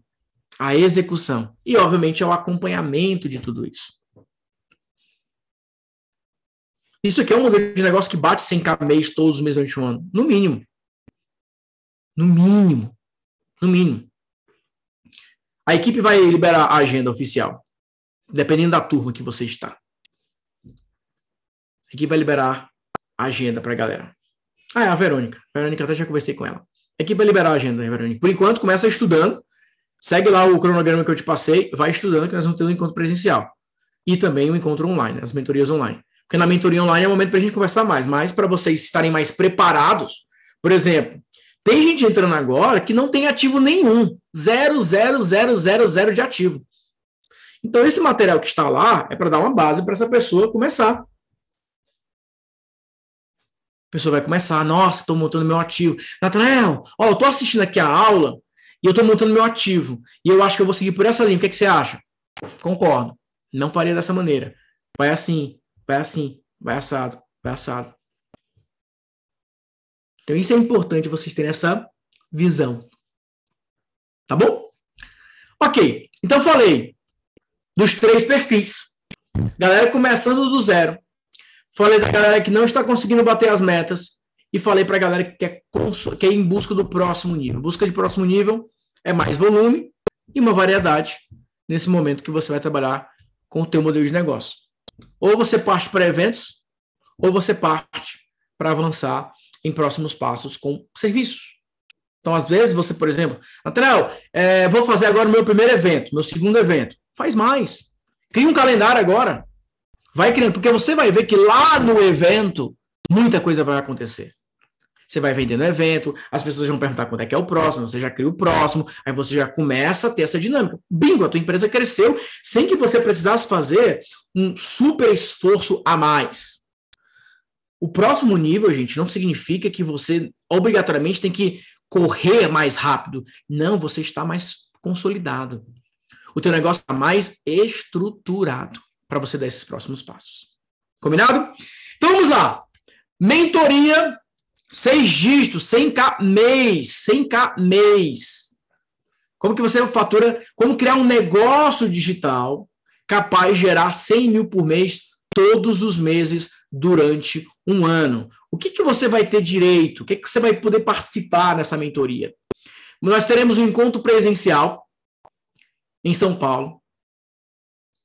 à 0.58 0.76
execução 0.76 1.56
e, 1.64 1.76
obviamente, 1.76 2.22
ao 2.22 2.30
acompanhamento 2.30 3.26
de 3.28 3.38
tudo 3.38 3.66
isso. 3.66 4.01
Isso 7.04 7.20
aqui 7.20 7.32
é 7.32 7.36
um 7.36 7.42
modelo 7.42 7.74
de 7.74 7.82
negócio 7.82 8.10
que 8.10 8.16
bate 8.16 8.42
100k 8.42 8.84
mês 8.86 9.12
todos 9.12 9.36
os 9.36 9.42
meses 9.42 9.56
durante 9.56 9.80
um 9.80 9.86
ano. 9.86 10.10
No 10.12 10.24
mínimo. 10.24 10.64
No 12.16 12.26
mínimo. 12.26 12.96
No 13.60 13.68
mínimo. 13.68 14.08
A 15.66 15.74
equipe 15.74 16.00
vai 16.00 16.18
liberar 16.18 16.66
a 16.66 16.76
agenda 16.76 17.10
oficial, 17.10 17.64
dependendo 18.28 18.72
da 18.72 18.80
turma 18.80 19.12
que 19.12 19.22
você 19.22 19.44
está. 19.44 19.78
A 20.66 21.94
equipe 21.94 22.06
vai 22.06 22.18
liberar 22.18 22.70
agenda 23.18 23.60
para 23.60 23.72
a 23.72 23.76
galera. 23.76 24.16
Ah, 24.74 24.84
é 24.84 24.88
a 24.88 24.94
Verônica. 24.94 25.38
A 25.54 25.58
Verônica 25.58 25.84
até 25.84 25.94
já 25.94 26.06
conversei 26.06 26.34
com 26.34 26.46
ela. 26.46 26.66
A 26.98 27.02
equipe 27.02 27.18
vai 27.18 27.26
liberar 27.26 27.50
a 27.50 27.54
agenda, 27.54 27.82
Verônica. 27.82 28.20
Por 28.20 28.30
enquanto, 28.30 28.60
começa 28.60 28.86
estudando. 28.86 29.44
Segue 30.00 30.28
lá 30.28 30.44
o 30.44 30.58
cronograma 30.58 31.04
que 31.04 31.10
eu 31.10 31.14
te 31.14 31.22
passei, 31.22 31.70
vai 31.74 31.90
estudando, 31.90 32.28
que 32.28 32.34
nós 32.34 32.44
vamos 32.44 32.58
ter 32.58 32.64
um 32.64 32.70
encontro 32.70 32.94
presencial. 32.94 33.52
E 34.04 34.16
também 34.16 34.50
um 34.50 34.56
encontro 34.56 34.88
online, 34.88 35.20
as 35.22 35.32
mentorias 35.32 35.70
online. 35.70 36.02
Porque 36.32 36.38
na 36.38 36.46
mentoria 36.46 36.82
online 36.82 37.04
é 37.04 37.06
o 37.08 37.10
momento 37.10 37.28
para 37.28 37.38
a 37.38 37.42
gente 37.42 37.52
conversar 37.52 37.84
mais, 37.84 38.06
mas 38.06 38.32
para 38.32 38.46
vocês 38.46 38.84
estarem 38.84 39.10
mais 39.10 39.30
preparados. 39.30 40.24
Por 40.62 40.72
exemplo, 40.72 41.22
tem 41.62 41.86
gente 41.86 42.06
entrando 42.06 42.34
agora 42.34 42.80
que 42.80 42.94
não 42.94 43.10
tem 43.10 43.26
ativo 43.26 43.60
nenhum. 43.60 44.16
Zero, 44.34 44.82
zero, 44.82 45.22
zero, 45.22 45.54
zero, 45.54 45.86
zero 45.86 46.14
de 46.14 46.22
ativo. 46.22 46.66
Então, 47.62 47.86
esse 47.86 48.00
material 48.00 48.40
que 48.40 48.46
está 48.46 48.66
lá 48.66 49.06
é 49.10 49.14
para 49.14 49.28
dar 49.28 49.40
uma 49.40 49.54
base 49.54 49.84
para 49.84 49.92
essa 49.92 50.08
pessoa 50.08 50.50
começar 50.50 51.04
pessoa 53.90 54.12
vai 54.12 54.22
começar, 54.22 54.64
nossa, 54.64 55.00
estou 55.00 55.14
montando 55.14 55.44
meu 55.44 55.60
ativo. 55.60 55.98
Natanael, 56.22 56.82
ó, 56.98 57.08
eu 57.08 57.12
estou 57.12 57.28
assistindo 57.28 57.60
aqui 57.60 57.78
a 57.78 57.86
aula 57.86 58.38
e 58.82 58.86
eu 58.86 58.92
estou 58.92 59.04
montando 59.04 59.34
meu 59.34 59.44
ativo. 59.44 60.00
E 60.24 60.30
eu 60.30 60.42
acho 60.42 60.56
que 60.56 60.62
eu 60.62 60.66
vou 60.66 60.72
seguir 60.72 60.92
por 60.92 61.04
essa 61.04 61.26
linha. 61.26 61.36
O 61.36 61.40
que, 61.40 61.44
é 61.44 61.48
que 61.50 61.56
você 61.56 61.66
acha? 61.66 62.00
Concordo. 62.62 63.14
Não 63.52 63.70
faria 63.70 63.94
dessa 63.94 64.14
maneira. 64.14 64.54
Vai 64.96 65.10
assim, 65.10 65.60
vai 65.86 65.98
assim, 65.98 66.42
vai 66.60 66.76
assado, 66.76 67.20
vai 67.42 67.52
assado. 67.52 67.94
Então, 70.22 70.36
isso 70.36 70.52
é 70.52 70.56
importante 70.56 71.08
vocês 71.08 71.34
terem 71.34 71.50
essa 71.50 71.88
visão. 72.30 72.88
Tá 74.26 74.36
bom? 74.36 74.70
Ok. 75.60 76.08
Então, 76.22 76.40
falei 76.40 76.96
dos 77.76 77.94
três 77.96 78.24
perfis. 78.24 79.00
Galera 79.58 79.90
começando 79.90 80.48
do 80.48 80.60
zero 80.60 81.02
falei 81.74 81.98
da 81.98 82.10
galera 82.10 82.40
que 82.40 82.50
não 82.50 82.64
está 82.64 82.84
conseguindo 82.84 83.24
bater 83.24 83.48
as 83.48 83.60
metas 83.60 84.20
e 84.52 84.58
falei 84.58 84.84
para 84.84 84.96
a 84.96 85.00
galera 85.00 85.24
que 85.24 85.32
quer, 85.32 85.62
que 86.18 86.26
em 86.26 86.42
busca 86.42 86.74
do 86.74 86.84
próximo 86.84 87.34
nível. 87.34 87.60
Busca 87.60 87.86
de 87.86 87.92
próximo 87.92 88.24
nível 88.24 88.70
é 89.04 89.12
mais 89.12 89.36
volume 89.36 89.90
e 90.34 90.40
uma 90.40 90.52
variedade 90.52 91.16
nesse 91.68 91.88
momento 91.88 92.22
que 92.22 92.30
você 92.30 92.52
vai 92.52 92.60
trabalhar 92.60 93.08
com 93.48 93.62
o 93.62 93.66
teu 93.66 93.82
modelo 93.82 94.04
de 94.04 94.12
negócio. 94.12 94.54
Ou 95.20 95.36
você 95.36 95.58
parte 95.58 95.88
para 95.90 96.06
eventos, 96.06 96.62
ou 97.18 97.32
você 97.32 97.54
parte 97.54 98.20
para 98.58 98.70
avançar 98.70 99.32
em 99.64 99.72
próximos 99.72 100.14
passos 100.14 100.56
com 100.56 100.84
serviços. 100.96 101.52
Então, 102.20 102.34
às 102.34 102.48
vezes, 102.48 102.74
você, 102.74 102.94
por 102.94 103.08
exemplo, 103.08 103.40
Nathanael, 103.64 104.10
é, 104.32 104.68
vou 104.68 104.84
fazer 104.84 105.06
agora 105.06 105.28
o 105.28 105.32
meu 105.32 105.44
primeiro 105.44 105.72
evento, 105.72 106.14
meu 106.14 106.22
segundo 106.22 106.58
evento. 106.58 106.96
Faz 107.16 107.34
mais. 107.34 107.90
Cria 108.32 108.48
um 108.48 108.54
calendário 108.54 109.00
agora. 109.00 109.44
Vai 110.14 110.32
criando, 110.32 110.52
porque 110.52 110.70
você 110.70 110.94
vai 110.94 111.10
ver 111.10 111.26
que 111.26 111.34
lá 111.34 111.80
no 111.80 112.00
evento 112.00 112.76
muita 113.10 113.40
coisa 113.40 113.64
vai 113.64 113.78
acontecer. 113.78 114.32
Você 115.12 115.20
vai 115.20 115.34
vendendo 115.34 115.62
evento, 115.62 116.14
as 116.30 116.42
pessoas 116.42 116.68
vão 116.68 116.78
perguntar 116.78 117.04
quando 117.04 117.20
é 117.20 117.26
que 117.26 117.34
é 117.34 117.38
o 117.38 117.44
próximo, 117.44 117.86
você 117.86 118.00
já 118.00 118.10
cria 118.10 118.26
o 118.26 118.32
próximo, 118.32 118.88
aí 119.04 119.12
você 119.12 119.34
já 119.34 119.46
começa 119.46 120.08
a 120.08 120.10
ter 120.10 120.22
essa 120.22 120.40
dinâmica. 120.40 120.80
Bingo, 120.90 121.22
a 121.22 121.28
tua 121.28 121.38
empresa 121.38 121.68
cresceu 121.68 122.18
sem 122.42 122.66
que 122.66 122.76
você 122.76 122.98
precisasse 122.98 123.46
fazer 123.46 124.00
um 124.34 124.56
super 124.56 125.12
esforço 125.12 125.82
a 125.84 125.98
mais. 125.98 126.62
O 127.78 127.88
próximo 127.88 128.38
nível, 128.38 128.72
gente, 128.72 128.96
não 128.96 129.06
significa 129.06 129.68
que 129.68 129.84
você 129.84 130.32
obrigatoriamente 130.50 131.20
tem 131.20 131.30
que 131.30 131.60
correr 131.90 132.48
mais 132.48 132.76
rápido. 132.76 133.22
Não, 133.46 133.78
você 133.78 134.00
está 134.00 134.24
mais 134.24 134.70
consolidado. 134.80 135.62
O 136.34 136.40
teu 136.40 136.50
negócio 136.50 136.80
está 136.80 136.94
mais 136.94 137.38
estruturado 137.44 138.80
para 139.06 139.18
você 139.18 139.36
dar 139.36 139.46
esses 139.46 139.62
próximos 139.62 140.00
passos. 140.00 140.46
Combinado? 141.02 141.52
Então 141.98 142.12
vamos 142.12 142.30
lá. 142.30 142.64
Mentoria, 143.20 144.18
seis 144.72 145.08
dígitos, 145.10 145.64
100k 145.64 146.22
mês, 146.22 147.04
100k 147.08 147.60
mês. 147.60 148.52
Como 149.38 149.54
que 149.54 149.62
você 149.62 149.86
fatura, 149.86 150.42
como 150.56 150.76
criar 150.76 150.94
um 150.94 151.04
negócio 151.04 151.88
digital 151.88 152.68
capaz 153.06 153.54
de 153.54 153.60
gerar 153.60 153.92
100 153.92 154.30
mil 154.30 154.48
por 154.48 154.64
mês 154.64 155.12
todos 155.34 155.82
os 155.82 155.98
meses 155.98 156.50
durante 156.70 157.46
um 157.66 157.84
ano. 157.86 158.28
O 158.50 158.58
que, 158.58 158.70
que 158.70 158.82
você 158.82 159.08
vai 159.08 159.26
ter 159.28 159.42
direito? 159.42 160.00
O 160.02 160.04
que, 160.04 160.16
que 160.16 160.28
você 160.28 160.40
vai 160.40 160.58
poder 160.58 160.80
participar 160.80 161.56
nessa 161.56 161.76
mentoria? 161.76 162.34
Nós 163.00 163.24
teremos 163.24 163.58
um 163.58 163.66
encontro 163.66 164.02
presencial 164.02 164.86
em 166.04 166.14
São 166.14 166.36
Paulo, 166.36 166.81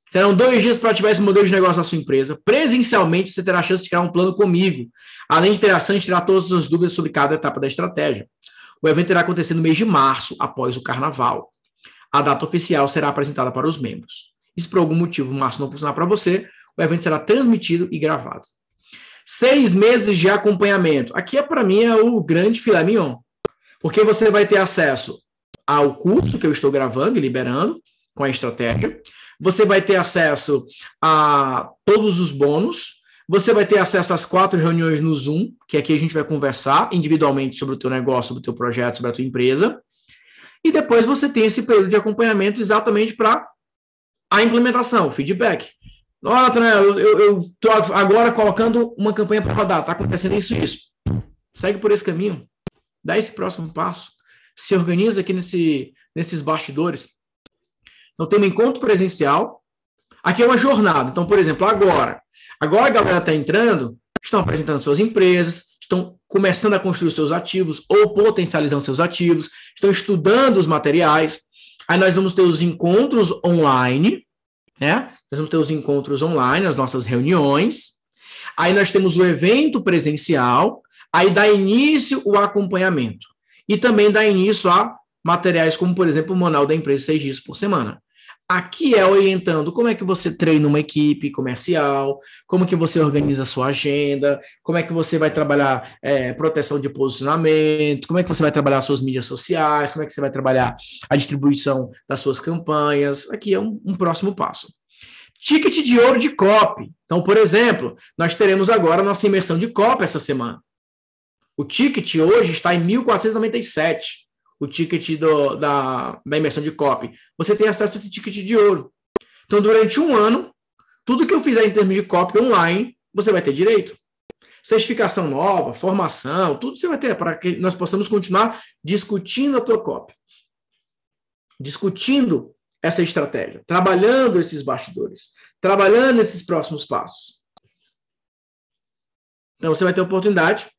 Serão 0.09 0.33
dois 0.33 0.61
dias 0.61 0.79
para 0.79 0.91
ativar 0.91 1.11
esse 1.11 1.21
modelo 1.21 1.45
de 1.45 1.51
negócio 1.51 1.77
na 1.77 1.83
sua 1.83 1.97
empresa. 1.97 2.39
Presencialmente, 2.45 3.31
você 3.31 3.43
terá 3.43 3.59
a 3.59 3.63
chance 3.63 3.83
de 3.83 3.89
criar 3.89 4.01
um 4.01 4.11
plano 4.11 4.33
comigo, 4.35 4.89
além 5.29 5.51
de 5.51 5.59
ter 5.59 5.71
a 5.71 5.79
chance 5.79 5.99
de 5.99 6.05
tirar 6.05 6.21
todas 6.21 6.51
as 6.51 6.69
dúvidas 6.69 6.93
sobre 6.93 7.11
cada 7.11 7.35
etapa 7.35 7.59
da 7.59 7.67
estratégia. 7.67 8.27
O 8.81 8.87
evento 8.87 9.09
irá 9.09 9.19
acontecer 9.19 9.53
no 9.53 9.61
mês 9.61 9.75
de 9.75 9.83
março, 9.83 10.35
após 10.39 10.77
o 10.77 10.83
carnaval. 10.83 11.51
A 12.11 12.21
data 12.21 12.45
oficial 12.45 12.87
será 12.87 13.09
apresentada 13.09 13.51
para 13.51 13.67
os 13.67 13.77
membros. 13.77 14.31
E 14.55 14.61
se 14.61 14.67
por 14.67 14.79
algum 14.79 14.95
motivo 14.95 15.33
março 15.33 15.59
não 15.59 15.69
funcionar 15.69 15.93
para 15.93 16.05
você, 16.05 16.47
o 16.77 16.81
evento 16.81 17.03
será 17.03 17.19
transmitido 17.19 17.87
e 17.91 17.99
gravado. 17.99 18.43
Seis 19.25 19.73
meses 19.73 20.17
de 20.17 20.29
acompanhamento. 20.29 21.11
Aqui, 21.15 21.37
é, 21.37 21.43
para 21.43 21.63
mim, 21.63 21.83
é 21.83 21.95
o 21.95 22.23
grande 22.23 22.61
filé 22.61 22.81
mignon. 22.83 23.17
Porque 23.81 24.03
você 24.03 24.31
vai 24.31 24.47
ter 24.47 24.57
acesso 24.57 25.19
ao 25.65 25.95
curso 25.95 26.39
que 26.39 26.47
eu 26.47 26.51
estou 26.51 26.71
gravando 26.71 27.17
e 27.17 27.21
liberando 27.21 27.81
com 28.15 28.23
a 28.23 28.29
estratégia. 28.29 29.01
Você 29.39 29.65
vai 29.65 29.81
ter 29.81 29.95
acesso 29.95 30.65
a 31.01 31.69
todos 31.85 32.19
os 32.19 32.31
bônus. 32.31 32.97
Você 33.29 33.53
vai 33.53 33.65
ter 33.65 33.77
acesso 33.77 34.13
às 34.13 34.25
quatro 34.25 34.59
reuniões 34.59 35.01
no 35.01 35.13
Zoom, 35.13 35.51
que 35.67 35.77
aqui 35.77 35.93
a 35.93 35.97
gente 35.97 36.13
vai 36.13 36.23
conversar 36.23 36.89
individualmente 36.93 37.55
sobre 37.55 37.75
o 37.75 37.77
teu 37.77 37.89
negócio, 37.89 38.29
sobre 38.29 38.39
o 38.39 38.43
teu 38.43 38.53
projeto, 38.53 38.95
sobre 38.95 39.11
a 39.11 39.13
tua 39.13 39.23
empresa. 39.23 39.81
E 40.63 40.71
depois 40.71 41.05
você 41.05 41.29
tem 41.29 41.45
esse 41.45 41.63
período 41.63 41.89
de 41.89 41.95
acompanhamento 41.95 42.61
exatamente 42.61 43.15
para 43.15 43.47
a 44.31 44.43
implementação, 44.43 45.11
feedback. 45.11 45.69
Olha, 46.23 46.59
né, 46.59 46.73
eu 46.79 47.37
estou 47.37 47.71
agora 47.93 48.31
colocando 48.31 48.93
uma 48.97 49.13
campanha 49.13 49.41
para 49.41 49.53
rodar, 49.53 49.81
está 49.81 49.91
acontecendo 49.91 50.35
isso 50.35 50.55
e 50.55 50.63
isso. 50.63 50.79
Segue 51.55 51.79
por 51.79 51.91
esse 51.91 52.03
caminho, 52.03 52.47
dá 53.03 53.17
esse 53.17 53.31
próximo 53.31 53.71
passo, 53.71 54.11
se 54.55 54.75
organiza 54.75 55.21
aqui 55.21 55.31
nesse, 55.31 55.93
nesses 56.15 56.41
bastidores. 56.41 57.07
Então, 58.17 58.27
tem 58.27 58.39
um 58.39 58.45
encontro 58.45 58.81
presencial, 58.81 59.61
aqui 60.23 60.41
é 60.41 60.45
uma 60.47 60.57
jornada. 60.57 61.11
Então, 61.11 61.25
por 61.25 61.37
exemplo, 61.37 61.67
agora, 61.67 62.19
agora 62.59 62.87
a 62.87 62.89
galera 62.89 63.19
está 63.19 63.33
entrando, 63.33 63.95
estão 64.23 64.39
apresentando 64.39 64.81
suas 64.81 64.97
empresas, 64.97 65.77
estão 65.79 66.17
começando 66.27 66.73
a 66.73 66.79
construir 66.79 67.11
seus 67.11 67.31
ativos 67.31 67.83
ou 67.87 68.13
potencializando 68.13 68.83
seus 68.83 68.99
ativos, 68.99 69.49
estão 69.75 69.91
estudando 69.91 70.57
os 70.57 70.67
materiais. 70.67 71.41
Aí 71.87 71.97
nós 71.97 72.15
vamos 72.15 72.33
ter 72.33 72.41
os 72.41 72.61
encontros 72.61 73.31
online, 73.45 74.25
né? 74.79 75.13
Nós 75.31 75.39
vamos 75.39 75.49
ter 75.49 75.57
os 75.57 75.69
encontros 75.69 76.21
online, 76.21 76.65
as 76.65 76.75
nossas 76.75 77.05
reuniões. 77.05 77.97
Aí 78.57 78.73
nós 78.73 78.91
temos 78.91 79.17
o 79.17 79.23
evento 79.23 79.81
presencial, 79.81 80.81
aí 81.13 81.29
dá 81.29 81.47
início 81.47 82.21
o 82.25 82.37
acompanhamento. 82.37 83.27
E 83.67 83.77
também 83.77 84.11
dá 84.11 84.25
início 84.25 84.69
a 84.69 84.95
materiais 85.23 85.77
como, 85.77 85.93
por 85.93 86.07
exemplo, 86.07 86.33
o 86.33 86.37
Manual 86.37 86.65
da 86.65 86.75
Empresa 86.75 87.05
seis 87.05 87.21
dias 87.21 87.39
por 87.39 87.55
semana. 87.55 88.01
Aqui 88.49 88.95
é 88.95 89.05
orientando 89.05 89.73
como 89.73 89.89
é 89.89 89.95
que 89.95 90.05
você 90.05 90.31
treina 90.31 90.65
uma 90.65 90.79
equipe 90.79 91.29
comercial, 91.31 92.17
como 92.45 92.65
que 92.65 92.77
você 92.77 92.97
organiza 92.97 93.43
a 93.43 93.45
sua 93.45 93.67
agenda, 93.67 94.39
como 94.63 94.77
é 94.77 94.83
que 94.83 94.93
você 94.93 95.17
vai 95.17 95.29
trabalhar 95.29 95.97
é, 96.01 96.31
proteção 96.31 96.79
de 96.79 96.87
posicionamento, 96.87 98.07
como 98.07 98.19
é 98.19 98.23
que 98.23 98.29
você 98.29 98.41
vai 98.41 98.51
trabalhar 98.51 98.81
suas 98.81 99.01
mídias 99.01 99.25
sociais, 99.25 99.91
como 99.91 100.03
é 100.03 100.05
que 100.05 100.13
você 100.13 100.21
vai 100.21 100.31
trabalhar 100.31 100.77
a 101.09 101.15
distribuição 101.17 101.91
das 102.07 102.21
suas 102.21 102.39
campanhas. 102.39 103.29
Aqui 103.31 103.53
é 103.53 103.59
um, 103.59 103.81
um 103.85 103.93
próximo 103.93 104.33
passo. 104.33 104.71
Ticket 105.37 105.83
de 105.83 105.99
ouro 105.99 106.17
de 106.17 106.29
copy. 106.29 106.89
Então, 107.03 107.21
por 107.21 107.35
exemplo, 107.35 107.97
nós 108.17 108.33
teremos 108.33 108.69
agora 108.69 109.01
a 109.01 109.05
nossa 109.05 109.27
imersão 109.27 109.57
de 109.57 109.67
copy 109.67 110.05
essa 110.05 110.19
semana. 110.19 110.61
O 111.57 111.65
ticket 111.65 112.15
hoje 112.15 112.53
está 112.53 112.73
em 112.73 112.87
1.497 112.87 114.26
o 114.59 114.67
ticket 114.67 115.19
do, 115.19 115.55
da, 115.55 116.21
da 116.25 116.37
imersão 116.37 116.63
de 116.63 116.71
copy, 116.71 117.11
você 117.37 117.55
tem 117.55 117.67
acesso 117.67 117.97
a 117.97 117.99
esse 117.99 118.09
ticket 118.09 118.33
de 118.33 118.57
ouro. 118.57 118.93
Então, 119.45 119.61
durante 119.61 119.99
um 119.99 120.15
ano, 120.15 120.53
tudo 121.05 121.25
que 121.25 121.33
eu 121.33 121.41
fizer 121.41 121.65
em 121.65 121.71
termos 121.71 121.95
de 121.95 122.03
copy 122.03 122.39
online, 122.39 122.97
você 123.13 123.31
vai 123.31 123.41
ter 123.41 123.53
direito. 123.53 123.97
Certificação 124.61 125.29
nova, 125.29 125.73
formação, 125.73 126.57
tudo 126.59 126.77
você 126.77 126.87
vai 126.87 126.99
ter 126.99 127.15
para 127.15 127.37
que 127.37 127.55
nós 127.55 127.73
possamos 127.73 128.07
continuar 128.07 128.61
discutindo 128.83 129.57
a 129.57 129.61
tua 129.61 129.81
copy. 129.81 130.13
Discutindo 131.59 132.53
essa 132.81 133.01
estratégia, 133.01 133.63
trabalhando 133.65 134.39
esses 134.39 134.61
bastidores, 134.61 135.31
trabalhando 135.61 136.21
esses 136.21 136.45
próximos 136.45 136.85
passos. 136.85 137.41
Então, 139.57 139.73
você 139.73 139.83
vai 139.83 139.93
ter 139.93 140.01
a 140.01 140.03
oportunidade 140.03 140.69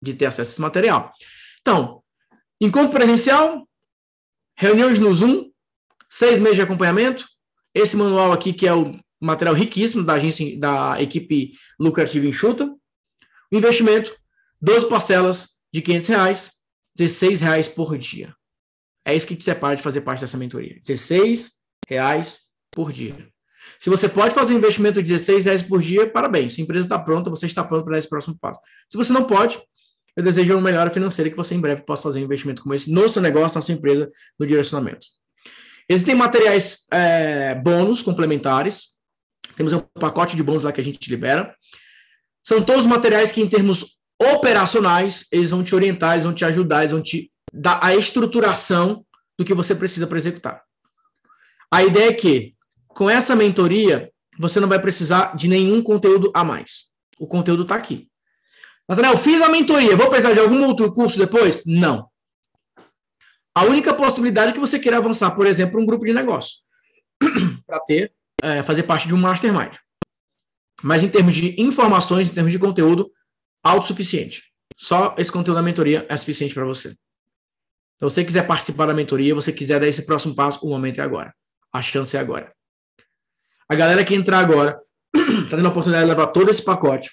de 0.00 0.14
ter 0.14 0.26
acesso 0.26 0.50
a 0.50 0.52
esse 0.52 0.60
material. 0.60 1.12
Então, 1.60 2.02
Encontro 2.60 2.90
presencial, 2.90 3.68
reuniões 4.56 4.98
no 4.98 5.12
Zoom, 5.12 5.50
seis 6.10 6.38
meses 6.38 6.56
de 6.56 6.62
acompanhamento. 6.62 7.24
Esse 7.74 7.96
manual 7.96 8.32
aqui, 8.32 8.52
que 8.52 8.66
é 8.66 8.74
o 8.74 8.98
material 9.20 9.54
riquíssimo 9.54 10.02
da 10.02 10.14
agência, 10.14 10.58
da 10.58 11.00
equipe 11.00 11.52
lucrativa 11.78 12.26
enxuta. 12.26 12.66
O 13.52 13.56
investimento, 13.56 14.14
12 14.60 14.88
parcelas 14.88 15.58
de 15.72 15.80
500 15.80 16.08
reais, 16.08 16.52
16 16.96 17.40
reais 17.40 17.68
por 17.68 17.96
dia. 17.96 18.34
É 19.04 19.14
isso 19.14 19.26
que 19.26 19.36
te 19.36 19.44
separa 19.44 19.76
de 19.76 19.82
fazer 19.82 20.00
parte 20.00 20.20
dessa 20.20 20.36
mentoria. 20.36 20.80
16 20.84 21.52
reais 21.88 22.48
por 22.72 22.92
dia. 22.92 23.28
Se 23.78 23.88
você 23.88 24.08
pode 24.08 24.34
fazer 24.34 24.52
um 24.52 24.58
investimento 24.58 25.00
de 25.00 25.12
16 25.12 25.44
reais 25.44 25.62
por 25.62 25.80
dia, 25.80 26.10
parabéns. 26.10 26.58
A 26.58 26.62
empresa 26.62 26.86
está 26.86 26.98
pronta, 26.98 27.30
você 27.30 27.46
está 27.46 27.62
pronto 27.62 27.84
para 27.84 27.98
esse 27.98 28.08
próximo 28.08 28.36
passo. 28.40 28.60
Se 28.88 28.96
você 28.96 29.12
não 29.12 29.24
pode, 29.24 29.58
eu 30.18 30.24
desejo 30.24 30.52
uma 30.52 30.60
melhora 30.60 30.90
financeira 30.90 31.30
que 31.30 31.36
você 31.36 31.54
em 31.54 31.60
breve 31.60 31.82
possa 31.82 32.02
fazer 32.02 32.18
um 32.18 32.24
investimento 32.24 32.60
como 32.60 32.74
esse 32.74 32.90
no 32.90 33.08
seu 33.08 33.22
negócio, 33.22 33.56
na 33.56 33.62
sua 33.62 33.72
empresa, 33.72 34.10
no 34.36 34.44
direcionamento. 34.44 35.06
Existem 35.88 36.16
materiais 36.16 36.78
é, 36.90 37.54
bônus 37.54 38.02
complementares. 38.02 38.96
Temos 39.56 39.72
um 39.72 39.78
pacote 39.78 40.34
de 40.34 40.42
bônus 40.42 40.64
lá 40.64 40.72
que 40.72 40.80
a 40.80 40.84
gente 40.84 41.08
libera. 41.08 41.54
São 42.42 42.60
todos 42.60 42.84
materiais 42.84 43.30
que, 43.30 43.40
em 43.40 43.48
termos 43.48 44.00
operacionais, 44.20 45.24
eles 45.30 45.52
vão 45.52 45.62
te 45.62 45.72
orientar, 45.72 46.14
eles 46.14 46.24
vão 46.24 46.34
te 46.34 46.44
ajudar, 46.44 46.80
eles 46.80 46.92
vão 46.92 47.00
te 47.00 47.30
dar 47.52 47.78
a 47.80 47.94
estruturação 47.94 49.06
do 49.38 49.44
que 49.44 49.54
você 49.54 49.72
precisa 49.72 50.08
para 50.08 50.18
executar. 50.18 50.64
A 51.72 51.84
ideia 51.84 52.08
é 52.08 52.12
que, 52.12 52.56
com 52.88 53.08
essa 53.08 53.36
mentoria, 53.36 54.10
você 54.36 54.58
não 54.58 54.68
vai 54.68 54.80
precisar 54.80 55.36
de 55.36 55.46
nenhum 55.46 55.80
conteúdo 55.80 56.32
a 56.34 56.42
mais. 56.42 56.90
O 57.20 57.26
conteúdo 57.28 57.62
está 57.62 57.76
aqui. 57.76 58.07
Nathanael, 58.88 59.18
fiz 59.18 59.42
a 59.42 59.50
mentoria, 59.50 59.96
vou 59.96 60.08
precisar 60.08 60.32
de 60.32 60.40
algum 60.40 60.64
outro 60.64 60.90
curso 60.92 61.18
depois? 61.18 61.62
Não. 61.66 62.08
A 63.54 63.64
única 63.64 63.92
possibilidade 63.92 64.50
é 64.50 64.54
que 64.54 64.60
você 64.60 64.78
queira 64.78 64.96
avançar, 64.96 65.32
por 65.32 65.46
exemplo, 65.46 65.80
um 65.80 65.84
grupo 65.84 66.04
de 66.04 66.12
negócio 66.12 66.58
para 67.66 67.80
ter, 67.80 68.12
é, 68.42 68.62
fazer 68.62 68.84
parte 68.84 69.06
de 69.06 69.12
um 69.12 69.18
mastermind. 69.18 69.74
Mas 70.82 71.02
em 71.02 71.08
termos 71.08 71.34
de 71.34 71.60
informações, 71.60 72.28
em 72.28 72.32
termos 72.32 72.52
de 72.52 72.58
conteúdo, 72.58 73.10
autossuficiente. 73.62 74.44
Só 74.76 75.14
esse 75.18 75.30
conteúdo 75.30 75.56
da 75.56 75.62
mentoria 75.62 76.06
é 76.08 76.16
suficiente 76.16 76.54
para 76.54 76.64
você. 76.64 76.94
Então, 77.96 78.08
se 78.08 78.14
você 78.14 78.24
quiser 78.24 78.46
participar 78.46 78.86
da 78.86 78.94
mentoria, 78.94 79.34
você 79.34 79.52
quiser 79.52 79.80
dar 79.80 79.88
esse 79.88 80.06
próximo 80.06 80.34
passo, 80.34 80.64
o 80.64 80.70
momento 80.70 81.00
é 81.00 81.02
agora. 81.02 81.34
A 81.72 81.82
chance 81.82 82.16
é 82.16 82.20
agora. 82.20 82.54
A 83.68 83.74
galera 83.74 84.04
que 84.04 84.14
entrar 84.14 84.38
agora 84.38 84.78
está 85.14 85.56
tendo 85.56 85.66
a 85.66 85.70
oportunidade 85.70 86.04
de 86.04 86.10
levar 86.10 86.28
todo 86.28 86.48
esse 86.48 86.64
pacote 86.64 87.10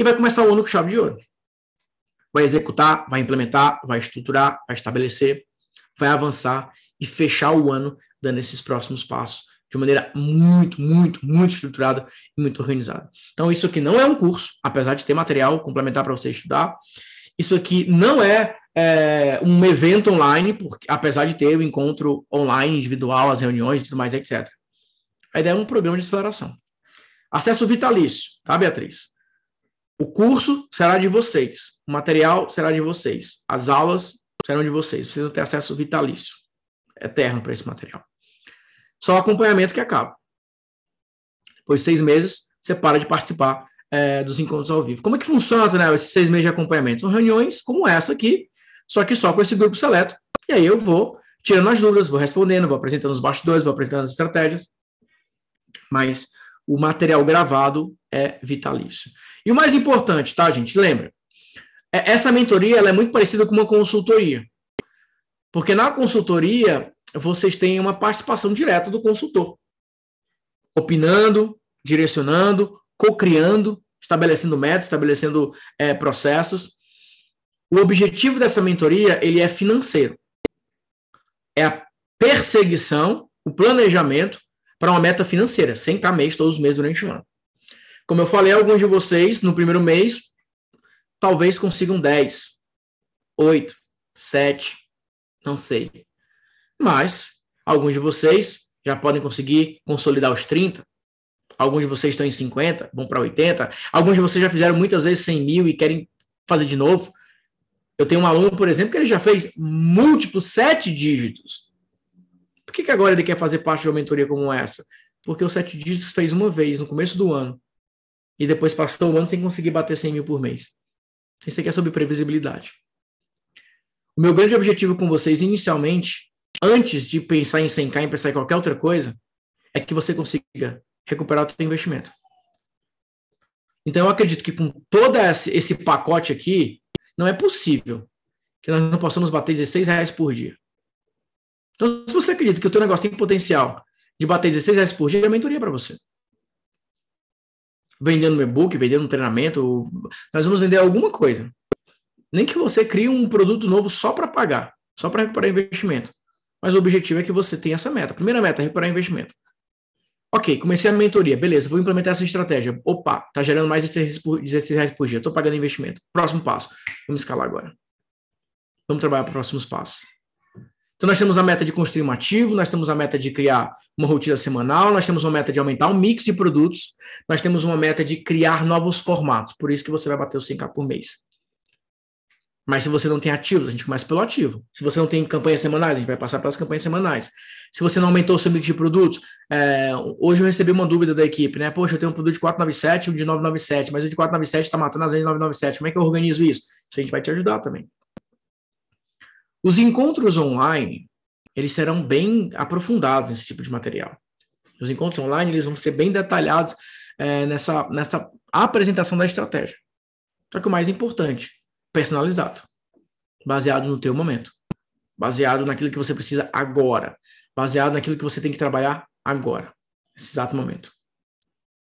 e 0.00 0.02
vai 0.02 0.16
começar 0.16 0.42
o 0.42 0.50
ano 0.50 0.62
com 0.62 0.66
chave 0.66 0.92
de 0.92 0.98
ouro. 0.98 1.18
Vai 2.32 2.42
executar, 2.42 3.04
vai 3.10 3.20
implementar, 3.20 3.78
vai 3.84 3.98
estruturar, 3.98 4.58
vai 4.66 4.74
estabelecer, 4.74 5.44
vai 5.98 6.08
avançar 6.08 6.72
e 6.98 7.04
fechar 7.04 7.52
o 7.52 7.70
ano 7.70 7.98
dando 8.22 8.38
esses 8.38 8.62
próximos 8.62 9.04
passos 9.04 9.42
de 9.70 9.76
maneira 9.76 10.10
muito, 10.14 10.80
muito, 10.80 11.24
muito 11.24 11.54
estruturada 11.54 12.06
e 12.36 12.40
muito 12.40 12.60
organizada. 12.60 13.10
Então, 13.34 13.52
isso 13.52 13.66
aqui 13.66 13.78
não 13.78 14.00
é 14.00 14.06
um 14.06 14.14
curso, 14.14 14.48
apesar 14.64 14.94
de 14.94 15.04
ter 15.04 15.12
material 15.12 15.60
complementar 15.60 16.02
para 16.02 16.16
você 16.16 16.30
estudar. 16.30 16.76
Isso 17.38 17.54
aqui 17.54 17.88
não 17.88 18.22
é, 18.22 18.56
é, 18.74 19.38
um 19.44 19.62
evento 19.66 20.10
online, 20.10 20.54
porque, 20.54 20.86
apesar 20.88 21.26
de 21.26 21.36
ter 21.36 21.56
o 21.56 21.62
encontro 21.62 22.26
online, 22.32 22.78
individual, 22.78 23.30
as 23.30 23.42
reuniões 23.42 23.82
e 23.82 23.84
tudo 23.84 23.98
mais, 23.98 24.14
etc. 24.14 24.48
A 25.34 25.40
ideia 25.40 25.52
é 25.52 25.56
um 25.56 25.66
programa 25.66 25.98
de 25.98 26.04
aceleração. 26.04 26.56
Acesso 27.30 27.66
vitalício, 27.66 28.30
tá, 28.42 28.56
Beatriz? 28.56 29.10
O 30.00 30.06
curso 30.06 30.66
será 30.72 30.96
de 30.96 31.08
vocês, 31.08 31.72
o 31.86 31.92
material 31.92 32.48
será 32.48 32.72
de 32.72 32.80
vocês, 32.80 33.44
as 33.46 33.68
aulas 33.68 34.14
serão 34.46 34.62
de 34.62 34.70
vocês. 34.70 35.06
Vocês 35.08 35.24
vão 35.24 35.30
ter 35.30 35.42
acesso 35.42 35.76
vitalício, 35.76 36.36
eterno 36.98 37.42
para 37.42 37.52
esse 37.52 37.66
material. 37.66 38.02
Só 38.98 39.16
o 39.16 39.18
acompanhamento 39.18 39.74
que 39.74 39.80
acaba. 39.80 40.16
Depois 41.58 41.80
de 41.80 41.84
seis 41.84 42.00
meses, 42.00 42.48
você 42.62 42.74
para 42.74 42.98
de 42.98 43.06
participar 43.06 43.68
é, 43.90 44.24
dos 44.24 44.40
encontros 44.40 44.70
ao 44.70 44.82
vivo. 44.82 45.02
Como 45.02 45.16
é 45.16 45.18
que 45.18 45.26
funciona, 45.26 45.70
né, 45.70 45.94
esses 45.94 46.14
seis 46.14 46.30
meses 46.30 46.44
de 46.44 46.48
acompanhamento? 46.48 47.02
São 47.02 47.10
reuniões 47.10 47.60
como 47.60 47.86
essa 47.86 48.14
aqui, 48.14 48.48
só 48.88 49.04
que 49.04 49.14
só 49.14 49.34
com 49.34 49.42
esse 49.42 49.54
grupo 49.54 49.76
seleto. 49.76 50.16
E 50.48 50.54
aí 50.54 50.64
eu 50.64 50.80
vou 50.80 51.20
tirando 51.42 51.68
as 51.68 51.78
dúvidas, 51.78 52.08
vou 52.08 52.18
respondendo, 52.18 52.66
vou 52.66 52.78
apresentando 52.78 53.12
os 53.12 53.20
bastidores, 53.20 53.64
vou 53.64 53.74
apresentando 53.74 54.04
as 54.04 54.12
estratégias. 54.12 54.66
Mas 55.92 56.28
o 56.66 56.80
material 56.80 57.22
gravado 57.22 57.94
é 58.10 58.38
vitalício. 58.42 59.10
E 59.44 59.50
o 59.50 59.54
mais 59.54 59.74
importante, 59.74 60.34
tá, 60.34 60.50
gente? 60.50 60.78
Lembra, 60.78 61.12
é, 61.92 62.10
essa 62.12 62.30
mentoria 62.30 62.78
ela 62.78 62.90
é 62.90 62.92
muito 62.92 63.12
parecida 63.12 63.46
com 63.46 63.52
uma 63.52 63.66
consultoria. 63.66 64.44
Porque 65.52 65.74
na 65.74 65.90
consultoria, 65.90 66.92
vocês 67.14 67.56
têm 67.56 67.80
uma 67.80 67.98
participação 67.98 68.52
direta 68.52 68.90
do 68.90 69.02
consultor. 69.02 69.58
Opinando, 70.76 71.58
direcionando, 71.84 72.80
co-criando, 72.96 73.82
estabelecendo 74.00 74.56
metas, 74.56 74.84
estabelecendo 74.84 75.52
é, 75.78 75.92
processos. 75.92 76.76
O 77.70 77.78
objetivo 77.78 78.38
dessa 78.38 78.60
mentoria, 78.60 79.18
ele 79.24 79.40
é 79.40 79.48
financeiro. 79.48 80.18
É 81.56 81.64
a 81.64 81.84
perseguição, 82.18 83.28
o 83.44 83.50
planejamento 83.50 84.40
para 84.78 84.90
uma 84.90 85.00
meta 85.00 85.24
financeira, 85.24 85.74
100k 85.74 86.14
mês, 86.14 86.36
todos 86.36 86.56
os 86.56 86.60
meses 86.60 86.76
durante 86.76 87.04
o 87.04 87.10
ano. 87.10 87.26
Como 88.10 88.22
eu 88.22 88.26
falei, 88.26 88.50
alguns 88.50 88.80
de 88.80 88.86
vocês, 88.86 89.40
no 89.40 89.54
primeiro 89.54 89.80
mês, 89.80 90.32
talvez 91.20 91.60
consigam 91.60 92.00
10, 92.00 92.58
8, 93.36 93.76
7, 94.16 94.76
não 95.46 95.56
sei. 95.56 96.04
Mas 96.76 97.40
alguns 97.64 97.92
de 97.92 98.00
vocês 98.00 98.62
já 98.84 98.96
podem 98.96 99.22
conseguir 99.22 99.80
consolidar 99.86 100.32
os 100.32 100.44
30. 100.44 100.82
Alguns 101.56 101.82
de 101.82 101.86
vocês 101.86 102.14
estão 102.14 102.26
em 102.26 102.32
50, 102.32 102.90
vão 102.92 103.06
para 103.06 103.20
80. 103.20 103.70
Alguns 103.92 104.14
de 104.14 104.20
vocês 104.20 104.42
já 104.42 104.50
fizeram 104.50 104.74
muitas 104.74 105.04
vezes 105.04 105.24
100 105.24 105.44
mil 105.44 105.68
e 105.68 105.74
querem 105.74 106.08
fazer 106.48 106.64
de 106.64 106.74
novo. 106.74 107.12
Eu 107.96 108.06
tenho 108.06 108.22
um 108.22 108.26
aluno, 108.26 108.56
por 108.56 108.66
exemplo, 108.68 108.90
que 108.90 108.96
ele 108.96 109.06
já 109.06 109.20
fez 109.20 109.52
múltiplos 109.56 110.46
sete 110.46 110.92
dígitos. 110.92 111.70
Por 112.66 112.72
que, 112.72 112.82
que 112.82 112.90
agora 112.90 113.12
ele 113.12 113.22
quer 113.22 113.38
fazer 113.38 113.60
parte 113.60 113.82
de 113.82 113.88
uma 113.88 113.94
mentoria 113.94 114.26
como 114.26 114.52
essa? 114.52 114.84
porque 115.22 115.44
o 115.44 115.48
sete 115.50 115.76
dígitos 115.76 116.10
fez 116.12 116.32
uma 116.32 116.50
vez 116.50 116.80
no 116.80 116.86
começo 116.88 117.16
do 117.16 117.32
ano 117.32 117.60
e 118.40 118.46
depois 118.46 118.72
passou 118.72 119.12
o 119.12 119.18
ano 119.18 119.26
sem 119.26 119.42
conseguir 119.42 119.70
bater 119.70 119.94
100 119.94 120.14
mil 120.14 120.24
por 120.24 120.40
mês. 120.40 120.72
Isso 121.46 121.60
aqui 121.60 121.68
é 121.68 121.72
sobre 121.72 121.90
previsibilidade. 121.90 122.72
O 124.16 124.22
meu 124.22 124.32
grande 124.32 124.54
objetivo 124.54 124.96
com 124.96 125.06
vocês, 125.06 125.42
inicialmente, 125.42 126.32
antes 126.62 127.04
de 127.04 127.20
pensar 127.20 127.60
em 127.60 127.66
100k, 127.66 128.02
em 128.02 128.08
pensar 128.08 128.30
em 128.30 128.32
qualquer 128.32 128.56
outra 128.56 128.74
coisa, 128.74 129.14
é 129.74 129.80
que 129.80 129.92
você 129.92 130.14
consiga 130.14 130.82
recuperar 131.06 131.46
o 131.46 131.50
seu 131.50 131.66
investimento. 131.66 132.10
Então, 133.84 134.06
eu 134.06 134.10
acredito 134.10 134.42
que 134.42 134.52
com 134.52 134.70
todo 134.88 135.16
esse 135.18 135.74
pacote 135.84 136.32
aqui, 136.32 136.80
não 137.16 137.26
é 137.26 137.32
possível 137.34 138.08
que 138.62 138.70
nós 138.70 138.80
não 138.80 138.98
possamos 138.98 139.28
bater 139.28 139.54
16 139.54 139.86
reais 139.86 140.10
por 140.10 140.32
dia. 140.32 140.56
Então, 141.74 142.06
se 142.06 142.14
você 142.14 142.32
acredita 142.32 142.60
que 142.60 142.66
o 142.66 142.70
teu 142.70 142.80
negócio 142.80 143.08
tem 143.08 143.18
potencial 143.18 143.84
de 144.18 144.26
bater 144.26 144.50
16 144.50 144.76
reais 144.76 144.92
por 144.92 145.10
dia, 145.10 145.24
é 145.24 145.28
mentoria 145.28 145.60
para 145.60 145.70
você. 145.70 145.96
Vendendo 148.00 148.40
e-book, 148.40 148.76
vendendo 148.78 149.04
um 149.04 149.08
treinamento, 149.08 149.90
nós 150.32 150.44
vamos 150.44 150.60
vender 150.60 150.78
alguma 150.78 151.10
coisa. 151.10 151.50
Nem 152.32 152.46
que 152.46 152.56
você 152.56 152.84
crie 152.84 153.08
um 153.08 153.28
produto 153.28 153.68
novo 153.68 153.90
só 153.90 154.12
para 154.12 154.26
pagar, 154.26 154.72
só 154.98 155.10
para 155.10 155.22
recuperar 155.22 155.50
investimento. 155.50 156.10
Mas 156.62 156.74
o 156.74 156.78
objetivo 156.78 157.20
é 157.20 157.22
que 157.22 157.32
você 157.32 157.56
tenha 157.56 157.74
essa 157.74 157.90
meta. 157.90 158.14
Primeira 158.14 158.40
meta 158.40 158.62
é 158.62 158.64
recuperar 158.64 158.88
investimento. 158.88 159.34
Ok, 160.32 160.58
comecei 160.58 160.88
a 160.88 160.94
mentoria, 160.94 161.36
beleza, 161.36 161.68
vou 161.68 161.80
implementar 161.80 162.12
essa 162.12 162.22
estratégia. 162.22 162.80
Opa, 162.84 163.28
tá 163.34 163.42
gerando 163.42 163.68
mais 163.68 163.82
de 163.82 163.88
16 163.88 164.22
por, 164.22 164.40
16 164.40 164.70
reais 164.70 164.92
por 164.92 165.08
dia, 165.08 165.18
estou 165.18 165.32
pagando 165.32 165.56
investimento. 165.56 166.00
Próximo 166.12 166.40
passo, 166.40 166.68
vamos 167.08 167.22
escalar 167.22 167.48
agora. 167.48 167.74
Vamos 168.88 169.00
trabalhar 169.00 169.24
para 169.24 169.32
próximos 169.32 169.66
passos. 169.66 170.00
Então, 171.00 171.08
nós 171.08 171.18
temos 171.18 171.38
a 171.38 171.42
meta 171.42 171.64
de 171.64 171.72
construir 171.72 172.02
um 172.02 172.10
ativo, 172.10 172.54
nós 172.54 172.68
temos 172.68 172.90
a 172.90 172.94
meta 172.94 173.18
de 173.18 173.30
criar 173.30 173.74
uma 173.96 174.06
rotina 174.06 174.36
semanal, 174.36 174.92
nós 174.92 175.06
temos 175.06 175.24
uma 175.24 175.30
meta 175.30 175.50
de 175.50 175.58
aumentar 175.58 175.88
o 175.88 175.94
mix 175.94 176.22
de 176.22 176.30
produtos, 176.30 176.94
nós 177.26 177.40
temos 177.40 177.64
uma 177.64 177.74
meta 177.74 178.04
de 178.04 178.16
criar 178.18 178.66
novos 178.66 179.00
formatos, 179.00 179.54
por 179.54 179.72
isso 179.72 179.82
que 179.82 179.90
você 179.90 180.10
vai 180.10 180.18
bater 180.18 180.36
o 180.36 180.42
100k 180.42 180.68
por 180.74 180.86
mês. 180.86 181.22
Mas 182.66 182.82
se 182.82 182.90
você 182.90 183.08
não 183.08 183.18
tem 183.18 183.32
ativos, 183.32 183.68
a 183.68 183.70
gente 183.70 183.86
começa 183.86 184.04
pelo 184.04 184.20
ativo. 184.20 184.62
Se 184.70 184.84
você 184.84 184.98
não 184.98 185.06
tem 185.06 185.24
campanhas 185.24 185.62
semanais, 185.62 185.96
a 185.96 185.98
gente 186.00 186.06
vai 186.06 186.18
passar 186.18 186.38
pelas 186.38 186.58
campanhas 186.58 186.82
semanais. 186.82 187.30
Se 187.72 187.82
você 187.82 187.98
não 187.98 188.08
aumentou 188.08 188.36
o 188.36 188.38
seu 188.38 188.52
mix 188.52 188.66
de 188.66 188.74
produtos, 188.74 189.22
é, 189.50 189.92
hoje 190.20 190.42
eu 190.42 190.46
recebi 190.46 190.70
uma 190.70 190.86
dúvida 190.86 191.14
da 191.14 191.24
equipe, 191.24 191.58
né? 191.58 191.70
Poxa, 191.70 191.94
eu 191.94 191.98
tenho 191.98 192.10
um 192.10 192.14
produto 192.14 192.34
de 192.34 192.40
497 192.40 193.06
e 193.06 193.10
um 193.10 193.16
de 193.16 193.24
997, 193.24 193.90
mas 193.90 194.04
o 194.04 194.08
de 194.10 194.16
497 194.16 194.66
está 194.66 194.76
matando 194.76 195.06
as 195.06 195.12
de 195.12 195.22
997. 195.22 195.78
Como 195.78 195.88
é 195.88 195.92
que 195.92 195.96
eu 195.96 196.02
organizo 196.02 196.44
isso? 196.44 196.60
Isso 196.60 196.98
a 196.98 197.00
gente 197.00 197.10
vai 197.10 197.22
te 197.22 197.30
ajudar 197.30 197.60
também. 197.60 197.88
Os 199.62 199.78
encontros 199.78 200.36
online, 200.36 201.08
eles 201.54 201.72
serão 201.72 202.02
bem 202.02 202.50
aprofundados 202.54 203.30
nesse 203.30 203.46
tipo 203.46 203.62
de 203.62 203.70
material. 203.70 204.16
Os 204.80 204.88
encontros 204.88 205.24
online, 205.24 205.50
eles 205.50 205.64
vão 205.64 205.76
ser 205.76 205.92
bem 205.92 206.10
detalhados 206.10 206.74
é, 207.18 207.44
nessa, 207.44 207.88
nessa 207.90 208.30
apresentação 208.50 209.18
da 209.18 209.26
estratégia. 209.26 209.76
Só 210.52 210.58
que 210.60 210.66
o 210.66 210.70
mais 210.70 210.88
importante, 210.88 211.62
personalizado, 211.92 212.62
baseado 213.46 213.86
no 213.86 214.00
teu 214.00 214.14
momento, 214.14 214.52
baseado 215.18 215.66
naquilo 215.66 215.90
que 215.90 215.98
você 215.98 216.14
precisa 216.14 216.48
agora, 216.52 217.16
baseado 217.54 217.92
naquilo 217.92 218.16
que 218.16 218.24
você 218.24 218.40
tem 218.40 218.50
que 218.50 218.58
trabalhar 218.58 219.06
agora, 219.24 219.72
nesse 220.16 220.32
exato 220.32 220.56
momento. 220.56 220.90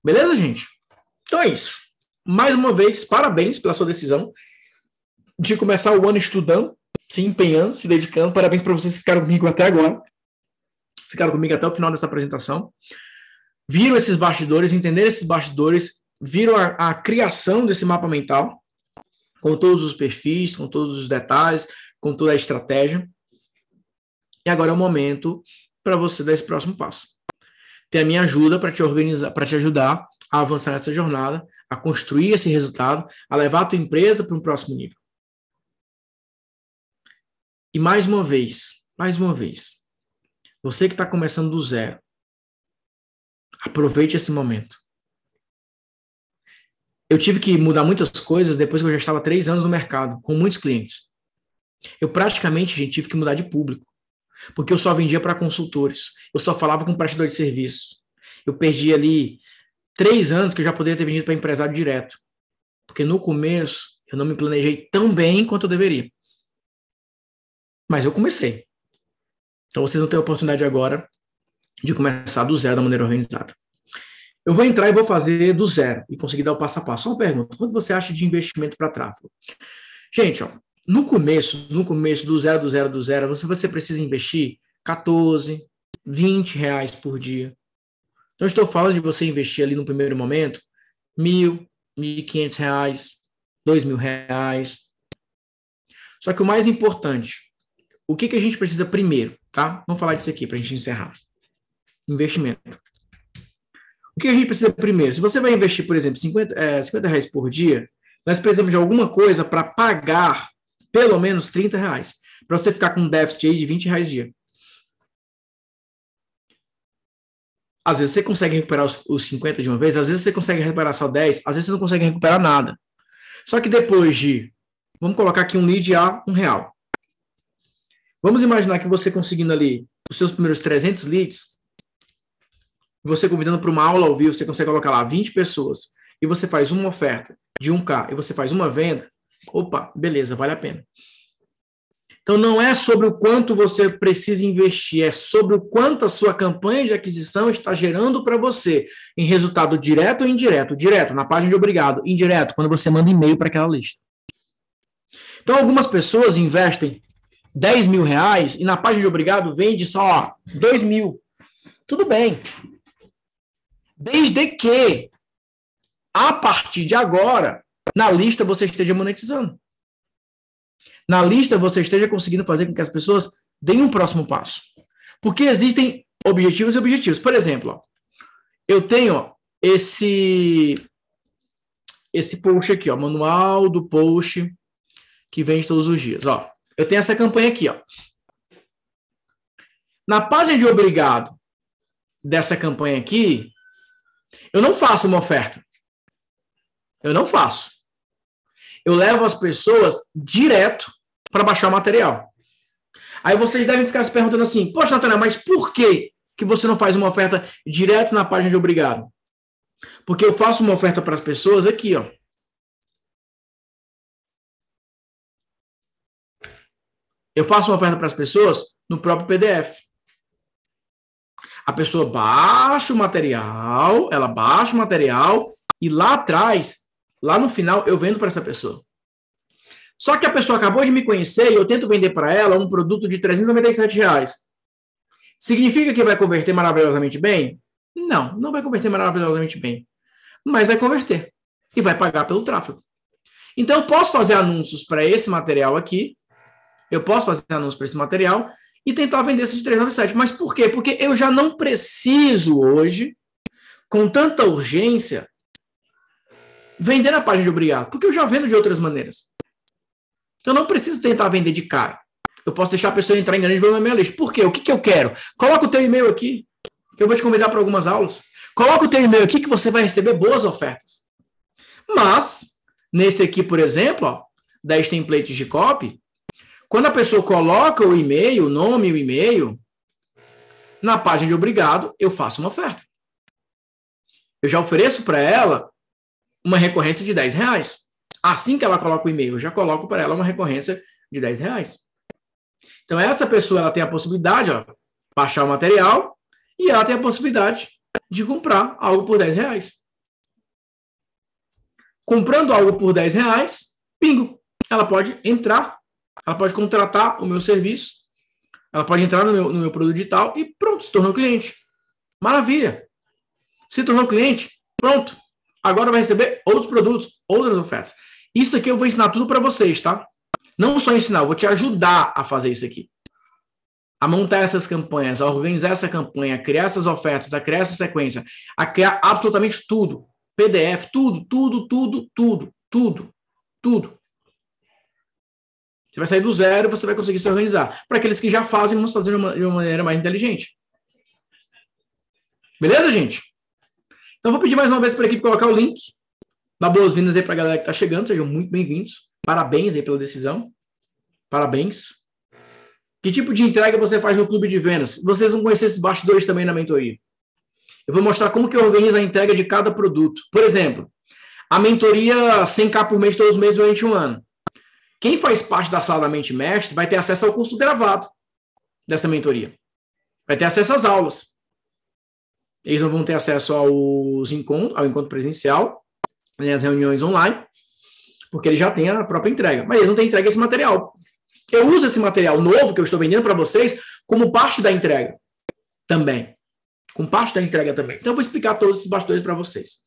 Beleza, 0.04 0.36
gente? 0.36 0.68
Então 1.26 1.40
é 1.40 1.48
isso. 1.48 1.76
Mais 2.26 2.54
uma 2.54 2.72
vez, 2.72 3.04
parabéns 3.04 3.58
pela 3.58 3.74
sua 3.74 3.86
decisão 3.86 4.32
de 5.38 5.56
começar 5.56 5.98
o 5.98 6.08
ano 6.08 6.16
estudando, 6.16 6.76
se 7.08 7.22
empenhando, 7.22 7.76
se 7.76 7.86
dedicando. 7.86 8.32
Parabéns 8.32 8.62
para 8.62 8.72
vocês 8.72 8.94
que 8.94 9.00
ficaram 9.00 9.22
comigo 9.22 9.46
até 9.46 9.64
agora. 9.64 10.00
Ficaram 11.08 11.32
comigo 11.32 11.54
até 11.54 11.66
o 11.66 11.72
final 11.72 11.90
dessa 11.90 12.06
apresentação. 12.06 12.72
Viram 13.68 13.96
esses 13.96 14.16
bastidores, 14.16 14.72
entenderam 14.72 15.08
esses 15.08 15.22
bastidores, 15.22 16.02
viram 16.20 16.56
a, 16.56 16.66
a 16.90 16.94
criação 16.94 17.64
desse 17.64 17.84
mapa 17.84 18.08
mental 18.08 18.62
com 19.40 19.56
todos 19.56 19.82
os 19.84 19.92
perfis, 19.92 20.56
com 20.56 20.66
todos 20.66 20.96
os 20.96 21.08
detalhes, 21.08 21.66
com 22.00 22.14
toda 22.16 22.32
a 22.32 22.34
estratégia. 22.34 23.08
E 24.46 24.50
agora 24.50 24.70
é 24.70 24.74
o 24.74 24.76
momento 24.76 25.42
para 25.82 25.96
você 25.96 26.24
dar 26.24 26.32
esse 26.32 26.44
próximo 26.44 26.76
passo. 26.76 27.08
Ter 27.90 28.00
a 28.00 28.04
minha 28.04 28.22
ajuda 28.22 28.58
para 28.58 28.72
te 28.72 28.82
organizar, 28.82 29.30
para 29.30 29.46
te 29.46 29.54
ajudar 29.56 30.06
a 30.30 30.40
avançar 30.40 30.72
nessa 30.72 30.92
jornada, 30.92 31.46
a 31.68 31.76
construir 31.76 32.32
esse 32.32 32.48
resultado, 32.48 33.06
a 33.28 33.36
levar 33.36 33.60
a 33.60 33.64
tua 33.66 33.78
empresa 33.78 34.24
para 34.24 34.36
um 34.36 34.40
próximo 34.40 34.76
nível. 34.76 34.96
E 37.74 37.78
mais 37.78 38.06
uma 38.06 38.22
vez, 38.22 38.86
mais 38.96 39.18
uma 39.18 39.34
vez, 39.34 39.82
você 40.62 40.86
que 40.88 40.94
está 40.94 41.04
começando 41.04 41.50
do 41.50 41.60
zero, 41.60 41.98
aproveite 43.66 44.16
esse 44.16 44.30
momento 44.30 44.84
eu 47.14 47.18
tive 47.18 47.38
que 47.38 47.56
mudar 47.58 47.84
muitas 47.84 48.08
coisas 48.08 48.56
depois 48.56 48.82
que 48.82 48.88
eu 48.88 48.92
já 48.92 48.96
estava 48.96 49.20
três 49.20 49.48
anos 49.48 49.62
no 49.62 49.70
mercado, 49.70 50.20
com 50.22 50.34
muitos 50.34 50.58
clientes. 50.58 51.10
Eu 52.00 52.08
praticamente, 52.08 52.74
gente, 52.74 52.92
tive 52.92 53.08
que 53.08 53.16
mudar 53.16 53.34
de 53.34 53.44
público, 53.44 53.84
porque 54.54 54.72
eu 54.72 54.78
só 54.78 54.92
vendia 54.94 55.20
para 55.20 55.34
consultores, 55.34 56.10
eu 56.32 56.40
só 56.40 56.54
falava 56.54 56.84
com 56.84 56.96
prestador 56.96 57.26
de 57.26 57.34
serviço. 57.34 57.96
Eu 58.46 58.56
perdi 58.56 58.92
ali 58.92 59.38
três 59.94 60.32
anos 60.32 60.54
que 60.54 60.60
eu 60.60 60.64
já 60.64 60.72
poderia 60.72 60.96
ter 60.96 61.04
vendido 61.04 61.24
para 61.24 61.34
empresário 61.34 61.74
direto, 61.74 62.18
porque 62.86 63.04
no 63.04 63.20
começo 63.20 63.90
eu 64.10 64.18
não 64.18 64.24
me 64.24 64.34
planejei 64.34 64.88
tão 64.90 65.14
bem 65.14 65.44
quanto 65.44 65.64
eu 65.64 65.70
deveria. 65.70 66.10
Mas 67.88 68.04
eu 68.04 68.12
comecei. 68.12 68.64
Então 69.68 69.86
vocês 69.86 70.00
vão 70.00 70.08
ter 70.08 70.16
a 70.16 70.20
oportunidade 70.20 70.64
agora 70.64 71.08
de 71.82 71.94
começar 71.94 72.44
do 72.44 72.56
zero 72.56 72.76
da 72.76 72.82
maneira 72.82 73.04
organizada. 73.04 73.54
Eu 74.46 74.52
vou 74.54 74.64
entrar 74.64 74.88
e 74.88 74.92
vou 74.92 75.04
fazer 75.04 75.54
do 75.54 75.66
zero 75.66 76.04
e 76.08 76.16
conseguir 76.16 76.42
dar 76.42 76.52
o 76.52 76.58
passo 76.58 76.78
a 76.78 76.82
passo. 76.82 77.04
Só 77.04 77.10
uma 77.10 77.18
pergunta: 77.18 77.56
quanto 77.56 77.72
você 77.72 77.92
acha 77.92 78.12
de 78.12 78.24
investimento 78.24 78.76
para 78.76 78.90
tráfego? 78.90 79.30
Gente, 80.14 80.44
ó, 80.44 80.48
no 80.86 81.06
começo, 81.06 81.66
no 81.70 81.84
começo 81.84 82.26
do 82.26 82.38
zero, 82.38 82.60
do 82.60 82.68
zero, 82.68 82.88
do 82.88 83.00
zero, 83.00 83.28
você, 83.28 83.46
você 83.46 83.68
precisa 83.68 84.00
investir 84.00 84.58
14, 84.84 85.66
20 86.04 86.58
reais 86.58 86.90
por 86.90 87.18
dia. 87.18 87.56
Então, 88.34 88.46
estou 88.46 88.66
falando 88.66 88.94
de 88.94 89.00
você 89.00 89.24
investir 89.24 89.64
ali 89.64 89.74
no 89.74 89.84
primeiro 89.84 90.16
momento 90.16 90.60
mil, 91.16 91.66
mil 91.96 92.18
e 92.18 92.22
quinhentos 92.22 92.56
reais, 92.56 93.22
dois 93.64 93.84
mil 93.84 93.96
reais. 93.96 94.80
Só 96.20 96.32
que 96.32 96.42
o 96.42 96.46
mais 96.46 96.66
importante, 96.66 97.43
o 98.06 98.16
que, 98.16 98.28
que 98.28 98.36
a 98.36 98.40
gente 98.40 98.58
precisa 98.58 98.84
primeiro, 98.84 99.36
tá? 99.50 99.82
Vamos 99.86 100.00
falar 100.00 100.14
disso 100.14 100.30
aqui 100.30 100.46
para 100.46 100.56
a 100.56 100.60
gente 100.60 100.74
encerrar. 100.74 101.14
Investimento. 102.08 102.60
O 104.16 104.20
que 104.20 104.28
a 104.28 104.32
gente 104.32 104.46
precisa 104.46 104.72
primeiro? 104.72 105.14
Se 105.14 105.20
você 105.20 105.40
vai 105.40 105.52
investir, 105.52 105.86
por 105.86 105.96
exemplo, 105.96 106.18
50, 106.18 106.54
é, 106.54 106.82
50 106.82 107.08
reais 107.08 107.30
por 107.30 107.50
dia, 107.50 107.88
nós 108.26 108.38
precisamos 108.38 108.70
de 108.70 108.76
alguma 108.76 109.08
coisa 109.08 109.44
para 109.44 109.64
pagar 109.64 110.50
pelo 110.92 111.18
menos 111.18 111.50
30 111.50 111.76
reais. 111.76 112.14
Para 112.46 112.58
você 112.58 112.72
ficar 112.72 112.90
com 112.90 113.00
um 113.00 113.08
déficit 113.08 113.48
aí 113.48 113.56
de 113.56 113.66
20 113.66 113.88
reais 113.88 114.10
dia. 114.10 114.30
Às 117.84 117.98
vezes 117.98 118.14
você 118.14 118.22
consegue 118.22 118.56
recuperar 118.56 118.86
os, 118.86 119.02
os 119.06 119.24
50 119.26 119.62
de 119.62 119.68
uma 119.68 119.76
vez, 119.76 119.96
às 119.96 120.08
vezes 120.08 120.22
você 120.22 120.32
consegue 120.32 120.62
recuperar 120.62 120.94
só 120.94 121.06
10, 121.06 121.42
às 121.44 121.56
vezes 121.56 121.66
você 121.66 121.72
não 121.72 121.78
consegue 121.78 122.04
recuperar 122.04 122.40
nada. 122.40 122.78
Só 123.46 123.60
que 123.60 123.68
depois 123.68 124.16
de, 124.16 124.52
vamos 124.98 125.16
colocar 125.16 125.42
aqui 125.42 125.58
um 125.58 125.66
lead 125.66 125.94
a 125.94 126.22
um 126.26 126.32
real. 126.32 126.73
Vamos 128.24 128.42
imaginar 128.42 128.78
que 128.78 128.88
você 128.88 129.10
conseguindo 129.10 129.52
ali 129.52 129.86
os 130.10 130.16
seus 130.16 130.32
primeiros 130.32 130.58
300 130.58 131.04
leads, 131.04 131.58
você 133.04 133.28
convidando 133.28 133.58
para 133.58 133.70
uma 133.70 133.84
aula 133.84 134.06
ao 134.06 134.16
vivo, 134.16 134.32
você 134.32 134.46
consegue 134.46 134.70
colocar 134.70 134.90
lá 134.90 135.04
20 135.04 135.34
pessoas 135.34 135.90
e 136.22 136.26
você 136.26 136.46
faz 136.46 136.70
uma 136.70 136.88
oferta 136.88 137.36
de 137.60 137.70
1K 137.70 138.12
e 138.12 138.14
você 138.14 138.32
faz 138.32 138.50
uma 138.50 138.66
venda, 138.66 139.10
opa, 139.52 139.92
beleza, 139.94 140.34
vale 140.34 140.52
a 140.52 140.56
pena. 140.56 140.82
Então 142.22 142.38
não 142.38 142.62
é 142.62 142.74
sobre 142.74 143.06
o 143.06 143.12
quanto 143.12 143.54
você 143.54 143.90
precisa 143.90 144.42
investir, 144.42 145.04
é 145.04 145.12
sobre 145.12 145.56
o 145.56 145.60
quanto 145.60 146.06
a 146.06 146.08
sua 146.08 146.32
campanha 146.32 146.86
de 146.86 146.94
aquisição 146.94 147.50
está 147.50 147.74
gerando 147.74 148.24
para 148.24 148.38
você 148.38 148.86
em 149.18 149.26
resultado 149.26 149.76
direto 149.76 150.22
ou 150.22 150.30
indireto. 150.30 150.74
Direto, 150.74 151.12
na 151.12 151.26
página 151.26 151.50
de 151.50 151.56
obrigado. 151.56 152.00
Indireto, 152.06 152.54
quando 152.54 152.70
você 152.70 152.88
manda 152.88 153.10
e-mail 153.10 153.36
para 153.36 153.48
aquela 153.48 153.68
lista. 153.68 154.00
Então 155.42 155.56
algumas 155.56 155.86
pessoas 155.86 156.38
investem 156.38 157.02
10 157.54 157.88
mil 157.88 158.02
reais 158.02 158.56
e 158.56 158.64
na 158.64 158.76
página 158.76 159.02
de 159.02 159.06
obrigado 159.06 159.54
vende 159.54 159.86
só 159.86 160.34
2 160.46 160.82
mil. 160.82 161.20
Tudo 161.86 162.06
bem, 162.06 162.40
Desde 163.96 164.48
que, 164.48 165.10
a 166.12 166.32
partir 166.32 166.84
de 166.84 166.94
agora, 166.94 167.64
na 167.94 168.10
lista 168.10 168.44
você 168.44 168.64
esteja 168.64 168.92
monetizando. 168.92 169.58
Na 171.08 171.22
lista 171.22 171.56
você 171.56 171.80
esteja 171.80 172.08
conseguindo 172.08 172.44
fazer 172.44 172.66
com 172.66 172.74
que 172.74 172.82
as 172.82 172.88
pessoas 172.88 173.30
deem 173.62 173.82
um 173.82 173.90
próximo 173.90 174.26
passo. 174.26 174.60
Porque 175.20 175.44
existem 175.44 176.06
objetivos 176.26 176.74
e 176.74 176.78
objetivos. 176.78 177.18
Por 177.18 177.34
exemplo, 177.34 177.70
ó, 177.70 177.80
eu 178.66 178.86
tenho 178.86 179.32
esse 179.62 180.74
esse 182.12 182.42
post 182.42 182.72
aqui, 182.72 182.90
ó, 182.90 182.96
manual 182.96 183.68
do 183.68 183.88
post 183.88 184.54
que 185.32 185.42
vende 185.42 185.66
todos 185.66 185.88
os 185.88 186.00
dias, 186.00 186.26
ó. 186.26 186.53
Eu 186.76 186.86
tenho 186.86 186.98
essa 186.98 187.14
campanha 187.14 187.48
aqui, 187.48 187.68
ó. 187.68 187.80
Na 190.06 190.20
página 190.20 190.58
de 190.58 190.66
obrigado, 190.66 191.34
dessa 192.24 192.56
campanha 192.56 192.98
aqui, 192.98 193.52
eu 194.52 194.62
não 194.62 194.74
faço 194.74 195.06
uma 195.06 195.18
oferta. 195.18 195.64
Eu 197.02 197.12
não 197.12 197.26
faço. 197.26 197.70
Eu 198.84 198.94
levo 198.94 199.24
as 199.24 199.34
pessoas 199.34 200.08
direto 200.14 200.92
para 201.30 201.44
baixar 201.44 201.68
o 201.68 201.72
material. 201.72 202.32
Aí 203.22 203.36
vocês 203.36 203.66
devem 203.66 203.86
ficar 203.86 204.02
se 204.04 204.10
perguntando 204.10 204.42
assim: 204.42 204.72
Poxa, 204.72 204.92
Natanael, 204.92 205.18
mas 205.18 205.36
por 205.36 205.72
que, 205.72 206.12
que 206.36 206.44
você 206.44 206.66
não 206.66 206.78
faz 206.78 206.96
uma 206.96 207.08
oferta 207.08 207.46
direto 207.66 208.14
na 208.14 208.24
página 208.24 208.50
de 208.50 208.56
obrigado? 208.56 209.08
Porque 210.06 210.24
eu 210.24 210.32
faço 210.32 210.62
uma 210.62 210.74
oferta 210.74 211.02
para 211.02 211.14
as 211.14 211.20
pessoas 211.20 211.66
aqui, 211.66 211.94
ó. 211.94 212.10
Eu 217.34 217.44
faço 217.44 217.70
uma 217.70 217.76
oferta 217.76 217.96
para 217.96 218.06
as 218.06 218.12
pessoas 218.12 218.76
no 218.88 218.98
próprio 218.98 219.26
PDF. 219.26 219.84
A 221.66 221.72
pessoa 221.72 222.10
baixa 222.10 222.92
o 222.92 222.96
material, 222.96 224.08
ela 224.12 224.28
baixa 224.28 224.74
o 224.74 224.78
material 224.78 225.50
e 225.80 225.88
lá 225.88 226.14
atrás, 226.14 226.86
lá 227.22 227.38
no 227.38 227.48
final, 227.48 227.84
eu 227.86 227.96
vendo 227.96 228.18
para 228.18 228.28
essa 228.28 228.42
pessoa. 228.42 228.84
Só 229.98 230.16
que 230.16 230.26
a 230.26 230.32
pessoa 230.32 230.58
acabou 230.58 230.84
de 230.84 230.90
me 230.90 231.04
conhecer 231.04 231.50
e 231.50 231.54
eu 231.54 231.64
tento 231.64 231.88
vender 231.88 232.10
para 232.10 232.32
ela 232.32 232.58
um 232.58 232.68
produto 232.68 233.08
de 233.08 233.18
397 233.18 233.96
reais. 233.96 234.34
Significa 235.38 235.94
que 235.94 236.04
vai 236.04 236.16
converter 236.16 236.52
maravilhosamente 236.52 237.18
bem? 237.18 237.60
Não, 237.94 238.36
não 238.38 238.52
vai 238.52 238.62
converter 238.62 238.90
maravilhosamente 238.90 239.58
bem. 239.58 239.86
Mas 240.44 240.66
vai 240.66 240.76
converter. 240.76 241.32
E 241.74 241.80
vai 241.80 241.96
pagar 241.96 242.24
pelo 242.24 242.44
tráfego. 242.44 242.82
Então, 243.56 243.86
posso 243.86 244.12
fazer 244.12 244.34
anúncios 244.34 244.84
para 244.84 245.04
esse 245.04 245.30
material 245.30 245.76
aqui. 245.76 246.16
Eu 246.94 247.02
posso 247.02 247.26
fazer 247.26 247.42
anúncios 247.48 247.74
para 247.74 247.84
esse 247.86 247.96
material 247.96 248.50
e 248.86 248.92
tentar 248.92 249.22
vender 249.22 249.42
esse 249.42 249.56
de 249.56 249.64
397. 249.64 250.16
Mas 250.16 250.30
por 250.30 250.54
quê? 250.54 250.68
Porque 250.68 250.96
eu 251.00 251.16
já 251.16 251.30
não 251.30 251.56
preciso 251.56 252.60
hoje, 252.60 253.16
com 253.88 254.08
tanta 254.08 254.44
urgência, 254.44 255.28
vender 256.78 257.10
na 257.10 257.20
página 257.20 257.44
de 257.44 257.50
obrigado. 257.50 257.90
Porque 257.90 258.06
eu 258.06 258.12
já 258.12 258.24
vendo 258.24 258.46
de 258.46 258.54
outras 258.54 258.78
maneiras. 258.78 259.28
Eu 260.46 260.54
não 260.54 260.66
preciso 260.66 261.00
tentar 261.00 261.28
vender 261.28 261.52
de 261.52 261.62
cara. 261.62 261.98
Eu 262.46 262.52
posso 262.52 262.70
deixar 262.70 262.90
a 262.90 262.92
pessoa 262.92 263.18
entrar 263.18 263.36
em 263.36 263.40
grande 263.40 263.58
volume 263.58 263.78
na 263.78 263.82
minha 263.82 263.94
lista. 263.94 264.14
Por 264.16 264.32
quê? 264.32 264.44
O 264.44 264.52
que, 264.52 264.60
que 264.60 264.70
eu 264.70 264.78
quero? 264.78 265.12
Coloca 265.36 265.64
o 265.64 265.68
teu 265.68 265.80
e-mail 265.80 266.08
aqui, 266.08 266.46
que 266.96 267.02
eu 267.02 267.08
vou 267.08 267.16
te 267.16 267.22
convidar 267.22 267.48
para 267.48 267.58
algumas 267.58 267.86
aulas. 267.86 268.22
Coloca 268.54 268.84
o 268.84 268.88
teu 268.88 269.02
e-mail 269.02 269.24
aqui 269.24 269.40
que 269.40 269.48
você 269.48 269.70
vai 269.70 269.82
receber 269.82 270.12
boas 270.12 270.44
ofertas. 270.44 271.02
Mas, 271.88 272.58
nesse 272.92 273.22
aqui, 273.22 273.42
por 273.42 273.58
exemplo, 273.58 274.06
ó, 274.06 274.22
10 274.62 274.88
templates 274.88 275.34
de 275.34 275.46
copy, 275.46 276.00
quando 276.74 276.86
a 276.86 276.90
pessoa 276.90 277.22
coloca 277.22 277.86
o 277.86 277.94
e-mail, 277.94 278.46
o 278.46 278.48
nome 278.48 278.88
e 278.88 278.92
o 278.92 278.96
e-mail, 278.96 279.56
na 280.82 280.98
página 280.98 281.28
de 281.28 281.34
obrigado, 281.34 281.94
eu 282.00 282.10
faço 282.10 282.42
uma 282.42 282.48
oferta. 282.48 282.82
Eu 284.42 284.48
já 284.48 284.58
ofereço 284.58 285.04
para 285.04 285.20
ela 285.20 285.70
uma 286.44 286.58
recorrência 286.58 287.06
de 287.06 287.14
10 287.14 287.32
reais. 287.32 287.88
Assim 288.20 288.58
que 288.58 288.64
ela 288.64 288.76
coloca 288.76 289.06
o 289.06 289.08
e-mail, 289.08 289.34
eu 289.34 289.38
já 289.38 289.52
coloco 289.52 289.86
para 289.86 290.02
ela 290.02 290.16
uma 290.16 290.24
recorrência 290.24 290.82
de 291.12 291.20
10 291.20 291.38
reais. 291.38 291.78
Então, 292.84 292.98
essa 292.98 293.24
pessoa 293.24 293.60
ela 293.60 293.70
tem 293.70 293.80
a 293.80 293.88
possibilidade, 293.88 294.50
ó, 294.50 294.66
baixar 295.16 295.44
o 295.44 295.48
material 295.48 296.18
e 296.58 296.72
ela 296.72 296.84
tem 296.84 296.96
a 296.96 297.00
possibilidade 297.00 297.68
de 298.10 298.24
comprar 298.24 298.76
algo 298.80 299.06
por 299.06 299.16
10 299.16 299.36
reais. 299.36 299.74
Comprando 302.04 302.52
algo 302.52 302.76
por 302.76 302.92
10 302.92 303.14
reais, 303.14 303.76
bingo, 304.02 304.42
ela 304.68 304.84
pode 304.84 305.16
entrar, 305.22 305.78
ela 306.26 306.36
pode 306.36 306.54
contratar 306.54 307.22
o 307.22 307.26
meu 307.26 307.40
serviço, 307.40 307.92
ela 308.72 308.84
pode 308.84 309.02
entrar 309.02 309.24
no 309.24 309.32
meu, 309.32 309.52
no 309.52 309.60
meu 309.60 309.70
produto 309.70 309.94
digital 309.94 310.32
e 310.36 310.44
pronto, 310.58 310.84
se 310.84 310.90
tornou 310.90 311.12
cliente. 311.12 311.54
Maravilha! 312.20 312.84
Se 313.68 313.84
tornou 313.84 314.06
cliente, 314.06 314.50
pronto. 314.76 315.16
Agora 315.62 315.90
vai 315.90 316.00
receber 316.00 316.42
outros 316.44 316.66
produtos, 316.66 317.20
outras 317.28 317.56
ofertas. 317.56 317.94
Isso 318.34 318.56
aqui 318.56 318.70
eu 318.70 318.76
vou 318.76 318.86
ensinar 318.86 319.10
tudo 319.10 319.26
para 319.26 319.40
vocês, 319.40 319.80
tá? 319.80 320.06
Não 320.58 320.78
só 320.78 320.94
ensinar, 320.94 321.20
eu 321.20 321.26
vou 321.26 321.34
te 321.34 321.46
ajudar 321.46 322.12
a 322.16 322.24
fazer 322.24 322.50
isso 322.50 322.64
aqui. 322.64 322.90
A 324.00 324.08
montar 324.08 324.38
essas 324.38 324.66
campanhas, 324.66 325.20
a 325.20 325.26
organizar 325.26 325.70
essa 325.70 325.88
campanha, 325.88 326.34
a 326.34 326.38
criar 326.38 326.64
essas 326.64 326.86
ofertas, 326.86 327.32
a 327.32 327.40
criar 327.40 327.60
essa 327.60 327.74
sequência, 327.74 328.24
a 328.56 328.66
criar 328.66 329.00
absolutamente 329.02 329.64
tudo. 329.66 330.06
PDF, 330.36 330.90
tudo, 330.92 331.24
tudo, 331.24 331.66
tudo, 331.66 332.10
tudo, 332.14 332.54
tudo, 332.70 333.14
tudo. 333.62 333.98
Você 335.94 336.00
vai 336.00 336.06
sair 336.08 336.20
do 336.20 336.32
zero, 336.32 336.68
você 336.68 336.86
vai 336.86 336.94
conseguir 336.96 337.20
se 337.20 337.28
organizar. 337.28 337.84
Para 337.88 337.98
aqueles 337.98 338.18
que 338.18 338.28
já 338.28 338.44
fazem, 338.44 338.76
vamos 338.76 338.92
fazer 338.92 339.12
de 339.12 339.16
uma, 339.16 339.32
de 339.32 339.44
uma 339.44 339.54
maneira 339.54 339.84
mais 339.84 339.96
inteligente. 339.96 340.56
Beleza, 342.60 342.90
gente? 342.90 343.22
Então, 344.18 344.32
vou 344.32 344.40
pedir 344.40 344.56
mais 344.56 344.72
uma 344.72 344.80
vez 344.80 344.96
para 344.96 345.04
a 345.04 345.06
equipe 345.06 345.22
colocar 345.22 345.46
o 345.46 345.54
link. 345.54 345.80
Dá 346.60 346.68
boas-vindas 346.68 347.14
aí 347.14 347.22
para 347.22 347.34
a 347.34 347.36
galera 347.36 347.58
que 347.58 347.62
está 347.62 347.72
chegando, 347.72 348.08
sejam 348.08 348.26
muito 348.26 348.50
bem-vindos. 348.50 349.08
Parabéns 349.24 349.76
aí 349.76 349.82
pela 349.82 349.96
decisão. 349.96 350.50
Parabéns. 351.30 352.02
Que 353.00 353.12
tipo 353.12 353.32
de 353.32 353.44
entrega 353.44 353.78
você 353.78 354.00
faz 354.00 354.16
no 354.16 354.26
clube 354.26 354.48
de 354.48 354.58
vendas? 354.58 355.00
Vocês 355.00 355.30
vão 355.30 355.44
conhecer 355.44 355.66
esses 355.66 355.78
bastidores 355.78 356.26
também 356.26 356.44
na 356.44 356.52
mentoria. 356.52 356.98
Eu 357.86 357.94
vou 357.94 358.02
mostrar 358.02 358.30
como 358.30 358.48
que 358.48 358.56
eu 358.56 358.64
organizo 358.64 358.96
a 358.96 359.00
entrega 359.00 359.32
de 359.32 359.44
cada 359.44 359.72
produto. 359.72 360.20
Por 360.32 360.42
exemplo, 360.42 360.90
a 361.48 361.60
mentoria 361.60 362.42
100k 362.42 362.88
por 362.88 362.98
mês 362.98 363.14
todos 363.14 363.36
os 363.36 363.40
meses 363.40 363.54
durante 363.54 363.84
um 363.86 363.94
ano. 363.94 364.24
Quem 365.04 365.18
faz 365.18 365.42
parte 365.42 365.70
da 365.70 365.82
sala 365.82 366.00
da 366.00 366.08
mente 366.08 366.32
mestre 366.32 366.74
vai 366.74 366.88
ter 366.88 366.96
acesso 366.96 367.26
ao 367.26 367.34
curso 367.34 367.58
gravado 367.58 368.08
dessa 368.88 369.06
mentoria. 369.06 369.54
Vai 370.26 370.34
ter 370.34 370.46
acesso 370.46 370.72
às 370.72 370.86
aulas. 370.86 371.36
Eles 372.64 372.80
não 372.80 372.88
vão 372.88 373.04
ter 373.04 373.12
acesso 373.12 373.52
aos 373.52 374.32
encontros, 374.32 374.74
ao 374.78 374.86
encontro 374.86 375.10
presencial, 375.10 375.84
né, 376.38 376.54
as 376.54 376.62
reuniões 376.62 377.02
online, 377.02 377.46
porque 378.30 378.48
ele 378.48 378.56
já 378.56 378.70
tem 378.70 378.88
a 378.88 379.04
própria 379.04 379.30
entrega. 379.30 379.62
Mas 379.64 379.76
eles 379.76 379.88
não 379.88 379.94
têm 379.94 380.06
entrega 380.06 380.26
esse 380.26 380.38
material. 380.38 380.94
Eu 381.52 381.68
uso 381.68 381.84
esse 381.84 381.98
material 381.98 382.40
novo 382.40 382.72
que 382.72 382.80
eu 382.80 382.84
estou 382.84 382.98
vendendo 382.98 383.24
para 383.24 383.34
vocês 383.34 383.78
como 384.06 384.32
parte 384.32 384.62
da 384.62 384.72
entrega 384.72 385.20
também. 385.86 386.34
Com 386.94 387.04
parte 387.04 387.34
da 387.34 387.42
entrega 387.42 387.74
também. 387.74 387.98
Então 387.98 388.12
eu 388.12 388.16
vou 388.16 388.22
explicar 388.22 388.54
todos 388.54 388.78
esses 388.78 388.88
bastidores 388.88 389.22
para 389.22 389.34
vocês. 389.34 389.82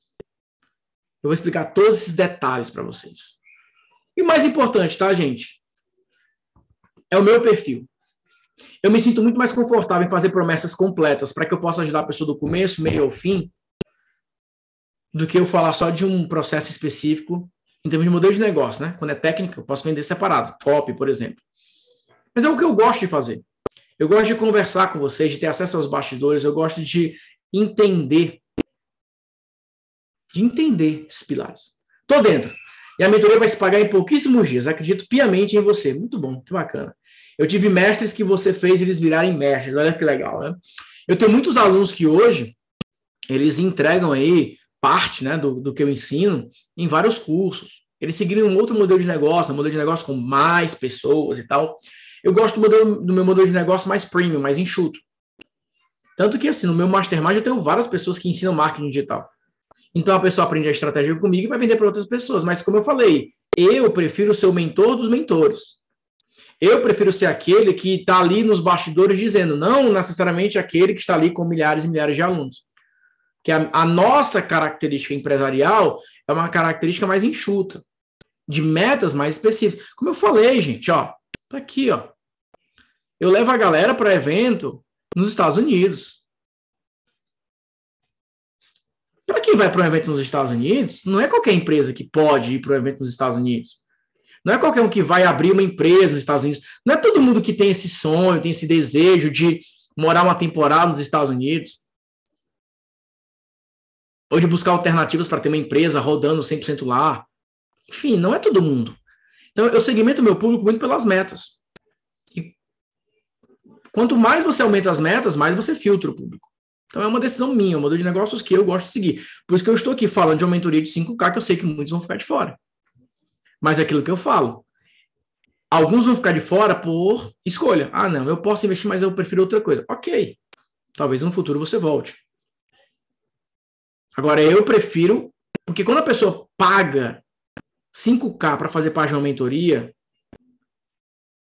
Eu 1.23 1.29
vou 1.29 1.33
explicar 1.33 1.73
todos 1.73 2.03
esses 2.03 2.13
detalhes 2.13 2.69
para 2.69 2.83
vocês. 2.83 3.36
E 4.17 4.23
mais 4.23 4.43
importante, 4.43 4.97
tá, 4.97 5.13
gente? 5.13 5.61
É 7.11 7.17
o 7.17 7.23
meu 7.23 7.39
perfil. 7.39 7.87
Eu 8.81 8.91
me 8.91 8.99
sinto 8.99 9.21
muito 9.21 9.37
mais 9.37 9.53
confortável 9.53 10.07
em 10.07 10.09
fazer 10.09 10.31
promessas 10.31 10.73
completas 10.73 11.31
para 11.31 11.45
que 11.45 11.53
eu 11.53 11.59
possa 11.59 11.83
ajudar 11.83 11.99
a 11.99 12.07
pessoa 12.07 12.25
do 12.25 12.37
começo, 12.37 12.81
meio 12.81 13.03
ao 13.03 13.11
fim, 13.11 13.51
do 15.13 15.27
que 15.27 15.37
eu 15.37 15.45
falar 15.45 15.73
só 15.73 15.91
de 15.91 16.03
um 16.03 16.27
processo 16.27 16.71
específico 16.71 17.49
em 17.85 17.89
termos 17.89 18.05
de 18.05 18.09
modelo 18.09 18.33
de 18.33 18.39
negócio, 18.39 18.83
né? 18.83 18.95
Quando 18.97 19.11
é 19.11 19.15
técnica, 19.15 19.59
eu 19.59 19.63
posso 19.63 19.83
vender 19.83 20.03
separado, 20.03 20.55
copy, 20.63 20.95
por 20.95 21.07
exemplo. 21.07 21.41
Mas 22.35 22.43
é 22.43 22.49
o 22.49 22.57
que 22.57 22.63
eu 22.63 22.73
gosto 22.73 23.01
de 23.01 23.07
fazer. 23.07 23.43
Eu 23.97 24.07
gosto 24.07 24.27
de 24.27 24.35
conversar 24.35 24.91
com 24.91 24.99
vocês, 24.99 25.31
de 25.31 25.39
ter 25.39 25.47
acesso 25.47 25.77
aos 25.77 25.87
bastidores, 25.87 26.43
eu 26.43 26.53
gosto 26.53 26.83
de 26.83 27.15
entender, 27.53 28.41
de 30.33 30.43
entender 30.43 31.05
esses 31.07 31.23
pilares. 31.23 31.77
Tô 32.05 32.21
dentro. 32.21 32.53
E 32.99 33.03
a 33.03 33.09
mentoria 33.09 33.39
vai 33.39 33.47
se 33.47 33.57
pagar 33.57 33.79
em 33.79 33.87
pouquíssimos 33.87 34.49
dias. 34.49 34.67
Acredito 34.67 35.07
piamente 35.07 35.55
em 35.55 35.61
você. 35.61 35.93
Muito 35.93 36.19
bom, 36.19 36.31
muito 36.31 36.53
bacana. 36.53 36.95
Eu 37.37 37.47
tive 37.47 37.69
mestres 37.69 38.13
que 38.13 38.23
você 38.23 38.51
fez 38.51 38.81
eles 38.81 38.99
virarem 38.99 39.37
mestres. 39.37 39.75
Olha 39.75 39.93
que 39.93 40.03
legal, 40.03 40.39
né? 40.39 40.55
Eu 41.07 41.15
tenho 41.15 41.31
muitos 41.31 41.55
alunos 41.55 41.91
que 41.91 42.07
hoje 42.07 42.55
eles 43.29 43.59
entregam 43.59 44.11
aí 44.11 44.57
parte 44.81 45.23
né, 45.23 45.37
do, 45.37 45.55
do 45.55 45.73
que 45.73 45.83
eu 45.83 45.89
ensino 45.89 46.49
em 46.75 46.87
vários 46.87 47.17
cursos. 47.17 47.85
Eles 47.99 48.15
seguiram 48.15 48.47
um 48.47 48.57
outro 48.57 48.77
modelo 48.77 48.99
de 48.99 49.07
negócio, 49.07 49.53
um 49.53 49.55
modelo 49.55 49.71
de 49.71 49.77
negócio 49.77 50.05
com 50.05 50.15
mais 50.15 50.75
pessoas 50.75 51.39
e 51.39 51.47
tal. 51.47 51.79
Eu 52.23 52.33
gosto 52.33 52.55
do, 52.55 52.61
modelo, 52.61 53.05
do 53.05 53.13
meu 53.13 53.25
modelo 53.25 53.47
de 53.47 53.53
negócio 53.53 53.87
mais 53.87 54.05
premium, 54.05 54.39
mais 54.39 54.57
enxuto. 54.57 54.99
Tanto 56.15 56.39
que, 56.39 56.47
assim, 56.47 56.65
no 56.65 56.73
meu 56.73 56.87
mastermind 56.87 57.35
eu 57.35 57.43
tenho 57.43 57.61
várias 57.61 57.87
pessoas 57.87 58.17
que 58.17 58.29
ensinam 58.29 58.53
marketing 58.53 58.89
digital. 58.89 59.29
Então 59.97 60.15
a 60.15 60.19
pessoa 60.19 60.45
aprende 60.45 60.67
a 60.67 60.71
estratégia 60.71 61.15
comigo 61.15 61.45
e 61.45 61.49
vai 61.49 61.57
vender 61.57 61.75
para 61.75 61.87
outras 61.87 62.05
pessoas. 62.05 62.43
Mas, 62.43 62.61
como 62.61 62.77
eu 62.77 62.83
falei, 62.83 63.31
eu 63.55 63.91
prefiro 63.91 64.33
ser 64.33 64.45
o 64.45 64.53
mentor 64.53 64.95
dos 64.95 65.09
mentores. 65.09 65.77
Eu 66.59 66.81
prefiro 66.81 67.11
ser 67.11 67.27
aquele 67.27 67.73
que 67.73 67.95
está 67.95 68.19
ali 68.19 68.43
nos 68.43 68.59
bastidores 68.59 69.17
dizendo, 69.17 69.55
não 69.55 69.91
necessariamente 69.91 70.57
aquele 70.57 70.93
que 70.93 70.99
está 70.99 71.15
ali 71.15 71.31
com 71.31 71.45
milhares 71.45 71.85
e 71.85 71.87
milhares 71.87 72.15
de 72.15 72.21
alunos 72.21 72.67
que 73.47 73.51
a, 73.53 73.69
a 73.71 73.85
nossa 73.85 74.41
característica 74.41 75.13
empresarial 75.13 76.01
é 76.27 76.33
uma 76.33 76.49
característica 76.49 77.07
mais 77.07 77.23
enxuta, 77.23 77.81
de 78.45 78.61
metas 78.61 79.13
mais 79.13 79.35
específicas. 79.35 79.87
Como 79.95 80.09
eu 80.09 80.13
falei, 80.13 80.61
gente, 80.61 80.91
ó, 80.91 81.13
tá 81.47 81.57
aqui, 81.57 81.89
ó. 81.89 82.09
Eu 83.17 83.29
levo 83.29 83.49
a 83.49 83.55
galera 83.55 83.95
para 83.95 84.13
evento 84.13 84.83
nos 85.15 85.29
Estados 85.29 85.55
Unidos. 85.55 86.16
Para 89.27 89.41
quem 89.41 89.57
vai 89.57 89.69
para 89.69 89.83
um 89.83 89.85
evento 89.85 90.09
nos 90.09 90.21
Estados 90.21 90.51
Unidos, 90.51 91.01
não 91.05 91.19
é 91.19 91.27
qualquer 91.27 91.51
empresa 91.51 91.91
que 91.91 92.05
pode 92.05 92.55
ir 92.55 92.61
para 92.61 92.73
um 92.73 92.77
evento 92.77 93.01
nos 93.01 93.09
Estados 93.09 93.37
Unidos. 93.37 93.85
Não 94.43 94.53
é 94.53 94.57
qualquer 94.57 94.81
um 94.81 94.89
que 94.89 95.03
vai 95.03 95.23
abrir 95.23 95.51
uma 95.51 95.61
empresa 95.61 96.13
nos 96.13 96.19
Estados 96.19 96.45
Unidos. 96.45 96.63
Não 96.85 96.95
é 96.95 96.97
todo 96.97 97.21
mundo 97.21 97.41
que 97.41 97.51
tem 97.51 97.69
esse 97.69 97.89
sonho, 97.89 98.41
tem 98.41 98.51
esse 98.51 98.65
desejo 98.65 99.29
de 99.29 99.59
morar 99.97 100.23
uma 100.23 100.33
temporada 100.33 100.89
nos 100.89 100.99
Estados 100.99 101.29
Unidos. 101.29 101.85
ou 104.29 104.41
de 104.41 104.47
buscar 104.47 104.71
alternativas 104.71 105.27
para 105.27 105.39
ter 105.39 105.47
uma 105.47 105.55
empresa 105.55 106.01
rodando 106.01 106.41
100% 106.41 106.85
lá. 106.85 107.25
Enfim, 107.89 108.17
não 108.17 108.35
é 108.35 108.39
todo 108.39 108.61
mundo. 108.61 108.93
Então, 109.51 109.65
eu 109.67 109.79
segmento 109.79 110.21
meu 110.21 110.35
público 110.35 110.65
muito 110.65 110.79
pelas 110.79 111.05
metas. 111.05 111.61
E 112.35 112.53
quanto 113.91 114.17
mais 114.17 114.43
você 114.43 114.61
aumenta 114.61 114.91
as 114.91 114.99
metas, 114.99 115.37
mais 115.37 115.55
você 115.55 115.73
filtra 115.73 116.11
o 116.11 116.15
público. 116.15 116.46
Então, 116.87 117.01
é 117.01 117.07
uma 117.07 117.19
decisão 117.19 117.53
minha, 117.53 117.77
um 117.77 117.81
modelo 117.81 117.97
de 117.97 118.03
negócios 118.03 118.41
que 118.41 118.53
eu 118.53 118.63
gosto 118.63 118.87
de 118.87 118.91
seguir. 118.93 119.27
Por 119.45 119.55
isso 119.55 119.63
que 119.63 119.69
eu 119.69 119.75
estou 119.75 119.93
aqui 119.93 120.07
falando 120.07 120.39
de 120.39 120.45
uma 120.45 120.51
mentoria 120.51 120.81
de 120.81 120.89
5K, 120.89 121.31
que 121.31 121.37
eu 121.37 121.41
sei 121.41 121.57
que 121.57 121.65
muitos 121.65 121.91
vão 121.91 122.01
ficar 122.01 122.15
de 122.15 122.25
fora. 122.25 122.57
Mas 123.61 123.79
é 123.79 123.81
aquilo 123.81 124.03
que 124.03 124.11
eu 124.11 124.17
falo. 124.17 124.65
Alguns 125.69 126.05
vão 126.05 126.15
ficar 126.15 126.31
de 126.31 126.39
fora 126.39 126.73
por 126.73 127.33
escolha. 127.45 127.89
Ah, 127.91 128.07
não, 128.07 128.27
eu 128.27 128.41
posso 128.41 128.65
investir, 128.65 128.87
mas 128.87 129.01
eu 129.01 129.13
prefiro 129.13 129.41
outra 129.41 129.59
coisa. 129.59 129.83
Ok. 129.89 130.37
Talvez 130.95 131.21
no 131.21 131.31
futuro 131.31 131.59
você 131.59 131.77
volte. 131.77 132.15
Agora, 134.15 134.41
eu 134.41 134.63
prefiro, 134.63 135.31
porque 135.65 135.83
quando 135.83 135.99
a 135.99 136.03
pessoa 136.03 136.47
paga 136.57 137.23
5K 137.95 138.57
para 138.57 138.69
fazer 138.69 138.91
parte 138.91 139.09
de 139.09 139.15
uma 139.15 139.21
mentoria, 139.21 139.93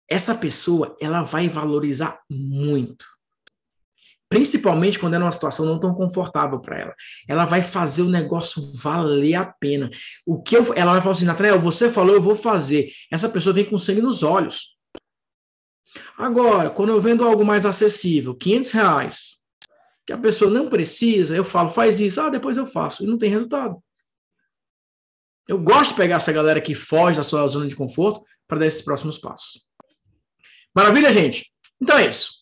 essa 0.08 0.34
pessoa 0.34 0.96
ela 1.00 1.22
vai 1.22 1.48
valorizar 1.48 2.20
muito. 2.28 3.04
Principalmente 4.30 4.96
quando 4.96 5.14
é 5.14 5.18
numa 5.18 5.32
situação 5.32 5.66
não 5.66 5.80
tão 5.80 5.92
confortável 5.92 6.60
para 6.60 6.78
ela. 6.78 6.94
Ela 7.28 7.44
vai 7.44 7.62
fazer 7.62 8.02
o 8.02 8.08
negócio 8.08 8.62
valer 8.76 9.34
a 9.34 9.44
pena. 9.44 9.90
O 10.24 10.40
que 10.40 10.56
eu, 10.56 10.72
ela 10.74 10.92
vai 10.92 11.02
falar 11.02 11.12
assim, 11.12 11.24
Nathanael, 11.24 11.58
você 11.58 11.90
falou, 11.90 12.14
eu 12.14 12.22
vou 12.22 12.36
fazer. 12.36 12.92
Essa 13.10 13.28
pessoa 13.28 13.52
vem 13.52 13.64
com 13.64 13.76
sangue 13.76 14.00
nos 14.00 14.22
olhos. 14.22 14.76
Agora, 16.16 16.70
quando 16.70 16.90
eu 16.90 17.00
vendo 17.00 17.24
algo 17.24 17.44
mais 17.44 17.66
acessível, 17.66 18.32
500 18.36 18.70
reais, 18.70 19.40
que 20.06 20.12
a 20.12 20.18
pessoa 20.18 20.48
não 20.48 20.68
precisa, 20.68 21.34
eu 21.34 21.44
falo, 21.44 21.72
faz 21.72 21.98
isso, 21.98 22.20
ah, 22.20 22.30
depois 22.30 22.56
eu 22.56 22.68
faço, 22.68 23.02
e 23.02 23.08
não 23.08 23.18
tem 23.18 23.30
resultado. 23.30 23.82
Eu 25.48 25.58
gosto 25.58 25.90
de 25.90 25.96
pegar 25.96 26.16
essa 26.16 26.30
galera 26.30 26.60
que 26.60 26.76
foge 26.76 27.16
da 27.16 27.24
sua 27.24 27.48
zona 27.48 27.66
de 27.66 27.74
conforto 27.74 28.24
para 28.46 28.60
dar 28.60 28.66
esses 28.66 28.82
próximos 28.82 29.18
passos. 29.18 29.66
Maravilha, 30.72 31.12
gente? 31.12 31.50
Então 31.82 31.98
é 31.98 32.08
isso. 32.08 32.39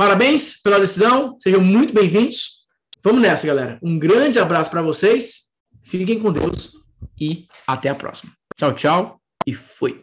Parabéns 0.00 0.58
pela 0.62 0.80
decisão, 0.80 1.36
sejam 1.42 1.60
muito 1.60 1.92
bem-vindos. 1.92 2.60
Vamos 3.04 3.20
nessa, 3.20 3.46
galera. 3.46 3.78
Um 3.82 3.98
grande 3.98 4.38
abraço 4.38 4.70
para 4.70 4.80
vocês, 4.80 5.42
fiquem 5.82 6.18
com 6.18 6.32
Deus 6.32 6.72
e 7.20 7.46
até 7.66 7.90
a 7.90 7.94
próxima. 7.94 8.32
Tchau, 8.56 8.72
tchau 8.72 9.20
e 9.46 9.52
fui. 9.52 10.02